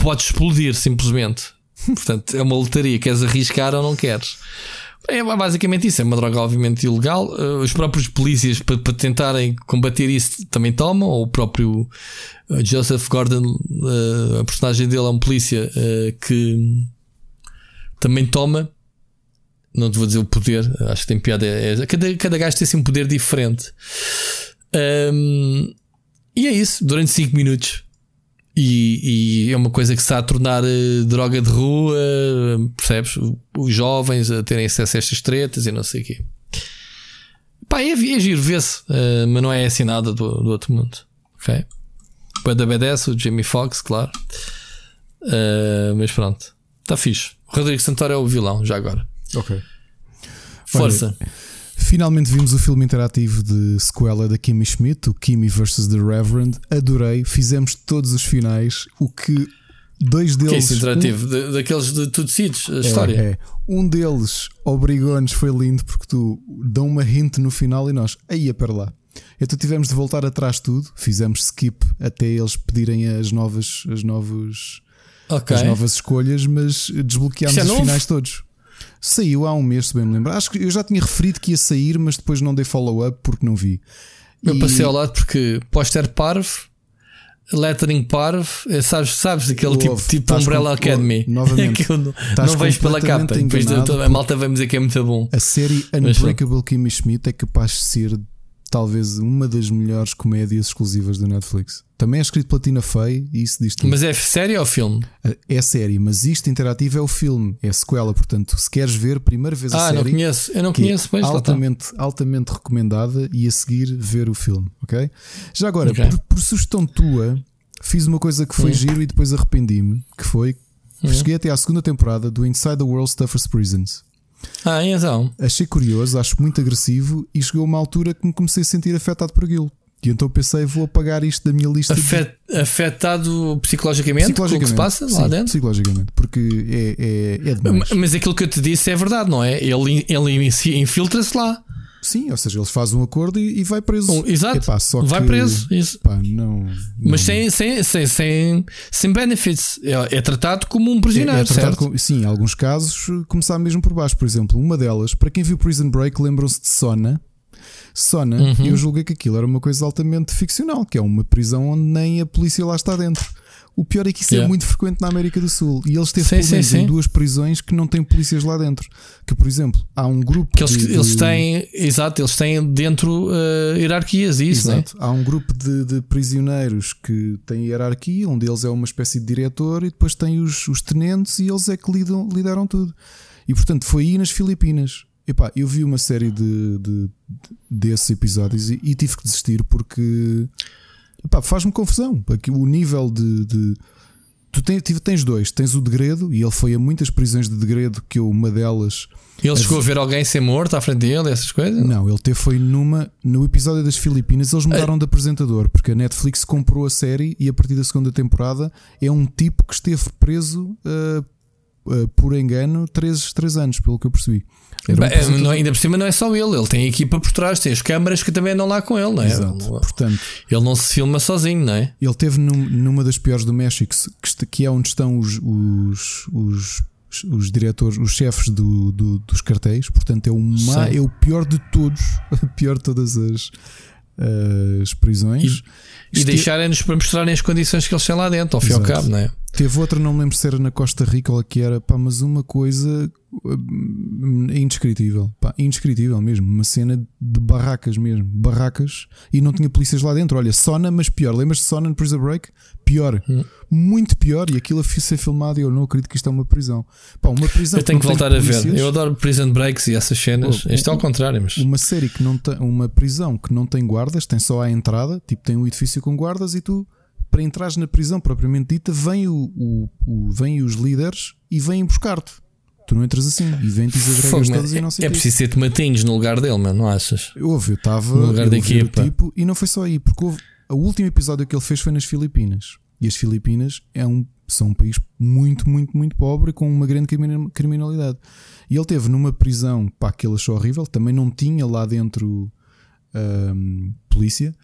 Podes 0.01 0.25
explodir 0.25 0.73
simplesmente. 0.73 1.54
Portanto, 1.85 2.35
é 2.35 2.41
uma 2.41 2.55
lotaria. 2.55 2.99
Queres 2.99 3.23
arriscar 3.23 3.73
ou 3.75 3.83
não 3.83 3.95
queres? 3.95 4.37
É 5.07 5.23
basicamente 5.23 5.87
isso. 5.87 6.01
É 6.01 6.03
uma 6.03 6.15
droga, 6.15 6.39
obviamente, 6.39 6.85
ilegal. 6.85 7.27
Uh, 7.27 7.59
Os 7.59 7.71
próprios 7.71 8.07
polícias, 8.07 8.59
para, 8.59 8.77
tentarem 8.93 9.55
combater 9.67 10.09
isso, 10.09 10.45
também 10.47 10.71
tomam. 10.71 11.07
Ou 11.07 11.23
o 11.23 11.27
próprio 11.27 11.87
uh, 12.49 12.65
Joseph 12.65 13.07
Gordon, 13.07 13.43
uh, 13.43 14.39
a 14.41 14.43
personagem 14.45 14.87
dele 14.87 15.05
é 15.05 15.09
um 15.09 15.19
polícia 15.19 15.71
que 16.25 16.85
também 17.99 18.25
toma. 18.25 18.69
Não 19.73 19.91
te 19.91 19.97
vou 19.97 20.07
dizer 20.07 20.19
o 20.19 20.25
poder, 20.25 20.63
acho 20.89 21.01
que 21.01 21.07
tem 21.07 21.19
piada. 21.19 21.45
É, 21.45 21.85
cada, 21.85 22.15
cada 22.15 22.37
gajo 22.37 22.57
tem 22.57 22.65
assim 22.65 22.77
um 22.77 22.83
poder 22.83 23.07
diferente. 23.07 23.73
Um, 25.11 25.73
e 26.35 26.47
é 26.47 26.51
isso, 26.51 26.85
durante 26.85 27.11
5 27.11 27.35
minutos. 27.35 27.84
E, 28.55 29.47
e 29.47 29.51
é 29.51 29.57
uma 29.57 29.69
coisa 29.69 29.93
que 29.93 30.01
se 30.01 30.05
está 30.05 30.19
a 30.19 30.23
tornar 30.23 30.63
eh, 30.63 31.03
droga 31.05 31.41
de 31.41 31.49
rua, 31.49 31.97
percebes? 32.77 33.17
Os 33.57 33.73
jovens 33.73 34.31
a 34.31 34.41
terem 34.43 34.65
acesso 34.65 34.95
a 34.95 34.99
estas 34.99 35.21
tretas 35.21 35.65
e 35.65 35.71
não 35.71 35.83
sei 35.83 36.01
o 36.01 36.05
quê. 36.05 36.25
Pá, 37.67 37.81
é, 37.81 37.91
é 37.91 38.19
giro, 38.19 38.41
vê-se, 38.41 38.81
eh, 38.89 39.25
mas 39.25 39.43
não 39.43 39.51
é 39.51 39.65
assim 39.65 39.83
nada 39.83 40.13
do, 40.13 40.41
do 40.41 40.49
outro 40.49 40.71
mundo. 40.73 40.97
Ok? 41.35 41.65
Da 42.55 42.65
BDS, 42.65 43.07
o 43.07 43.19
Jamie 43.19 43.43
Foxx, 43.43 43.81
claro. 43.81 44.11
Eh, 45.23 45.93
mas 45.97 46.11
pronto, 46.11 46.55
está 46.81 46.95
fixe. 46.95 47.31
O 47.47 47.55
Rodrigo 47.57 47.81
Santoro 47.81 48.13
é 48.13 48.17
o 48.17 48.27
vilão, 48.27 48.63
já 48.63 48.75
agora. 48.75 49.07
Ok. 49.35 49.61
Força. 50.67 51.17
Finalmente 51.85 52.31
vimos 52.31 52.51
o 52.51 52.57
filme 52.57 52.83
interativo 52.83 53.43
de 53.43 53.79
sequela 53.79 54.27
da 54.27 54.37
Kimmy 54.39 54.65
Schmidt, 54.65 55.07
o 55.09 55.13
Kimmy 55.13 55.47
vs. 55.47 55.87
The 55.87 55.97
Reverend. 55.97 56.57
Adorei, 56.71 57.23
fizemos 57.23 57.75
todos 57.75 58.11
os 58.11 58.23
finais. 58.25 58.85
O 58.99 59.07
que 59.07 59.47
dois 60.01 60.35
que 60.35 60.43
é 60.45 60.47
deles. 60.47 60.65
isso 60.65 60.73
interativo? 60.73 61.27
Da- 61.27 61.51
daqueles 61.51 61.93
de 61.93 62.07
tudo 62.07 62.25
decides, 62.25 62.67
a 62.69 62.73
um, 62.73 62.79
história. 62.79 63.15
É, 63.15 63.25
é. 63.31 63.37
Um 63.67 63.87
deles 63.87 64.49
obrigou-nos, 64.65 65.31
foi 65.31 65.51
lindo, 65.51 65.85
porque 65.85 66.05
tu 66.07 66.39
dão 66.65 66.87
uma 66.87 67.03
hint 67.03 67.37
no 67.37 67.51
final 67.51 67.87
e 67.87 67.93
nós, 67.93 68.17
aí, 68.27 68.51
para 68.51 68.73
lá. 68.73 68.93
Então 69.39 69.57
tivemos 69.57 69.87
de 69.89 69.93
voltar 69.93 70.25
atrás 70.25 70.59
tudo, 70.59 70.89
fizemos 70.95 71.41
skip 71.45 71.85
até 71.99 72.25
eles 72.25 72.57
pedirem 72.57 73.07
as 73.07 73.31
novas, 73.31 73.83
as 73.91 74.03
novos, 74.03 74.81
Ok. 75.29 75.55
as 75.55 75.63
novas 75.63 75.93
escolhas, 75.93 76.45
mas 76.47 76.87
desbloqueámos 77.05 77.57
é 77.57 77.63
os 77.63 77.71
finais 77.71 78.05
todos. 78.07 78.43
Saiu 79.01 79.45
há 79.45 79.53
um 79.53 79.61
mês, 79.63 79.87
se 79.87 79.93
bem 79.93 80.05
me 80.05 80.13
lembro. 80.13 80.31
Acho 80.31 80.49
que 80.51 80.57
eu 80.57 80.71
já 80.71 80.83
tinha 80.83 81.01
referido 81.01 81.39
que 81.39 81.51
ia 81.51 81.57
sair, 81.57 81.97
mas 81.99 82.17
depois 82.17 82.41
não 82.41 82.53
dei 82.55 82.65
follow-up 82.65 83.17
porque 83.23 83.45
não 83.45 83.55
vi. 83.55 83.79
Eu 84.43 84.55
E- 84.55 84.59
passei 84.59 84.83
ao 84.85 84.91
lado 84.91 85.13
porque 85.13 85.59
póster 85.71 86.07
parvo, 86.09 86.49
lettering 87.53 88.03
parvo, 88.03 88.49
eh, 88.69 88.81
sabes, 88.81 89.11
sabes 89.11 89.49
aquele 89.51 89.77
tipo, 89.77 89.95
tipo 89.95 90.33
Umbrella 90.33 90.69
com- 90.77 90.83
Academy. 90.83 91.23
novamente, 91.27 91.83
que 91.85 91.91
eu 91.91 91.97
não, 91.97 92.13
não 92.37 92.57
vejo 92.57 92.79
pela 92.79 92.99
capa. 92.99 93.35
Depois 93.35 93.65
de- 93.65 93.73
a 94.03 94.09
malta 94.09 94.35
vai 94.35 94.49
dizer 94.49 94.67
que 94.67 94.75
é 94.75 94.79
muito 94.79 95.03
bom. 95.03 95.29
A 95.31 95.39
série. 95.39 95.85
Unbreakable 95.93 96.63
Kimmy 96.63 96.89
Schmidt 96.89 97.29
é 97.29 97.31
capaz 97.33 97.71
de 97.71 97.83
ser 97.83 98.19
talvez 98.75 99.17
uma 99.19 99.47
das 99.47 99.69
melhores 99.69 100.13
comédias 100.13 100.65
exclusivas 100.67 101.17
da 101.17 101.25
Netflix. 101.25 101.81
Também 101.97 102.17
é 102.17 102.21
escrito 102.21 102.47
pela 102.47 102.59
Tina 102.59 102.81
Fey 102.81 103.25
e 103.31 103.41
isso 103.41 103.57
diz 103.63 103.73
tudo. 103.73 103.89
Mas 103.89 104.03
é 104.03 104.13
série 104.13 104.57
ou 104.57 104.65
filme? 104.65 105.01
É 105.47 105.61
série, 105.61 105.97
mas 105.97 106.25
isto 106.25 106.49
interativo 106.49 106.97
é 106.97 107.01
o 107.01 107.07
filme, 107.07 107.57
é 107.63 107.69
a 107.69 107.73
sequela. 107.73 108.13
Portanto, 108.13 108.57
se 108.59 108.69
queres 108.69 108.93
ver, 108.93 109.21
primeira 109.21 109.55
vez 109.55 109.71
a 109.73 109.77
Ah, 109.87 109.93
não 109.93 109.99
série. 109.99 110.11
conheço. 110.11 110.51
Eu 110.51 110.61
não 110.63 110.73
que 110.73 110.81
conheço, 110.81 111.05
é 111.07 111.09
pois 111.09 111.23
altamente, 111.23 111.85
altamente 111.97 112.51
recomendada 112.51 113.29
e 113.31 113.47
a 113.47 113.51
seguir 113.51 113.95
ver 113.97 114.29
o 114.29 114.33
filme, 114.33 114.67
ok? 114.83 115.09
Já 115.53 115.69
agora, 115.69 115.91
Ok. 115.91 116.09
por, 116.09 116.19
por 116.19 116.39
sugestão 116.41 116.85
tua, 116.85 117.41
fiz 117.81 118.05
uma 118.07 118.19
coisa 118.19 118.45
que 118.45 118.53
foi 118.53 118.73
giro 118.73 119.01
e 119.01 119.05
depois 119.05 119.31
arrependi-me, 119.31 120.03
que 120.17 120.25
foi 120.25 120.53
Hum. 121.01 121.13
cheguei 121.13 121.35
até 121.35 121.49
à 121.49 121.55
segunda 121.55 121.81
temporada 121.81 122.29
do 122.29 122.45
Inside 122.45 122.77
the 122.77 122.83
World's 122.83 123.15
Toughest 123.15 123.47
Prisons. 123.49 124.03
Ah, 124.63 124.83
então. 124.85 125.31
Achei 125.39 125.65
curioso, 125.65 126.17
acho 126.19 126.35
muito 126.41 126.59
agressivo 126.61 127.27
e 127.33 127.41
chegou 127.41 127.63
uma 127.63 127.77
altura 127.77 128.13
que 128.13 128.25
me 128.25 128.33
comecei 128.33 128.61
a 128.61 128.65
sentir 128.65 128.95
afetado 128.95 129.33
por 129.33 129.43
aquilo. 129.45 129.71
E 130.03 130.09
então 130.09 130.29
pensei, 130.29 130.65
vou 130.65 130.83
apagar 130.85 131.23
isto 131.23 131.43
da 131.45 131.51
minha 131.51 131.67
lista. 131.67 131.93
Afet- 131.93 132.35
afetado 132.53 133.57
psicologicamente, 133.61 134.33
com 134.33 134.43
o 134.43 134.59
que 134.59 134.67
se 134.67 134.73
passa 134.75 135.07
sim, 135.09 135.15
lá 135.15 135.27
dentro? 135.27 135.45
Psicologicamente, 135.45 136.11
porque 136.15 136.39
é, 136.99 137.47
é, 137.47 137.51
é 137.51 137.55
demais. 137.55 137.89
Mas 137.91 138.13
aquilo 138.13 138.35
que 138.35 138.43
eu 138.43 138.47
te 138.47 138.61
disse 138.61 138.91
é 138.91 138.95
verdade, 138.95 139.29
não 139.31 139.43
é? 139.43 139.63
Ele, 139.63 140.05
ele 140.07 140.51
se- 140.51 140.75
infiltra-se 140.75 141.35
lá. 141.35 141.59
Sim, 142.05 142.29
ou 142.29 142.37
seja, 142.37 142.59
eles 142.59 142.69
fazem 142.69 142.97
um 142.99 143.03
acordo 143.03 143.39
e, 143.39 143.59
e 143.59 143.63
vai 143.63 143.81
preso. 143.81 144.11
Um, 144.11 144.25
exato. 144.27 144.57
Epá, 144.57 144.77
Vai 145.05 145.21
que, 145.21 145.27
preso. 145.27 145.67
Isso. 145.73 145.99
Pá, 145.99 146.15
não, 146.23 146.63
Mas 146.99 147.11
não- 147.11 147.17
sem, 147.17 147.49
sem, 147.49 147.83
sem, 147.83 148.07
sem, 148.07 148.65
sem 148.91 149.11
benefits. 149.13 149.79
É, 149.83 150.17
é 150.17 150.21
tratado 150.21 150.67
como 150.67 150.91
um 150.91 150.97
É- 150.97 151.01
prisioneiro, 151.01 151.41
é 151.41 151.43
tratado 151.43 151.75
certo? 151.81 151.97
sim, 151.97 152.21
em 152.21 152.25
alguns 152.25 152.53
casos 152.53 153.07
começar 153.27 153.57
mesmo 153.57 153.81
por 153.81 153.93
baixo. 153.93 154.15
Por 154.17 154.25
exemplo, 154.25 154.59
uma 154.59 154.77
delas, 154.77 155.13
para 155.15 155.29
quem 155.31 155.43
viu 155.43 155.57
Prison 155.57 155.89
Break, 155.89 156.21
lembram-se 156.21 156.61
de 156.61 156.67
Sona. 156.67 157.19
Sona, 157.93 158.37
Uhum. 158.41 158.65
eu 158.65 158.75
julguei 158.77 159.03
que 159.03 159.13
aquilo 159.13 159.37
era 159.37 159.45
uma 159.45 159.59
coisa 159.59 159.85
altamente 159.85 160.33
ficcional, 160.33 160.85
que 160.85 160.97
é 160.97 161.01
uma 161.01 161.23
prisão 161.23 161.69
onde 161.69 161.81
nem 161.83 162.21
a 162.21 162.25
polícia 162.25 162.65
lá 162.65 162.75
está 162.75 162.95
dentro. 162.95 163.25
O 163.77 163.83
pior 163.83 164.07
é 164.07 164.13
que 164.13 164.21
isso 164.21 164.33
é 164.33 164.37
Yeah. 164.37 164.47
muito 164.47 164.65
frequente 164.65 165.01
na 165.01 165.09
América 165.09 165.39
do 165.41 165.49
Sul. 165.49 165.81
E 165.85 165.97
eles 165.97 166.11
teve 166.13 166.25
Sim, 166.25 166.35
pelo 166.37 166.43
sim, 166.45 166.55
em 166.57 166.63
sim. 166.63 166.85
duas 166.85 167.07
prisões 167.07 167.59
que 167.59 167.75
não 167.75 167.85
têm 167.85 168.01
polícias 168.03 168.41
lá 168.43 168.57
dentro. 168.57 168.87
Que, 169.27 169.35
por 169.35 169.45
exemplo, 169.47 169.85
há 169.93 170.07
um 170.07 170.21
grupo 170.21 170.55
Que 170.55 170.63
eles, 170.63 170.77
de, 170.77 170.93
eles 170.93 171.15
têm, 171.17 171.67
exato, 171.73 172.21
eles 172.21 172.35
têm 172.37 172.65
dentro 172.73 173.27
uh, 173.27 173.75
hierarquias 173.77 174.39
e 174.39 174.49
isso, 174.49 174.69
né? 174.69 174.75
Exato. 174.75 174.95
Há 174.97 175.11
um 175.11 175.21
grupo 175.23 175.53
de, 175.53 175.83
de 175.83 176.01
prisioneiros 176.03 176.93
que 176.93 177.37
têm 177.45 177.65
hierarquia, 177.65 178.29
um 178.29 178.37
deles 178.39 178.63
é 178.63 178.69
uma 178.69 178.85
espécie 178.85 179.19
de 179.19 179.25
diretor 179.25 179.83
e 179.83 179.87
depois 179.89 180.15
tem 180.15 180.39
os, 180.39 180.67
os 180.69 180.81
tenentes 180.81 181.39
e 181.39 181.47
eles 181.49 181.67
é 181.67 181.75
que 181.75 181.91
lidam, 181.91 182.29
lideram 182.33 182.65
tudo. 182.65 182.95
E 183.47 183.53
portanto 183.53 183.83
foi 183.85 184.03
aí 184.03 184.17
nas 184.17 184.29
Filipinas. 184.31 185.03
Epá, 185.27 185.51
eu 185.55 185.67
vi 185.67 185.83
uma 185.83 185.97
série 185.97 186.31
de, 186.31 186.77
de- 186.77 187.09
desses 187.69 188.09
episódios 188.11 188.69
e, 188.69 188.79
e 188.83 188.93
tive 188.95 189.17
que 189.17 189.23
desistir 189.23 189.63
porque 189.63 190.47
faz-me 191.41 191.71
confusão. 191.71 192.23
O 192.51 192.65
nível 192.65 193.09
de. 193.09 193.45
de- 193.45 193.73
tu 194.51 194.63
tens, 194.63 194.81
tens 194.81 195.23
dois, 195.23 195.51
tens 195.51 195.75
o 195.75 195.81
degredo, 195.81 196.33
e 196.33 196.41
ele 196.41 196.51
foi 196.51 196.73
a 196.73 196.79
muitas 196.79 197.09
prisões 197.09 197.49
de 197.49 197.55
degredo 197.57 198.01
que 198.07 198.19
eu, 198.19 198.29
uma 198.29 198.49
delas. 198.49 199.07
Ele 199.43 199.55
chegou 199.57 199.79
a 199.79 199.81
ver 199.81 199.97
alguém 199.97 200.23
ser 200.23 200.39
morto 200.39 200.77
à 200.77 200.81
frente 200.81 200.99
dele, 200.99 201.29
essas 201.29 201.51
coisas? 201.51 201.85
Não, 201.85 202.07
ele 202.07 202.17
teve 202.19 202.37
foi 202.37 202.57
numa. 202.57 203.11
No 203.21 203.43
episódio 203.43 203.83
das 203.83 203.97
Filipinas, 203.97 204.53
eles 204.53 204.65
mudaram 204.65 204.97
de 204.97 205.03
apresentador, 205.03 205.67
porque 205.67 205.91
a 205.91 205.95
Netflix 205.95 206.45
comprou 206.45 206.85
a 206.85 206.89
série 206.89 207.35
e 207.37 207.49
a 207.49 207.53
partir 207.53 207.75
da 207.75 207.83
segunda 207.83 208.11
temporada 208.13 208.71
é 209.01 209.11
um 209.11 209.25
tipo 209.25 209.65
que 209.65 209.73
esteve 209.73 210.03
preso 210.19 210.77
ah, 210.85 211.23
ah, 211.87 212.07
por 212.15 212.33
engano 212.33 212.87
3, 212.87 213.33
três 213.33 213.57
anos, 213.57 213.79
pelo 213.81 213.99
que 213.99 214.07
eu 214.07 214.11
percebi. 214.11 214.45
Um 214.93 214.95
Bem, 214.95 215.39
não- 215.41 215.49
ainda 215.51 215.71
por 215.71 215.77
cima 215.77 215.97
não 215.97 216.05
é 216.05 216.11
só 216.11 216.35
ele, 216.35 216.55
ele 216.57 216.67
tem 216.67 216.85
a 216.85 216.87
equipa 216.87 217.19
por 217.19 217.31
trás, 217.31 217.59
tem 217.59 217.71
as 217.71 217.81
câmaras 217.81 218.21
que 218.21 218.31
também 218.31 218.53
andam 218.53 218.67
lá 218.67 218.81
com 218.81 218.97
ele, 218.99 219.11
não 219.13 219.23
é? 219.23 219.27
Exato. 219.27 219.65
Portanto, 219.67 220.19
Ele 220.51 220.61
não 220.61 220.75
se 220.75 220.93
filma 220.93 221.19
sozinho, 221.19 221.65
não 221.65 221.73
é? 221.73 221.93
ele 222.01 222.13
teve 222.13 222.37
num- 222.39 222.69
numa 222.69 223.03
das 223.03 223.17
piores 223.17 223.43
do 223.45 223.53
México, 223.53 223.95
que, 224.21 224.45
que 224.45 224.65
é 224.65 224.69
onde 224.69 224.89
estão 224.89 225.17
os, 225.17 225.39
os, 225.41 226.27
os 226.33 226.83
os 227.31 227.49
diretores, 227.49 227.97
os 227.97 228.11
chefes 228.11 228.49
do, 228.49 228.91
do, 228.91 229.19
dos 229.19 229.39
cartéis, 229.39 229.89
portanto 229.89 230.27
é 230.27 230.31
o, 230.31 230.37
má, 230.37 230.89
é 230.89 230.99
o 230.99 231.07
pior 231.07 231.45
de 231.45 231.57
todos, 231.71 232.01
pior 232.57 232.75
de 232.77 232.83
todas 232.83 233.15
as, 233.15 233.49
as 234.81 234.93
prisões. 234.93 235.61
E, 236.13 236.19
e 236.19 236.23
deixarem-nos 236.25 236.81
para 236.81 236.95
mostrarem 236.95 237.33
as 237.33 237.41
condições 237.41 237.87
que 237.87 237.93
eles 237.93 238.05
têm 238.05 238.15
lá 238.15 238.29
dentro, 238.29 238.57
ao 238.57 238.61
fim 238.61 238.71
e 238.71 238.73
ao 238.73 238.81
cabo, 238.81 239.07
não 239.09 239.17
é? 239.17 239.31
Teve 239.55 239.79
outra, 239.79 239.97
não 239.97 240.11
me 240.13 240.19
lembro 240.19 240.35
se 240.35 240.45
era 240.45 240.59
na 240.59 240.69
Costa 240.69 241.05
Rica 241.05 241.31
ou 241.31 241.41
que 241.41 241.61
era, 241.61 241.79
pá, 241.79 241.97
mas 241.97 242.21
uma 242.21 242.43
coisa 242.43 243.09
hum, 243.45 244.47
indescritível, 244.51 245.31
pá, 245.39 245.53
indescritível 245.57 246.21
mesmo. 246.21 246.45
Uma 246.45 246.65
cena 246.65 246.97
de 246.97 247.39
barracas 247.39 247.97
mesmo, 247.97 248.25
barracas 248.25 249.07
e 249.31 249.39
não 249.39 249.53
tinha 249.53 249.69
polícias 249.69 250.01
lá 250.01 250.13
dentro. 250.13 250.37
Olha, 250.37 250.51
Sona, 250.51 250.91
mas 250.91 251.07
pior. 251.07 251.33
Lembras 251.33 251.59
de 251.59 251.63
Sona 251.63 251.87
no 251.87 251.95
Prison 251.95 252.19
Break? 252.19 252.49
Pior, 252.83 253.23
hum. 253.29 253.45
muito 253.71 254.17
pior. 254.17 254.49
E 254.49 254.57
aquilo 254.57 254.81
a 254.81 254.83
ser 254.83 255.15
filmado 255.15 255.57
e 255.57 255.63
eu 255.63 255.71
não 255.71 255.83
acredito 255.83 256.09
que 256.09 256.17
isto 256.17 256.27
é 256.27 256.31
uma 256.33 256.43
prisão. 256.43 256.85
Pá, 257.21 257.29
uma 257.29 257.47
prisão 257.47 257.79
eu 257.79 257.83
tenho 257.85 257.97
que, 257.97 258.05
que 258.05 258.11
voltar 258.11 258.33
a 258.33 258.39
ver. 258.39 258.77
Eu 258.77 258.89
adoro 258.89 259.15
Prison 259.15 259.53
Breaks 259.53 259.87
e 259.87 259.95
essas 259.95 260.19
cenas. 260.19 260.65
Oh, 260.65 260.73
isto 260.73 260.89
é 260.89 260.91
ao 260.91 260.99
contrário, 260.99 261.41
mas 261.41 261.55
uma 261.57 261.77
série 261.77 262.09
que 262.09 262.21
não 262.21 262.37
tem, 262.37 262.57
uma 262.59 262.89
prisão 262.89 263.37
que 263.37 263.53
não 263.53 263.65
tem 263.65 263.87
guardas, 263.87 264.25
tem 264.25 264.37
só 264.37 264.61
a 264.61 264.69
entrada, 264.69 265.21
tipo, 265.25 265.43
tem 265.43 265.55
um 265.55 265.65
edifício 265.65 266.01
com 266.01 266.13
guardas 266.17 266.55
e 266.55 266.61
tu 266.61 266.85
para 267.35 267.43
entrares 267.43 267.75
na 267.75 267.85
prisão 267.85 268.17
propriamente 268.17 268.75
dita, 268.75 268.93
vêm 268.93 269.27
o, 269.27 269.51
o, 269.57 269.89
o, 270.07 270.31
vem 270.31 270.63
os 270.63 270.75
líderes 270.75 271.33
e 271.51 271.59
vêm 271.59 271.83
buscar-te. 271.83 272.31
Tu 272.87 272.95
não 272.95 273.03
entras 273.03 273.27
assim 273.27 273.45
e 273.61 273.67
vêm 273.67 273.89
todas 273.89 274.73
é, 274.73 274.77
e 274.77 274.81
não 274.81 274.89
sei 274.89 275.05
É 275.05 275.09
preciso 275.09 275.35
ser 275.35 275.49
tomatinhos 275.49 276.05
no 276.05 276.13
lugar 276.13 276.39
dele, 276.39 276.57
mano, 276.57 276.83
não 276.83 276.87
achas? 276.87 277.33
Houve, 277.35 277.71
eu 277.71 277.75
estava 277.75 278.15
no 278.15 278.27
lugar 278.27 278.49
da 278.49 278.57
equipa. 278.57 279.03
Tipo, 279.03 279.33
e 279.35 279.43
não 279.43 279.53
foi 279.53 279.67
só 279.67 279.83
aí, 279.83 279.99
porque 279.99 280.23
houve, 280.23 280.37
o 280.69 280.75
último 280.75 281.09
episódio 281.09 281.45
que 281.45 281.53
ele 281.53 281.61
fez 281.61 281.81
foi 281.81 281.91
nas 281.91 282.05
Filipinas. 282.05 282.77
E 283.01 283.07
as 283.07 283.17
Filipinas 283.17 283.81
é 283.93 284.07
um, 284.07 284.25
são 284.47 284.67
um 284.67 284.73
país 284.73 284.97
muito, 285.19 285.69
muito, 285.69 285.97
muito 285.97 286.15
pobre 286.15 286.53
com 286.53 286.71
uma 286.71 286.87
grande 286.87 287.07
criminalidade. 287.53 288.17
E 288.69 288.77
ele 288.77 288.85
teve 288.85 289.09
numa 289.09 289.33
prisão, 289.33 289.89
pá, 289.99 290.09
que 290.09 290.25
ele 290.25 290.35
achou 290.35 290.55
horrível, 290.55 290.87
também 290.87 291.13
não 291.13 291.29
tinha 291.29 291.65
lá 291.65 291.85
dentro 291.85 292.49
hum, 293.13 293.93
polícia. 294.07 294.55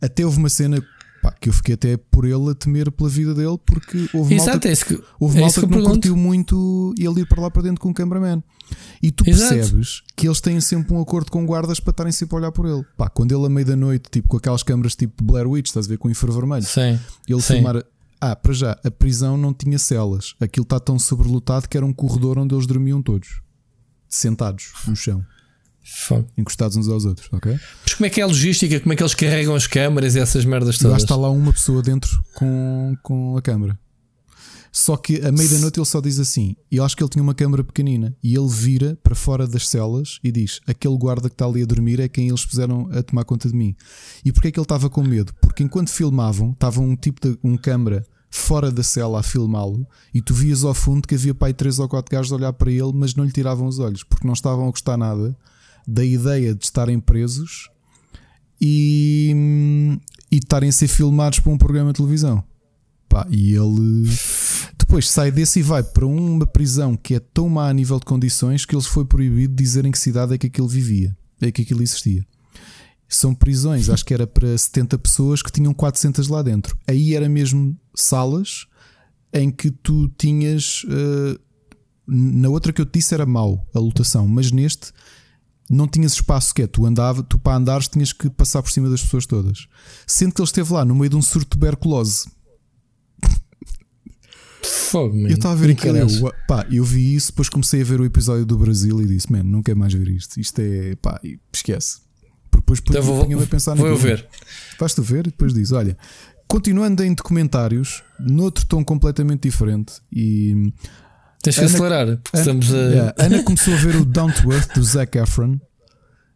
Até 0.00 0.24
houve 0.24 0.38
uma 0.38 0.48
cena 0.48 0.80
Pá, 1.22 1.32
que 1.38 1.50
eu 1.50 1.52
fiquei 1.52 1.74
até 1.74 1.98
por 1.98 2.24
ele 2.24 2.50
a 2.50 2.54
temer 2.54 2.90
pela 2.90 3.08
vida 3.10 3.34
dele, 3.34 3.58
porque 3.66 4.08
houve 4.14 4.34
Exato, 4.34 4.50
malta, 4.52 4.68
é 4.68 4.72
isso 4.72 4.86
que, 4.86 5.02
houve 5.18 5.36
é 5.36 5.40
malta 5.42 5.60
que, 5.60 5.66
que 5.66 5.76
não 5.76 5.84
curtiu 5.84 6.16
muito 6.16 6.94
ele 6.98 7.20
ir 7.20 7.26
para 7.26 7.42
lá 7.42 7.50
para 7.50 7.62
dentro 7.62 7.80
com 7.80 7.90
o 7.90 7.94
cameraman. 7.94 8.42
E 9.02 9.10
tu 9.10 9.28
Exato. 9.28 9.54
percebes 9.54 10.02
que 10.16 10.26
eles 10.26 10.40
têm 10.40 10.60
sempre 10.60 10.94
um 10.94 11.00
acordo 11.00 11.30
com 11.30 11.44
guardas 11.44 11.78
para 11.78 11.90
estarem 11.90 12.12
sempre 12.12 12.36
a 12.36 12.38
olhar 12.38 12.52
por 12.52 12.64
ele. 12.66 12.84
Pá, 12.96 13.08
quando 13.10 13.32
ele 13.36 13.44
a 13.44 13.48
meio 13.50 13.66
da 13.66 13.76
noite, 13.76 14.08
tipo 14.10 14.28
com 14.28 14.38
aquelas 14.38 14.62
câmaras 14.62 14.96
tipo 14.96 15.22
Blair 15.22 15.46
Witch, 15.46 15.66
estás 15.66 15.86
a 15.86 15.88
ver 15.88 15.98
com 15.98 16.08
o 16.08 16.10
infravermelho, 16.10 16.62
Sim. 16.64 16.98
ele 17.28 17.42
Sim. 17.42 17.54
filmar. 17.54 17.84
Ah, 18.18 18.36
para 18.36 18.52
já, 18.52 18.78
a 18.84 18.90
prisão 18.90 19.36
não 19.36 19.52
tinha 19.52 19.78
celas. 19.78 20.34
Aquilo 20.40 20.64
está 20.64 20.78
tão 20.78 20.98
sobrelotado 20.98 21.68
que 21.68 21.76
era 21.76 21.84
um 21.84 21.92
corredor 21.92 22.38
onde 22.38 22.54
eles 22.54 22.66
dormiam 22.66 23.02
todos, 23.02 23.40
sentados 24.08 24.72
no 24.86 24.94
chão. 24.96 25.24
Fum. 25.92 26.24
encostados 26.38 26.76
uns 26.76 26.88
aos 26.88 27.04
outros, 27.04 27.28
ok? 27.32 27.58
Mas 27.82 27.94
como 27.94 28.06
é 28.06 28.10
que 28.10 28.20
é 28.20 28.22
a 28.22 28.26
logística? 28.26 28.78
Como 28.78 28.92
é 28.92 28.96
que 28.96 29.02
eles 29.02 29.14
carregam 29.14 29.56
as 29.56 29.66
câmaras 29.66 30.14
e 30.14 30.20
essas 30.20 30.44
merdas 30.44 30.78
todas? 30.78 30.92
Lá 30.92 30.96
está 30.98 31.16
lá 31.16 31.28
uma 31.30 31.52
pessoa 31.52 31.82
dentro 31.82 32.22
com, 32.34 32.96
com 33.02 33.36
a 33.36 33.42
câmara. 33.42 33.76
Só 34.72 34.96
que 34.96 35.16
a 35.16 35.32
meia 35.32 35.48
da 35.48 35.58
noite 35.58 35.80
ele 35.80 35.86
só 35.86 36.00
diz 36.00 36.20
assim, 36.20 36.54
e 36.70 36.76
eu 36.76 36.84
acho 36.84 36.96
que 36.96 37.02
ele 37.02 37.10
tinha 37.10 37.22
uma 37.22 37.34
câmara 37.34 37.64
pequenina, 37.64 38.16
e 38.22 38.36
ele 38.36 38.48
vira 38.48 38.96
para 39.02 39.16
fora 39.16 39.48
das 39.48 39.68
celas 39.68 40.20
e 40.22 40.30
diz: 40.30 40.60
aquele 40.64 40.96
guarda 40.96 41.28
que 41.28 41.34
está 41.34 41.44
ali 41.44 41.62
a 41.62 41.66
dormir 41.66 41.98
é 41.98 42.08
quem 42.08 42.28
eles 42.28 42.46
puseram 42.46 42.88
a 42.92 43.02
tomar 43.02 43.24
conta 43.24 43.48
de 43.48 43.56
mim. 43.56 43.74
E 44.24 44.32
porquê 44.32 44.48
é 44.48 44.52
que 44.52 44.60
ele 44.60 44.64
estava 44.64 44.88
com 44.88 45.02
medo? 45.02 45.34
Porque 45.42 45.64
enquanto 45.64 45.90
filmavam, 45.90 46.52
estava 46.52 46.80
um 46.80 46.94
tipo 46.94 47.20
de 47.20 47.36
um 47.42 47.56
câmara 47.56 48.06
fora 48.30 48.70
da 48.70 48.84
cela 48.84 49.18
a 49.18 49.22
filmá-lo, 49.24 49.84
e 50.14 50.22
tu 50.22 50.32
vias 50.32 50.62
ao 50.62 50.72
fundo 50.72 51.08
que 51.08 51.16
havia 51.16 51.34
pai 51.34 51.52
três 51.52 51.80
ou 51.80 51.88
quatro 51.88 52.16
gajos 52.16 52.30
a 52.30 52.36
olhar 52.36 52.52
para 52.52 52.70
ele, 52.70 52.92
mas 52.94 53.16
não 53.16 53.24
lhe 53.24 53.32
tiravam 53.32 53.66
os 53.66 53.80
olhos, 53.80 54.04
porque 54.04 54.24
não 54.24 54.34
estavam 54.34 54.68
a 54.68 54.70
gostar 54.70 54.96
nada 54.96 55.36
da 55.86 56.04
ideia 56.04 56.54
de 56.54 56.64
estarem 56.64 57.00
presos 57.00 57.70
e, 58.60 59.98
estarem 60.30 60.68
a 60.68 60.72
ser 60.72 60.88
filmados 60.88 61.40
para 61.40 61.52
um 61.52 61.58
programa 61.58 61.92
de 61.92 61.96
televisão. 61.96 62.44
Pá, 63.08 63.26
e 63.28 63.54
ele 63.54 64.08
depois 64.78 65.08
sai 65.08 65.32
desse 65.32 65.60
e 65.60 65.62
vai 65.62 65.82
para 65.82 66.06
uma 66.06 66.46
prisão 66.46 66.96
que 66.96 67.14
é 67.14 67.20
tão 67.20 67.48
má 67.48 67.68
a 67.68 67.72
nível 67.72 67.98
de 67.98 68.04
condições 68.04 68.64
que 68.64 68.74
eles 68.74 68.86
foi 68.86 69.04
proibido 69.04 69.54
de 69.54 69.62
dizer 69.62 69.84
em 69.84 69.90
que 69.90 69.98
cidade 69.98 70.34
é 70.34 70.38
que 70.38 70.46
aquilo 70.46 70.68
vivia, 70.68 71.16
é 71.40 71.50
que 71.50 71.62
aquilo 71.62 71.82
existia. 71.82 72.24
São 73.08 73.34
prisões, 73.34 73.88
acho 73.88 74.04
que 74.04 74.14
era 74.14 74.26
para 74.26 74.56
70 74.56 74.96
pessoas 74.98 75.42
que 75.42 75.50
tinham 75.50 75.74
400 75.74 76.28
lá 76.28 76.42
dentro. 76.42 76.78
Aí 76.86 77.16
era 77.16 77.28
mesmo 77.28 77.76
salas 77.92 78.66
em 79.32 79.50
que 79.50 79.70
tu 79.70 80.08
tinhas. 80.16 80.84
Uh, 80.84 81.40
na 82.06 82.48
outra 82.48 82.72
que 82.72 82.80
eu 82.80 82.86
te 82.86 82.98
disse 82.98 83.14
era 83.14 83.26
mau 83.26 83.66
a 83.74 83.78
lotação, 83.78 84.28
mas 84.28 84.52
neste 84.52 84.92
não 85.70 85.86
tinhas 85.86 86.14
espaço 86.14 86.52
que 86.52 86.62
é, 86.62 86.66
tu 86.66 86.84
andava, 86.84 87.22
tu 87.22 87.38
para 87.38 87.56
andares 87.56 87.86
tinhas 87.86 88.12
que 88.12 88.28
passar 88.28 88.60
por 88.60 88.72
cima 88.72 88.90
das 88.90 89.02
pessoas 89.02 89.24
todas. 89.24 89.68
Sendo 90.04 90.34
que 90.34 90.40
ele 90.40 90.46
esteve 90.46 90.72
lá 90.72 90.84
no 90.84 90.96
meio 90.96 91.10
de 91.10 91.16
um 91.16 91.22
surto 91.22 91.46
de 91.46 91.50
tuberculose. 91.50 92.28
Fogo, 94.62 95.16
eu 95.16 95.36
estava 95.36 95.54
a 95.54 95.56
ver 95.56 95.70
aquilo. 95.70 95.96
Eu, 95.96 96.34
pá, 96.48 96.66
eu 96.70 96.84
vi 96.84 97.14
isso, 97.14 97.30
depois 97.30 97.48
comecei 97.48 97.82
a 97.82 97.84
ver 97.84 98.00
o 98.00 98.04
episódio 98.04 98.44
do 98.44 98.58
Brasil 98.58 99.00
e 99.00 99.06
disse: 99.06 99.30
Man, 99.30 99.44
não 99.44 99.62
quero 99.62 99.78
mais 99.78 99.94
ver 99.94 100.08
isto. 100.08 100.40
Isto 100.40 100.60
é. 100.60 100.96
pá, 100.96 101.20
esquece. 101.52 102.00
Depois 102.52 102.80
então 102.80 103.02
vou, 103.02 103.22
a 103.22 103.46
pensar 103.46 103.74
vou 103.74 103.96
ver. 103.96 104.28
Vais 104.78 104.92
tu 104.92 105.02
ver 105.02 105.20
e 105.20 105.30
depois 105.30 105.54
diz: 105.54 105.72
Olha, 105.72 105.96
continuando 106.46 107.02
em 107.04 107.14
documentários, 107.14 108.02
noutro 108.18 108.66
tom 108.66 108.84
completamente 108.84 109.42
diferente 109.42 109.94
e 110.12 110.72
Tens 111.42 111.54
que 111.54 111.60
Ana, 111.60 111.70
acelerar, 111.70 112.06
porque 112.18 112.36
Ana, 112.36 112.40
estamos 112.40 112.74
a. 112.74 112.76
Yeah, 112.76 113.14
Ana 113.18 113.42
começou 113.42 113.72
a 113.72 113.76
ver 113.76 113.96
o 113.96 114.04
Down 114.04 114.30
to 114.30 114.52
Earth 114.52 114.74
do 114.74 114.82
Zac 114.82 115.16
Efron. 115.16 115.58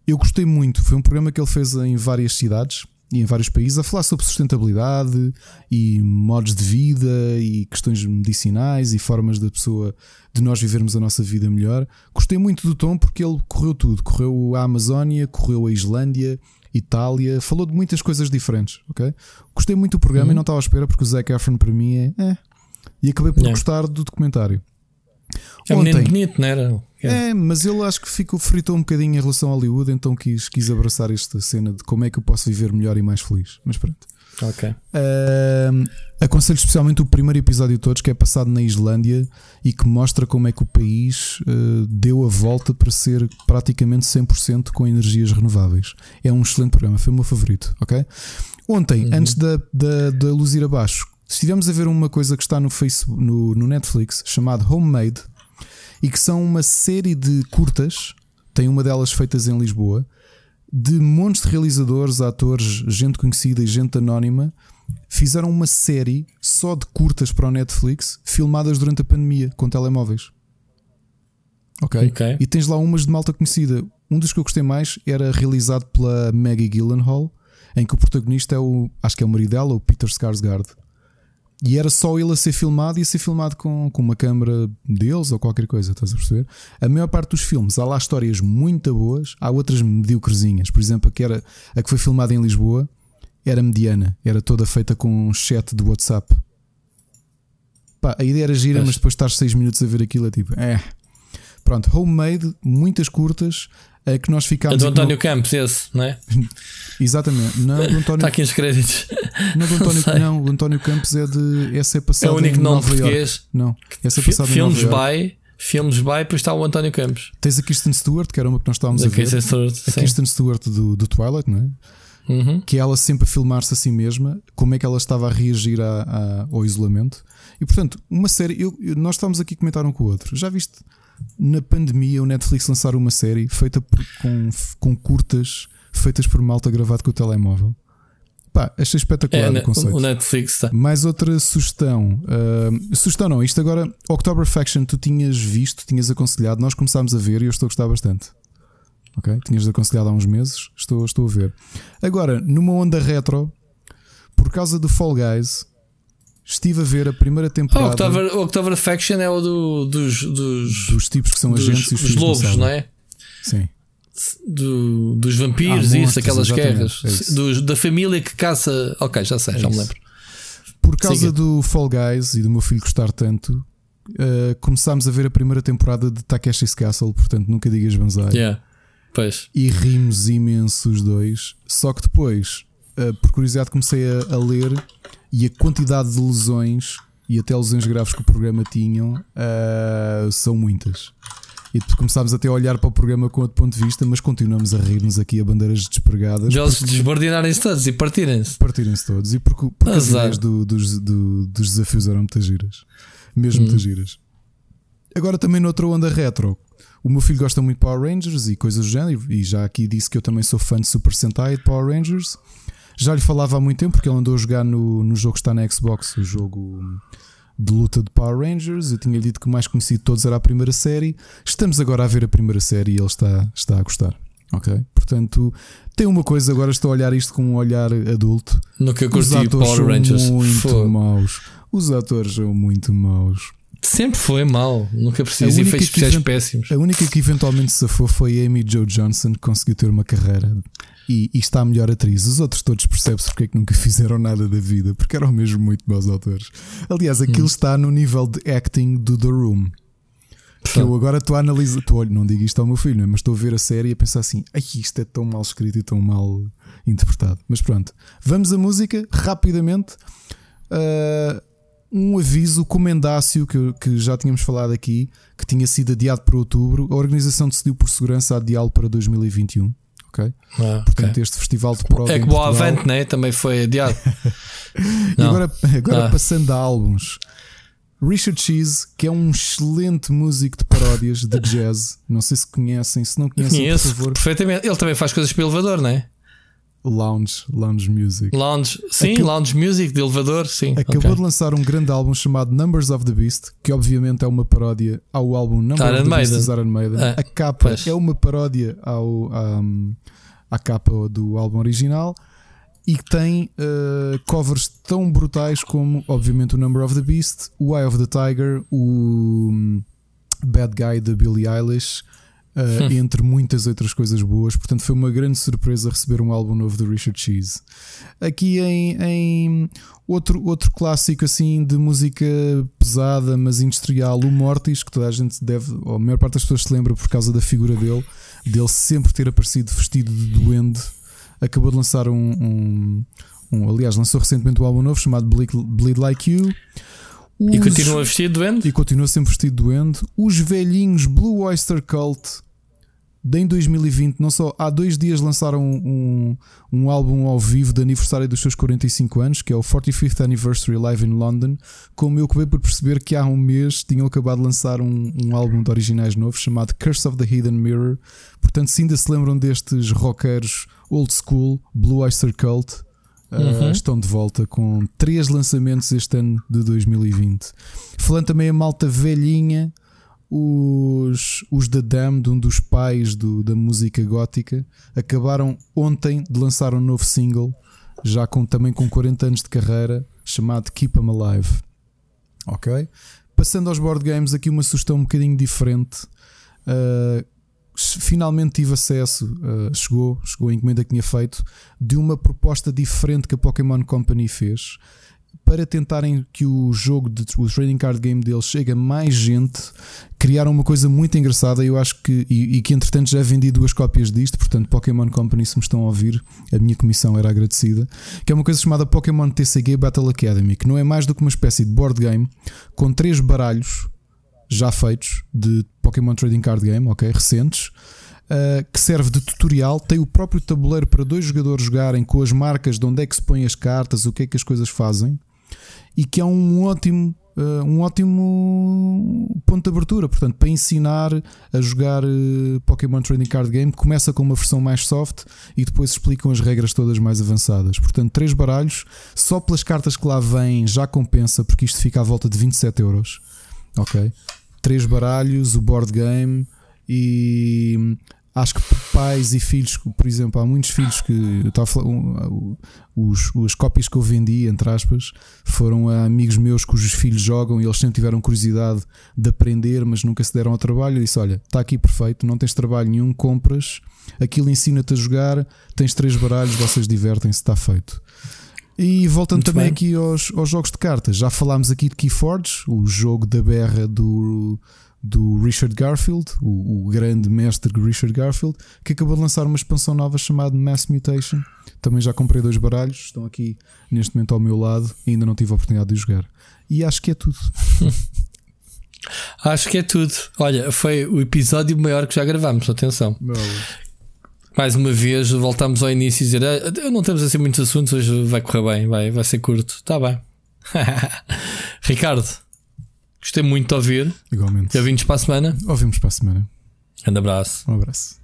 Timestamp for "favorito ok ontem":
47.25-49.05